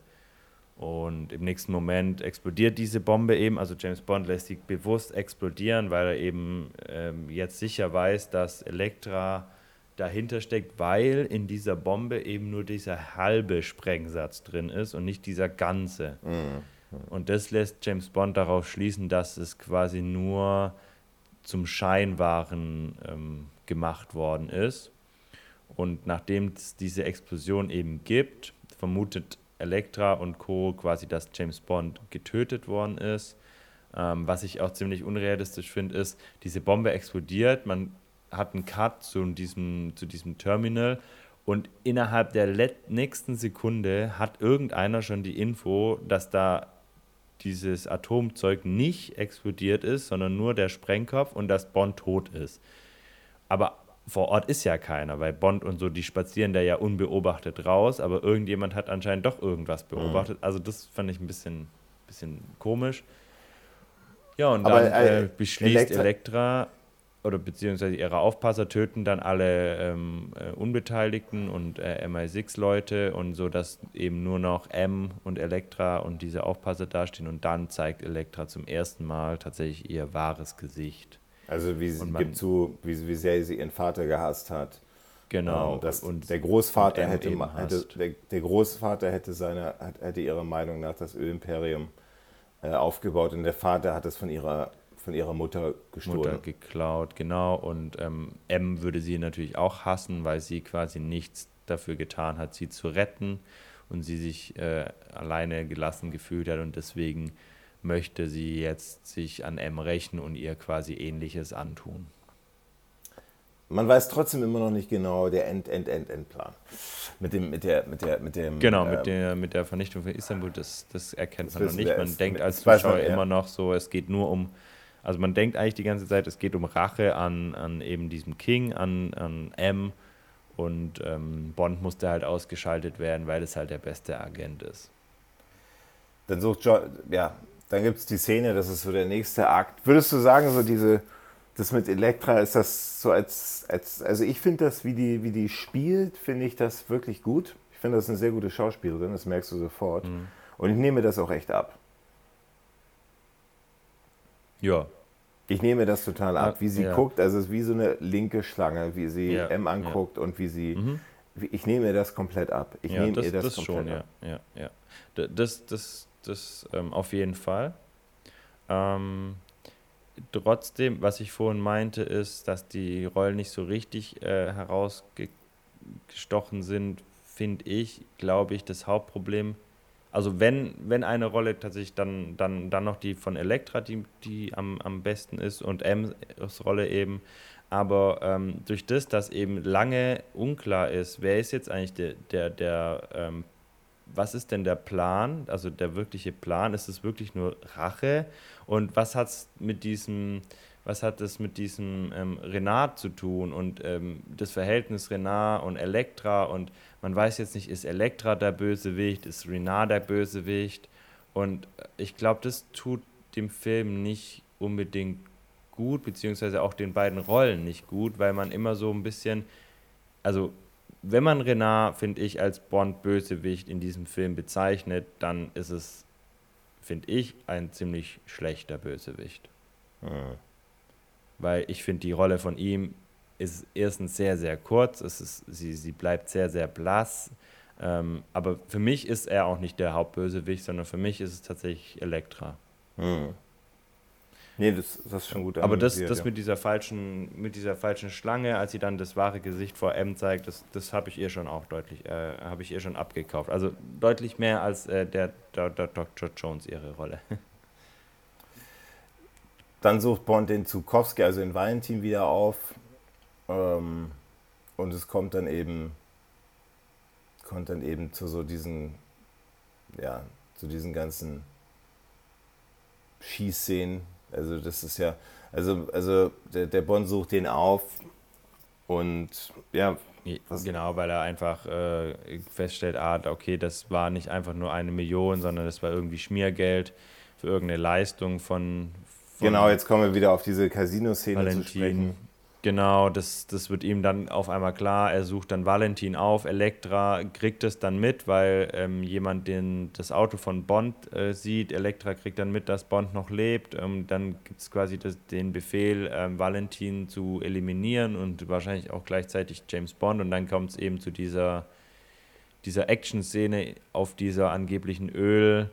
Und 0.80 1.34
im 1.34 1.44
nächsten 1.44 1.74
Moment 1.74 2.22
explodiert 2.22 2.78
diese 2.78 3.02
Bombe 3.02 3.36
eben. 3.38 3.60
Also 3.60 3.76
James 3.78 4.00
Bond 4.00 4.28
lässt 4.28 4.48
sie 4.48 4.56
bewusst 4.56 5.14
explodieren, 5.14 5.90
weil 5.90 6.08
er 6.08 6.16
eben 6.16 6.72
ähm, 6.88 7.30
jetzt 7.30 7.60
sicher 7.60 7.92
weiß, 7.92 8.30
dass 8.30 8.62
Elektra 8.62 9.50
dahinter 9.98 10.40
steckt, 10.40 10.80
weil 10.80 11.28
in 11.30 11.48
dieser 11.48 11.76
Bombe 11.76 12.26
eben 12.26 12.50
nur 12.50 12.64
dieser 12.64 13.18
halbe 13.18 13.62
Sprengsatz 13.62 14.42
drin 14.44 14.70
ist 14.70 14.94
und 14.94 15.04
nicht 15.04 15.26
dieser 15.26 15.50
ganze. 15.50 16.18
Mhm. 16.22 16.64
Und 17.10 17.28
das 17.28 17.52
lässt 17.52 17.86
James 17.86 18.08
Bond 18.08 18.38
darauf 18.38 18.70
schließen, 18.70 19.10
dass 19.10 19.36
es 19.36 19.58
quasi 19.58 20.02
nur 20.02 20.74
zum 21.44 21.66
Scheinwaren 21.66 22.96
ähm, 23.06 23.48
gemacht 23.66 24.16
worden 24.16 24.48
ist. 24.48 24.92
Und 25.76 26.08
nachdem 26.08 26.54
es 26.56 26.78
diese 26.78 27.04
Explosion 27.04 27.70
eben 27.70 28.02
gibt, 28.06 28.54
vermutet 28.78 29.38
Elektra 29.60 30.14
und 30.14 30.40
Co. 30.40 30.74
quasi, 30.74 31.08
dass 31.08 31.30
James 31.34 31.60
Bond 31.60 32.00
getötet 32.10 32.68
worden 32.68 32.98
ist. 32.98 33.38
Ähm, 33.96 34.28
was 34.28 34.44
ich 34.44 34.62
auch 34.62 34.72
ziemlich 34.72 35.04
unrealistisch 35.04 35.72
finde, 35.72 35.98
ist, 35.98 36.20
diese 36.44 36.62
Bombe 36.62 36.92
explodiert, 36.92 37.66
man 37.66 37.92
hat 38.32 38.54
einen 38.54 38.66
Cut 38.66 39.04
zu 39.04 39.24
diesem, 39.26 39.94
zu 39.96 40.06
diesem 40.06 40.38
Terminal 40.38 41.00
und 41.46 41.70
innerhalb 41.84 42.34
der 42.34 42.48
nächsten 42.88 43.36
Sekunde 43.36 44.20
hat 44.20 44.40
irgendeiner 44.40 45.02
schon 45.02 45.24
die 45.24 45.40
Info, 45.40 46.00
dass 46.08 46.30
da 46.30 46.68
dieses 47.42 47.88
Atomzeug 47.88 48.66
nicht 48.66 49.18
explodiert 49.18 49.84
ist, 49.84 50.08
sondern 50.10 50.38
nur 50.38 50.54
der 50.54 50.70
Sprengkopf 50.70 51.34
und 51.34 51.48
dass 51.48 51.72
Bond 51.72 51.98
tot 51.98 52.30
ist. 52.30 52.62
Aber 53.48 53.78
vor 54.10 54.30
Ort 54.30 54.50
ist 54.50 54.64
ja 54.64 54.78
keiner, 54.78 55.20
weil 55.20 55.34
Bond 55.34 55.64
und 55.64 55.80
so, 55.80 55.90
die 55.90 56.04
spazieren 56.04 56.54
da 56.54 56.62
ja 56.62 56.76
unbeobachtet 56.76 57.66
raus, 57.66 58.00
aber 58.00 58.24
irgendjemand 58.24 58.76
hat 58.76 58.90
anscheinend 58.90 59.26
doch 59.26 59.42
irgendwas 59.42 59.84
mhm. 59.84 59.96
beobachtet. 59.96 60.38
Mhm. 60.38 60.44
Also 60.44 60.60
das 60.60 60.86
fand 60.88 61.10
ich 61.10 61.20
ein 61.20 61.28
bisschen, 61.28 61.68
bisschen 62.08 62.42
komisch. 62.58 63.04
Ja, 64.38 64.50
und 64.50 64.66
aber, 64.66 64.82
dann 64.82 64.94
äh, 64.94 65.24
äh, 65.24 65.30
beschließt 65.38 65.92
Elektra, 65.92 66.02
Elektra, 66.02 66.68
oder 67.24 67.38
beziehungsweise 67.38 67.96
ihre 67.96 68.18
Aufpasser 68.18 68.70
töten 68.70 69.04
dann 69.04 69.20
alle 69.20 69.76
ähm, 69.78 70.32
äh, 70.40 70.52
Unbeteiligten 70.54 71.50
und 71.50 71.78
äh, 71.80 72.06
MI6-Leute 72.08 73.14
und 73.14 73.34
so, 73.34 73.50
dass 73.50 73.80
eben 73.94 74.24
nur 74.24 74.40
noch 74.40 74.70
M 74.70 75.12
und 75.26 75.38
Elektra 75.38 75.98
und 75.98 76.22
diese 76.22 76.44
Aufpasser 76.44 76.86
dastehen 76.86 77.28
und 77.28 77.44
dann 77.44 77.70
zeigt 77.70 78.02
Elektra 78.02 78.48
zum 78.48 78.66
ersten 78.66 79.04
Mal 79.06 79.38
tatsächlich 79.38 79.90
ihr 79.90 80.14
wahres 80.14 80.56
Gesicht. 80.56 81.19
Also 81.50 81.80
wie 81.80 81.90
sie 81.90 82.06
gibt 82.14 82.36
zu, 82.36 82.78
wie, 82.84 83.08
wie 83.08 83.16
sehr 83.16 83.44
sie 83.44 83.58
ihren 83.58 83.72
Vater 83.72 84.06
gehasst 84.06 84.52
hat. 84.52 84.80
Genau. 85.30 85.76
Ähm, 85.76 85.82
dass 85.82 86.02
und 86.02 86.30
der 86.30 86.40
Großvater 86.40 87.04
und 87.04 87.10
hätte, 87.10 87.30
hätte 87.30 87.86
der, 87.98 88.10
der, 88.32 88.42
Großvater 88.42 89.12
hätte 89.12 89.34
seine 89.34 89.76
hätte 90.00 90.22
ihrer 90.22 90.44
Meinung 90.44 90.80
nach 90.80 90.96
das 90.96 91.16
Ölimperium 91.16 91.90
äh, 92.62 92.72
aufgebaut 92.72 93.34
und 93.34 93.44
der 93.44 93.54
Vater 93.54 93.94
hat 93.94 94.06
es 94.06 94.18
von 94.18 94.30
ihrer 94.30 94.72
von 94.98 95.14
ihrer 95.14 95.34
Mutter 95.34 95.76
gestohlen. 95.92 96.18
Mutter 96.18 96.38
geklaut, 96.40 97.16
genau. 97.16 97.56
Und 97.56 98.00
ähm, 98.02 98.34
M 98.48 98.82
würde 98.82 99.02
sie 99.02 99.18
natürlich 99.18 99.58
auch 99.58 99.86
hassen, 99.86 100.26
weil 100.26 100.42
sie 100.42 100.62
quasi 100.62 101.00
nichts 101.00 101.48
dafür 101.66 101.96
getan 101.96 102.38
hat, 102.38 102.54
sie 102.54 102.70
zu 102.70 102.90
retten. 102.90 103.40
und 103.90 104.04
sie 104.04 104.18
sich 104.18 104.56
äh, 104.58 104.86
alleine 105.14 105.66
gelassen 105.68 106.12
gefühlt 106.12 106.48
hat 106.48 106.60
und 106.60 106.76
deswegen 106.76 107.32
möchte 107.82 108.28
sie 108.28 108.60
jetzt 108.60 109.08
sich 109.08 109.46
an 109.46 109.58
M 109.58 109.80
rächen 109.80 110.20
und 110.20 110.36
ihr 110.36 110.56
quasi 110.56 110.94
ähnliches 110.94 111.54
antun. 111.54 112.08
Man 113.72 113.88
weiß 113.88 114.10
trotzdem 114.10 114.42
immer 114.42 114.60
noch 114.60 114.72
nicht 114.72 114.90
genau 114.90 115.30
der 115.30 115.48
End, 115.48 115.68
End, 115.68 115.88
End, 115.88 116.10
Endplan. 116.10 116.54
Mit 117.20 117.34
dem, 117.34 117.52
mit 117.52 117.64
der, 117.64 117.86
mit 117.86 118.02
der, 118.02 118.20
mit 118.20 118.36
dem. 118.36 118.60
Genau, 118.60 118.84
mit, 118.84 119.00
ähm, 119.00 119.04
der, 119.04 119.36
mit 119.36 119.54
der 119.54 119.64
Vernichtung 119.64 120.02
von 120.02 120.12
Istanbul, 120.12 120.50
das, 120.50 120.88
das 120.92 121.14
erkennt 121.14 121.50
das 121.50 121.56
man 121.56 121.66
noch 121.66 121.74
nicht. 121.74 121.96
Man 121.96 122.18
denkt 122.18 122.42
als 122.42 122.62
Zuschauer 122.62 122.94
man, 122.94 123.04
ja. 123.04 123.14
immer 123.14 123.26
noch 123.26 123.48
so, 123.48 123.74
es 123.74 123.92
geht 123.92 124.10
nur 124.10 124.32
um, 124.32 124.50
also 125.04 125.20
man 125.20 125.36
denkt 125.36 125.56
eigentlich 125.56 125.76
die 125.76 125.84
ganze 125.84 126.08
Zeit, 126.08 126.26
es 126.26 126.40
geht 126.40 126.56
um 126.56 126.66
Rache 126.66 127.16
an, 127.16 127.54
an 127.54 127.82
eben 127.82 128.10
diesem 128.10 128.40
King, 128.40 128.74
an, 128.74 129.14
an 129.14 129.52
M 129.56 129.94
und 130.58 130.94
ähm, 131.06 131.54
Bond 131.56 131.84
musste 131.84 132.10
halt 132.10 132.24
ausgeschaltet 132.24 132.98
werden, 132.98 133.28
weil 133.28 133.44
es 133.44 133.56
halt 133.56 133.70
der 133.70 133.78
beste 133.78 134.20
Agent 134.20 134.64
ist. 134.64 134.90
Dann 136.26 136.42
sucht 136.42 136.66
John, 136.66 136.82
ja, 137.12 137.36
dann 137.70 137.84
gibt 137.84 138.00
es 138.00 138.06
die 138.06 138.18
Szene, 138.18 138.54
das 138.54 138.68
ist 138.70 138.84
so 138.84 138.92
der 138.92 139.06
nächste 139.06 139.48
Akt. 139.48 139.86
Würdest 139.86 140.12
du 140.12 140.18
sagen, 140.18 140.52
so 140.52 140.64
diese 140.64 141.02
das 141.60 141.74
mit 141.74 141.90
Elektra 141.90 142.40
ist 142.40 142.56
das 142.56 143.02
so 143.02 143.12
als, 143.12 143.66
als 143.68 144.02
also 144.02 144.24
ich 144.24 144.40
finde 144.40 144.64
das, 144.64 144.86
wie 144.86 144.94
die, 144.94 145.24
wie 145.24 145.32
die 145.32 145.50
spielt, 145.50 146.18
finde 146.18 146.46
ich 146.46 146.56
das 146.56 146.90
wirklich 146.90 147.22
gut. 147.22 147.56
Ich 147.74 147.80
finde 147.80 147.98
das 147.98 148.08
eine 148.08 148.18
sehr 148.18 148.32
gute 148.32 148.50
Schauspielerin, 148.50 149.12
das 149.12 149.26
merkst 149.26 149.52
du 149.52 149.58
sofort. 149.58 150.06
Mhm. 150.06 150.28
Und 150.58 150.70
ich 150.70 150.78
nehme 150.78 151.02
das 151.02 151.20
auch 151.20 151.30
echt 151.32 151.52
ab. 151.52 151.78
Ja. 154.62 154.88
Ich 155.48 155.62
nehme 155.62 155.86
das 155.86 156.06
total 156.06 156.38
ab, 156.38 156.62
wie 156.62 156.70
sie 156.70 156.84
ja. 156.84 156.94
guckt. 156.94 157.20
Also 157.20 157.40
es 157.40 157.46
ist 157.46 157.52
wie 157.52 157.62
so 157.62 157.74
eine 157.74 157.98
linke 158.00 158.44
Schlange, 158.44 158.96
wie 158.96 159.08
sie 159.08 159.34
ja. 159.34 159.48
M 159.48 159.68
anguckt 159.68 160.18
ja. 160.18 160.24
und 160.24 160.40
wie 160.40 160.48
sie. 160.48 160.76
Mhm. 160.76 161.00
Ich 161.52 161.66
nehme 161.66 161.92
das 161.92 162.16
komplett 162.16 162.52
ab. 162.52 162.78
Ich 162.82 162.92
nehme 162.92 163.14
das, 163.14 163.26
ihr 163.26 163.32
das, 163.32 163.44
das 163.46 163.56
komplett 163.56 163.88
schon, 163.88 163.98
ab. 163.98 164.06
Ja, 164.22 164.40
ja, 164.56 164.70
ja. 165.16 165.28
Das, 165.28 165.66
das, 165.66 166.09
das 166.24 166.68
ähm, 166.74 166.92
auf 166.94 167.14
jeden 167.14 167.36
Fall. 167.36 167.74
Ähm, 168.68 169.36
trotzdem, 170.32 171.02
was 171.02 171.20
ich 171.20 171.32
vorhin 171.32 171.62
meinte, 171.62 172.04
ist, 172.04 172.48
dass 172.48 172.68
die 172.68 173.06
Rollen 173.06 173.36
nicht 173.36 173.52
so 173.52 173.64
richtig 173.64 174.22
äh, 174.22 174.54
herausgestochen 174.54 176.64
sind, 176.64 177.04
finde 177.24 177.66
ich, 177.66 178.02
glaube 178.18 178.56
ich, 178.56 178.64
das 178.64 178.88
Hauptproblem. 178.88 179.56
Also 180.12 180.40
wenn, 180.40 180.74
wenn 180.80 181.04
eine 181.04 181.28
Rolle 181.28 181.60
tatsächlich 181.60 181.94
dann, 181.94 182.36
dann, 182.36 182.72
dann 182.72 182.84
noch 182.84 182.98
die 182.98 183.14
von 183.16 183.36
Elektra, 183.36 183.82
die, 183.82 184.04
die 184.24 184.54
am, 184.56 184.82
am 184.82 185.04
besten 185.04 185.38
ist 185.38 185.62
und 185.62 185.84
M's 185.84 186.16
Rolle 186.66 186.90
eben. 186.90 187.22
Aber 187.70 188.20
ähm, 188.24 188.62
durch 188.66 188.88
das, 188.88 189.08
dass 189.08 189.30
eben 189.30 189.64
lange 189.64 190.24
unklar 190.34 190.90
ist, 190.90 191.22
wer 191.22 191.40
ist 191.40 191.52
jetzt 191.52 191.70
eigentlich 191.70 191.94
der, 191.94 192.16
der, 192.32 192.50
der 192.50 193.10
ähm, 193.14 193.44
was 194.16 194.36
ist 194.36 194.52
denn 194.52 194.64
der 194.64 194.76
Plan, 194.76 195.46
also 195.48 195.70
der 195.70 195.96
wirkliche 195.96 196.32
Plan? 196.32 196.74
Ist 196.74 196.90
es 196.90 197.04
wirklich 197.04 197.36
nur 197.36 197.58
Rache? 197.76 198.26
Und 198.66 198.96
was 198.96 199.16
hat 199.16 199.28
es 199.28 199.50
mit 199.60 199.84
diesem, 199.84 200.42
was 200.84 201.04
hat 201.04 201.22
es 201.22 201.40
mit 201.40 201.58
diesem 201.58 202.12
ähm, 202.16 202.38
Renat 202.38 203.00
zu 203.00 203.10
tun 203.10 203.54
und 203.54 203.82
ähm, 203.84 204.22
das 204.36 204.52
Verhältnis 204.52 205.12
Renat 205.12 205.64
und 205.64 205.78
Elektra 205.78 206.44
und 206.44 206.72
man 207.02 207.16
weiß 207.16 207.38
jetzt 207.38 207.56
nicht, 207.56 207.70
ist 207.70 207.86
Elektra 207.86 208.36
der 208.36 208.52
Bösewicht, 208.52 209.26
ist 209.26 209.48
Renat 209.48 209.90
der 209.90 210.00
Bösewicht 210.00 210.90
und 211.34 211.68
ich 211.98 212.16
glaube, 212.16 212.42
das 212.44 212.66
tut 212.74 213.02
dem 213.36 213.50
Film 213.50 214.04
nicht 214.04 214.44
unbedingt 214.60 215.20
gut, 215.72 216.04
beziehungsweise 216.04 216.62
auch 216.62 216.74
den 216.74 216.94
beiden 216.94 217.20
Rollen 217.20 217.64
nicht 217.64 217.88
gut, 217.88 218.20
weil 218.20 218.34
man 218.34 218.52
immer 218.52 218.76
so 218.76 218.92
ein 218.92 219.04
bisschen, 219.04 219.46
also 220.24 220.52
wenn 221.02 221.24
man 221.24 221.42
Renard, 221.42 221.98
finde 221.98 222.22
ich, 222.22 222.42
als 222.42 222.60
Bond-Bösewicht 222.60 223.70
in 223.70 223.80
diesem 223.80 224.06
Film 224.06 224.36
bezeichnet, 224.36 225.08
dann 225.20 225.52
ist 225.54 225.70
es, 225.70 226.06
finde 226.82 227.10
ich, 227.10 227.36
ein 227.48 227.72
ziemlich 227.72 228.20
schlechter 228.26 228.78
Bösewicht. 228.78 229.48
Mhm. 230.02 230.36
Weil 231.38 231.66
ich 231.68 231.84
finde, 231.84 232.02
die 232.02 232.12
Rolle 232.12 232.38
von 232.38 232.58
ihm 232.58 232.94
ist 233.38 233.66
erstens 233.74 234.18
sehr, 234.18 234.38
sehr 234.38 234.58
kurz, 234.58 235.00
es 235.00 235.22
ist, 235.22 235.46
sie, 235.48 235.74
sie 235.74 235.94
bleibt 235.94 236.30
sehr, 236.30 236.50
sehr 236.50 236.68
blass. 236.68 237.32
Ähm, 237.82 238.24
aber 238.34 238.60
für 238.68 238.80
mich 238.80 239.08
ist 239.08 239.28
er 239.28 239.46
auch 239.46 239.60
nicht 239.60 239.80
der 239.80 239.94
Hauptbösewicht, 239.94 240.66
sondern 240.66 240.86
für 240.86 240.98
mich 240.98 241.22
ist 241.22 241.32
es 241.32 241.42
tatsächlich 241.42 242.02
Elektra. 242.02 242.58
Mhm. 242.98 243.34
Nee, 244.60 244.74
das, 244.74 245.00
das 245.06 245.24
ist 245.24 245.30
schon 245.30 245.44
gut. 245.46 245.58
Aber 245.58 245.78
das, 245.78 245.98
das 245.98 246.18
ja. 246.18 246.26
mit, 246.26 246.38
dieser 246.38 246.58
falschen, 246.58 247.32
mit 247.42 247.56
dieser 247.56 247.78
falschen 247.78 248.10
Schlange, 248.10 248.58
als 248.58 248.74
sie 248.74 248.80
dann 248.80 248.98
das 248.98 249.16
wahre 249.16 249.40
Gesicht 249.40 249.78
vor 249.78 249.96
M 249.96 250.18
zeigt, 250.18 250.48
das, 250.48 250.66
das 250.74 250.92
habe 250.92 251.08
ich 251.08 251.18
ihr 251.18 251.30
schon 251.30 251.48
auch 251.48 251.66
deutlich, 251.68 252.06
äh, 252.06 252.38
habe 252.42 252.62
ich 252.62 252.72
ihr 252.74 252.82
schon 252.82 252.98
abgekauft. 252.98 253.50
Also 253.50 253.72
deutlich 254.02 254.38
mehr 254.38 254.62
als 254.62 254.86
äh, 254.88 255.06
der, 255.06 255.32
der, 255.56 255.70
der 255.70 255.88
Dr. 255.88 256.30
Jones 256.36 256.68
ihre 256.68 256.94
Rolle. 256.96 257.22
Dann 259.82 260.02
sucht 260.02 260.26
Bond 260.26 260.50
den 260.50 260.66
Zukowski, 260.66 261.24
also 261.24 261.40
den 261.40 261.54
Valentin, 261.54 262.02
wieder 262.02 262.26
auf. 262.26 262.58
Ähm, 263.48 264.12
und 264.76 264.94
es 264.94 265.08
kommt 265.08 265.36
dann 265.36 265.48
eben, 265.48 265.94
kommt 267.48 267.70
dann 267.70 267.82
eben 267.82 268.12
zu 268.12 268.28
so 268.28 268.44
diesen, 268.44 268.96
ja, 269.98 270.24
zu 270.58 270.68
diesen 270.68 270.92
ganzen 270.92 271.44
Schießszenen, 273.22 274.02
also 274.32 274.60
das 274.60 274.84
ist 274.84 274.98
ja, 274.98 275.16
also, 275.52 275.88
also 275.94 276.32
der, 276.54 276.68
der 276.68 276.82
Bond 276.82 277.08
sucht 277.08 277.32
den 277.32 277.48
auf 277.48 277.84
und 278.88 279.30
ja. 279.72 279.98
Genau, 280.64 280.96
weil 280.96 281.10
er 281.10 281.22
einfach 281.22 281.66
äh, 281.66 282.14
feststellt, 282.54 282.96
ah, 282.96 283.20
okay, 283.26 283.58
das 283.58 283.90
war 283.90 284.10
nicht 284.10 284.30
einfach 284.30 284.54
nur 284.54 284.72
eine 284.72 284.92
Million, 284.92 285.42
sondern 285.42 285.66
das 285.66 285.82
war 285.82 285.92
irgendwie 285.92 286.20
Schmiergeld 286.20 286.94
für 287.38 287.48
irgendeine 287.48 287.82
Leistung 287.82 288.40
von, 288.40 288.92
von 289.38 289.48
Genau, 289.48 289.70
jetzt 289.70 289.88
kommen 289.88 290.04
wir 290.04 290.14
wieder 290.14 290.32
auf 290.32 290.44
diese 290.44 290.70
Casino-Szene 290.70 291.50
zu 291.50 291.64
sprechen. 291.64 292.16
Genau, 292.62 293.10
das, 293.10 293.48
das 293.48 293.70
wird 293.70 293.86
ihm 293.86 294.02
dann 294.04 294.28
auf 294.28 294.50
einmal 294.50 294.74
klar. 294.74 295.14
Er 295.14 295.24
sucht 295.24 295.52
dann 295.52 295.66
Valentin 295.66 296.18
auf. 296.18 296.44
Elektra 296.44 297.24
kriegt 297.24 297.64
es 297.64 297.80
dann 297.80 298.00
mit, 298.00 298.28
weil 298.28 298.70
ähm, 298.74 299.02
jemand 299.02 299.48
den, 299.48 299.92
das 299.94 300.12
Auto 300.12 300.36
von 300.36 300.66
Bond 300.66 301.14
äh, 301.14 301.32
sieht. 301.34 301.72
Elektra 301.72 302.16
kriegt 302.16 302.38
dann 302.38 302.52
mit, 302.52 302.68
dass 302.68 302.84
Bond 302.84 303.14
noch 303.14 303.30
lebt. 303.30 303.76
Ähm, 303.76 304.08
dann 304.08 304.36
gibt 304.44 304.60
es 304.60 304.70
quasi 304.72 304.98
das, 304.98 305.18
den 305.28 305.54
Befehl, 305.54 306.12
ähm, 306.14 306.38
Valentin 306.38 307.08
zu 307.08 307.40
eliminieren 307.42 308.18
und 308.18 308.50
wahrscheinlich 308.50 308.92
auch 308.92 309.06
gleichzeitig 309.06 309.64
James 309.70 309.94
Bond. 309.94 310.20
Und 310.20 310.30
dann 310.30 310.46
kommt 310.50 310.72
es 310.72 310.78
eben 310.78 311.00
zu 311.00 311.12
dieser, 311.12 311.66
dieser 312.66 312.90
Action-Szene 312.90 313.76
auf 313.94 314.16
dieser 314.16 314.52
angeblichen 314.52 315.10
Öl- 315.10 315.70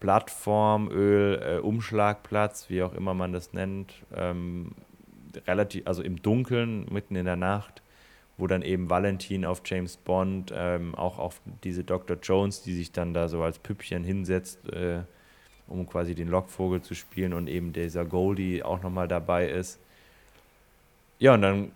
Plattform, 0.00 0.88
Öl, 0.90 1.42
äh, 1.42 1.58
Umschlagplatz, 1.58 2.70
wie 2.70 2.82
auch 2.82 2.94
immer 2.94 3.14
man 3.14 3.32
das 3.32 3.52
nennt, 3.52 3.92
ähm, 4.14 4.72
relativ, 5.46 5.86
also 5.86 6.02
im 6.02 6.20
Dunkeln, 6.22 6.86
mitten 6.90 7.16
in 7.16 7.24
der 7.24 7.36
Nacht, 7.36 7.82
wo 8.36 8.46
dann 8.46 8.62
eben 8.62 8.88
Valentin 8.88 9.44
auf 9.44 9.62
James 9.64 9.96
Bond, 9.96 10.52
ähm, 10.54 10.94
auch 10.94 11.18
auf 11.18 11.40
diese 11.64 11.84
Dr. 11.84 12.16
Jones, 12.22 12.62
die 12.62 12.74
sich 12.74 12.92
dann 12.92 13.14
da 13.14 13.28
so 13.28 13.42
als 13.42 13.58
Püppchen 13.58 14.04
hinsetzt, 14.04 14.68
äh, 14.72 15.00
um 15.66 15.88
quasi 15.88 16.14
den 16.14 16.28
Lockvogel 16.28 16.82
zu 16.82 16.94
spielen 16.94 17.32
und 17.32 17.48
eben 17.48 17.72
dieser 17.72 18.04
Goldie 18.04 18.62
auch 18.62 18.82
nochmal 18.82 19.08
dabei 19.08 19.48
ist. 19.48 19.80
Ja, 21.18 21.34
und 21.34 21.42
dann 21.42 21.72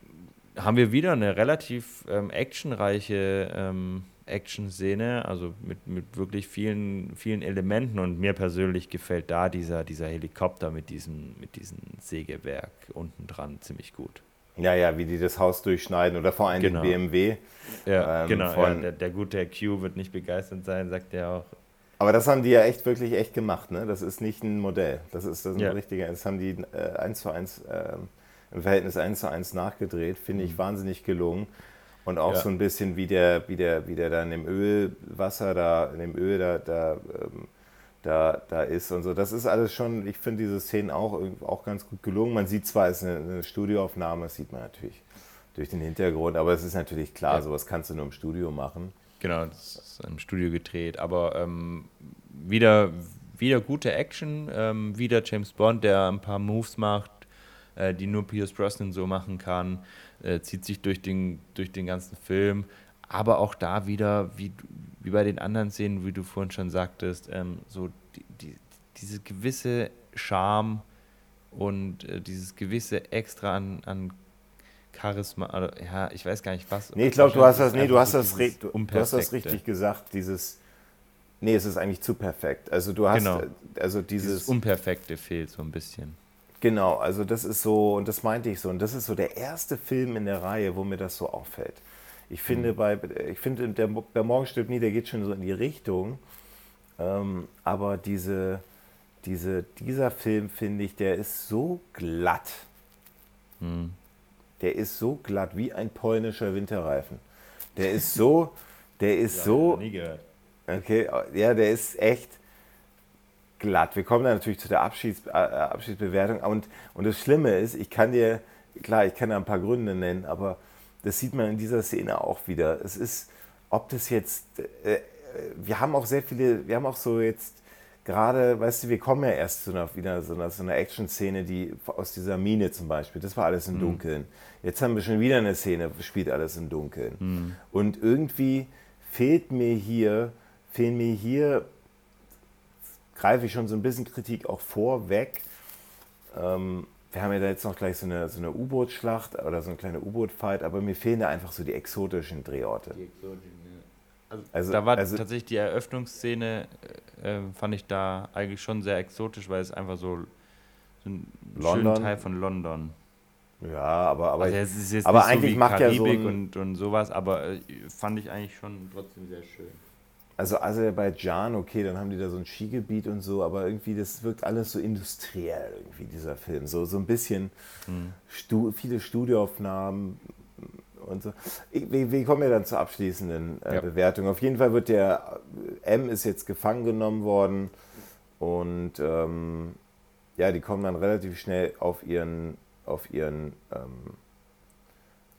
haben 0.57 0.77
wir 0.77 0.93
wieder 0.93 1.13
eine 1.13 1.37
relativ 1.37 2.05
ähm, 2.09 2.31
actionreiche 2.31 3.51
ähm, 3.55 4.05
Action-Szene, 4.27 5.25
also 5.25 5.55
mit, 5.61 5.87
mit 5.87 6.17
wirklich 6.17 6.49
vielen, 6.49 7.15
vielen 7.17 7.43
Elementen 7.43 7.99
und 7.99 8.19
mir 8.19 8.33
persönlich 8.33 8.89
gefällt 8.89 9.31
da 9.31 9.49
dieser, 9.49 9.85
dieser 9.85 10.09
Helikopter 10.09 10.71
mit 10.71 10.91
diesem, 10.91 11.35
mit 11.41 11.57
diesem 11.57 11.79
Sägewerk 12.01 12.71
unten 12.93 13.27
dran 13.27 13.61
ziemlich 13.61 13.93
gut. 13.93 14.23
Ja, 14.57 14.75
ja, 14.75 14.99
wie 14.99 15.07
die 15.07 15.19
das 15.19 15.39
Haus 15.39 15.63
durchschneiden 15.63 16.19
oder 16.19 16.31
vor 16.31 16.51
allem 16.51 16.61
genau. 16.61 16.83
den 16.83 17.11
BMW. 17.11 17.37
Ja, 17.87 18.23
ähm, 18.23 18.29
genau. 18.29 18.55
Ja, 18.55 18.75
der, 18.75 18.93
der 18.93 19.11
gute 19.11 19.47
Q 19.47 19.81
wird 19.81 19.97
nicht 19.97 20.13
begeistert 20.13 20.65
sein, 20.65 20.91
sagt 20.91 21.15
er 21.15 21.29
auch. 21.31 21.45
Aber 21.99 22.13
das 22.13 22.27
haben 22.27 22.43
die 22.43 22.51
ja 22.51 22.63
echt 22.65 22.85
wirklich 22.85 23.13
echt 23.13 23.33
gemacht, 23.33 23.71
ne? 23.71 23.87
Das 23.87 24.03
ist 24.03 24.21
nicht 24.21 24.43
ein 24.43 24.59
Modell. 24.59 25.01
Das 25.13 25.25
ist, 25.25 25.47
das 25.47 25.53
ist 25.53 25.59
ein 25.59 25.67
ja. 25.67 25.71
richtiger. 25.71 26.09
Das 26.09 26.27
haben 26.27 26.39
die 26.39 26.57
äh, 26.73 26.97
eins 26.99 27.21
zu 27.21 27.31
eins 27.31 27.61
äh, 27.61 27.97
im 28.51 28.63
Verhältnis 28.63 28.97
eins 28.97 29.21
zu 29.21 29.31
eins 29.31 29.55
nachgedreht. 29.55 30.19
Finde 30.19 30.45
ich 30.45 30.55
mhm. 30.55 30.59
wahnsinnig 30.59 31.05
gelungen. 31.05 31.47
Und 32.05 32.19
auch 32.19 32.35
ja. 32.35 32.41
so 32.41 32.49
ein 32.49 32.59
bisschen 32.59 32.97
wie 32.97 33.07
der, 33.07 33.49
wie 33.49 33.57
der, 33.57 33.87
wie 33.87 33.95
der 33.95 34.11
dann 34.11 34.33
im 34.33 34.47
Ölwasser 34.47 35.55
da, 35.55 35.87
in 35.93 36.01
dem 36.01 36.17
Öl 36.17 36.39
da, 36.39 36.59
da, 36.59 36.95
ähm, 36.95 37.49
da, 38.03 38.43
da 38.49 38.63
ist 38.65 38.91
und 38.91 39.05
so. 39.05 39.15
Das 39.15 39.31
ist 39.31 39.47
alles 39.47 39.73
schon, 39.73 40.07
ich 40.07 40.19
finde 40.19 40.43
diese 40.43 40.61
Szenen 40.61 40.91
auch, 40.91 41.21
auch 41.43 41.65
ganz 41.65 41.89
gut 41.89 42.03
gelungen. 42.03 42.35
Man 42.35 42.49
sieht 42.49 42.67
zwar, 42.67 42.89
es 42.89 43.03
ist 43.03 43.09
eine, 43.09 43.19
eine 43.19 43.43
Studioaufnahme, 43.45 44.25
das 44.25 44.35
sieht 44.35 44.51
man 44.51 44.63
natürlich 44.63 45.01
durch 45.55 45.69
den 45.69 45.81
Hintergrund, 45.81 46.37
aber 46.37 46.53
es 46.53 46.65
ist 46.65 46.75
natürlich 46.75 47.15
klar, 47.15 47.37
ja. 47.37 47.43
sowas 47.43 47.67
kannst 47.67 47.91
du 47.91 47.95
nur 47.95 48.07
im 48.07 48.13
Studio 48.13 48.51
machen. 48.51 48.93
Genau, 49.21 49.47
das 49.47 49.77
ist 49.77 50.05
im 50.05 50.19
Studio 50.19 50.51
gedreht, 50.51 50.99
aber 50.99 51.37
ähm, 51.37 51.85
wieder, 52.29 52.91
wieder 53.39 53.61
gute 53.61 53.93
Action, 53.93 54.51
ähm, 54.53 54.99
wieder 54.99 55.23
James 55.25 55.53
Bond, 55.53 55.85
der 55.85 56.09
ein 56.09 56.21
paar 56.21 56.41
Moves 56.41 56.77
macht, 56.79 57.13
äh, 57.77 57.95
die 57.95 58.09
nur 58.09 58.27
Pierce 58.27 58.53
Brosnan 58.53 58.93
so 58.93 59.07
machen 59.07 59.39
kann 59.39 59.79
äh, 60.23 60.41
zieht 60.41 60.65
sich 60.65 60.81
durch 60.81 61.01
den, 61.01 61.39
durch 61.55 61.73
den 61.73 61.87
ganzen 61.87 62.17
Film. 62.17 62.65
aber 63.09 63.39
auch 63.39 63.55
da 63.55 63.87
wieder, 63.87 64.31
wie, 64.39 64.53
wie 65.01 65.11
bei 65.11 65.23
den 65.23 65.39
anderen 65.39 65.71
Szenen, 65.71 66.07
wie 66.07 66.13
du 66.13 66.23
vorhin 66.23 66.51
schon 66.51 66.71
sagtest, 66.71 67.29
ähm, 67.31 67.59
so 67.69 67.91
die, 68.17 68.25
die, 68.41 68.57
diese 68.97 69.21
gewisse 69.21 69.91
Charme 70.15 70.81
und 71.51 72.05
äh, 72.09 72.21
dieses 72.21 72.57
gewisse 72.57 73.13
Extra 73.13 73.57
an, 73.57 73.83
an 73.85 74.13
Charisma, 74.99 75.47
also, 75.47 75.75
ja, 75.83 76.11
ich 76.13 76.25
weiß 76.25 76.43
gar 76.43 76.53
nicht 76.53 76.71
was. 76.71 76.95
Nee, 76.95 77.09
ich 77.09 77.13
glaube, 77.13 77.33
du 77.33 77.43
hast 77.45 77.61
das, 77.61 77.73
nee, 77.73 77.87
du 77.87 77.99
hast 77.99 78.15
das, 78.15 78.35
du, 78.35 78.71
du 78.71 78.95
hast 78.95 79.13
das 79.13 79.33
richtig 79.33 79.65
gesagt, 79.65 80.13
dieses, 80.13 80.59
nee, 81.41 81.55
es 81.55 81.65
ist 81.65 81.77
eigentlich 81.77 82.01
zu 82.01 82.15
perfekt. 82.15 82.73
Also 82.73 82.93
du 82.93 83.09
hast, 83.09 83.19
genau. 83.19 83.43
also 83.79 84.03
dieses, 84.03 84.29
dieses 84.29 84.49
Unperfekte 84.49 85.17
fehlt 85.17 85.51
so 85.51 85.63
ein 85.63 85.71
bisschen. 85.71 86.15
Genau, 86.63 86.95
also 86.95 87.25
das 87.25 87.45
ist 87.45 87.61
so, 87.61 87.97
und 87.97 88.07
das 88.07 88.23
meinte 88.23 88.49
ich 88.49 88.61
so, 88.61 88.71
und 88.71 88.79
das 88.79 88.95
ist 88.95 89.07
so 89.07 89.17
der 89.17 89.37
erste 89.37 89.77
Film 89.77 90.15
in 90.17 90.27
der 90.27 90.45
Reihe, 90.45 90.77
wo 90.77 90.85
mir 90.85 90.97
das 90.97 91.17
so 91.17 91.29
auffällt. 91.29 91.75
Ich 92.31 92.41
finde, 92.41 92.73
mhm. 92.73 92.77
bei, 92.77 93.01
ich 93.33 93.41
finde, 93.41 93.69
der, 93.71 93.89
der 93.89 94.23
Morgen 94.23 94.47
stirbt 94.47 94.71
nie, 94.71 94.79
der 94.79 94.93
geht 94.93 95.09
schon 95.09 95.25
so 95.25 95.33
in 95.33 95.41
die 95.41 95.51
Richtung. 95.51 96.21
Ähm, 97.01 97.49
aber 97.65 97.97
diese, 97.97 98.61
diese, 99.25 99.65
dieser 99.81 100.13
Film, 100.13 100.49
finde 100.51 100.85
ich, 100.85 100.95
der 100.95 101.17
ist 101.17 101.49
so 101.49 101.81
glatt. 101.95 102.53
Mhm. 103.59 103.91
Der 104.61 104.77
ist 104.77 105.01
so 105.01 105.19
glatt 105.21 105.57
wie 105.57 105.73
ein 105.73 105.91
polnischer 105.91 106.55
Winterreifen. 106.55 107.19
Der 107.77 107.91
ist 107.91 108.15
so, 108.15 108.53
der 109.01 109.19
ist 109.19 109.37
ja, 109.39 109.43
so. 109.43 109.77
Nie 109.79 109.91
gehört. 109.91 110.21
Okay, 110.69 111.09
ja, 111.35 111.55
der 111.55 111.73
ist 111.73 111.99
echt 111.99 112.39
glatt. 113.63 113.97
Wir 113.97 114.05
kommen 114.05 114.25
dann 114.25 114.35
natürlich 114.35 114.59
zu 114.59 114.69
der 114.69 114.83
Abschieds, 114.83 115.27
äh, 115.27 115.31
Abschiedsbewertung. 115.31 116.41
Und, 116.41 116.69
und 116.93 117.05
das 117.05 117.19
Schlimme 117.19 117.59
ist, 117.59 117.75
ich 117.75 117.89
kann 117.89 118.13
dir, 118.13 118.41
klar, 118.83 119.07
ich 119.07 119.15
kann 119.15 119.31
da 119.31 119.37
ein 119.37 119.47
paar 119.47 119.61
Gründe 119.61 119.95
nennen, 119.95 120.27
aber 120.27 120.59
das 121.03 121.19
sieht 121.19 121.33
man 121.33 121.51
in 121.51 121.57
dieser 121.57 121.83
Szene 121.83 122.21
auch 122.21 122.47
wieder. 122.47 122.85
Es 122.85 122.97
ist, 122.97 123.31
ob 123.71 123.89
das 123.89 124.11
jetzt, 124.11 124.45
äh, 124.59 124.99
wir 125.57 125.81
haben 125.81 125.95
auch 125.97 126.05
sehr 126.05 126.23
viele, 126.23 126.69
wir 126.69 126.77
haben 126.77 126.85
auch 126.85 126.97
so 126.97 127.21
jetzt 127.21 127.63
gerade, 128.05 128.59
weißt 128.59 128.85
du, 128.85 128.89
wir 128.89 128.99
kommen 128.99 129.23
ja 129.25 129.31
erst 129.31 129.65
zu 129.65 129.71
einer, 129.71 129.89
wieder 129.95 130.23
so 130.23 130.35
einer, 130.35 130.51
so 130.51 130.63
einer 130.63 130.77
Action-Szene, 130.77 131.45
die 131.45 131.73
aus 131.87 132.13
dieser 132.13 132.37
Mine 132.37 132.71
zum 132.73 132.89
Beispiel, 132.89 133.23
das 133.23 133.37
war 133.37 133.47
alles 133.47 133.69
im 133.69 133.77
mhm. 133.77 133.81
Dunkeln. 133.81 134.25
Jetzt 134.63 134.83
haben 134.83 134.95
wir 134.95 135.03
schon 135.03 135.21
wieder 135.21 135.39
eine 135.39 135.55
Szene, 135.55 135.91
spielt 136.01 136.29
alles 136.29 136.57
im 136.57 136.69
Dunkeln. 136.69 137.17
Mhm. 137.19 137.57
Und 137.71 138.03
irgendwie 138.03 138.67
fehlt 139.11 139.53
mir 139.53 139.75
hier, 139.75 140.33
fehlen 140.73 140.97
mir 140.97 141.15
hier, 141.15 141.65
greife 143.23 143.47
ich 143.47 143.53
schon 143.53 143.69
so 143.69 143.77
ein 143.77 143.83
bisschen 143.83 144.05
Kritik 144.05 144.49
auch 144.49 144.59
vorweg, 144.59 145.43
ähm, 146.37 146.89
wir 147.13 147.23
haben 147.23 147.33
ja 147.33 147.39
da 147.39 147.47
jetzt 147.47 147.65
noch 147.65 147.77
gleich 147.77 147.97
so 147.97 148.07
eine, 148.07 148.29
so 148.29 148.39
eine 148.39 148.51
U-Boot-Schlacht 148.51 149.39
oder 149.39 149.63
so 149.63 149.71
eine 149.71 149.77
kleine 149.77 150.01
U-Boot-Fight, 150.01 150.65
aber 150.65 150.81
mir 150.81 150.97
fehlen 150.97 151.21
da 151.21 151.29
einfach 151.29 151.53
so 151.53 151.63
die 151.63 151.73
exotischen 151.73 152.43
Drehorte. 152.43 152.95
Die 152.95 153.05
exotischen, 153.05 153.61
ja. 153.65 153.81
also, 154.31 154.45
also, 154.51 154.73
da 154.73 154.85
war 154.85 154.99
also, 154.99 155.17
tatsächlich 155.17 155.45
die 155.45 155.57
Eröffnungsszene, 155.57 156.67
äh, 157.23 157.41
fand 157.55 157.75
ich 157.75 157.87
da 157.87 158.29
eigentlich 158.35 158.61
schon 158.61 158.83
sehr 158.83 158.97
exotisch, 158.97 159.49
weil 159.49 159.61
es 159.61 159.71
einfach 159.71 159.99
so, 159.99 160.19
so 161.05 161.11
ein 161.11 161.27
schöner 161.61 161.95
Teil 161.95 162.17
von 162.17 162.41
London. 162.41 162.91
Ja, 163.61 163.83
aber, 163.83 164.33
aber, 164.33 164.45
also 164.45 164.57
es 164.57 164.77
ist 164.77 164.93
jetzt 164.93 165.07
aber 165.07 165.27
eigentlich 165.27 165.53
so 165.53 165.59
macht 165.61 165.79
Karibik 165.79 166.01
ja 166.01 166.23
so 166.23 166.27
ein, 166.27 166.27
und, 166.27 166.57
und 166.57 166.75
sowas, 166.75 167.13
aber 167.13 167.51
äh, 167.51 167.61
fand 167.89 168.19
ich 168.19 168.29
eigentlich 168.29 168.57
schon 168.57 168.91
trotzdem 168.93 169.29
sehr 169.29 169.45
schön 169.45 169.69
also 170.37 170.59
Aserbaidschan, 170.59 171.55
okay, 171.55 171.83
dann 171.83 171.99
haben 171.99 172.11
die 172.11 172.19
da 172.19 172.29
so 172.29 172.37
ein 172.37 172.47
Skigebiet 172.47 173.07
und 173.07 173.21
so, 173.21 173.43
aber 173.43 173.67
irgendwie, 173.67 173.95
das 173.95 174.23
wirkt 174.23 174.45
alles 174.45 174.73
so 174.73 174.79
industriell, 174.79 175.73
irgendwie, 175.77 176.05
dieser 176.05 176.37
Film. 176.37 176.67
So, 176.67 176.85
so 176.85 176.99
ein 176.99 177.07
bisschen 177.07 177.51
mhm. 177.87 178.13
stu 178.29 178.73
viele 178.73 179.01
Studioaufnahmen 179.01 180.19
und 181.07 181.23
so. 181.23 181.33
Wir, 181.71 182.11
wir 182.11 182.25
kommen 182.25 182.43
ja 182.43 182.49
dann 182.49 182.65
zur 182.65 182.79
abschließenden 182.79 183.63
äh, 183.63 183.75
ja. 183.75 183.81
Bewertung. 183.81 184.27
Auf 184.27 184.41
jeden 184.41 184.57
Fall 184.57 184.73
wird 184.73 184.89
der 184.89 185.41
äh, 185.85 185.95
M 185.95 186.09
ist 186.09 186.25
jetzt 186.25 186.47
gefangen 186.47 186.85
genommen 186.85 187.25
worden 187.25 187.71
und 188.39 188.93
ähm, 188.99 189.75
ja, 190.37 190.51
die 190.51 190.61
kommen 190.61 190.83
dann 190.83 190.97
relativ 190.97 191.39
schnell 191.39 191.75
auf 191.79 192.05
ihren, 192.07 192.57
auf 192.87 193.13
ihren, 193.13 193.53
ähm, 193.71 194.15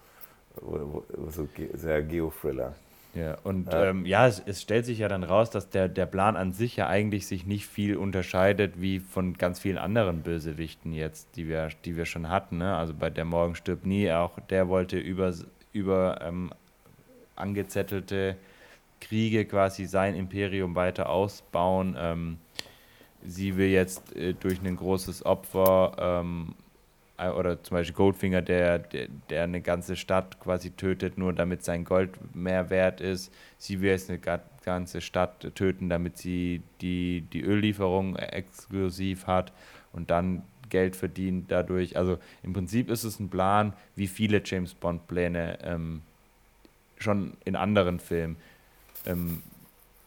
wo, 0.61 1.05
wo, 1.13 1.31
so 1.31 1.49
sehr 1.75 2.03
Geo-Thriller. 2.03 2.75
Ja, 3.15 3.37
und 3.43 3.73
ja, 3.73 3.87
ähm, 3.87 4.07
ja 4.07 4.27
es, 4.27 4.43
es, 4.45 4.63
stellt 4.63 4.85
sich 4.85 4.99
ja 4.99 5.09
dann 5.09 5.25
raus, 5.25 5.51
dass 5.51 5.71
der, 5.71 5.89
der 5.89 6.07
Plan 6.07 6.37
an 6.37 6.53
sich 6.53 6.77
ja 6.77 6.87
eigentlich 6.89 7.27
sich 7.27 7.47
nicht 7.47 7.67
viel 7.67 7.97
unterscheidet 7.97 8.81
wie 8.81 9.01
von 9.01 9.35
ganz 9.35 9.59
vielen 9.59 9.79
anderen 9.79 10.23
Bösewichten 10.23 10.93
jetzt, 10.93 11.29
die 11.37 11.49
wir, 11.49 11.71
die 11.85 11.97
wir 11.97 12.05
schon 12.05 12.29
hatten. 12.29 12.59
Ne? 12.59 12.77
Also 12.77 12.95
bei 12.95 13.11
Der 13.11 13.25
Morgen 13.25 13.55
stirbt 13.55 13.87
nie, 13.87 14.11
auch 14.13 14.39
der 14.51 14.69
wollte 14.69 14.99
über, 14.99 15.35
über 15.73 16.21
ähm, 16.23 16.53
angezettelte 17.35 18.37
Kriege 19.01 19.45
quasi 19.47 19.87
sein 19.87 20.15
Imperium 20.15 20.75
weiter 20.75 21.09
ausbauen. 21.09 21.97
Ähm, 21.99 22.39
sie 23.25 23.57
will 23.57 23.69
jetzt 23.69 24.15
äh, 24.17 24.35
durch 24.35 24.61
ein 24.63 24.77
großes 24.77 25.25
Opfer 25.25 25.93
ähm, 25.99 26.55
äh, 26.55 26.68
oder 27.19 27.63
zum 27.63 27.77
Beispiel 27.77 27.97
Goldfinger, 27.97 28.43
der, 28.43 28.79
der, 28.79 29.09
der, 29.29 29.45
eine 29.45 29.61
ganze 29.61 29.97
Stadt 29.97 30.39
quasi 30.41 30.71
tötet, 30.71 31.19
nur 31.19 31.33
damit 31.33 31.65
sein 31.65 31.85
Gold 31.85 32.13
mehr 32.35 32.71
wert 32.71 33.01
ist. 33.01 33.33
Sie 33.59 33.81
will 33.81 33.91
jetzt 33.91 34.09
eine 34.09 34.21
ganze 34.65 35.01
Stadt 35.01 35.55
töten, 35.55 35.89
damit 35.89 36.17
sie 36.17 36.63
die, 36.81 37.23
die 37.33 37.43
Öllieferung 37.43 38.17
exklusiv 38.17 39.27
hat 39.27 39.53
und 39.93 40.11
dann 40.11 40.43
Geld 40.69 40.95
verdient 40.95 41.51
dadurch. 41.51 41.97
Also 41.97 42.19
im 42.43 42.53
Prinzip 42.53 42.89
ist 42.91 43.05
es 43.05 43.19
ein 43.19 43.31
Plan, 43.31 43.73
wie 43.97 44.07
viele 44.07 44.41
James 44.45 44.75
Bond-Pläne 44.75 45.59
ähm, 45.63 46.03
schon 46.99 47.37
in 47.45 47.57
anderen 47.57 47.99
Filmen. 47.99 48.37
Ähm, 49.07 49.43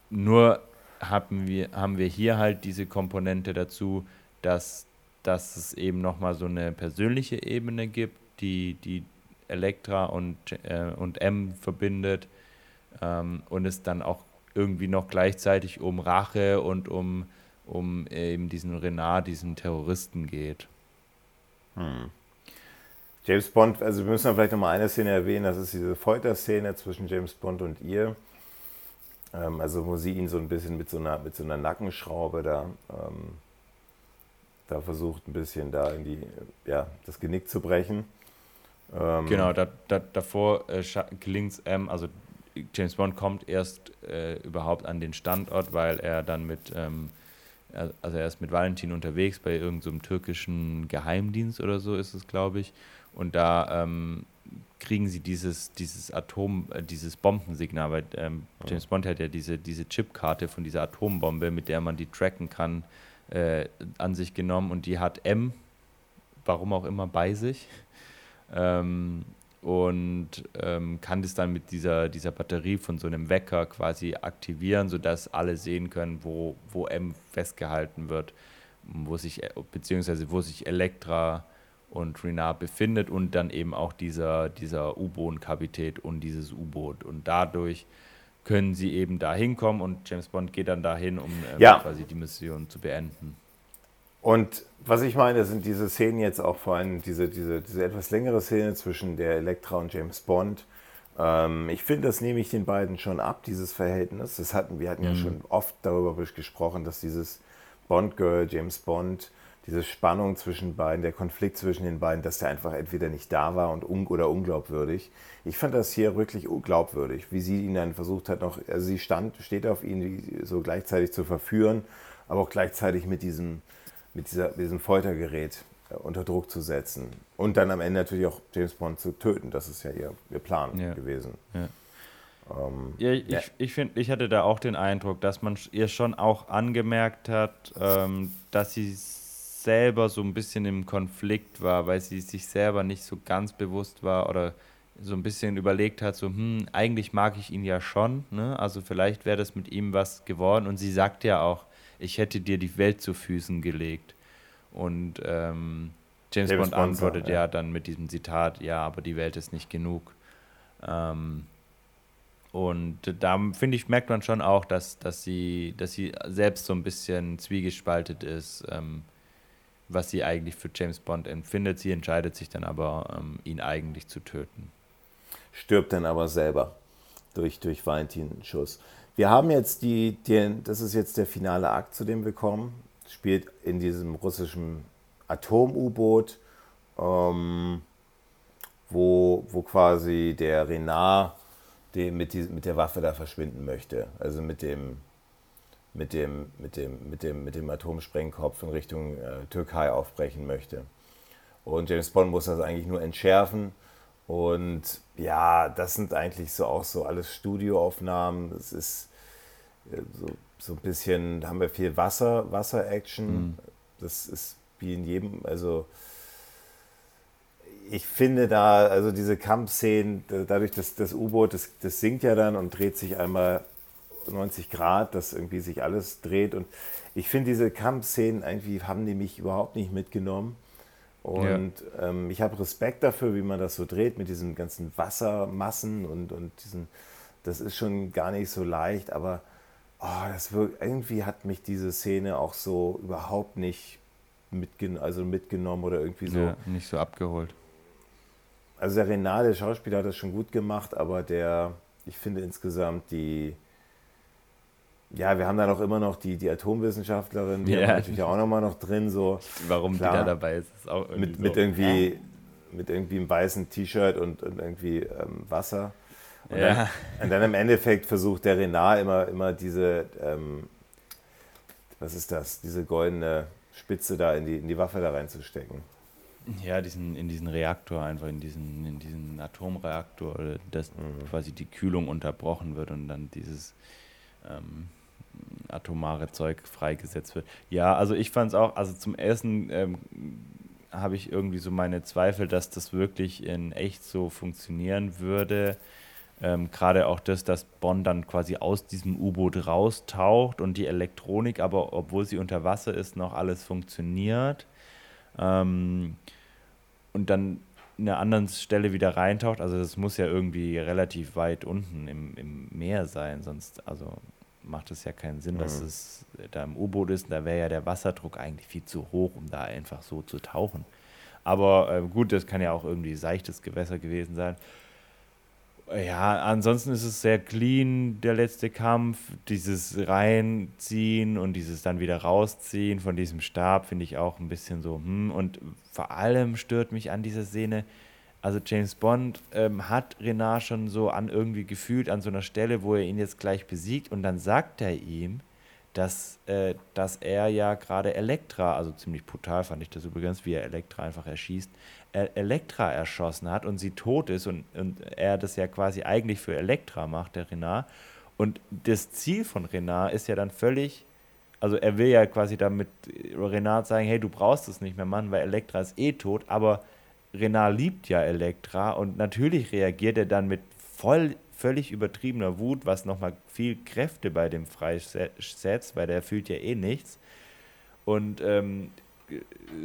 nur 0.08 0.62
haben 1.00 1.46
wir, 1.46 1.70
haben 1.72 1.98
wir 1.98 2.06
hier 2.06 2.38
halt 2.38 2.64
diese 2.64 2.86
Komponente 2.86 3.52
dazu, 3.52 4.06
dass 4.40 4.86
dass 5.22 5.56
es 5.56 5.74
eben 5.74 6.00
nochmal 6.00 6.34
so 6.34 6.46
eine 6.46 6.72
persönliche 6.72 7.42
Ebene 7.42 7.86
gibt, 7.86 8.18
die, 8.40 8.74
die 8.74 9.04
Elektra 9.48 10.06
und, 10.06 10.36
äh, 10.64 10.92
und 10.96 11.20
M 11.20 11.54
verbindet 11.54 12.28
ähm, 13.00 13.42
und 13.48 13.66
es 13.66 13.82
dann 13.82 14.02
auch 14.02 14.24
irgendwie 14.54 14.88
noch 14.88 15.08
gleichzeitig 15.08 15.80
um 15.80 16.00
Rache 16.00 16.60
und 16.60 16.88
um, 16.88 17.26
um 17.66 18.06
eben 18.08 18.48
diesen 18.48 18.76
Renard, 18.76 19.26
diesen 19.26 19.56
Terroristen 19.56 20.26
geht. 20.26 20.68
Hm. 21.74 22.10
James 23.24 23.48
Bond, 23.48 23.80
also 23.80 24.04
wir 24.04 24.10
müssen 24.10 24.34
vielleicht 24.34 24.52
nochmal 24.52 24.74
eine 24.74 24.88
Szene 24.88 25.10
erwähnen, 25.10 25.44
das 25.44 25.56
ist 25.56 25.72
diese 25.72 25.94
Folterszene 25.94 26.74
zwischen 26.74 27.06
James 27.06 27.34
Bond 27.34 27.62
und 27.62 27.80
ihr. 27.80 28.16
Ähm, 29.32 29.60
also 29.60 29.86
wo 29.86 29.96
sie 29.96 30.12
ihn 30.12 30.28
so 30.28 30.38
ein 30.38 30.48
bisschen 30.48 30.76
mit 30.76 30.90
so 30.90 30.98
einer, 30.98 31.18
mit 31.18 31.36
so 31.36 31.44
einer 31.44 31.56
Nackenschraube 31.56 32.42
da 32.42 32.66
ähm, 32.90 33.38
da 34.68 34.80
versucht 34.80 35.28
ein 35.28 35.32
bisschen 35.32 35.70
da 35.70 35.90
in 35.90 36.04
die, 36.04 36.18
ja, 36.66 36.86
das 37.06 37.20
Genick 37.20 37.48
zu 37.48 37.60
brechen. 37.60 38.04
Ähm, 38.94 39.26
genau, 39.26 39.52
da, 39.52 39.68
da, 39.88 39.98
davor 39.98 40.68
äh, 40.68 40.82
gelingt 41.20 41.52
es 41.52 41.58
M, 41.60 41.88
also 41.88 42.08
James 42.74 42.94
Bond 42.96 43.16
kommt 43.16 43.48
erst 43.48 43.92
äh, 44.06 44.36
überhaupt 44.42 44.84
an 44.86 45.00
den 45.00 45.12
Standort, 45.12 45.72
weil 45.72 45.98
er 46.00 46.22
dann 46.22 46.46
mit, 46.46 46.72
ähm, 46.74 47.10
also 47.72 48.18
er 48.18 48.26
ist 48.26 48.40
mit 48.40 48.52
Valentin 48.52 48.92
unterwegs 48.92 49.38
bei 49.38 49.52
irgendeinem 49.52 50.00
so 50.00 50.06
türkischen 50.06 50.88
Geheimdienst 50.88 51.60
oder 51.60 51.80
so 51.80 51.96
ist 51.96 52.14
es, 52.14 52.26
glaube 52.26 52.60
ich. 52.60 52.72
Und 53.14 53.34
da 53.34 53.82
ähm, 53.82 54.26
kriegen 54.78 55.08
sie 55.08 55.20
dieses, 55.20 55.72
dieses 55.72 56.10
Atom, 56.10 56.66
äh, 56.74 56.82
dieses 56.82 57.16
Bombensignal, 57.16 57.90
weil 57.90 58.04
ähm, 58.16 58.46
James 58.66 58.86
Bond 58.86 59.06
hat 59.06 59.18
ja 59.18 59.28
diese, 59.28 59.56
diese 59.56 59.88
Chipkarte 59.88 60.48
von 60.48 60.64
dieser 60.64 60.82
Atombombe, 60.82 61.50
mit 61.50 61.68
der 61.68 61.80
man 61.80 61.96
die 61.96 62.06
tracken 62.06 62.50
kann, 62.50 62.84
äh, 63.30 63.68
an 63.98 64.14
sich 64.14 64.34
genommen 64.34 64.70
und 64.70 64.86
die 64.86 64.98
hat 64.98 65.24
M, 65.24 65.52
warum 66.44 66.72
auch 66.72 66.84
immer, 66.84 67.06
bei 67.06 67.34
sich. 67.34 67.68
Ähm, 68.54 69.24
und 69.62 70.28
ähm, 70.60 71.00
kann 71.00 71.22
das 71.22 71.34
dann 71.34 71.52
mit 71.52 71.70
dieser, 71.70 72.08
dieser 72.08 72.32
Batterie 72.32 72.78
von 72.78 72.98
so 72.98 73.06
einem 73.06 73.28
Wecker 73.28 73.66
quasi 73.66 74.16
aktivieren, 74.20 74.88
sodass 74.88 75.32
alle 75.32 75.56
sehen 75.56 75.88
können, 75.88 76.18
wo, 76.24 76.56
wo 76.70 76.88
M 76.88 77.14
festgehalten 77.30 78.08
wird, 78.08 78.34
wo 78.82 79.16
sich, 79.16 79.40
beziehungsweise 79.70 80.30
wo 80.32 80.40
sich 80.40 80.66
Elektra 80.66 81.44
und 81.90 82.24
Renard 82.24 82.58
befindet 82.58 83.08
und 83.08 83.36
dann 83.36 83.50
eben 83.50 83.72
auch 83.72 83.92
dieser, 83.92 84.48
dieser 84.48 84.98
U-Boot-Kapitän 84.98 85.98
und 85.98 86.20
dieses 86.20 86.52
U-Boot. 86.52 87.04
Und 87.04 87.28
dadurch 87.28 87.86
können 88.44 88.74
sie 88.74 88.92
eben 88.94 89.18
da 89.18 89.34
hinkommen 89.34 89.82
und 89.82 90.08
James 90.08 90.28
Bond 90.28 90.52
geht 90.52 90.68
dann 90.68 90.82
dahin, 90.82 91.18
um 91.18 91.30
ähm, 91.30 91.60
ja. 91.60 91.78
quasi 91.78 92.04
die 92.04 92.14
Mission 92.14 92.68
zu 92.68 92.78
beenden. 92.78 93.36
Und 94.20 94.64
was 94.84 95.02
ich 95.02 95.14
meine, 95.14 95.44
sind 95.44 95.64
diese 95.64 95.88
Szenen 95.88 96.20
jetzt 96.20 96.40
auch 96.40 96.56
vor 96.56 96.76
allem 96.76 97.02
diese, 97.02 97.28
diese, 97.28 97.60
diese 97.60 97.84
etwas 97.84 98.10
längere 98.10 98.40
Szene 98.40 98.74
zwischen 98.74 99.16
der 99.16 99.34
Elektra 99.36 99.76
und 99.76 99.92
James 99.92 100.20
Bond. 100.20 100.64
Ähm, 101.18 101.68
ich 101.68 101.82
finde, 101.82 102.08
das 102.08 102.20
nehme 102.20 102.40
ich 102.40 102.50
den 102.50 102.64
beiden 102.64 102.98
schon 102.98 103.20
ab, 103.20 103.42
dieses 103.44 103.72
Verhältnis. 103.72 104.36
Das 104.36 104.54
hatten, 104.54 104.80
wir 104.80 104.90
hatten 104.90 105.02
mhm. 105.02 105.08
ja 105.08 105.14
schon 105.16 105.40
oft 105.48 105.74
darüber 105.82 106.14
gesprochen, 106.14 106.84
dass 106.84 107.00
dieses 107.00 107.40
Bond-Girl, 107.88 108.46
James 108.48 108.78
Bond, 108.78 109.30
diese 109.66 109.82
Spannung 109.82 110.36
zwischen 110.36 110.74
beiden, 110.74 111.02
der 111.02 111.12
Konflikt 111.12 111.56
zwischen 111.56 111.84
den 111.84 112.00
beiden, 112.00 112.22
dass 112.22 112.38
der 112.38 112.48
einfach 112.48 112.72
entweder 112.72 113.08
nicht 113.08 113.32
da 113.32 113.54
war 113.54 113.70
und 113.70 113.88
un 113.88 114.06
oder 114.08 114.28
unglaubwürdig. 114.28 115.10
Ich 115.44 115.56
fand 115.56 115.74
das 115.74 115.92
hier 115.92 116.16
wirklich 116.16 116.48
unglaubwürdig, 116.48 117.30
wie 117.30 117.40
sie 117.40 117.64
ihn 117.64 117.74
dann 117.74 117.94
versucht 117.94 118.28
hat, 118.28 118.40
noch, 118.40 118.58
also 118.68 118.86
sie 118.86 118.98
stand, 118.98 119.36
steht 119.36 119.66
auf 119.66 119.84
ihn, 119.84 120.40
so 120.42 120.60
gleichzeitig 120.60 121.12
zu 121.12 121.24
verführen, 121.24 121.84
aber 122.28 122.40
auch 122.40 122.50
gleichzeitig 122.50 123.06
mit 123.06 123.22
diesem, 123.22 123.62
mit 124.14 124.30
dieser, 124.30 124.48
diesem 124.48 124.80
Foltergerät 124.80 125.64
äh, 125.90 125.94
unter 125.94 126.24
Druck 126.24 126.50
zu 126.50 126.60
setzen. 126.60 127.08
Und 127.36 127.56
dann 127.56 127.70
am 127.70 127.80
Ende 127.80 128.00
natürlich 128.00 128.26
auch 128.26 128.40
James 128.52 128.74
Bond 128.74 128.98
zu 128.98 129.12
töten. 129.12 129.50
Das 129.50 129.68
ist 129.68 129.82
ja 129.84 129.90
ihr, 129.92 130.12
ihr 130.30 130.38
Plan 130.38 130.78
ja. 130.78 130.94
gewesen. 130.94 131.34
Ja. 131.54 131.68
Ähm, 132.50 132.94
ja, 132.98 133.12
ich, 133.12 133.28
ja. 133.28 133.40
ich 133.58 133.72
finde, 133.72 134.00
ich 134.00 134.10
hatte 134.10 134.28
da 134.28 134.42
auch 134.42 134.58
den 134.58 134.76
Eindruck, 134.76 135.20
dass 135.20 135.42
man 135.42 135.56
ihr 135.70 135.88
schon 135.88 136.14
auch 136.14 136.48
angemerkt 136.48 137.28
hat, 137.28 137.72
ähm, 137.80 138.32
dass 138.50 138.74
sie 138.74 138.96
selber 139.62 140.08
so 140.08 140.22
ein 140.22 140.34
bisschen 140.34 140.64
im 140.64 140.86
Konflikt 140.86 141.60
war, 141.60 141.86
weil 141.86 142.00
sie 142.00 142.20
sich 142.20 142.46
selber 142.46 142.82
nicht 142.82 143.02
so 143.02 143.18
ganz 143.24 143.52
bewusst 143.52 144.02
war 144.02 144.28
oder 144.28 144.54
so 145.00 145.14
ein 145.14 145.22
bisschen 145.22 145.56
überlegt 145.56 146.02
hat, 146.02 146.16
so, 146.16 146.26
hm, 146.28 146.66
eigentlich 146.72 147.12
mag 147.12 147.36
ich 147.38 147.50
ihn 147.50 147.64
ja 147.64 147.80
schon, 147.80 148.24
ne? 148.30 148.58
Also 148.58 148.80
vielleicht 148.80 149.24
wäre 149.24 149.36
das 149.36 149.54
mit 149.54 149.70
ihm 149.72 149.92
was 149.92 150.24
geworden. 150.24 150.66
Und 150.66 150.76
sie 150.76 150.92
sagt 150.92 151.24
ja 151.24 151.40
auch, 151.40 151.64
ich 151.98 152.18
hätte 152.18 152.40
dir 152.40 152.58
die 152.58 152.76
Welt 152.76 153.00
zu 153.00 153.14
Füßen 153.14 153.62
gelegt. 153.62 154.14
Und 154.72 155.14
ähm, 155.24 155.90
James, 156.32 156.50
James 156.50 156.70
Bond 156.70 156.74
antwortet 156.74 157.28
ja. 157.28 157.34
ja. 157.34 157.46
dann 157.46 157.72
mit 157.72 157.86
diesem 157.86 158.08
Zitat, 158.08 158.60
ja, 158.60 158.78
aber 158.84 159.02
die 159.02 159.16
Welt 159.16 159.36
ist 159.36 159.52
nicht 159.52 159.70
genug. 159.70 160.14
Ähm, 160.86 161.46
und 162.52 162.98
da 163.20 163.38
finde 163.54 163.76
ich, 163.76 163.88
merkt 163.88 164.10
man 164.10 164.22
schon 164.22 164.42
auch, 164.42 164.64
dass, 164.64 164.98
dass, 164.98 165.22
sie, 165.22 165.74
dass 165.76 165.92
sie 165.92 166.12
selbst 166.26 166.66
so 166.66 166.74
ein 166.74 166.82
bisschen 166.82 167.38
zwiegespaltet 167.38 168.22
ist, 168.24 168.64
ähm, 168.70 169.02
was 169.94 170.10
sie 170.10 170.24
eigentlich 170.24 170.56
für 170.56 170.70
James 170.74 170.98
Bond 170.98 171.26
empfindet. 171.26 171.78
Sie 171.78 171.92
entscheidet 171.92 172.36
sich 172.36 172.48
dann 172.48 172.64
aber, 172.64 173.16
ähm, 173.18 173.38
ihn 173.44 173.60
eigentlich 173.60 174.08
zu 174.08 174.20
töten. 174.20 174.70
Stirbt 175.52 175.92
dann 175.92 176.06
aber 176.06 176.28
selber 176.28 176.76
durch, 177.34 177.60
durch 177.60 177.86
Valentin-Schuss. 177.86 178.80
Wir 179.16 179.28
haben 179.28 179.50
jetzt 179.50 179.82
die, 179.82 180.16
die, 180.26 180.62
das 180.64 180.80
ist 180.80 180.94
jetzt 180.94 181.18
der 181.18 181.26
finale 181.26 181.70
Akt, 181.70 181.94
zu 181.94 182.04
dem 182.04 182.24
wir 182.24 182.32
kommen. 182.32 182.72
Spielt 183.08 183.46
in 183.62 183.78
diesem 183.78 184.14
russischen 184.14 184.84
Atom-U-Boot, 185.28 186.38
ähm, 186.98 187.82
wo, 188.88 189.44
wo 189.50 189.62
quasi 189.62 190.34
der 190.38 190.68
Renard 190.68 191.36
den, 191.94 192.16
mit, 192.16 192.32
die, 192.32 192.42
mit 192.44 192.64
der 192.64 192.76
Waffe 192.76 193.00
da 193.00 193.12
verschwinden 193.12 193.64
möchte. 193.64 194.06
Also 194.18 194.40
mit 194.40 194.62
dem, 194.62 194.98
mit 195.94 196.12
dem, 196.12 196.52
mit 196.58 196.76
dem, 196.76 197.10
mit 197.10 197.22
dem, 197.22 197.44
mit 197.44 197.54
dem 197.54 197.68
Atomsprengkopf 197.68 198.62
in 198.62 198.68
Richtung 198.70 199.18
äh, 199.18 199.44
Türkei 199.50 199.90
aufbrechen 199.92 200.46
möchte. 200.46 200.84
Und 201.64 201.90
James 201.90 202.10
Bond 202.10 202.30
muss 202.30 202.46
das 202.46 202.60
eigentlich 202.60 202.86
nur 202.86 203.02
entschärfen 203.02 203.72
und 204.26 204.82
ja, 205.16 205.68
das 205.68 205.94
sind 205.94 206.14
eigentlich 206.14 206.52
so 206.52 206.66
auch 206.66 206.84
so 206.84 207.04
alles 207.04 207.34
Studioaufnahmen. 207.34 208.50
Das 208.50 208.72
ist 208.72 209.08
äh, 209.90 210.00
so, 210.18 210.26
so 210.58 210.72
ein 210.74 210.78
bisschen, 210.78 211.40
da 211.40 211.48
haben 211.48 211.60
wir 211.60 211.68
viel 211.68 211.96
Wasser, 211.96 212.50
Wasser-Action. 212.50 213.26
Mhm. 213.26 213.58
Das 214.00 214.26
ist 214.26 214.56
wie 214.78 214.94
in 214.94 215.04
jedem, 215.04 215.40
also 215.44 215.86
ich 217.90 218.06
finde 218.06 218.48
da, 218.48 218.86
also 218.86 219.12
diese 219.12 219.36
Kampfszenen, 219.36 220.24
dadurch, 220.28 220.70
dass 220.70 220.94
das 220.94 221.12
U-Boot, 221.12 221.52
das, 221.52 221.68
das 221.80 222.00
sinkt 222.00 222.22
ja 222.22 222.34
dann 222.34 222.56
und 222.56 222.70
dreht 222.70 222.96
sich 222.96 223.18
einmal 223.18 223.64
90 224.30 224.70
Grad, 224.70 225.14
dass 225.14 225.32
irgendwie 225.32 225.60
sich 225.60 225.82
alles 225.82 226.20
dreht. 226.20 226.54
Und 226.54 226.66
ich 227.14 227.28
finde 227.28 227.50
diese 227.50 227.70
Kampfszenen 227.70 228.42
irgendwie 228.42 228.82
haben 228.82 229.06
die 229.06 229.14
mich 229.14 229.38
überhaupt 229.38 229.76
nicht 229.76 229.92
mitgenommen. 229.92 230.56
Und 231.22 231.72
ja. 231.96 232.08
ähm, 232.08 232.30
ich 232.30 232.42
habe 232.42 232.58
Respekt 232.58 233.02
dafür, 233.02 233.34
wie 233.34 233.42
man 233.42 233.60
das 233.60 233.76
so 233.76 233.84
dreht 233.84 234.18
mit 234.18 234.28
diesen 234.28 234.54
ganzen 234.54 234.92
Wassermassen 234.96 236.04
und, 236.04 236.32
und 236.32 236.50
diesen, 236.64 236.88
das 237.44 237.60
ist 237.60 237.76
schon 237.76 238.12
gar 238.12 238.32
nicht 238.32 238.50
so 238.50 238.64
leicht, 238.64 239.12
aber 239.12 239.40
oh, 240.00 240.28
das 240.32 240.52
wirkt, 240.52 240.82
irgendwie 240.82 241.24
hat 241.24 241.44
mich 241.44 241.62
diese 241.62 241.92
Szene 241.92 242.38
auch 242.38 242.54
so 242.54 242.98
überhaupt 243.02 243.56
nicht 243.56 244.00
mitgen 244.50 244.98
also 244.98 245.24
mitgenommen 245.24 245.84
oder 245.84 246.00
irgendwie 246.00 246.26
so. 246.26 246.38
Ja, 246.38 246.56
nicht 246.66 246.86
so 246.86 246.98
abgeholt. 246.98 247.54
Also 248.78 248.96
der 248.96 249.08
Renate, 249.08 249.48
der 249.48 249.54
Schauspieler, 249.54 249.98
hat 249.98 250.06
das 250.06 250.16
schon 250.16 250.32
gut 250.32 250.50
gemacht, 250.50 250.96
aber 250.96 251.22
der, 251.22 251.72
ich 252.04 252.18
finde 252.18 252.40
insgesamt 252.40 253.10
die, 253.12 253.54
ja, 255.14 255.38
wir 255.38 255.46
haben 255.46 255.58
da 255.58 255.66
noch 255.66 255.80
immer 255.80 255.98
noch 255.98 256.16
die, 256.16 256.36
die 256.36 256.48
Atomwissenschaftlerin, 256.48 257.64
die 257.64 257.72
ja. 257.72 257.86
natürlich 257.86 258.22
auch 258.22 258.36
nochmal 258.36 258.60
noch 258.60 258.78
drin. 258.78 259.10
So. 259.10 259.40
Warum 259.68 259.96
Klar, 259.96 260.12
die 260.12 260.18
da 260.18 260.24
dabei 260.24 260.54
ist, 260.56 260.68
ist 260.76 260.88
auch 260.88 261.08
irgendwie 261.08 261.26
mit, 261.26 261.36
so. 261.36 261.42
mit 261.42 261.56
irgendwie 261.56 262.08
ja. 262.08 262.20
mit 262.72 262.90
irgendwie 262.90 263.16
einem 263.16 263.28
weißen 263.28 263.68
T-Shirt 263.68 264.16
und, 264.16 264.42
und, 264.42 264.58
irgendwie 264.58 265.00
ähm, 265.00 265.44
Wasser. 265.48 265.92
Und, 266.48 266.58
ja. 266.58 266.74
dann, 266.74 266.88
und 267.24 267.30
dann 267.30 267.42
im 267.42 267.54
Endeffekt 267.54 268.06
versucht 268.06 268.44
der 268.44 268.58
Renard 268.58 269.00
immer, 269.00 269.28
immer 269.28 269.52
diese, 269.52 270.06
ähm, 270.20 270.68
was 272.00 272.14
ist 272.14 272.32
das, 272.32 272.60
diese 272.60 272.84
goldene 272.84 273.46
Spitze 273.74 274.16
da 274.16 274.34
in 274.34 274.46
die, 274.46 274.56
in 274.56 274.68
die 274.68 274.78
Waffe 274.78 275.00
da 275.00 275.10
reinzustecken. 275.10 275.82
Ja, 276.64 276.80
diesen, 276.80 277.14
in 277.14 277.28
diesen 277.28 277.46
Reaktor, 277.46 278.02
einfach 278.02 278.26
in 278.26 278.40
diesen, 278.40 278.84
in 278.84 278.98
diesen 278.98 279.40
Atomreaktor, 279.40 280.56
dass 280.70 280.90
mhm. 280.90 281.28
quasi 281.30 281.52
die 281.52 281.66
Kühlung 281.66 282.08
unterbrochen 282.08 282.74
wird 282.74 282.90
und 282.90 283.06
dann 283.06 283.30
dieses 283.30 283.74
ähm, 284.48 284.88
atomare 285.68 286.30
Zeug 286.30 286.66
freigesetzt 286.66 287.34
wird. 287.34 287.46
Ja, 287.70 287.96
also 287.96 288.14
ich 288.14 288.30
fand 288.30 288.48
es 288.48 288.54
auch, 288.54 288.76
also 288.76 288.92
zum 288.92 289.14
ersten 289.14 289.70
ähm, 289.70 289.98
habe 290.90 291.16
ich 291.16 291.32
irgendwie 291.32 291.58
so 291.58 291.70
meine 291.70 292.02
Zweifel, 292.02 292.46
dass 292.46 292.70
das 292.70 292.92
wirklich 292.92 293.44
in 293.44 293.72
echt 293.72 294.04
so 294.04 294.28
funktionieren 294.28 295.18
würde. 295.18 295.76
Ähm, 296.42 296.70
Gerade 296.70 297.06
auch 297.06 297.20
das, 297.20 297.44
dass 297.44 297.64
Bonn 297.64 298.04
dann 298.04 298.26
quasi 298.26 298.56
aus 298.56 298.86
diesem 298.86 299.16
U-Boot 299.18 299.66
raustaucht 299.66 300.60
und 300.60 300.76
die 300.76 300.86
Elektronik, 300.86 301.60
aber 301.60 301.92
obwohl 301.92 302.24
sie 302.24 302.38
unter 302.38 302.64
Wasser 302.64 302.94
ist, 302.94 303.16
noch 303.16 303.32
alles 303.32 303.64
funktioniert. 303.64 304.66
Ähm, 305.38 306.16
und 307.12 307.30
dann 307.30 307.60
in 307.98 308.08
einer 308.08 308.18
anderen 308.18 308.48
Stelle 308.48 308.92
wieder 308.92 309.16
reintaucht. 309.16 309.60
Also 309.60 309.78
das 309.78 309.96
muss 309.96 310.16
ja 310.16 310.26
irgendwie 310.26 310.78
relativ 310.78 311.36
weit 311.36 311.64
unten 311.64 312.08
im, 312.08 312.34
im 312.34 312.68
Meer 312.70 313.06
sein, 313.06 313.42
sonst, 313.42 313.86
also 313.86 314.14
macht 314.64 314.90
es 314.90 315.04
ja 315.04 315.12
keinen 315.12 315.40
Sinn, 315.40 315.54
mhm. 315.54 315.60
dass 315.60 315.80
es 315.80 316.24
da 316.50 316.64
im 316.64 316.76
U-Boot 316.76 317.10
ist. 317.10 317.30
Da 317.30 317.44
wäre 317.44 317.58
ja 317.58 317.68
der 317.68 317.86
Wasserdruck 317.86 318.38
eigentlich 318.38 318.66
viel 318.66 318.84
zu 318.84 319.06
hoch, 319.12 319.32
um 319.34 319.48
da 319.50 319.62
einfach 319.62 320.02
so 320.02 320.22
zu 320.22 320.38
tauchen. 320.38 320.84
Aber 321.44 321.96
äh, 321.96 322.02
gut, 322.02 322.32
das 322.32 322.46
kann 322.46 322.60
ja 322.60 322.72
auch 322.72 322.84
irgendwie 322.84 323.14
seichtes 323.14 323.62
Gewässer 323.62 323.98
gewesen 323.98 324.34
sein. 324.34 324.56
Ja, 326.06 326.42
ansonsten 326.44 326.92
ist 326.92 327.04
es 327.04 327.20
sehr 327.20 327.38
clean, 327.38 328.20
der 328.20 328.34
letzte 328.34 328.70
Kampf. 328.70 329.18
Dieses 329.48 330.08
Reinziehen 330.08 331.36
und 331.36 331.52
dieses 331.52 331.82
dann 331.82 332.00
wieder 332.00 332.18
rausziehen 332.18 333.00
von 333.00 333.16
diesem 333.16 333.40
Stab 333.40 333.86
finde 333.86 334.04
ich 334.04 334.16
auch 334.16 334.38
ein 334.38 334.48
bisschen 334.48 334.82
so. 334.82 334.96
Hm. 334.96 335.30
Und 335.32 335.60
vor 335.90 336.12
allem 336.12 336.56
stört 336.56 336.92
mich 336.92 337.10
an 337.10 337.22
dieser 337.22 337.44
Szene, 337.44 337.84
Also 338.42 338.58
James 338.64 338.96
Bond 338.96 339.40
ähm, 339.52 339.88
hat 339.88 340.16
Renard 340.20 340.64
schon 340.64 340.88
so 340.88 341.10
an 341.10 341.28
irgendwie 341.28 341.64
gefühlt 341.64 342.10
an 342.10 342.20
so 342.20 342.28
einer 342.28 342.42
Stelle, 342.42 342.82
wo 342.82 342.96
er 342.96 343.02
ihn 343.02 343.16
jetzt 343.16 343.38
gleich 343.38 343.66
besiegt 343.66 344.10
und 344.10 344.24
dann 344.24 344.38
sagt 344.38 344.80
er 344.80 344.94
ihm, 344.94 345.40
dass, 345.92 346.40
äh, 346.46 346.74
dass 346.94 347.16
er 347.16 347.46
ja 347.48 347.74
gerade 347.74 348.14
Elektra, 348.14 348.76
also 348.76 348.90
ziemlich 348.92 349.24
brutal 349.24 349.62
fand 349.62 349.82
ich 349.82 349.90
das 349.90 350.04
übrigens, 350.04 350.44
wie 350.44 350.54
er 350.54 350.64
Elektra 350.64 351.04
einfach 351.04 351.26
erschießt, 351.26 351.70
er 352.12 352.36
Elektra 352.36 352.90
erschossen 352.90 353.48
hat 353.48 353.64
und 353.64 353.78
sie 353.78 353.92
tot 353.92 354.28
ist 354.28 354.48
und, 354.48 354.64
und 354.74 355.00
er 355.16 355.38
das 355.38 355.54
ja 355.54 355.68
quasi 355.68 356.02
eigentlich 356.02 356.40
für 356.40 356.56
Elektra 356.56 357.06
macht, 357.06 357.36
der 357.36 357.50
Renard. 357.50 357.88
Und 358.36 358.60
das 358.70 359.12
Ziel 359.12 359.44
von 359.44 359.66
Renard 359.66 360.12
ist 360.12 360.26
ja 360.26 360.34
dann 360.34 360.50
völlig, 360.50 361.04
also 361.60 361.76
er 361.76 361.96
will 361.96 362.08
ja 362.08 362.26
quasi 362.26 362.56
damit 362.56 362.88
Renard 363.36 363.86
sagen, 363.86 364.06
hey, 364.06 364.18
du 364.18 364.28
brauchst 364.28 364.68
es 364.68 364.80
nicht 364.80 364.96
mehr, 364.96 365.06
Mann, 365.06 365.30
weil 365.30 365.42
Elektra 365.42 365.80
ist 365.80 365.96
eh 365.98 366.12
tot, 366.12 366.44
aber 366.48 366.80
Renard 367.34 367.78
liebt 367.78 368.08
ja 368.08 368.22
Elektra 368.22 368.90
und 368.90 369.16
natürlich 369.16 369.72
reagiert 369.72 370.18
er 370.18 370.26
dann 370.26 370.48
mit 370.48 370.60
voll 370.76 371.36
völlig 371.62 371.92
übertriebener 371.92 372.58
Wut, 372.58 372.86
was 372.86 373.04
nochmal 373.04 373.36
viel 373.46 373.76
Kräfte 373.84 374.32
bei 374.32 374.48
dem 374.48 374.66
freisetzt, 374.66 375.94
weil 375.94 376.08
der 376.08 376.20
fühlt 376.20 376.48
ja 376.48 376.56
eh 376.56 376.74
nichts. 376.74 377.20
Und 378.04 378.40
ähm, 378.40 378.90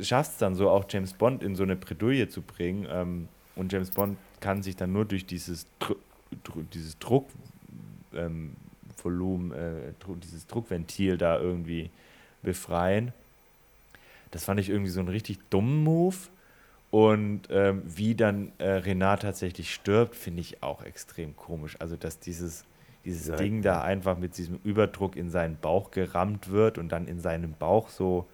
schafft 0.02 0.32
es 0.32 0.38
dann 0.38 0.56
so 0.56 0.72
auch 0.72 0.86
James 0.90 1.14
Bond 1.14 1.44
in 1.44 1.56
so 1.56 1.62
eine 1.62 1.76
Bredouille 1.76 2.30
zu 2.30 2.42
bringen. 2.42 2.88
Ähm, 2.90 3.28
und 3.56 3.72
James 3.72 3.92
Bond 3.92 4.18
kann 4.40 4.64
sich 4.64 4.76
dann 4.76 4.92
nur 4.92 5.06
durch 5.06 5.28
dieses, 5.28 5.68
Dr 5.80 5.98
dieses 6.74 6.98
Druckvolumen, 7.00 7.52
ähm, 8.14 8.56
äh, 9.54 10.20
dieses 10.24 10.48
Druckventil 10.48 11.18
da 11.18 11.40
irgendwie 11.40 11.92
befreien. 12.42 13.14
Das 14.32 14.46
fand 14.46 14.60
ich 14.60 14.70
irgendwie 14.70 14.90
so 14.90 15.00
einen 15.00 15.10
richtig 15.10 15.38
dummen 15.50 15.84
Move. 15.84 16.16
Und 16.98 17.42
ähm, 17.52 17.84
wie 17.86 18.16
dann 18.16 18.52
äh, 18.58 18.70
Renat 18.70 19.22
tatsächlich 19.22 19.72
stirbt, 19.72 20.16
finde 20.16 20.42
ich 20.42 20.64
auch 20.64 20.82
extrem 20.82 21.38
komisch. 21.38 21.76
Also, 21.78 21.96
dass 21.96 22.18
dieses, 22.18 22.64
dieses 23.06 23.28
ja, 23.28 23.36
Ding 23.36 23.62
da 23.62 23.84
einfach 23.84 24.18
mit 24.18 24.36
diesem 24.36 24.60
Überdruck 24.64 25.16
in 25.16 25.30
seinen 25.30 25.58
Bauch 25.58 25.92
gerammt 25.92 26.50
wird 26.50 26.80
und 26.80 26.90
dann 26.90 27.08
in 27.08 27.20
seinem 27.20 27.54
Bauch 27.54 27.90
so 27.90 28.26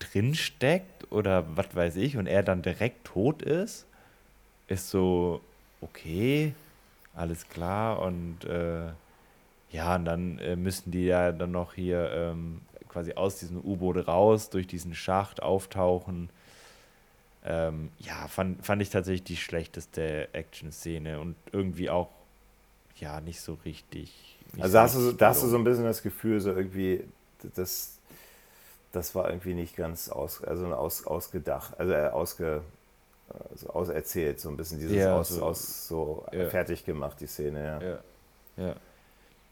drinsteckt 0.00 1.12
oder 1.12 1.44
was 1.56 1.72
weiß 1.72 1.96
ich 1.98 2.16
und 2.16 2.26
er 2.26 2.42
dann 2.42 2.62
direkt 2.62 3.04
tot 3.04 3.42
ist, 3.42 3.86
ist 4.66 4.90
so, 4.90 5.40
okay, 5.80 6.52
alles 7.14 7.48
klar. 7.48 8.02
Und 8.02 8.44
äh, 8.44 8.88
ja, 9.70 9.94
und 9.94 10.04
dann 10.04 10.38
äh, 10.40 10.56
müssen 10.56 10.90
die 10.90 11.04
ja 11.04 11.30
dann 11.30 11.52
noch 11.52 11.74
hier 11.74 12.10
ähm, 12.12 12.60
quasi 12.88 13.12
aus 13.12 13.38
diesem 13.38 13.58
U-Boot 13.58 14.08
raus, 14.08 14.50
durch 14.50 14.66
diesen 14.66 14.96
Schacht 14.96 15.44
auftauchen 15.44 16.28
ähm, 17.44 17.90
ja, 17.98 18.28
fand, 18.28 18.64
fand 18.64 18.82
ich 18.82 18.90
tatsächlich 18.90 19.24
die 19.24 19.36
schlechteste 19.36 20.28
Action-Szene 20.34 21.20
und 21.20 21.36
irgendwie 21.52 21.88
auch, 21.88 22.10
ja, 22.96 23.20
nicht 23.20 23.40
so 23.40 23.54
richtig. 23.64 24.38
Nicht 24.52 24.62
also 24.62 24.72
so 24.72 24.78
hast, 24.80 24.96
richtig 24.96 25.12
du, 25.12 25.16
da 25.16 25.28
hast 25.28 25.42
du 25.42 25.46
so 25.46 25.56
ein 25.56 25.64
bisschen 25.64 25.84
das 25.84 26.02
Gefühl, 26.02 26.40
so 26.40 26.50
irgendwie, 26.50 27.04
das, 27.54 27.98
das 28.92 29.14
war 29.14 29.30
irgendwie 29.30 29.54
nicht 29.54 29.74
ganz 29.74 30.10
aus, 30.10 30.44
also 30.44 30.66
aus, 30.74 31.06
ausgedacht, 31.06 31.78
also 31.78 31.92
äh, 31.92 32.08
ausge, 32.08 32.62
also 33.50 33.70
auserzählt, 33.70 34.38
so 34.40 34.50
ein 34.50 34.56
bisschen 34.56 34.78
dieses 34.78 34.96
ja, 34.96 35.16
aus, 35.16 35.28
so, 35.30 35.42
aus, 35.42 35.88
so 35.88 36.26
ja. 36.32 36.50
fertig 36.50 36.84
gemacht, 36.84 37.20
die 37.20 37.26
Szene, 37.26 37.64
ja. 37.64 37.82
ja. 37.82 37.98
ja. 38.66 38.76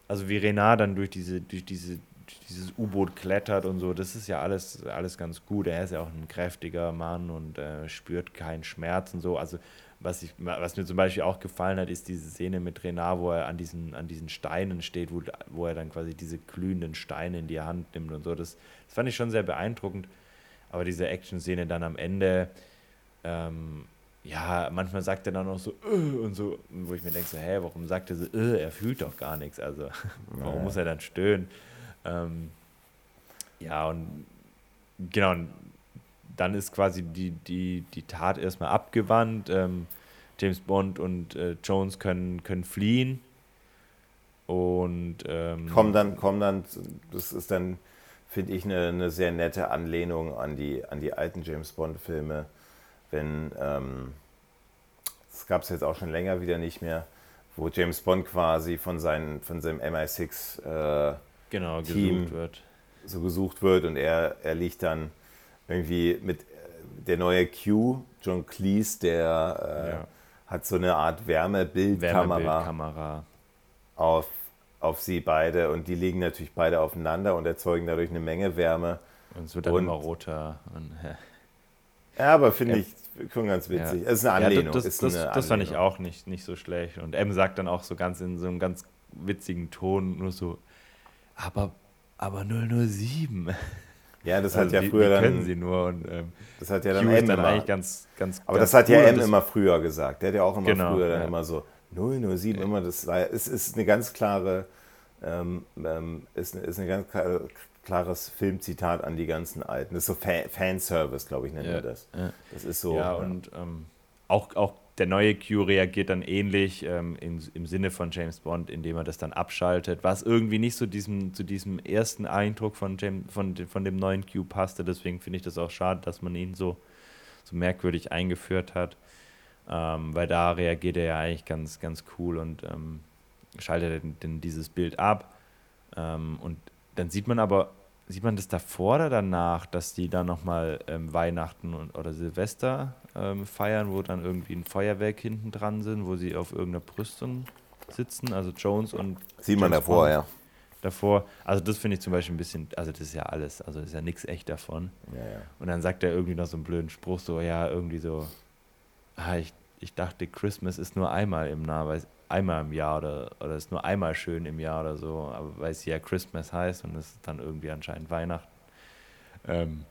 Also 0.09 0.29
wie 0.29 0.39
Renard 0.39 0.81
dann 0.81 0.95
durch 0.95 1.11
diese, 1.11 1.41
durch 1.41 1.65
diese 1.65 1.99
dieses 2.49 2.73
U-Boot 2.77 3.17
klettert 3.17 3.65
und 3.65 3.81
so, 3.81 3.95
das 3.95 4.15
ist 4.15 4.29
ja 4.29 4.41
alles, 4.41 4.85
alles 4.87 5.19
ganz 5.19 5.45
gut. 5.45 5.67
Er 5.67 5.85
ist 5.85 5.93
ja 5.93 6.01
auch 6.01 6.09
ein 6.09 6.29
kräftiger 6.29 6.93
Mann 6.93 7.31
und 7.31 7.59
äh, 7.59 7.89
spürt 7.89 8.35
keinen 8.35 8.65
Schmerz 8.65 9.15
und 9.15 9.21
so. 9.21 9.39
Also 9.39 9.59
was, 10.01 10.23
ich, 10.23 10.33
was 10.39 10.77
mir 10.77 10.85
zum 10.85 10.97
Beispiel 10.97 11.23
auch 11.23 11.41
gefallen 11.41 11.79
hat, 11.81 11.91
ist 11.91 12.09
diese 12.09 12.31
Szene 12.31 12.61
mit 12.61 12.85
Renard, 12.85 13.19
wo 13.19 13.33
er 13.33 13.47
an 13.47 13.57
diesen, 13.57 13.95
an 13.95 14.07
diesen 14.07 14.29
Steinen 14.29 14.81
steht, 14.83 15.13
wo, 15.13 15.23
wo 15.49 15.67
er 15.67 15.75
dann 15.75 15.91
quasi 15.91 16.15
diese 16.15 16.39
glühenden 16.39 16.95
Steine 16.95 17.41
in 17.41 17.49
die 17.49 17.61
Hand 17.61 17.93
nimmt 17.95 18.13
und 18.13 18.23
so. 18.23 18.35
Das, 18.35 18.57
das 18.87 18.95
fand 18.95 19.09
ich 19.09 19.17
schon 19.17 19.31
sehr 19.31 19.43
beeindruckend. 19.43 20.09
Aber 20.71 20.85
diese 20.85 21.09
Action-Szene 21.09 21.67
dann 21.67 21.83
am 21.83 21.97
Ende, 21.97 22.49
ähm, 23.25 23.87
ja, 24.23 24.69
manchmal 24.71 25.03
sagt 25.03 25.27
er 25.27 25.33
dann 25.33 25.49
auch 25.49 25.59
so, 25.59 25.75
äh, 25.85 26.19
und 26.19 26.35
so, 26.35 26.59
wo 26.69 26.95
ich 26.95 27.03
mir 27.03 27.11
denke, 27.11 27.29
so, 27.29 27.39
hä, 27.39 27.59
warum 27.61 27.87
sagt 27.87 28.11
er 28.11 28.17
so, 28.17 28.27
äh, 28.27 28.63
er 28.63 28.71
fühlt 28.71 29.01
doch 29.01 29.17
gar 29.17 29.37
nichts, 29.37 29.59
also 29.59 29.89
warum 30.29 30.57
ja. 30.57 30.63
muss 30.63 30.77
er 30.77 30.85
dann 30.85 31.01
stöhnen? 31.01 31.49
Ähm, 32.05 32.51
ja, 33.61 33.89
und 33.89 34.27
genau, 35.11 35.35
dann 36.37 36.55
ist 36.55 36.73
quasi 36.73 37.03
die, 37.03 37.31
die, 37.31 37.85
die 37.95 38.03
Tat 38.03 38.39
erstmal 38.39 38.71
abgewandt. 38.71 39.51
Ähm, 39.51 39.87
James 40.39 40.61
Bond 40.61 40.99
und 40.99 41.35
äh, 41.35 41.57
Jones 41.65 41.99
können, 41.99 42.43
können 42.43 42.65
fliehen. 42.65 43.21
Und 44.47 45.19
ähm, 45.27 45.69
kommen 45.69 45.93
dann, 45.93 46.17
kommen 46.17 46.41
dann, 46.41 46.65
das 47.13 47.33
ist 47.33 47.51
dann, 47.51 47.79
finde 48.29 48.53
ich, 48.53 48.65
eine, 48.65 48.89
eine 48.89 49.11
sehr 49.11 49.31
nette 49.31 49.71
Anlehnung 49.71 50.39
an 50.39 50.57
die, 50.57 50.85
an 50.87 51.01
die 51.01 51.13
alten 51.13 51.43
James 51.43 51.73
Bond-Filme, 51.73 52.47
wenn 53.11 53.53
ähm, 53.61 54.15
das 55.31 55.47
gab 55.47 55.63
es 55.63 55.69
jetzt 55.69 55.85
auch 55.85 55.97
schon 55.97 56.11
länger 56.11 56.41
wieder 56.41 56.57
nicht 56.57 56.81
mehr, 56.81 57.07
wo 57.57 57.69
James 57.69 58.01
Bond 58.01 58.27
quasi 58.27 58.79
von, 58.79 58.99
seinen, 58.99 59.43
von 59.43 59.61
seinem 59.61 59.81
MI6 59.81 60.63
äh, 60.63 61.15
genau, 61.51 61.83
Team 61.83 62.25
gesucht 62.25 62.33
wird. 62.33 62.63
so 63.07 63.21
gesucht 63.21 63.63
wird 63.63 63.85
und 63.85 63.97
er, 63.97 64.37
er 64.43 64.55
liegt 64.55 64.83
dann 64.83 65.11
irgendwie 65.69 66.19
mit 66.23 66.41
der 67.07 67.17
neue 67.17 67.47
Q, 67.47 68.03
John 68.23 68.47
Cleese, 68.47 69.01
der 69.01 69.85
äh, 69.87 69.91
ja. 69.91 70.07
hat 70.47 70.67
so 70.67 70.77
eine 70.77 70.95
Art 70.95 71.27
Wärmebildkamera, 71.27 72.39
Wärmebildkamera. 72.39 73.25
Auf, 73.97 74.27
auf 74.81 75.01
sie 75.01 75.21
beide 75.21 75.71
und 75.71 75.89
die 75.89 75.95
liegen 75.95 76.21
natürlich 76.21 76.53
beide 76.53 76.81
aufeinander 76.81 77.35
und 77.35 77.47
erzeugen 77.47 77.87
dadurch 77.87 78.11
eine 78.11 78.21
Menge 78.21 78.57
Wärme. 78.57 78.99
Und 79.35 79.45
es 79.45 79.55
wird 79.55 79.67
dann 79.67 79.75
und, 79.75 79.85
immer 79.85 79.93
roter. 79.93 80.59
Und, 80.75 80.91
ja, 82.19 82.35
aber 82.35 82.53
finde 82.53 82.75
ja. 82.75 82.81
ich 82.81 83.33
schon 83.33 83.47
ganz 83.47 83.69
witzig. 83.69 84.03
Ja. 84.03 84.11
Es 84.11 84.21
ist 84.21 84.27
eine 84.27 84.47
Anlehnung. 84.47 84.67
Ja, 84.67 84.73
das, 84.73 84.85
das, 84.85 84.99
das, 84.99 85.33
das 85.33 85.47
fand 85.47 85.63
ich 85.63 85.77
auch 85.77 85.99
nicht, 85.99 86.27
nicht 86.27 86.45
so 86.45 86.57
schlecht. 86.57 86.99
Und 86.99 87.15
M 87.15 87.33
sagt 87.33 87.59
dann 87.59 87.69
auch 87.69 87.83
so 87.83 87.97
ganz 87.97 88.21
in 88.21 88.39
so 88.39 88.47
einem 88.47 88.59
ganz 88.59 88.85
witzigen 89.13 89.71
Ton, 89.71 90.19
nur 90.19 90.33
so, 90.33 90.59
aber, 91.39 91.73
aber 92.17 92.45
007. 92.45 93.55
Ja, 94.25 94.41
das 94.43 94.57
also 94.57 94.67
hat 94.67 94.73
ja 94.73 94.81
die, 94.81 94.91
früher 94.91 95.17
die 95.17 95.25
können 95.25 95.45
sie 95.45 95.55
nur 95.55 95.87
und 95.87 96.05
ähm, 96.11 96.33
das 96.59 96.71
hat 96.71 96.85
ja 96.85 96.93
dann, 96.93 97.09
M 97.09 97.27
dann 97.27 97.41
eigentlich 97.41 97.67
ganz, 97.67 98.09
ganz. 98.19 98.43
Aber 98.45 98.59
ganz 98.59 98.73
das 98.73 98.81
hat 98.81 98.89
ja 98.89 99.01
M 99.03 99.21
immer 99.21 99.41
früher 99.41 99.81
gesagt. 99.81 100.23
Der 100.23 100.31
hat 100.31 100.35
ja 100.35 100.43
auch 100.43 100.57
immer 100.57 100.67
genau, 100.67 100.95
früher 100.95 101.09
dann 101.09 101.21
ja. 101.23 101.27
immer 101.27 101.45
so 101.45 101.65
007 101.95 102.59
ja. 102.59 102.65
immer. 102.65 102.81
Das 102.81 103.05
ist, 103.05 103.47
ist 103.47 103.77
eine 103.77 103.85
ganz 103.85 104.13
klare, 104.13 104.67
ähm, 105.23 105.65
ähm, 105.83 106.27
ist, 106.35 106.57
ist 106.57 106.81
ein 106.81 106.89
ganz 106.89 107.07
klares 107.85 108.29
Filmzitat 108.29 109.05
an 109.05 109.17
die 109.17 109.27
ganzen 109.27 109.63
Alten. 109.63 109.95
Das 109.95 110.03
ist 110.03 110.07
so 110.07 110.15
Fan 110.15 110.49
Fanservice, 110.51 111.29
glaube 111.29 111.47
ich, 111.47 111.53
nennen 111.53 111.69
ja. 111.69 111.75
wir 111.75 111.83
das. 111.83 112.09
Das 112.53 112.65
ist 112.65 112.81
so. 112.81 112.97
Ja, 112.97 113.15
und 113.15 113.51
ähm, 113.55 113.87
auch, 114.27 114.55
auch 114.57 114.75
der 114.99 115.07
neue 115.07 115.35
Q 115.35 115.63
reagiert 115.63 116.11
dann 116.11 116.23
ähnlich 116.23 116.85
ähm, 116.85 117.17
in, 117.21 117.43
im 117.55 117.67
Sinne 117.67 117.91
von 117.91 118.11
James 118.11 118.41
Bond, 118.41 118.71
indem 118.71 118.97
er 118.97 119.05
das 119.05 119.19
dann 119.19 119.33
abschaltet, 119.33 120.01
was 120.03 120.23
irgendwie 120.23 120.59
nicht 120.59 120.77
so 120.77 120.87
diesem, 120.87 121.35
zu 121.35 121.45
diesem 121.45 121.79
ersten 121.79 122.27
Eindruck 122.27 122.77
von, 122.77 122.97
James, 122.99 123.33
von, 123.33 123.57
von 123.57 123.85
dem 123.85 123.97
neuen 123.97 124.27
Q 124.27 124.45
passte. 124.45 124.85
Deswegen 124.85 125.21
finde 125.21 125.37
ich 125.37 125.43
das 125.43 125.59
auch 125.59 125.71
schade, 125.71 126.01
dass 126.05 126.23
man 126.23 126.35
ihn 126.35 126.55
so, 126.55 126.77
so 127.45 127.57
merkwürdig 127.57 128.13
eingeführt 128.13 128.75
hat, 128.75 128.97
ähm, 129.69 130.15
weil 130.15 130.27
da 130.27 130.53
reagiert 130.53 130.97
er 130.97 131.05
ja 131.05 131.19
eigentlich 131.19 131.45
ganz, 131.45 131.81
ganz 131.81 132.05
cool 132.19 132.39
und 132.39 132.63
ähm, 132.65 133.01
schaltet 133.59 134.03
dann 134.21 134.41
dieses 134.41 134.69
Bild 134.69 134.99
ab. 134.99 135.35
Ähm, 135.97 136.39
und 136.41 136.59
dann 136.97 137.11
sieht 137.11 137.29
man 137.29 137.39
aber 137.39 137.71
sieht 138.09 138.23
man 138.23 138.37
das 138.37 138.49
davor 138.49 138.97
oder 138.97 139.11
danach, 139.11 139.67
dass 139.67 139.93
die 139.93 140.09
dann 140.09 140.27
nochmal 140.27 140.81
ähm, 140.87 141.13
Weihnachten 141.13 141.75
und, 141.75 141.97
oder 141.97 142.13
Silvester 142.13 142.95
ähm, 143.15 143.47
feiern, 143.47 143.93
wo 143.93 144.03
dann 144.03 144.25
irgendwie 144.25 144.55
ein 144.55 144.65
Feuerwerk 144.65 145.21
hinten 145.21 145.51
dran 145.51 145.83
sind, 145.83 146.07
wo 146.07 146.17
sie 146.17 146.35
auf 146.35 146.53
irgendeiner 146.53 146.81
Brüstung 146.81 147.45
sitzen, 147.91 148.33
also 148.33 148.51
Jones 148.51 148.95
und. 148.95 149.19
Sieht 149.41 149.59
man 149.59 149.73
davor, 149.73 150.05
Bond. 150.05 150.11
ja. 150.11 150.27
Davor, 150.81 151.27
also 151.45 151.63
das 151.63 151.77
finde 151.77 151.97
ich 151.97 152.01
zum 152.01 152.13
Beispiel 152.13 152.35
ein 152.35 152.39
bisschen, 152.39 152.69
also 152.77 152.93
das 152.93 153.01
ist 153.01 153.15
ja 153.15 153.25
alles, 153.25 153.61
also 153.61 153.81
ist 153.81 153.93
ja 153.93 154.01
nichts 154.01 154.25
echt 154.25 154.49
davon. 154.49 154.91
Ja, 155.13 155.19
ja. 155.19 155.41
Und 155.59 155.67
dann 155.67 155.83
sagt 155.83 156.05
er 156.05 156.13
irgendwie 156.13 156.37
noch 156.37 156.47
so 156.47 156.57
einen 156.57 156.63
blöden 156.63 156.89
Spruch, 156.89 157.19
so, 157.19 157.41
ja, 157.41 157.69
irgendwie 157.69 157.99
so, 157.99 158.29
ah, 159.17 159.37
ich, 159.39 159.53
ich 159.81 159.95
dachte, 159.95 160.29
Christmas 160.29 160.79
ist 160.79 160.95
nur 160.95 161.11
einmal 161.11 161.49
im 161.49 161.65
Jahr, 161.65 161.89
weil 161.89 162.03
einmal 162.29 162.65
im 162.65 162.73
Jahr 162.73 162.99
oder, 162.99 163.31
oder 163.41 163.57
ist 163.57 163.71
nur 163.71 163.85
einmal 163.85 164.15
schön 164.15 164.47
im 164.47 164.61
Jahr 164.61 164.83
oder 164.83 164.97
so, 164.97 165.33
aber 165.35 165.53
weil 165.57 165.71
es 165.73 165.85
ja 165.85 165.99
Christmas 165.99 166.53
heißt 166.53 166.85
und 166.85 166.97
es 166.97 167.07
ist 167.07 167.27
dann 167.27 167.39
irgendwie 167.39 167.71
anscheinend 167.71 168.11
Weihnachten. 168.11 168.49
Ähm, 169.47 169.85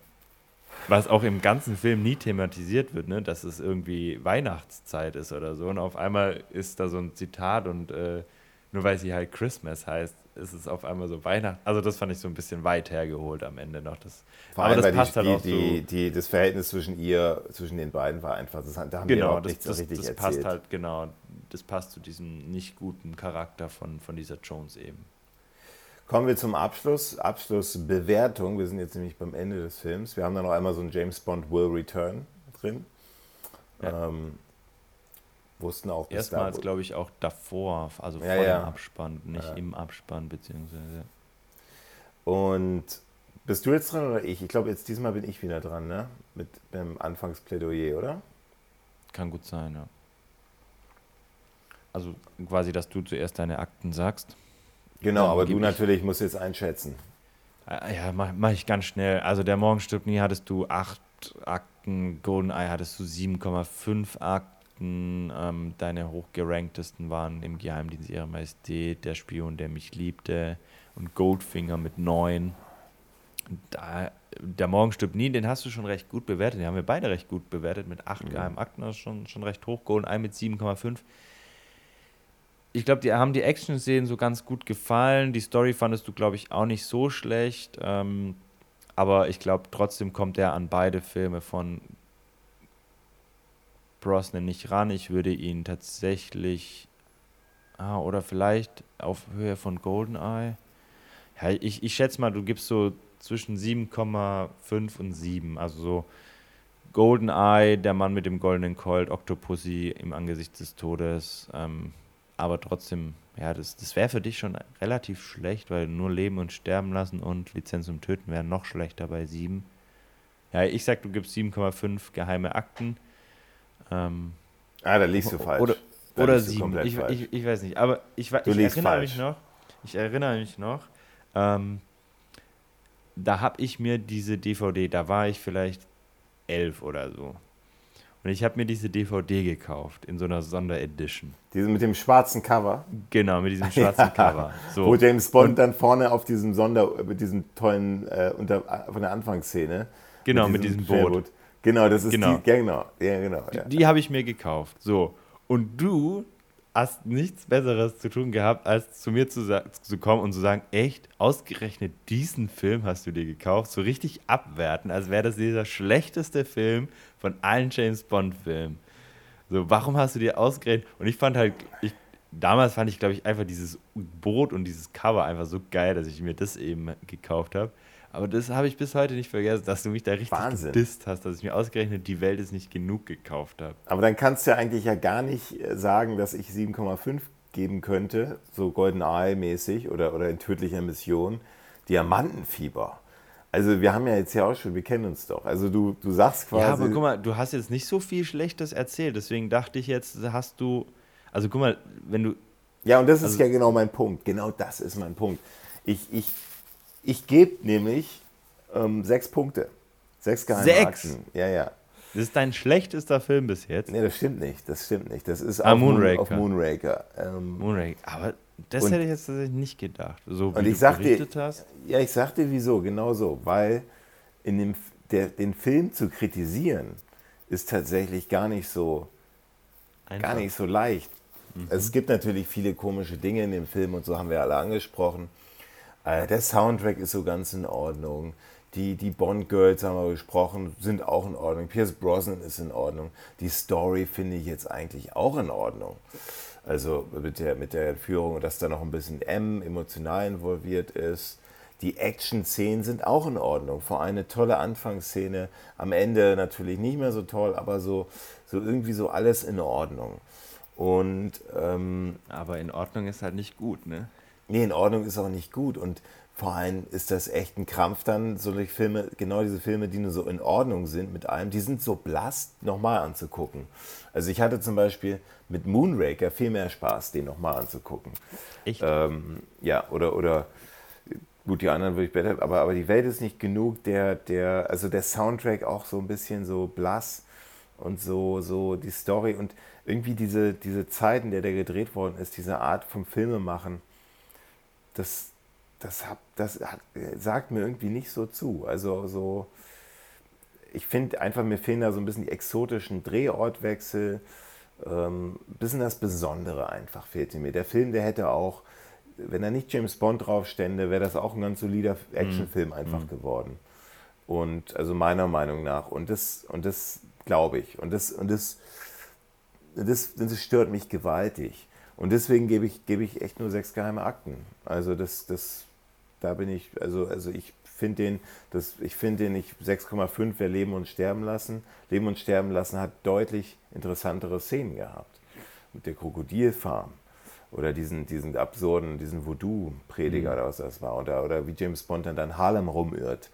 was 0.87 1.07
auch 1.07 1.23
im 1.23 1.41
ganzen 1.41 1.75
Film 1.75 2.03
nie 2.03 2.15
thematisiert 2.15 2.93
wird, 2.93 3.07
ne? 3.07 3.21
dass 3.21 3.43
es 3.43 3.59
irgendwie 3.59 4.23
Weihnachtszeit 4.23 5.15
ist 5.15 5.31
oder 5.31 5.55
so. 5.55 5.67
Und 5.67 5.79
auf 5.79 5.95
einmal 5.95 6.43
ist 6.51 6.79
da 6.79 6.87
so 6.87 6.97
ein 6.99 7.15
Zitat 7.15 7.67
und 7.67 7.91
äh, 7.91 8.23
nur 8.71 8.83
weil 8.83 8.97
sie 8.97 9.13
halt 9.13 9.31
Christmas 9.31 9.87
heißt, 9.87 10.15
ist 10.35 10.53
es 10.53 10.67
auf 10.67 10.85
einmal 10.85 11.07
so 11.07 11.23
Weihnachten. 11.25 11.59
Also 11.65 11.81
das 11.81 11.97
fand 11.97 12.11
ich 12.11 12.19
so 12.19 12.27
ein 12.27 12.33
bisschen 12.33 12.63
weit 12.63 12.91
hergeholt 12.91 13.43
am 13.43 13.57
Ende 13.57 13.81
noch. 13.81 13.97
Das, 13.97 14.23
Vor 14.53 14.65
allem, 14.65 14.73
aber 14.73 14.91
das 14.91 14.95
passt 14.95 15.15
die, 15.15 15.19
halt 15.19 15.27
auch 15.29 15.41
die, 15.41 15.77
so. 15.79 15.85
Die, 15.85 16.11
das 16.11 16.27
Verhältnis 16.27 16.69
zwischen 16.69 16.99
ihr, 16.99 17.43
zwischen 17.51 17.77
den 17.77 17.91
beiden 17.91 18.21
war 18.21 18.35
einfach, 18.35 18.63
das, 18.63 18.73
da 18.75 18.99
haben 18.99 19.07
genau, 19.07 19.35
wir 19.35 19.41
das, 19.41 19.51
nichts 19.51 19.65
das, 19.65 19.79
richtig 19.79 19.97
das 19.97 20.09
erzählt. 20.09 20.35
passt 20.35 20.45
halt, 20.45 20.69
genau, 20.69 21.07
das 21.49 21.63
passt 21.63 21.91
zu 21.91 21.99
diesem 21.99 22.51
nicht 22.51 22.75
guten 22.75 23.15
Charakter 23.15 23.69
von, 23.69 23.99
von 23.99 24.15
dieser 24.15 24.37
Jones 24.43 24.77
eben. 24.77 25.05
Kommen 26.07 26.27
wir 26.27 26.37
zum 26.37 26.55
Abschluss, 26.55 27.19
Abschlussbewertung. 27.19 28.57
Wir 28.57 28.67
sind 28.67 28.79
jetzt 28.79 28.95
nämlich 28.95 29.17
beim 29.17 29.33
Ende 29.33 29.61
des 29.61 29.79
Films. 29.79 30.15
Wir 30.15 30.23
haben 30.23 30.35
da 30.35 30.41
noch 30.41 30.51
einmal 30.51 30.73
so 30.73 30.81
ein 30.81 30.89
James 30.89 31.19
Bond 31.19 31.51
Will 31.51 31.67
Return 31.67 32.25
drin. 32.61 32.85
Ja. 33.81 34.07
Ähm, 34.07 34.39
wussten 35.59 35.89
auch 35.89 36.07
bis 36.07 36.17
Erstmals, 36.17 36.61
glaube 36.61 36.81
ich, 36.81 36.93
auch 36.93 37.11
davor, 37.19 37.91
also 37.97 38.19
ja, 38.19 38.35
vor 38.35 38.43
ja. 38.43 38.59
dem 38.59 38.65
Abspann, 38.65 39.21
nicht 39.25 39.57
im 39.57 39.73
Abspann, 39.73 40.29
beziehungsweise. 40.29 41.03
Und 42.23 42.85
bist 43.45 43.65
du 43.65 43.71
jetzt 43.71 43.91
dran 43.91 44.11
oder 44.11 44.23
ich? 44.23 44.41
Ich 44.41 44.49
glaube, 44.49 44.69
jetzt 44.69 44.87
diesmal 44.87 45.13
bin 45.13 45.27
ich 45.27 45.41
wieder 45.41 45.59
dran, 45.59 45.87
ne? 45.87 46.07
Mit 46.35 46.47
dem 46.73 47.01
Anfangsplädoyer, 47.01 47.97
oder? 47.97 48.21
Kann 49.13 49.31
gut 49.31 49.45
sein, 49.45 49.73
ja. 49.73 49.87
Also 51.97 52.13
quasi, 52.47 52.71
dass 52.71 52.89
du 52.89 53.01
zuerst 53.01 53.39
deine 53.39 53.57
Akten 53.57 53.91
sagst. 53.91 54.37
Genau, 55.01 55.25
aber 55.25 55.45
du 55.45 55.57
natürlich 55.57 56.03
musst 56.03 56.21
jetzt 56.21 56.35
einschätzen. 56.35 56.93
Ah, 57.65 57.91
ja, 57.91 58.11
mach, 58.11 58.33
mach 58.37 58.51
ich 58.51 58.67
ganz 58.67 58.85
schnell. 58.85 59.19
Also 59.21 59.41
der 59.41 59.57
Morgen 59.57 59.79
stirbt 59.79 60.05
nie 60.05 60.19
hattest 60.19 60.47
du 60.47 60.67
acht 60.67 61.01
Akten, 61.45 62.21
GoldenEye 62.21 62.69
hattest 62.69 62.99
du 62.99 63.03
7,5 63.03 64.21
Akten. 64.21 65.33
Ähm, 65.35 65.73
deine 65.79 66.11
hochgeranktesten 66.11 67.09
waren 67.09 67.41
im 67.41 67.57
Geheimdienst 67.57 68.11
Ihrer 68.11 68.27
Majestät, 68.27 69.05
der 69.05 69.15
Spion, 69.15 69.57
der 69.57 69.69
mich 69.69 69.95
liebte 69.95 70.59
und 70.93 71.15
Goldfinger 71.15 71.77
mit 71.77 71.97
9. 71.97 72.53
Da, 73.71 74.11
der 74.39 74.67
Morgen 74.67 74.91
stirbt 74.91 75.15
nie, 75.15 75.31
den 75.31 75.47
hast 75.47 75.65
du 75.65 75.71
schon 75.71 75.87
recht 75.87 76.09
gut 76.09 76.27
bewertet. 76.27 76.59
Den 76.59 76.67
haben 76.67 76.75
wir 76.75 76.83
beide 76.83 77.09
recht 77.09 77.27
gut 77.27 77.49
bewertet 77.49 77.87
mit 77.87 78.05
8 78.05 78.25
mhm. 78.25 78.29
geheimen 78.29 78.57
Akten, 78.59 78.81
das 78.81 78.91
ist 78.91 79.01
schon, 79.01 79.25
schon 79.25 79.41
recht 79.41 79.65
hoch. 79.65 79.83
GoldenEye 79.83 80.19
mit 80.19 80.33
7,5. 80.33 80.99
Ich 82.73 82.85
glaube, 82.85 83.01
die 83.01 83.13
haben 83.13 83.33
die 83.33 83.41
Action-Szenen 83.41 84.05
so 84.05 84.17
ganz 84.17 84.45
gut 84.45 84.65
gefallen. 84.65 85.33
Die 85.33 85.39
Story 85.39 85.73
fandest 85.73 86.07
du, 86.07 86.11
glaube 86.11 86.35
ich, 86.35 86.51
auch 86.51 86.65
nicht 86.65 86.85
so 86.85 87.09
schlecht. 87.09 87.79
Ähm, 87.81 88.35
aber 88.95 89.29
ich 89.29 89.39
glaube, 89.39 89.69
trotzdem 89.71 90.13
kommt 90.13 90.37
er 90.37 90.53
an 90.53 90.69
beide 90.69 91.01
Filme 91.01 91.41
von 91.41 91.81
Brosnan 94.01 94.45
nicht 94.45 94.71
ran. 94.71 94.89
Ich 94.89 95.09
würde 95.09 95.33
ihn 95.33 95.63
tatsächlich, 95.63 96.87
ah, 97.77 97.99
oder 97.99 98.21
vielleicht 98.21 98.83
auf 98.97 99.27
Höhe 99.33 99.55
von 99.55 99.81
GoldenEye. 99.81 100.57
Ja, 101.41 101.49
ich, 101.49 101.83
ich 101.83 101.93
schätze 101.93 102.21
mal, 102.21 102.31
du 102.31 102.43
gibst 102.43 102.67
so 102.67 102.93
zwischen 103.19 103.57
7,5 103.57 104.99
und 104.99 105.13
7. 105.13 105.57
Also 105.57 105.81
so 105.81 106.05
GoldenEye, 106.93 107.77
der 107.77 107.93
Mann 107.93 108.13
mit 108.13 108.25
dem 108.25 108.39
goldenen 108.39 108.75
Colt, 108.75 109.09
Octopussy 109.09 109.89
im 109.89 110.13
Angesicht 110.13 110.59
des 110.59 110.75
Todes. 110.75 111.49
Ähm, 111.53 111.93
aber 112.37 112.61
trotzdem, 112.61 113.15
ja, 113.35 113.53
das, 113.53 113.75
das 113.75 113.95
wäre 113.95 114.09
für 114.09 114.21
dich 114.21 114.37
schon 114.37 114.57
relativ 114.79 115.21
schlecht, 115.21 115.71
weil 115.71 115.87
nur 115.87 116.11
Leben 116.11 116.37
und 116.37 116.51
Sterben 116.51 116.93
lassen 116.93 117.19
und 117.19 117.53
Lizenz 117.53 117.87
zum 117.87 117.99
Töten 117.99 118.31
wären 118.31 118.47
noch 118.47 118.65
schlechter 118.65 119.07
bei 119.07 119.25
7. 119.25 119.65
Ja, 120.53 120.63
ich 120.63 120.85
sag, 120.85 121.01
du 121.01 121.09
gibst 121.09 121.35
7,5 121.35 122.13
geheime 122.13 122.55
Akten. 122.55 122.97
Ähm, 123.91 124.33
ah, 124.83 124.99
da 124.99 125.05
liegst 125.05 125.31
du 125.31 125.39
falsch. 125.39 125.61
Oder, 125.61 125.75
oder 126.15 126.39
sieben. 126.39 126.77
Ich, 126.85 126.97
ich, 126.97 127.33
ich, 127.33 127.45
weiß 127.45 127.63
nicht. 127.63 127.77
Aber 127.77 128.01
ich, 128.15 128.31
ich 128.31 128.33
erinnere 128.33 128.69
falsch. 128.81 129.11
mich 129.11 129.17
noch. 129.17 129.35
Ich 129.83 129.95
erinnere 129.95 130.39
mich 130.39 130.57
noch. 130.57 130.83
Ähm, 131.35 131.81
da 133.15 133.39
habe 133.39 133.61
ich 133.61 133.79
mir 133.79 133.97
diese 133.97 134.37
DVD, 134.37 134.87
da 134.87 135.07
war 135.07 135.27
ich 135.27 135.39
vielleicht 135.39 135.81
elf 136.47 136.81
oder 136.81 137.11
so. 137.11 137.35
Und 138.27 138.33
ich 138.33 138.43
habe 138.43 138.57
mir 138.57 138.65
diese 138.65 138.89
DVD 138.89 139.41
gekauft 139.41 140.03
in 140.03 140.19
so 140.19 140.25
einer 140.25 140.41
Sonderedition. 140.41 141.33
Diese 141.53 141.69
mit 141.69 141.81
dem 141.81 141.93
schwarzen 141.93 142.43
Cover? 142.43 142.83
Genau, 143.09 143.39
mit 143.39 143.53
diesem 143.53 143.71
schwarzen 143.71 144.01
ja. 144.01 144.09
Cover. 144.09 144.53
So. 144.75 144.85
Wo 144.85 144.95
James 144.95 145.31
Bond 145.31 145.51
und 145.51 145.55
dann 145.57 145.73
vorne 145.73 146.11
auf 146.11 146.25
diesem 146.25 146.53
Sonder, 146.53 146.91
mit 147.05 147.21
diesem 147.21 147.45
tollen, 147.55 148.05
äh, 148.09 148.33
unter, 148.37 148.63
von 148.91 149.01
der 149.01 149.13
Anfangsszene. 149.13 149.87
Genau, 150.25 150.49
mit 150.49 150.61
diesem, 150.65 150.75
mit 150.75 150.89
diesem 150.89 151.03
Boot. 151.03 151.31
Genau, 151.61 151.87
das 151.87 152.03
ist 152.03 152.11
genau. 152.11 152.35
die, 152.35 152.43
genau, 152.43 152.83
ja, 152.99 153.17
genau. 153.21 153.43
Ja. 153.53 153.63
Die, 153.63 153.77
die 153.77 153.87
habe 153.87 153.97
ich 153.97 154.09
mir 154.09 154.25
gekauft. 154.25 154.75
So. 154.81 155.15
Und 155.47 155.77
du 155.77 156.25
hast 156.77 157.07
nichts 157.07 157.47
Besseres 157.47 157.97
zu 157.97 158.07
tun 158.07 158.31
gehabt, 158.31 158.67
als 158.67 159.01
zu 159.01 159.11
mir 159.11 159.27
zu, 159.27 159.63
zu 159.81 159.97
kommen 159.97 160.21
und 160.21 160.31
zu 160.31 160.39
sagen, 160.39 160.61
echt, 160.69 161.09
ausgerechnet 161.17 161.91
diesen 162.07 162.49
Film 162.49 162.83
hast 162.83 163.07
du 163.07 163.11
dir 163.11 163.25
gekauft, 163.25 163.71
so 163.71 163.81
richtig 163.81 164.21
abwerten, 164.27 164.91
als 164.91 165.09
wäre 165.09 165.23
das 165.23 165.37
dieser 165.37 165.65
schlechteste 165.65 166.45
Film 166.45 166.87
von 167.17 167.33
allen 167.41 167.71
James 167.71 168.03
Bond-Filmen. 168.03 168.77
So, 169.49 169.67
warum 169.71 169.97
hast 169.97 170.15
du 170.15 170.19
dir 170.19 170.37
ausgerechnet? 170.37 170.87
Und 170.99 171.07
ich 171.07 171.15
fand 171.15 171.35
halt, 171.35 171.55
ich, 171.81 171.93
damals 172.31 172.75
fand 172.75 172.91
ich, 172.91 172.99
glaube 172.99 173.15
ich, 173.15 173.25
einfach 173.25 173.45
dieses 173.45 173.79
Boot 173.95 174.53
und 174.53 174.65
dieses 174.65 174.93
Cover 174.93 175.25
einfach 175.25 175.47
so 175.47 175.59
geil, 175.71 175.95
dass 175.95 176.05
ich 176.05 176.21
mir 176.21 176.35
das 176.35 176.57
eben 176.57 176.91
gekauft 177.07 177.55
habe. 177.55 177.71
Aber 178.11 178.27
das 178.27 178.49
habe 178.49 178.67
ich 178.67 178.77
bis 178.77 178.95
heute 178.95 179.13
nicht 179.13 179.29
vergessen, 179.29 179.63
dass 179.65 179.83
du 179.83 179.89
mich 179.89 180.03
da 180.03 180.11
richtig 180.11 180.31
Wahnsinn. 180.31 180.71
gedisst 180.71 181.07
hast, 181.07 181.25
dass 181.25 181.37
ich 181.37 181.43
mir 181.43 181.55
ausgerechnet 181.55 182.07
die 182.07 182.21
Welt 182.21 182.39
ist 182.39 182.51
nicht 182.51 182.71
genug 182.71 183.05
gekauft 183.05 183.61
habe. 183.61 183.75
Aber 183.85 184.01
dann 184.01 184.15
kannst 184.15 184.47
du 184.47 184.51
ja 184.51 184.57
eigentlich 184.57 184.85
ja 184.85 184.95
gar 184.95 185.21
nicht 185.21 185.59
äh, 185.59 185.77
sagen, 185.77 186.17
dass 186.17 186.33
ich 186.33 186.49
7,5 186.49 187.21
geben 187.51 187.81
könnte, 187.81 188.39
so 188.53 188.71
Golden 188.71 189.01
Eye 189.01 189.35
mäßig 189.35 189.89
oder, 189.89 190.13
oder 190.13 190.29
in 190.29 190.39
tödlicher 190.39 190.81
Mission. 190.81 191.41
Diamantenfieber. 191.89 192.99
Also 193.51 193.81
wir 193.81 193.93
haben 193.93 194.07
ja 194.07 194.15
jetzt 194.15 194.33
ja 194.33 194.45
auch 194.45 194.55
schon, 194.55 194.75
wir 194.75 194.81
kennen 194.81 195.05
uns 195.05 195.25
doch. 195.27 195.45
Also 195.45 195.69
du, 195.69 195.95
du 196.01 196.11
sagst 196.11 196.49
quasi. 196.49 196.63
Ja, 196.63 196.73
aber 196.73 196.89
guck 196.89 197.01
mal, 197.01 197.17
du 197.17 197.37
hast 197.37 197.53
jetzt 197.53 197.71
nicht 197.71 197.87
so 197.87 197.99
viel 197.99 198.25
Schlechtes 198.25 198.73
erzählt. 198.73 199.15
Deswegen 199.15 199.49
dachte 199.49 199.79
ich 199.79 199.87
jetzt, 199.87 200.17
hast 200.31 200.59
du. 200.59 200.85
Also 201.31 201.49
guck 201.49 201.61
mal, 201.61 201.77
wenn 202.07 202.23
du. 202.23 202.35
Ja, 202.83 202.99
und 202.99 203.07
das 203.07 203.23
also, 203.23 203.33
ist 203.33 203.39
ja 203.39 203.47
genau 203.47 203.71
mein 203.71 203.89
Punkt. 203.89 204.25
Genau 204.25 204.51
das 204.51 204.79
ist 204.81 204.97
mein 204.97 205.15
Punkt. 205.15 205.39
Ich, 205.85 206.07
ich 206.11 206.25
ich 207.07 207.25
gebe 207.25 207.65
nämlich 207.65 208.21
ähm, 208.75 209.03
sechs 209.03 209.29
Punkte. 209.29 209.69
Sechs 210.19 210.45
geheime 210.45 210.65
Sechs? 210.65 211.05
Akten. 211.05 211.25
Ja, 211.33 211.47
ja. 211.47 211.71
Das 212.13 212.23
ist 212.23 212.35
dein 212.35 212.51
schlechtester 212.51 213.21
Film 213.21 213.47
bis 213.47 213.67
jetzt? 213.67 213.91
Nee, 213.91 214.01
das 214.01 214.17
stimmt 214.17 214.39
nicht. 214.39 214.67
Das 214.67 214.85
stimmt 214.85 215.09
nicht. 215.09 215.27
Das 215.27 215.39
ist 215.39 215.61
ah, 215.61 215.73
auf 215.73 215.79
Moonraker. 215.79 216.21
auf 216.21 216.29
Moonraker. 216.29 217.05
Ähm, 217.17 217.59
Moonraker. 217.59 217.99
Aber 218.03 218.33
das 218.69 218.83
und, 218.83 218.91
hätte 218.91 219.03
ich 219.03 219.09
jetzt 219.09 219.25
tatsächlich 219.27 219.55
nicht 219.55 219.77
gedacht. 219.77 220.21
So 220.25 220.53
wie 220.53 220.59
und 220.59 220.65
ich 220.65 220.77
sag 220.77 221.01
dir, 221.01 221.25
hast. 221.35 221.65
Ja, 221.85 221.99
ich 221.99 222.11
sag 222.11 222.35
dir 222.35 222.49
wieso. 222.51 222.81
Genau 222.81 223.13
so. 223.13 223.39
Weil 223.43 223.83
in 224.43 224.57
dem, 224.57 224.75
der, 225.11 225.27
den 225.27 225.53
Film 225.53 225.93
zu 225.93 226.09
kritisieren 226.09 226.95
ist 227.49 227.69
tatsächlich 227.69 228.27
gar 228.27 228.49
nicht 228.49 228.67
so, 228.67 229.07
gar 230.21 230.35
nicht 230.35 230.53
so 230.53 230.65
leicht. 230.65 231.09
Mhm. 231.55 231.67
Es 231.69 231.91
gibt 231.91 232.09
natürlich 232.09 232.47
viele 232.47 232.73
komische 232.73 233.17
Dinge 233.17 233.43
in 233.43 233.51
dem 233.51 233.67
Film 233.67 233.93
und 233.93 234.05
so 234.05 234.17
haben 234.17 234.29
wir 234.29 234.41
alle 234.41 234.55
angesprochen. 234.55 235.29
Äh, 236.07 236.25
der 236.25 236.39
Soundtrack 236.39 236.99
ist 236.99 237.11
so 237.11 237.23
ganz 237.23 237.51
in 237.51 237.65
Ordnung. 237.65 238.33
Die, 238.75 238.95
die 238.95 239.11
Bond-Girls 239.11 239.83
haben 239.83 239.97
wir 239.97 240.11
besprochen, 240.11 240.73
sind 240.79 241.03
auch 241.03 241.27
in 241.27 241.35
Ordnung. 241.35 241.67
Pierce 241.67 241.91
Brosnan 241.91 242.41
ist 242.41 242.59
in 242.59 242.71
Ordnung. 242.71 243.11
Die 243.41 243.49
Story 243.49 244.05
finde 244.05 244.37
ich 244.37 244.45
jetzt 244.45 244.71
eigentlich 244.71 245.17
auch 245.17 245.35
in 245.35 245.49
Ordnung. 245.49 245.97
Also 246.65 247.05
mit 247.11 247.39
der, 247.39 247.55
mit 247.55 247.73
der 247.73 247.97
Führung, 247.97 248.39
dass 248.39 248.57
da 248.57 248.69
noch 248.69 248.81
ein 248.81 248.91
bisschen 248.91 249.21
M 249.21 249.61
emotional 249.61 250.27
involviert 250.27 250.91
ist. 250.91 251.39
Die 251.81 251.97
Action-Szenen 251.97 252.85
sind 252.85 253.05
auch 253.05 253.27
in 253.27 253.37
Ordnung. 253.37 253.81
Vor 253.81 253.99
allem 253.99 254.15
eine 254.15 254.29
tolle 254.29 254.57
Anfangsszene. 254.59 255.49
Am 255.77 255.91
Ende 255.91 256.37
natürlich 256.37 256.79
nicht 256.79 256.97
mehr 256.97 257.11
so 257.11 257.23
toll, 257.23 257.53
aber 257.53 257.81
so, 257.81 258.07
so 258.45 258.61
irgendwie 258.61 258.93
so 258.93 259.09
alles 259.09 259.43
in 259.43 259.59
Ordnung. 259.59 260.21
Und, 260.77 261.33
ähm, 261.53 262.15
aber 262.29 262.59
in 262.59 262.71
Ordnung 262.71 263.07
ist 263.07 263.21
halt 263.21 263.35
nicht 263.35 263.57
gut, 263.57 263.85
ne? 263.87 264.07
Nee, 264.47 264.63
in 264.63 264.71
Ordnung 264.71 265.05
ist 265.05 265.17
auch 265.17 265.29
nicht 265.29 265.51
gut. 265.51 265.77
Und 265.77 266.01
vor 266.33 266.53
allem 266.53 266.85
ist 266.91 267.09
das 267.09 267.27
echt 267.27 267.57
ein 267.57 267.65
Krampf 267.65 268.03
dann, 268.03 268.37
solche 268.37 268.67
Filme, 268.67 269.09
genau 269.17 269.41
diese 269.41 269.59
Filme, 269.59 269.87
die 269.87 269.97
nur 269.97 270.11
so 270.11 270.27
in 270.27 270.39
Ordnung 270.39 270.85
sind 270.85 271.11
mit 271.11 271.27
allem, 271.27 271.49
die 271.49 271.59
sind 271.59 271.81
so 271.81 271.95
blass, 271.95 272.53
nochmal 272.61 272.99
anzugucken. 272.99 273.65
Also 274.13 274.29
ich 274.29 274.39
hatte 274.39 274.59
zum 274.59 274.75
Beispiel 274.75 275.19
mit 275.49 275.65
Moonraker 275.65 276.29
viel 276.29 276.51
mehr 276.51 276.69
Spaß, 276.69 277.11
den 277.11 277.25
nochmal 277.25 277.55
anzugucken. 277.55 278.11
Echt? 278.65 278.81
Ähm, 278.83 279.41
ja, 279.61 279.89
oder, 279.89 280.15
oder 280.15 280.45
gut, 281.47 281.63
die 281.63 281.69
anderen 281.69 281.95
würde 281.95 282.05
ich 282.05 282.11
besser, 282.11 282.39
aber, 282.39 282.59
aber 282.59 282.75
die 282.75 282.87
Welt 282.87 283.05
ist 283.07 283.19
nicht 283.19 283.39
genug, 283.39 283.83
der, 283.83 284.13
der, 284.13 284.69
also 284.69 284.89
der 284.89 285.01
Soundtrack 285.01 285.63
auch 285.63 285.85
so 285.85 285.97
ein 285.97 286.07
bisschen 286.07 286.45
so 286.45 286.67
blass 286.67 287.23
und 287.79 287.99
so, 287.99 288.41
so 288.41 288.75
die 288.75 288.91
Story 288.91 289.33
und 289.33 289.55
irgendwie 289.85 290.13
diese, 290.13 290.53
diese 290.53 290.87
Zeit, 290.87 291.23
in 291.23 291.31
der 291.31 291.41
der 291.41 291.53
gedreht 291.53 291.95
worden 291.95 292.17
ist, 292.19 292.37
diese 292.37 292.59
Art 292.59 292.83
vom 292.83 293.05
Filmemachen, 293.05 293.81
das, 294.97 295.31
das, 295.79 296.07
hab, 296.07 296.19
das 296.35 296.59
hat, 296.59 296.79
sagt 297.15 297.51
mir 297.51 297.61
irgendwie 297.61 297.89
nicht 297.89 298.11
so 298.11 298.25
zu. 298.25 298.65
Also 298.65 299.07
so, 299.07 299.47
ich 300.73 300.85
finde 300.87 301.21
einfach, 301.21 301.43
mir 301.43 301.57
fehlen 301.57 301.81
da 301.81 301.91
so 301.91 301.99
ein 301.99 302.05
bisschen 302.05 302.23
die 302.23 302.31
exotischen 302.31 303.03
Drehortwechsel. 303.03 304.21
ähm, 304.85 305.39
bisschen 305.59 305.79
das 305.79 305.95
Besondere 305.95 306.69
einfach 306.69 307.05
fehlte 307.05 307.39
mir. 307.39 307.51
Der 307.51 307.65
Film, 307.65 307.91
der 307.91 308.03
hätte 308.03 308.29
auch, 308.29 308.63
wenn 309.17 309.41
da 309.41 309.51
nicht 309.51 309.71
James 309.73 309.95
Bond 309.95 310.25
drauf 310.25 310.47
stände, 310.47 310.89
wäre 310.89 311.03
das 311.03 311.15
auch 311.15 311.33
ein 311.33 311.41
ganz 311.41 311.59
solider 311.59 311.97
Actionfilm 312.13 312.73
einfach 312.73 313.01
mhm. 313.01 313.07
geworden. 313.07 313.59
Und 314.27 314.75
also 314.75 314.93
meiner 314.93 315.27
Meinung 315.27 315.63
nach. 315.63 315.89
Und 315.89 316.09
das, 316.09 316.45
und 316.49 316.65
das 316.65 316.99
glaube 317.25 317.59
ich. 317.59 317.79
Und 317.79 317.91
das, 317.91 318.11
und 318.11 318.29
das, 318.29 318.57
das, 319.75 320.15
das 320.15 320.43
stört 320.43 320.69
mich 320.69 320.89
gewaltig. 320.89 321.67
Und 321.97 322.11
deswegen 322.11 322.47
gebe 322.47 322.65
ich, 322.65 322.85
gebe 322.85 323.03
ich 323.03 323.21
echt 323.21 323.39
nur 323.39 323.49
sechs 323.49 323.73
geheime 323.73 324.03
Akten. 324.03 324.35
Also 324.65 324.95
das, 324.95 325.25
das, 325.25 325.65
da 326.21 326.35
bin 326.35 326.47
ich, 326.47 326.69
also, 326.79 327.07
also 327.07 327.31
ich 327.31 327.53
finde 327.63 328.03
den, 328.03 328.19
das, 328.51 328.75
ich 328.79 328.95
finde 328.95 329.25
den 329.25 329.33
nicht 329.33 329.55
6,5 329.63 330.35
wer 330.37 330.47
Leben 330.49 330.73
und 330.73 330.87
Sterben 330.87 331.23
lassen. 331.23 331.63
Leben 331.89 332.07
und 332.07 332.19
Sterben 332.19 332.51
lassen 332.51 332.79
hat 332.79 332.91
deutlich 333.03 333.57
interessantere 333.71 334.39
Szenen 334.39 334.75
gehabt. 334.75 335.19
Mit 335.73 335.85
der 335.85 335.95
Krokodilfarm 335.95 336.93
oder 337.51 337.73
diesen, 337.73 338.05
diesen 338.05 338.35
absurden, 338.35 338.97
diesen 338.97 339.25
Voodoo-Prediger, 339.25 340.35
mhm. 340.35 340.47
was 340.47 340.57
das 340.57 340.81
war. 340.81 340.97
Oder, 340.97 341.23
oder 341.23 341.47
wie 341.47 341.55
James 341.57 341.83
Bond 341.83 342.05
dann 342.05 342.17
in 342.17 342.37
Harlem 342.37 342.67
rumirrt. 342.67 343.29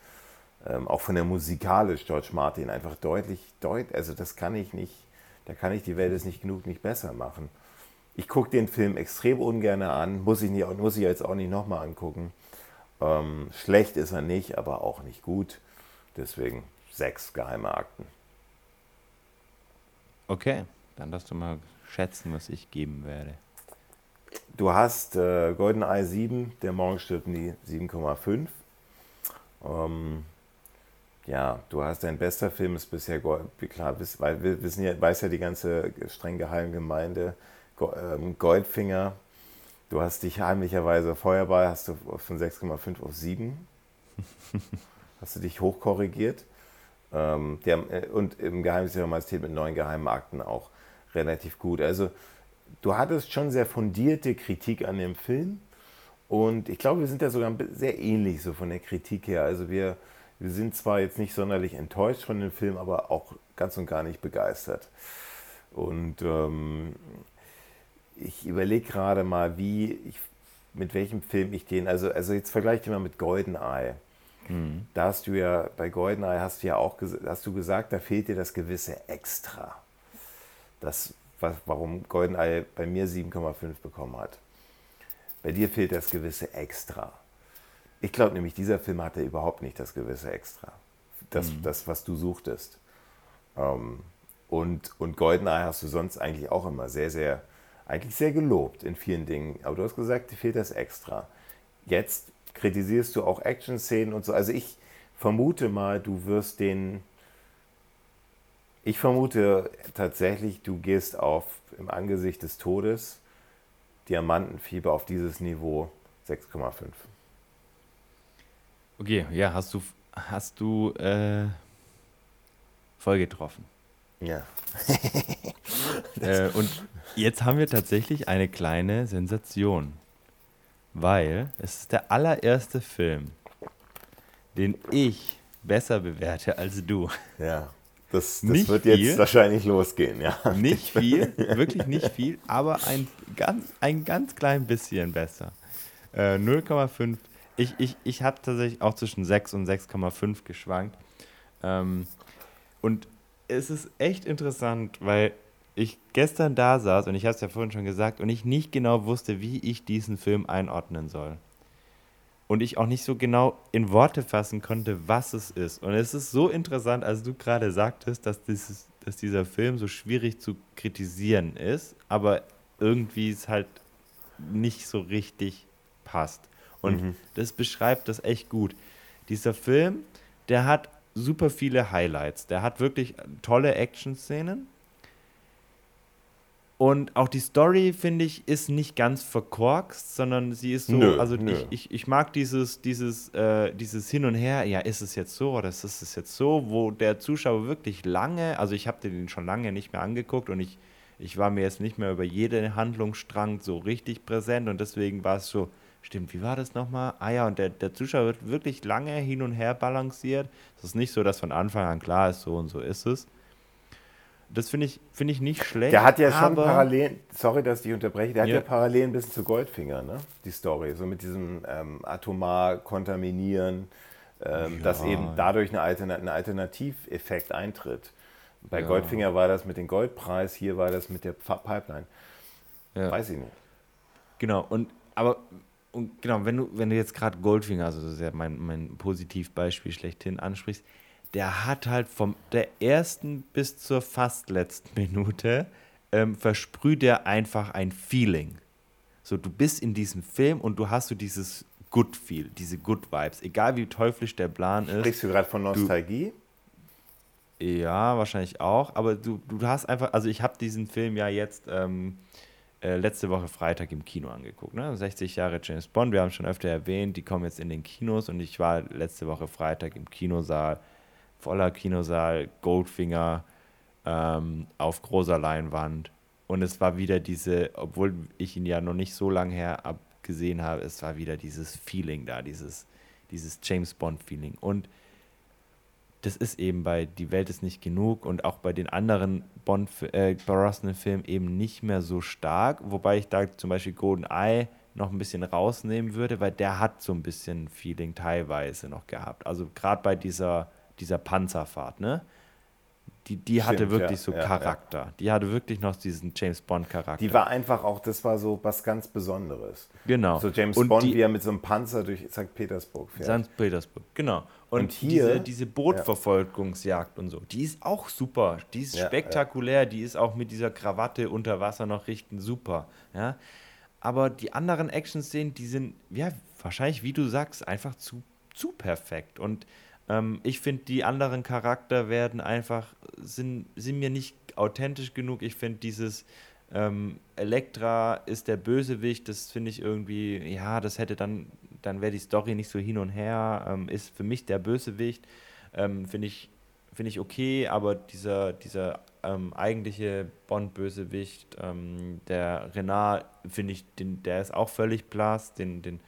Ähm, 0.65 0.88
auch 0.88 1.02
von 1.02 1.15
der 1.15 1.26
musikalisch 1.26 2.06
George 2.06 2.30
Martin 2.31 2.69
einfach 2.69 2.95
deutlich, 2.95 3.40
deut, 3.60 3.94
also 3.94 4.14
das 4.14 4.38
kann 4.38 4.56
ich 4.56 4.73
nicht, 4.73 4.94
da 5.44 5.53
kann 5.53 5.73
ich 5.73 5.84
die 5.84 5.98
Welt 5.98 6.14
jetzt 6.14 6.26
nicht 6.26 6.41
genug 6.41 6.65
nicht 6.65 6.81
besser 6.81 7.11
machen. 7.11 7.49
Ich 8.15 8.27
gucke 8.27 8.49
den 8.49 8.68
Film 8.68 8.98
extrem 8.98 9.40
ungern 9.40 9.81
an, 9.81 10.23
muss 10.23 10.41
ich, 10.41 10.52
nicht, 10.52 10.68
muss 10.77 10.98
ich 10.98 11.03
jetzt 11.03 11.26
auch 11.26 11.35
nicht 11.35 11.49
nochmal 11.49 11.88
angucken. 11.88 12.31
Ähm, 13.02 13.49
schlecht 13.53 13.98
ist 13.98 14.11
er 14.11 14.22
nicht, 14.22 14.57
aber 14.57 14.84
auch 14.84 15.02
nicht 15.03 15.23
gut. 15.23 15.60
Deswegen 16.15 16.64
sechs 16.91 17.34
geheime 17.34 17.76
Akten. 17.76 18.06
Okay, 20.27 20.65
dann 20.95 21.11
darfst 21.11 21.31
du 21.31 21.35
mal 21.35 21.57
schätzen, 21.90 22.34
was 22.34 22.49
ich 22.49 22.69
geben 22.72 23.03
werde. 23.06 23.34
Du 24.56 24.72
hast 24.72 25.15
äh, 25.15 25.53
GoldenEye 25.53 26.03
7, 26.03 26.53
der 26.61 26.72
Morgen 26.72 26.99
stirbt 26.99 27.27
nie 27.27 27.53
7,5. 27.68 28.48
Ähm, 29.65 30.26
ja, 31.26 31.60
du 31.69 31.84
hast 31.84 32.03
dein 32.03 32.18
bester 32.18 32.52
Film 32.52 32.76
ist 32.76 32.88
bisher 32.88 33.19
klar, 33.19 33.95
weil 34.19 34.44
wir 34.44 34.61
wissen 34.61 34.84
ja, 34.84 34.99
weiß 34.99 35.22
ja 35.22 35.30
die 35.30 35.40
ganze 35.40 35.91
streng 36.07 36.38
geheime 36.38 36.72
Gemeinde 36.72 37.35
Goldfinger 38.38 39.14
Du 39.94 40.02
hast 40.02 40.24
dich 40.24 40.42
heimlicherweise 40.42 41.14
Feuerball, 41.14 41.68
hast 41.68 41.88
du 41.88 41.94
von 41.94 42.40
6,5 42.40 43.04
auf 43.04 43.14
7. 43.14 43.56
hast 45.22 45.36
du 45.36 45.40
dich 45.40 45.62
hochkorrigiert. 45.62 46.46
Ähm, 47.14 47.60
der, 47.64 47.78
äh, 47.92 48.08
und 48.08 48.40
im 48.40 48.64
Geheimnis 48.64 48.96
ihrer 48.96 49.06
Majestät 49.06 49.44
mit 49.44 49.52
neun 49.52 49.76
geheimen 49.76 50.08
Akten 50.08 50.42
auch 50.42 50.72
relativ 51.14 51.60
gut. 51.60 51.80
Also 51.80 52.10
du 52.82 52.98
hattest 52.98 53.32
schon 53.32 53.52
sehr 53.52 53.68
fundierte 53.68 54.34
Kritik 54.34 54.84
an 54.84 54.98
dem 54.98 55.14
Film. 55.14 55.62
Und 56.28 56.70
ich 56.70 56.80
glaube, 56.80 57.02
wir 57.02 57.08
sind 57.08 57.22
ja 57.22 57.30
sogar 57.30 57.54
sehr 57.74 58.00
ähnlich 58.00 58.42
so 58.42 58.54
von 58.54 58.70
der 58.70 58.80
Kritik 58.80 59.28
her. 59.28 59.44
Also 59.44 59.70
wir, 59.70 59.98
wir 60.40 60.50
sind 60.50 60.76
zwar 60.76 61.02
jetzt 61.02 61.20
nicht 61.20 61.36
sonderlich 61.36 61.76
enttäuscht 61.76 62.24
von 62.24 62.40
dem 62.40 62.52
Film, 62.52 62.78
aber 62.78 63.12
auch 63.12 63.34
ganz 63.56 63.78
und 63.78 63.86
gar 63.86 64.02
nicht 64.02 64.22
begeistert. 64.22 64.90
Und 65.70 66.24
ähm, 66.24 66.96
ich 68.15 68.45
überlege 68.45 68.88
gerade 68.88 69.23
mal, 69.23 69.57
wie 69.57 69.94
ich, 70.06 70.19
mit 70.73 70.94
welchem 70.94 71.22
Film 71.22 71.53
ich 71.53 71.65
den, 71.65 71.88
also, 71.88 72.11
also 72.11 72.34
jetzt 72.34 72.52
vergleiche 72.52 72.84
ich 72.84 72.90
mal 72.90 72.99
mit 72.99 73.18
GoldenEye. 73.18 73.95
Mhm. 74.48 74.88
Da 74.94 75.06
hast 75.06 75.27
du 75.27 75.34
ja, 75.34 75.69
bei 75.77 75.90
GoldenEye 75.90 76.40
hast 76.40 76.64
du 76.64 76.68
ja 76.68 76.76
auch 76.76 76.98
hast 77.26 77.45
du 77.45 77.53
gesagt, 77.53 77.94
da 77.94 77.99
fehlt 77.99 78.27
dir 78.27 78.35
das 78.35 78.53
gewisse 78.53 79.07
Extra. 79.07 79.76
Das, 80.80 81.14
was, 81.40 81.56
warum 81.65 82.03
GoldenEye 82.07 82.65
bei 82.76 82.85
mir 82.85 83.07
7,5 83.07 83.76
bekommen 83.81 84.18
hat. 84.18 84.38
Bei 85.41 85.52
dir 85.52 85.69
fehlt 85.69 85.91
das 85.91 86.10
gewisse 86.10 86.53
Extra. 86.53 87.11
Ich 88.02 88.11
glaube 88.11 88.34
nämlich, 88.34 88.53
dieser 88.53 88.80
Film 88.80 89.02
hatte 89.02 89.22
überhaupt 89.22 89.61
nicht 89.61 89.80
das 89.80 89.94
gewisse 89.94 90.31
Extra. 90.31 90.72
Das, 91.30 91.49
mhm. 91.49 91.61
das 91.64 91.88
was 91.88 92.03
du 92.03 92.15
suchtest. 92.15 92.77
Ähm, 93.57 93.99
und, 94.49 94.91
und 94.99 95.18
GoldenEye 95.18 95.64
hast 95.64 95.84
du 95.84 95.88
sonst 95.88 96.18
eigentlich 96.18 96.52
auch 96.52 96.65
immer 96.65 96.90
sehr, 96.90 97.10
sehr 97.10 97.41
eigentlich 97.86 98.16
sehr 98.16 98.32
gelobt 98.32 98.84
in 98.84 98.96
vielen 98.96 99.26
Dingen. 99.26 99.60
Aber 99.64 99.76
du 99.76 99.84
hast 99.84 99.96
gesagt, 99.96 100.32
dir 100.32 100.36
fehlt 100.36 100.56
das 100.56 100.72
extra. 100.72 101.28
Jetzt 101.86 102.32
kritisierst 102.54 103.16
du 103.16 103.24
auch 103.24 103.42
Action-Szenen 103.42 104.14
und 104.14 104.26
so. 104.26 104.34
Also 104.34 104.52
ich 104.52 104.78
vermute 105.18 105.70
mal, 105.70 106.00
du 106.00 106.26
wirst 106.26 106.60
den. 106.60 107.04
Ich 108.86 109.00
vermute 109.00 109.70
tatsächlich, 109.94 110.62
du 110.62 110.78
gehst 110.78 111.18
auf 111.18 111.46
im 111.78 111.90
Angesicht 111.90 112.44
des 112.44 112.58
Todes 112.58 113.20
Diamantenfieber 114.10 114.92
auf 114.92 115.06
dieses 115.06 115.40
Niveau 115.40 115.90
6,5. 116.28 116.74
Okay, 119.00 119.26
ja, 119.32 119.54
hast 119.54 119.74
du, 119.74 119.82
hast 120.12 120.60
du 120.60 120.92
äh, 120.96 121.46
voll 123.00 123.18
getroffen. 123.18 123.66
Ja. 124.20 124.46
äh, 126.22 126.50
und 126.50 126.70
jetzt 127.15 127.44
haben 127.44 127.57
wir 127.57 127.68
tatsächlich 127.68 128.27
eine 128.27 128.48
kleine 128.48 129.07
Sensation. 129.07 129.94
Weil 130.94 131.52
es 131.57 131.81
ist 131.81 131.91
der 131.91 132.11
allererste 132.11 132.80
Film, 132.80 133.31
den 134.56 134.76
ich 134.91 135.40
besser 135.64 135.99
bewerte 135.99 136.57
als 136.57 136.85
du. 136.85 137.10
Ja. 137.40 137.73
Das, 138.11 138.41
das 138.41 138.44
nicht 138.44 138.69
wird 138.69 138.85
jetzt 138.85 139.18
wahrscheinlich 139.18 139.65
losgehen, 139.65 140.22
ja. 140.22 140.38
Nicht 140.56 140.90
viel, 140.98 141.34
wirklich 141.35 141.88
nicht 141.88 142.10
viel, 142.11 142.38
aber 142.45 142.85
ein 142.85 143.07
ganz, 143.35 143.73
ein 143.80 144.06
ganz 144.06 144.35
klein 144.35 144.68
bisschen 144.68 145.14
besser. 145.14 145.52
Äh, 146.14 146.35
0,5. 146.35 147.18
Ich, 147.57 147.73
ich, 147.80 147.98
ich 148.03 148.22
habe 148.22 148.40
tatsächlich 148.40 148.84
auch 148.84 148.94
zwischen 148.94 149.26
6 149.26 149.56
und 149.56 149.68
6,5 149.68 150.44
geschwankt. 150.44 150.95
Ähm, 151.64 152.06
und 152.81 153.07
es 153.48 153.72
ist 153.72 153.90
echt 153.98 154.26
interessant, 154.26 154.99
weil 155.02 155.34
ich 155.76 155.98
gestern 156.14 156.56
da 156.56 156.80
saß 156.80 157.08
und 157.08 157.16
ich 157.16 157.26
habe 157.26 157.36
es 157.36 157.41
ja 157.41 157.50
vorhin 157.50 157.72
schon 157.72 157.86
gesagt 157.86 158.22
und 158.22 158.30
ich 158.30 158.45
nicht 158.45 158.72
genau 158.72 159.06
wusste, 159.06 159.41
wie 159.41 159.60
ich 159.60 159.86
diesen 159.86 160.18
Film 160.18 160.45
einordnen 160.48 161.10
soll. 161.10 161.38
Und 162.48 162.62
ich 162.62 162.78
auch 162.78 162.86
nicht 162.86 163.04
so 163.04 163.16
genau 163.16 163.58
in 163.72 163.91
Worte 163.91 164.22
fassen 164.22 164.62
konnte, 164.62 165.08
was 165.08 165.34
es 165.34 165.50
ist. 165.50 165.82
Und 165.82 165.94
es 165.94 166.14
ist 166.14 166.32
so 166.32 166.50
interessant, 166.50 167.04
als 167.04 167.24
du 167.24 167.34
gerade 167.34 167.72
sagtest, 167.72 168.26
dass, 168.26 168.44
dieses, 168.44 168.88
dass 169.04 169.16
dieser 169.16 169.45
Film 169.45 169.80
so 169.80 169.88
schwierig 169.88 170.40
zu 170.40 170.56
kritisieren 170.76 171.56
ist, 171.56 171.95
aber 172.10 172.44
irgendwie 172.80 173.32
es 173.32 173.48
halt 173.48 173.68
nicht 174.38 174.88
so 174.88 175.00
richtig 175.00 175.66
passt. 176.04 176.41
Und 176.82 177.02
mhm. 177.02 177.16
das 177.36 177.54
beschreibt 177.54 178.08
das 178.08 178.24
echt 178.24 178.50
gut. 178.50 178.76
Dieser 179.30 179.54
Film, 179.54 180.04
der 180.50 180.66
hat 180.66 180.90
super 181.16 181.50
viele 181.50 181.91
Highlights. 181.91 182.45
Der 182.48 182.62
hat 182.62 182.80
wirklich 182.80 183.16
tolle 183.41 183.76
Action-Szenen. 183.76 184.68
Und 186.78 187.16
auch 187.16 187.30
die 187.30 187.40
Story, 187.40 187.94
finde 187.94 188.26
ich, 188.26 188.48
ist 188.48 188.70
nicht 188.70 188.95
ganz 188.95 189.24
verkorkst, 189.24 190.16
sondern 190.16 190.54
sie 190.54 190.74
ist 190.74 190.88
so, 190.88 190.98
nö, 190.98 191.18
also 191.20 191.36
nö. 191.36 191.52
Ich, 191.52 191.68
ich, 191.70 191.91
ich 191.91 192.08
mag 192.08 192.34
dieses, 192.34 192.82
dieses, 192.82 193.30
äh, 193.30 193.74
dieses 193.74 194.10
Hin 194.10 194.26
und 194.26 194.36
Her, 194.36 194.66
ja, 194.66 194.80
ist 194.80 195.02
es 195.02 195.16
jetzt 195.16 195.36
so 195.36 195.54
oder 195.54 195.70
ist 195.70 195.84
es 195.84 196.16
jetzt 196.16 196.36
so, 196.36 196.66
wo 196.68 196.91
der 196.91 197.20
Zuschauer 197.20 197.68
wirklich 197.68 198.06
lange, 198.06 198.60
also 198.60 198.74
ich 198.74 198.88
habe 198.88 198.98
den 199.02 199.30
schon 199.30 199.45
lange 199.45 199.72
nicht 199.72 199.94
mehr 199.94 200.02
angeguckt 200.02 200.50
und 200.50 200.60
ich, 200.60 200.80
ich 201.20 201.38
war 201.38 201.52
mir 201.52 201.62
jetzt 201.62 201.80
nicht 201.80 202.00
mehr 202.00 202.12
über 202.12 202.24
jeden 202.24 202.76
Handlungsstrang 202.76 203.60
so 203.62 203.78
richtig 203.78 204.26
präsent 204.26 204.68
und 204.68 204.82
deswegen 204.82 205.24
war 205.24 205.38
es 205.38 205.48
so, 205.48 205.70
Stimmt, 206.06 206.34
wie 206.34 206.41
war 206.41 206.58
das 206.58 206.74
nochmal? 206.74 207.14
Ah 207.20 207.30
ja, 207.30 207.48
und 207.48 207.58
der, 207.58 207.70
der 207.70 207.94
Zuschauer 207.94 208.26
wird 208.26 208.45
wirklich 208.45 208.84
lange 208.84 209.16
hin 209.16 209.41
und 209.41 209.54
her 209.54 209.74
balanciert. 209.74 210.50
Es 210.78 210.84
ist 210.84 210.95
nicht 210.95 211.14
so, 211.14 211.24
dass 211.24 211.40
von 211.40 211.54
Anfang 211.54 211.86
an 211.86 212.00
klar 212.00 212.30
ist, 212.30 212.41
so 212.41 212.58
und 212.58 212.68
so 212.68 212.82
ist 212.82 213.06
es. 213.06 213.26
Das 214.54 214.70
finde 214.70 214.86
ich, 214.86 215.00
find 215.12 215.32
ich 215.32 215.42
nicht 215.42 215.64
schlecht. 215.64 215.94
Der 215.94 216.04
hat 216.04 216.20
ja 216.20 216.32
schon 216.32 216.56
Parallelen, 216.56 217.20
sorry, 217.34 217.64
dass 217.64 217.80
ich 217.80 217.84
dich 217.84 217.94
unterbreche, 217.94 218.34
der 218.34 218.46
ja. 218.46 218.56
hat 218.56 218.64
ja 218.64 218.68
Parallelen 218.68 219.10
ein 219.10 219.14
bisschen 219.14 219.32
zu 219.32 219.44
Goldfinger, 219.44 220.04
ne? 220.04 220.18
Die 220.46 220.52
Story. 220.52 220.94
So 220.94 221.06
mit 221.06 221.24
diesem 221.24 221.64
ähm, 221.68 222.00
atomar 222.04 222.78
kontaminieren, 222.78 223.88
ähm, 224.44 224.78
ja. 224.78 224.84
dass 224.84 225.04
eben 225.04 225.30
dadurch 225.36 225.70
eine 225.72 225.82
Alternat 225.82 226.22
ein 226.22 226.28
Alternativeffekt 226.28 227.52
eintritt. 227.52 228.12
Bei 228.62 228.82
ja. 228.82 228.88
Goldfinger 228.88 229.34
war 229.34 229.48
das 229.48 229.66
mit 229.66 229.78
dem 229.78 229.88
Goldpreis, 229.88 230.54
hier 230.54 230.78
war 230.78 230.92
das 230.92 231.10
mit 231.10 231.24
der 231.24 231.34
Pipeline. 231.34 232.06
Weiß 232.94 233.32
ich 233.32 233.40
nicht. 233.40 233.52
Genau, 234.38 234.66
und 234.70 234.90
aber 235.16 235.38
und 235.94 236.22
genau, 236.22 236.44
wenn 236.44 236.58
du, 236.58 236.70
wenn 236.74 236.90
du 236.90 236.96
jetzt 236.96 237.14
gerade 237.14 237.38
Goldfinger, 237.38 237.86
also 237.86 238.02
das 238.02 238.14
ist 238.14 238.20
ja 238.20 238.32
mein, 238.34 238.58
mein 238.58 238.98
Positivbeispiel 238.98 239.92
schlechthin 239.92 240.40
ansprichst, 240.40 240.84
der 241.34 241.66
hat 241.66 241.88
halt 241.88 242.08
vom 242.08 242.36
der 242.52 242.68
ersten 242.82 243.42
bis 243.54 243.78
zur 243.78 244.02
fast 244.02 244.50
letzten 244.50 244.90
Minute 245.00 245.66
ähm, 246.12 246.36
versprüht 246.36 247.04
er 247.04 247.26
einfach 247.26 247.72
ein 247.72 247.92
Feeling. 247.92 248.56
So, 249.24 249.38
du 249.38 249.50
bist 249.50 249.82
in 249.82 249.94
diesem 249.94 250.22
Film 250.22 250.62
und 250.62 250.78
du 250.78 250.90
hast 250.90 251.08
so 251.08 251.16
dieses 251.16 251.66
Good 251.90 252.16
Feel, 252.16 252.50
diese 252.58 252.78
Good 252.78 253.12
Vibes, 253.12 253.42
egal 253.42 253.76
wie 253.76 253.86
teuflisch 253.86 254.36
der 254.36 254.48
Plan 254.48 254.88
ist. 254.88 255.00
Sprichst 255.00 255.24
du 255.24 255.28
gerade 255.30 255.48
von 255.48 255.64
Nostalgie? 255.64 256.34
Du, 257.60 257.66
Ja, 257.66 258.18
wahrscheinlich 258.18 258.60
auch. 258.60 258.96
Aber 258.96 259.16
du, 259.16 259.40
du 259.48 259.66
hast 259.66 259.86
einfach, 259.86 260.14
also 260.14 260.28
ich 260.28 260.42
habe 260.42 260.58
diesen 260.58 260.88
Film 260.88 261.16
ja 261.16 261.28
jetzt 261.30 261.64
ähm, 261.68 262.18
äh, 262.82 262.98
letzte 262.98 263.30
Woche 263.30 263.48
Freitag 263.48 263.92
im 263.92 264.04
Kino 264.04 264.30
angeguckt. 264.30 264.74
Ne? 264.74 264.98
60 264.98 265.36
Jahre 265.36 265.62
James 265.64 265.88
Bond, 265.88 266.12
wir 266.12 266.22
haben 266.22 266.32
schon 266.32 266.46
öfter 266.46 266.68
erwähnt, 266.68 267.16
die 267.16 267.22
kommen 267.22 267.46
jetzt 267.46 267.60
in 267.60 267.70
den 267.70 267.82
Kinos 267.82 268.28
und 268.28 268.40
ich 268.40 268.60
war 268.60 268.82
letzte 268.82 269.26
Woche 269.28 269.48
Freitag 269.48 269.96
im 269.96 270.10
Kinosaal, 270.10 270.80
voller 271.44 271.72
Kinosaal, 271.72 272.49
Goldfinger 272.61 273.44
ähm, 274.06 274.68
auf 274.78 275.02
großer 275.02 275.38
Leinwand. 275.38 276.11
Und 276.48 276.61
es 276.61 276.80
war 276.82 276.98
wieder 276.98 277.20
diese, 277.20 277.72
obwohl 277.76 278.14
ich 278.38 278.57
ihn 278.57 278.65
ja 278.65 278.82
noch 278.82 278.94
nicht 278.94 279.14
so 279.14 279.30
lange 279.30 279.53
her 279.53 279.86
abgesehen 279.86 280.61
habe, 280.61 280.82
es 280.82 281.02
war 281.02 281.18
wieder 281.18 281.38
dieses 281.38 281.76
Feeling 281.76 282.26
da, 282.26 282.41
dieses, 282.41 282.86
dieses 283.32 283.60
James 283.64 283.94
Bond-Feeling. 283.94 284.56
Und 284.60 284.88
das 286.22 286.38
ist 286.38 286.60
eben 286.60 286.84
bei 286.84 287.06
Die 287.06 287.32
Welt 287.32 287.49
ist 287.49 287.64
nicht 287.64 287.82
genug 287.82 288.26
und 288.26 288.45
auch 288.45 288.57
bei 288.57 288.72
den 288.72 288.88
anderen 288.88 289.44
Bond 289.65 289.90
äh, 290.14 290.36
Brosnan-Filmen 290.45 291.26
eben 291.26 291.57
nicht 291.57 291.84
mehr 291.84 292.02
so 292.02 292.22
stark, 292.22 292.80
wobei 292.84 293.18
ich 293.18 293.28
da 293.28 293.52
zum 293.57 293.70
Beispiel 293.70 293.94
Golden 293.94 294.26
Eye 294.26 294.68
noch 294.95 295.11
ein 295.11 295.18
bisschen 295.18 295.44
rausnehmen 295.44 296.14
würde, 296.14 296.40
weil 296.40 296.52
der 296.52 296.80
hat 296.80 297.02
so 297.02 297.14
ein 297.14 297.24
bisschen 297.24 297.68
Feeling 297.68 298.15
teilweise 298.15 298.88
noch 298.90 299.07
gehabt. 299.07 299.45
Also 299.48 299.70
gerade 299.74 300.02
bei 300.02 300.15
dieser, 300.15 300.70
dieser 300.99 301.18
Panzerfahrt, 301.18 301.99
ne? 301.99 302.22
die, 303.28 303.38
die 303.38 303.53
Stimmt, 303.53 303.68
hatte 303.68 303.91
wirklich 303.91 304.11
ja, 304.11 304.18
so 304.18 304.34
ja, 304.34 304.44
Charakter. 304.44 304.98
Ja. 304.98 305.14
Die 305.20 305.32
hatte 305.32 305.52
wirklich 305.52 305.80
noch 305.80 305.95
diesen 305.95 306.34
James 306.36 306.60
Bond-Charakter. 306.61 307.18
Die 307.18 307.32
war 307.34 307.48
einfach 307.48 307.84
auch, 307.84 307.99
das 307.99 308.24
war 308.24 308.38
so 308.38 308.60
was 308.64 308.84
ganz 308.84 309.07
Besonderes. 309.07 309.90
Genau. 310.06 310.40
So 310.40 310.49
James 310.49 310.76
und 310.76 310.90
Bond, 310.90 311.03
die, 311.03 311.14
wie 311.14 311.22
er 311.22 311.30
mit 311.30 311.41
so 311.41 311.49
einem 311.49 311.61
Panzer 311.61 312.03
durch 312.03 312.28
St. 312.30 312.53
Petersburg 312.53 313.10
fährt. 313.11 313.45
St. 313.45 313.56
Petersburg, 313.56 314.03
genau. 314.14 314.44
Und, 314.70 314.82
und 314.82 314.91
hier, 314.91 315.28
diese, 315.28 315.41
diese 315.41 315.65
Bootverfolgungsjagd 315.68 317.18
und 317.18 317.30
so, 317.30 317.40
die 317.40 317.64
ist 317.64 317.82
auch 317.82 318.10
super. 318.10 318.57
Die 318.74 318.82
ist 318.82 318.98
spektakulär. 318.99 319.86
Die 319.86 320.02
ist 320.02 320.18
auch 320.18 320.36
mit 320.36 320.52
dieser 320.52 320.70
Krawatte 320.70 321.30
unter 321.30 321.60
Wasser 321.60 321.86
noch 321.86 322.07
richtig 322.07 322.41
super. 322.41 322.88
Ja. 323.14 323.38
Aber 324.02 324.30
die 324.30 324.52
anderen 324.52 324.90
Action-Szenen, 324.90 325.53
die 325.53 325.68
sind, 325.68 325.95
ja, 326.10 326.30
wahrscheinlich, 326.61 327.03
wie 327.03 327.14
du 327.14 327.26
sagst, 327.28 327.65
einfach 327.65 327.95
zu, 327.95 328.22
zu 328.53 328.74
perfekt. 328.74 329.40
Und 329.40 329.65
ähm, 330.10 330.40
ich 330.44 330.60
finde, 330.60 330.84
die 330.84 331.04
anderen 331.04 331.44
Charakter 331.44 332.10
werden 332.10 332.42
einfach, 332.42 332.94
sind, 333.18 333.68
sind 333.76 334.00
mir 334.00 334.10
nicht 334.10 334.36
authentisch 334.58 335.14
genug. 335.14 335.42
Ich 335.42 335.56
finde 335.56 335.80
dieses 335.80 336.26
ähm, 336.74 337.20
Elektra 337.36 338.16
ist 338.26 338.48
der 338.48 338.58
Bösewicht, 338.58 339.30
das 339.30 339.52
finde 339.52 339.70
ich 339.70 339.82
irgendwie, 339.82 340.38
ja, 340.38 340.82
das 340.82 340.98
hätte 340.98 341.16
dann, 341.16 341.48
dann 341.82 342.02
wäre 342.02 342.12
die 342.12 342.20
Story 342.20 342.56
nicht 342.56 342.70
so 342.70 342.80
hin 342.80 342.98
und 342.98 343.10
her, 343.10 343.66
ähm, 343.68 343.90
ist 343.90 344.16
für 344.16 344.24
mich 344.24 344.46
der 344.46 344.60
Bösewicht, 344.60 345.28
ähm, 345.74 346.08
finde 346.08 346.28
ich, 346.28 346.50
finde 346.94 347.10
ich 347.10 347.20
okay, 347.20 347.68
aber 347.68 347.96
dieser, 347.96 348.54
dieser 348.54 349.02
ähm, 349.24 349.54
eigentliche 349.54 350.30
Bond-Bösewicht, 350.48 351.58
ähm, 351.62 352.22
der 352.28 352.72
Renard, 352.76 353.26
finde 353.48 353.74
ich, 353.74 353.86
den, 353.96 354.22
der 354.24 354.42
ist 354.42 354.54
auch 354.54 354.70
völlig 354.70 355.10
blass, 355.10 355.54
den, 355.54 355.82
den 355.82 356.00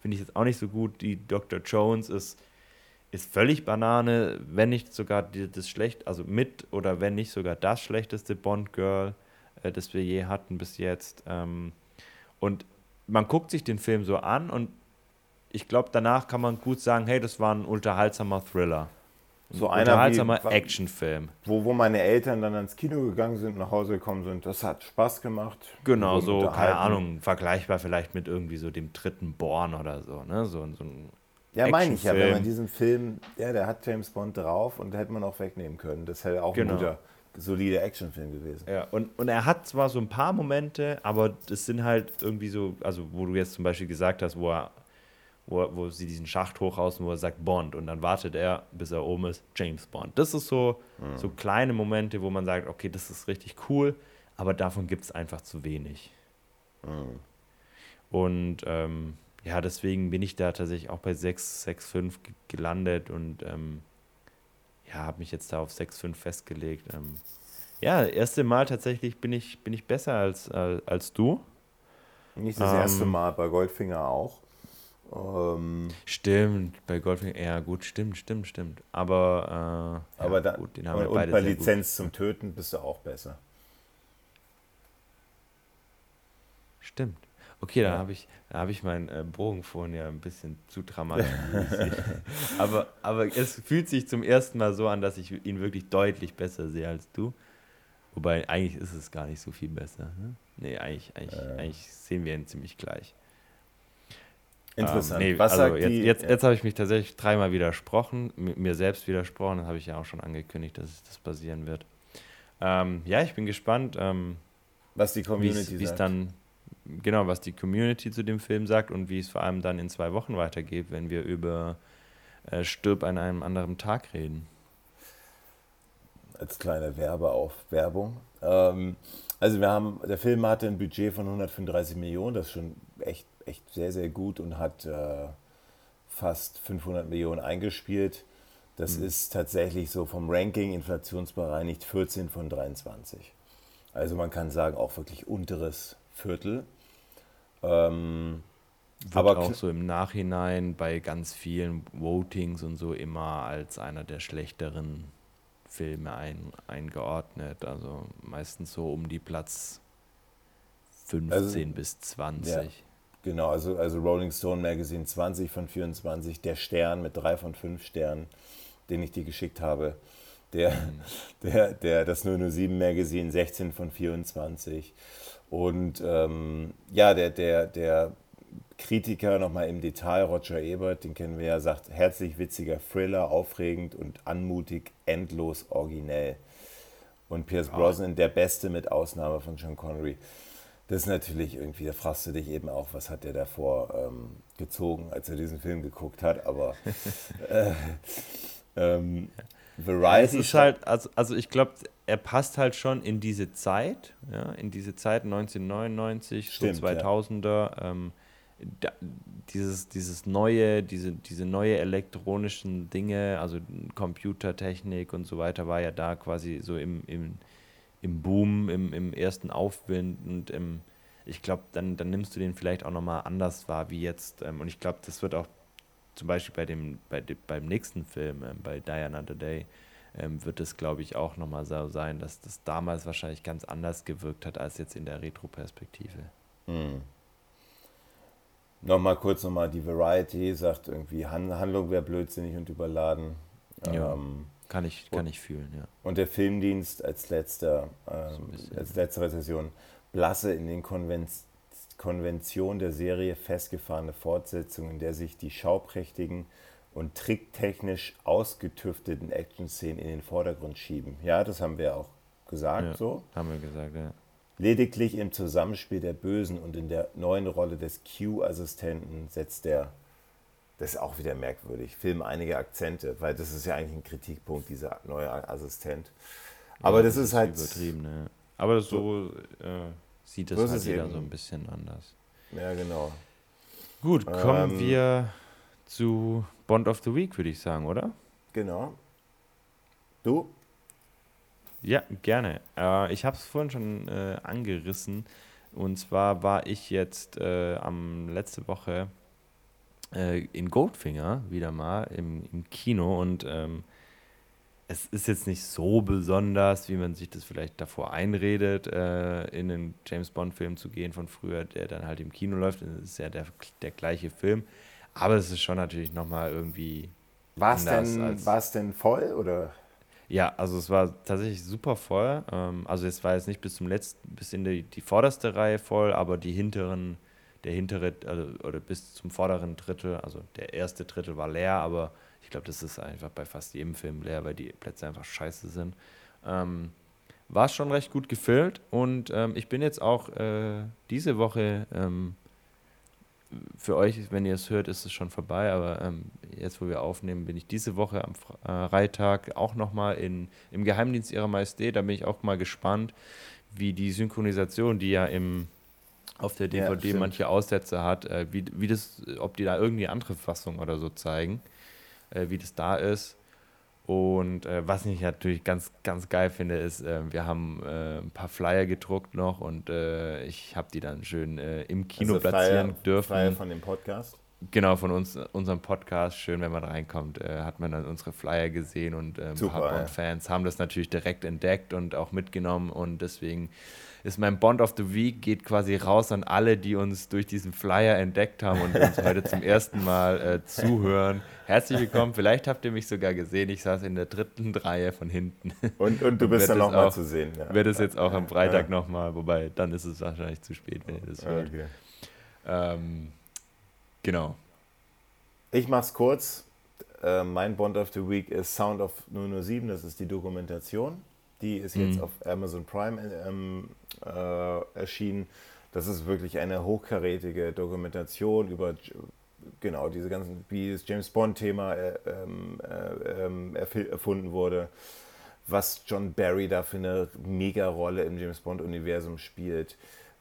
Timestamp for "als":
70.14-70.48, 70.86-71.12, 96.86-97.10, 126.38-126.58, 153.44-153.78, 195.12-195.28, 234.58-234.78, 247.04-247.30, 248.76-248.94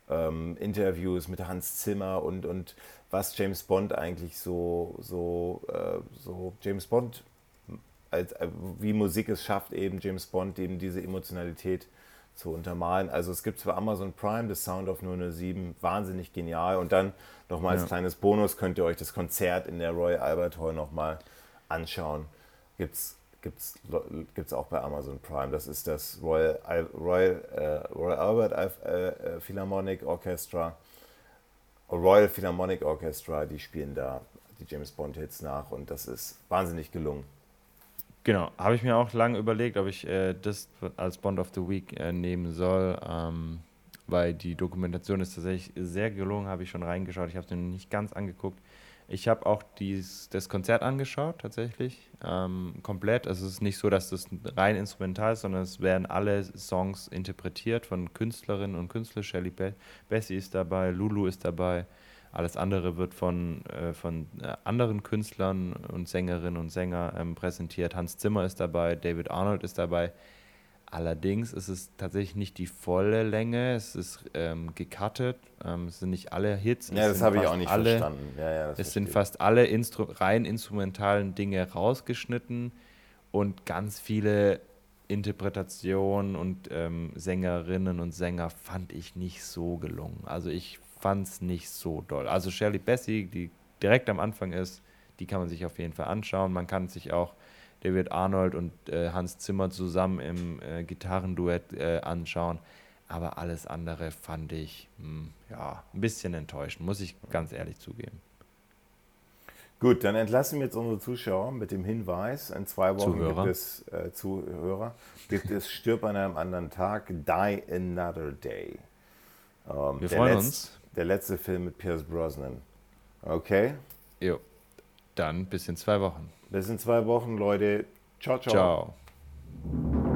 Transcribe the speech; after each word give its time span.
Ähm, 0.09 0.57
Interviews 0.59 1.27
mit 1.27 1.39
Hans 1.47 1.77
Zimmer 1.77 2.23
und, 2.23 2.45
und 2.45 2.75
was 3.09 3.37
James 3.37 3.63
Bond 3.63 3.93
eigentlich 3.93 4.37
so, 4.37 4.95
so, 4.99 5.61
äh, 5.69 5.99
so 6.19 6.53
James 6.61 6.87
Bond 6.87 7.23
als, 8.13 8.31
äh, 8.33 8.47
wie 8.79 8.93
Musik 8.93 9.29
es 9.29 9.43
schafft, 9.43 9.73
eben 9.73 9.99
James 10.01 10.25
Bond 10.25 10.59
eben 10.59 10.77
diese 10.79 11.01
Emotionalität 11.01 11.87
zu 12.35 12.51
untermalen. 12.51 13.10
Also 13.10 13.31
es 13.31 13.43
gibt 13.43 13.60
zwar 13.60 13.77
Amazon 13.77 14.14
Prime, 14.14 14.47
das 14.47 14.64
Sound 14.64 14.89
of 14.89 14.99
007, 15.01 15.76
wahnsinnig 15.81 16.34
genial. 16.34 16.77
Und 16.77 16.91
dann 16.91 17.14
nochmal 17.49 17.73
als 17.73 17.84
ja. 17.84 17.88
kleines 17.88 18.15
Bonus 18.15 18.57
könnt 18.57 18.77
ihr 18.77 18.85
euch 18.85 18.97
das 18.97 19.14
Konzert 19.14 19.68
in 19.68 19.80
der 19.80 19.91
Royal 19.91 20.19
Albert 20.19 20.57
Hall 20.57 20.73
nochmal 20.73 21.19
anschauen. 21.69 22.26
Gibt's 22.77 23.18
gibt's, 23.43 23.76
gibt's 24.34 24.53
auch 24.53 24.68
bei 24.68 24.81
Amazon 24.81 25.19
Prime. 25.19 25.51
Das 25.51 25.68
ist 25.68 25.85
das 25.85 26.18
Royal, 26.23 26.60
Royal, 26.97 27.41
äh, 27.55 27.93
Royal 27.93 28.18
Albert 28.18 28.84
äh, 28.85 29.10
äh, 29.10 29.39
Philharmonic 29.39 30.03
Orchestra. 30.03 30.76
Royal 31.91 32.27
Philharmonic 32.27 32.81
Orchestra, 32.81 33.45
die 33.45 33.60
spielen 33.60 33.93
da 33.93 34.22
die 34.60 34.65
James 34.68 34.91
Bond 34.91 35.18
Hits 35.18 35.41
nach 35.41 35.69
und 35.72 35.91
das 35.91 36.07
ist 36.07 36.38
wahnsinnig 36.49 36.91
gelungen. 36.91 37.23
Genau, 38.23 38.51
habe 38.57 38.75
ich 38.75 38.83
mir 38.83 38.95
auch 38.95 39.11
lange 39.11 39.37
überlegt, 39.37 39.75
ob 39.75 39.87
ich 39.87 40.07
äh, 40.07 40.33
das 40.33 40.69
als 40.95 41.17
Bond 41.17 41.39
of 41.39 41.49
the 41.53 41.67
Week 41.67 41.99
äh, 41.99 42.13
nehmen 42.13 42.51
soll, 42.53 42.97
ähm, 43.05 43.59
weil 44.07 44.33
die 44.33 44.55
Dokumentation 44.55 45.19
ist 45.19 45.35
tatsächlich 45.35 45.73
sehr 45.75 46.09
gelungen, 46.09 46.47
habe 46.47 46.63
ich 46.63 46.69
schon 46.69 46.83
reingeschaut. 46.83 47.27
Ich 47.29 47.35
habe 47.35 47.45
es 47.45 47.51
mir 47.51 47.57
nicht 47.57 47.89
ganz 47.89 48.13
angeguckt. 48.13 48.59
Ich 49.09 49.27
habe 49.27 49.45
auch 49.45 49.61
dies, 49.77 50.29
das 50.29 50.47
Konzert 50.47 50.81
angeschaut, 50.81 51.39
tatsächlich, 51.39 52.09
ähm, 52.23 52.75
komplett. 52.81 53.27
Also 53.27 53.45
es 53.45 53.53
ist 53.53 53.61
nicht 53.61 53.77
so, 53.77 53.89
dass 53.89 54.09
das 54.09 54.27
rein 54.55 54.77
instrumental 54.77 55.33
ist, 55.33 55.41
sondern 55.41 55.63
es 55.63 55.81
werden 55.81 56.05
alle 56.05 56.43
Songs 56.57 57.09
interpretiert 57.09 57.85
von 57.85 58.13
Künstlerinnen 58.13 58.77
und 58.77 58.87
Künstlern. 58.87 59.23
Shelley 59.23 59.51
Be 59.51 59.75
Bessie 60.07 60.35
ist 60.37 60.55
dabei, 60.55 60.91
Lulu 60.91 61.27
ist 61.27 61.43
dabei, 61.43 61.85
Alles 62.34 62.57
andere 62.57 62.97
wird 62.97 63.14
von, 63.14 63.64
äh, 63.68 63.93
von 63.93 64.27
äh, 64.41 64.55
anderen 64.64 65.03
Künstlern 65.03 65.73
und 65.73 66.10
Sängerinnen 66.10 66.57
und 66.57 66.72
Sängern 66.72 67.14
ähm, 67.15 67.35
präsentiert. 67.35 67.95
Hans 67.95 68.18
Zimmer 68.18 68.43
ist 68.43 68.60
dabei, 68.60 68.95
David 68.95 69.30
Arnold 69.30 69.64
ist 69.64 69.77
dabei. 69.77 70.11
Allerdings 70.88 71.53
ist 71.53 71.69
es 71.69 71.91
tatsächlich 71.97 72.35
nicht 72.35 72.57
die 72.57 72.68
volle 72.68 73.23
Länge, 73.23 73.76
es 73.76 73.95
ist 73.95 74.26
ähm, 74.34 74.76
gecuttet, 74.76 75.38
ähm, 75.64 75.88
es 75.88 75.99
sind 75.99 76.10
nicht 76.10 76.34
alle 76.34 76.55
Hits. 76.55 76.89
Ja, 76.89 77.07
das 77.07 77.22
habe 77.22 77.38
ich 77.38 77.47
auch 77.47 77.55
nicht 77.55 77.69
alle, 77.69 77.97
verstanden. 77.97 78.34
Ja, 78.38 78.51
ja, 78.51 78.72
es 78.77 78.93
sind 78.93 79.10
fast 79.10 79.39
alle 79.39 79.65
Instru 79.65 80.03
rein 80.03 80.45
instrumentalen 80.45 81.35
Dinge 81.35 81.72
rausgeschnitten 81.72 82.72
und 83.31 83.65
ganz 83.65 83.99
viele 83.99 84.60
Interpretationen 85.07 86.35
und 86.35 86.69
ähm, 86.72 87.11
Sängerinnen 87.15 87.99
und 87.99 88.11
Sänger 88.11 88.49
fand 88.49 88.91
ich 88.91 89.15
nicht 89.15 89.43
so 89.43 89.77
gelungen. 89.77 90.23
Also 90.26 90.49
ich 90.49 90.80
fand 91.03 91.27
es 91.27 91.41
nicht 91.41 91.69
so 91.69 92.01
doll. 92.07 92.30
Also 92.30 92.49
Shirley 92.49 92.80
Bassey, 92.80 93.25
die 93.25 93.51
direkt 93.81 94.09
am 94.09 94.21
Anfang 94.21 94.53
ist, 94.53 94.81
die 95.19 95.25
kann 95.25 95.41
man 95.41 95.49
sich 95.49 95.65
auf 95.65 95.77
jeden 95.77 95.91
Fall 95.91 96.07
anschauen. 96.07 96.53
Man 96.53 96.65
kann 96.65 96.88
sich 96.88 97.11
auch 97.11 97.34
David 97.81 98.13
Arnold 98.13 98.55
und 98.55 98.71
äh, 98.88 99.09
Hans 99.09 99.38
Zimmer 99.38 99.69
zusammen 99.69 100.21
im 100.21 100.61
äh, 100.61 100.85
Gitarrenduett 100.85 101.73
äh, 101.73 101.99
anschauen. 101.99 102.59
Aber 103.09 103.38
alles 103.38 103.67
andere 103.67 104.11
fand 104.11 104.53
ich 104.53 104.88
mh, 104.97 105.05
hm, 105.05 105.34
ja, 105.49 105.84
ein 105.93 105.99
bisschen 105.99 106.34
enttäuschend, 106.34 106.85
muss 106.85 107.01
ich 107.01 107.17
ganz 107.30 107.51
ehrlich 107.51 107.77
zugeben. 107.80 108.21
Gut, 109.81 110.05
dann 110.05 110.15
entlassen 110.15 110.59
wir 110.59 110.67
jetzt 110.67 110.77
unsere 110.77 110.99
Zuschauer 110.99 111.51
mit 111.51 111.71
dem 111.71 111.84
Hinweis, 111.84 112.49
in 112.49 112.65
zwei 112.65 112.95
Wochen 112.95 113.11
Zuhörer. 113.11 113.43
gibt 113.43 113.55
es 113.57 113.85
äh, 113.89 114.13
Zuhörer, 114.13 114.95
gibt 115.27 115.51
es 115.51 115.69
Stirb 115.69 116.05
an 116.05 116.15
einem 116.15 116.38
anderen 116.38 116.69
Tag, 116.69 117.07
Die 117.09 117.61
Another 117.69 118.31
Day. 118.31 118.80
Ähm, 119.69 119.99
wir 119.99 120.09
freuen 120.09 120.38
Letz-, 120.38 120.45
uns. 120.45 120.80
Der 120.95 121.06
letzte 121.06 121.38
Film 121.38 121.65
mit 121.65 121.78
Pierce 121.78 122.03
Brosnan. 122.03 122.61
Okay? 123.24 123.76
Jo. 124.20 124.40
Dann 125.15 125.45
bis 125.45 125.68
in 125.68 125.76
zwei 125.76 125.99
Wochen. 125.99 126.30
Bis 126.49 126.70
in 126.70 126.78
zwei 126.78 127.06
Wochen, 127.06 127.38
Leute. 127.38 127.86
Ciao, 128.20 128.38
ciao. 128.40 128.94
Ciao. 129.65 130.12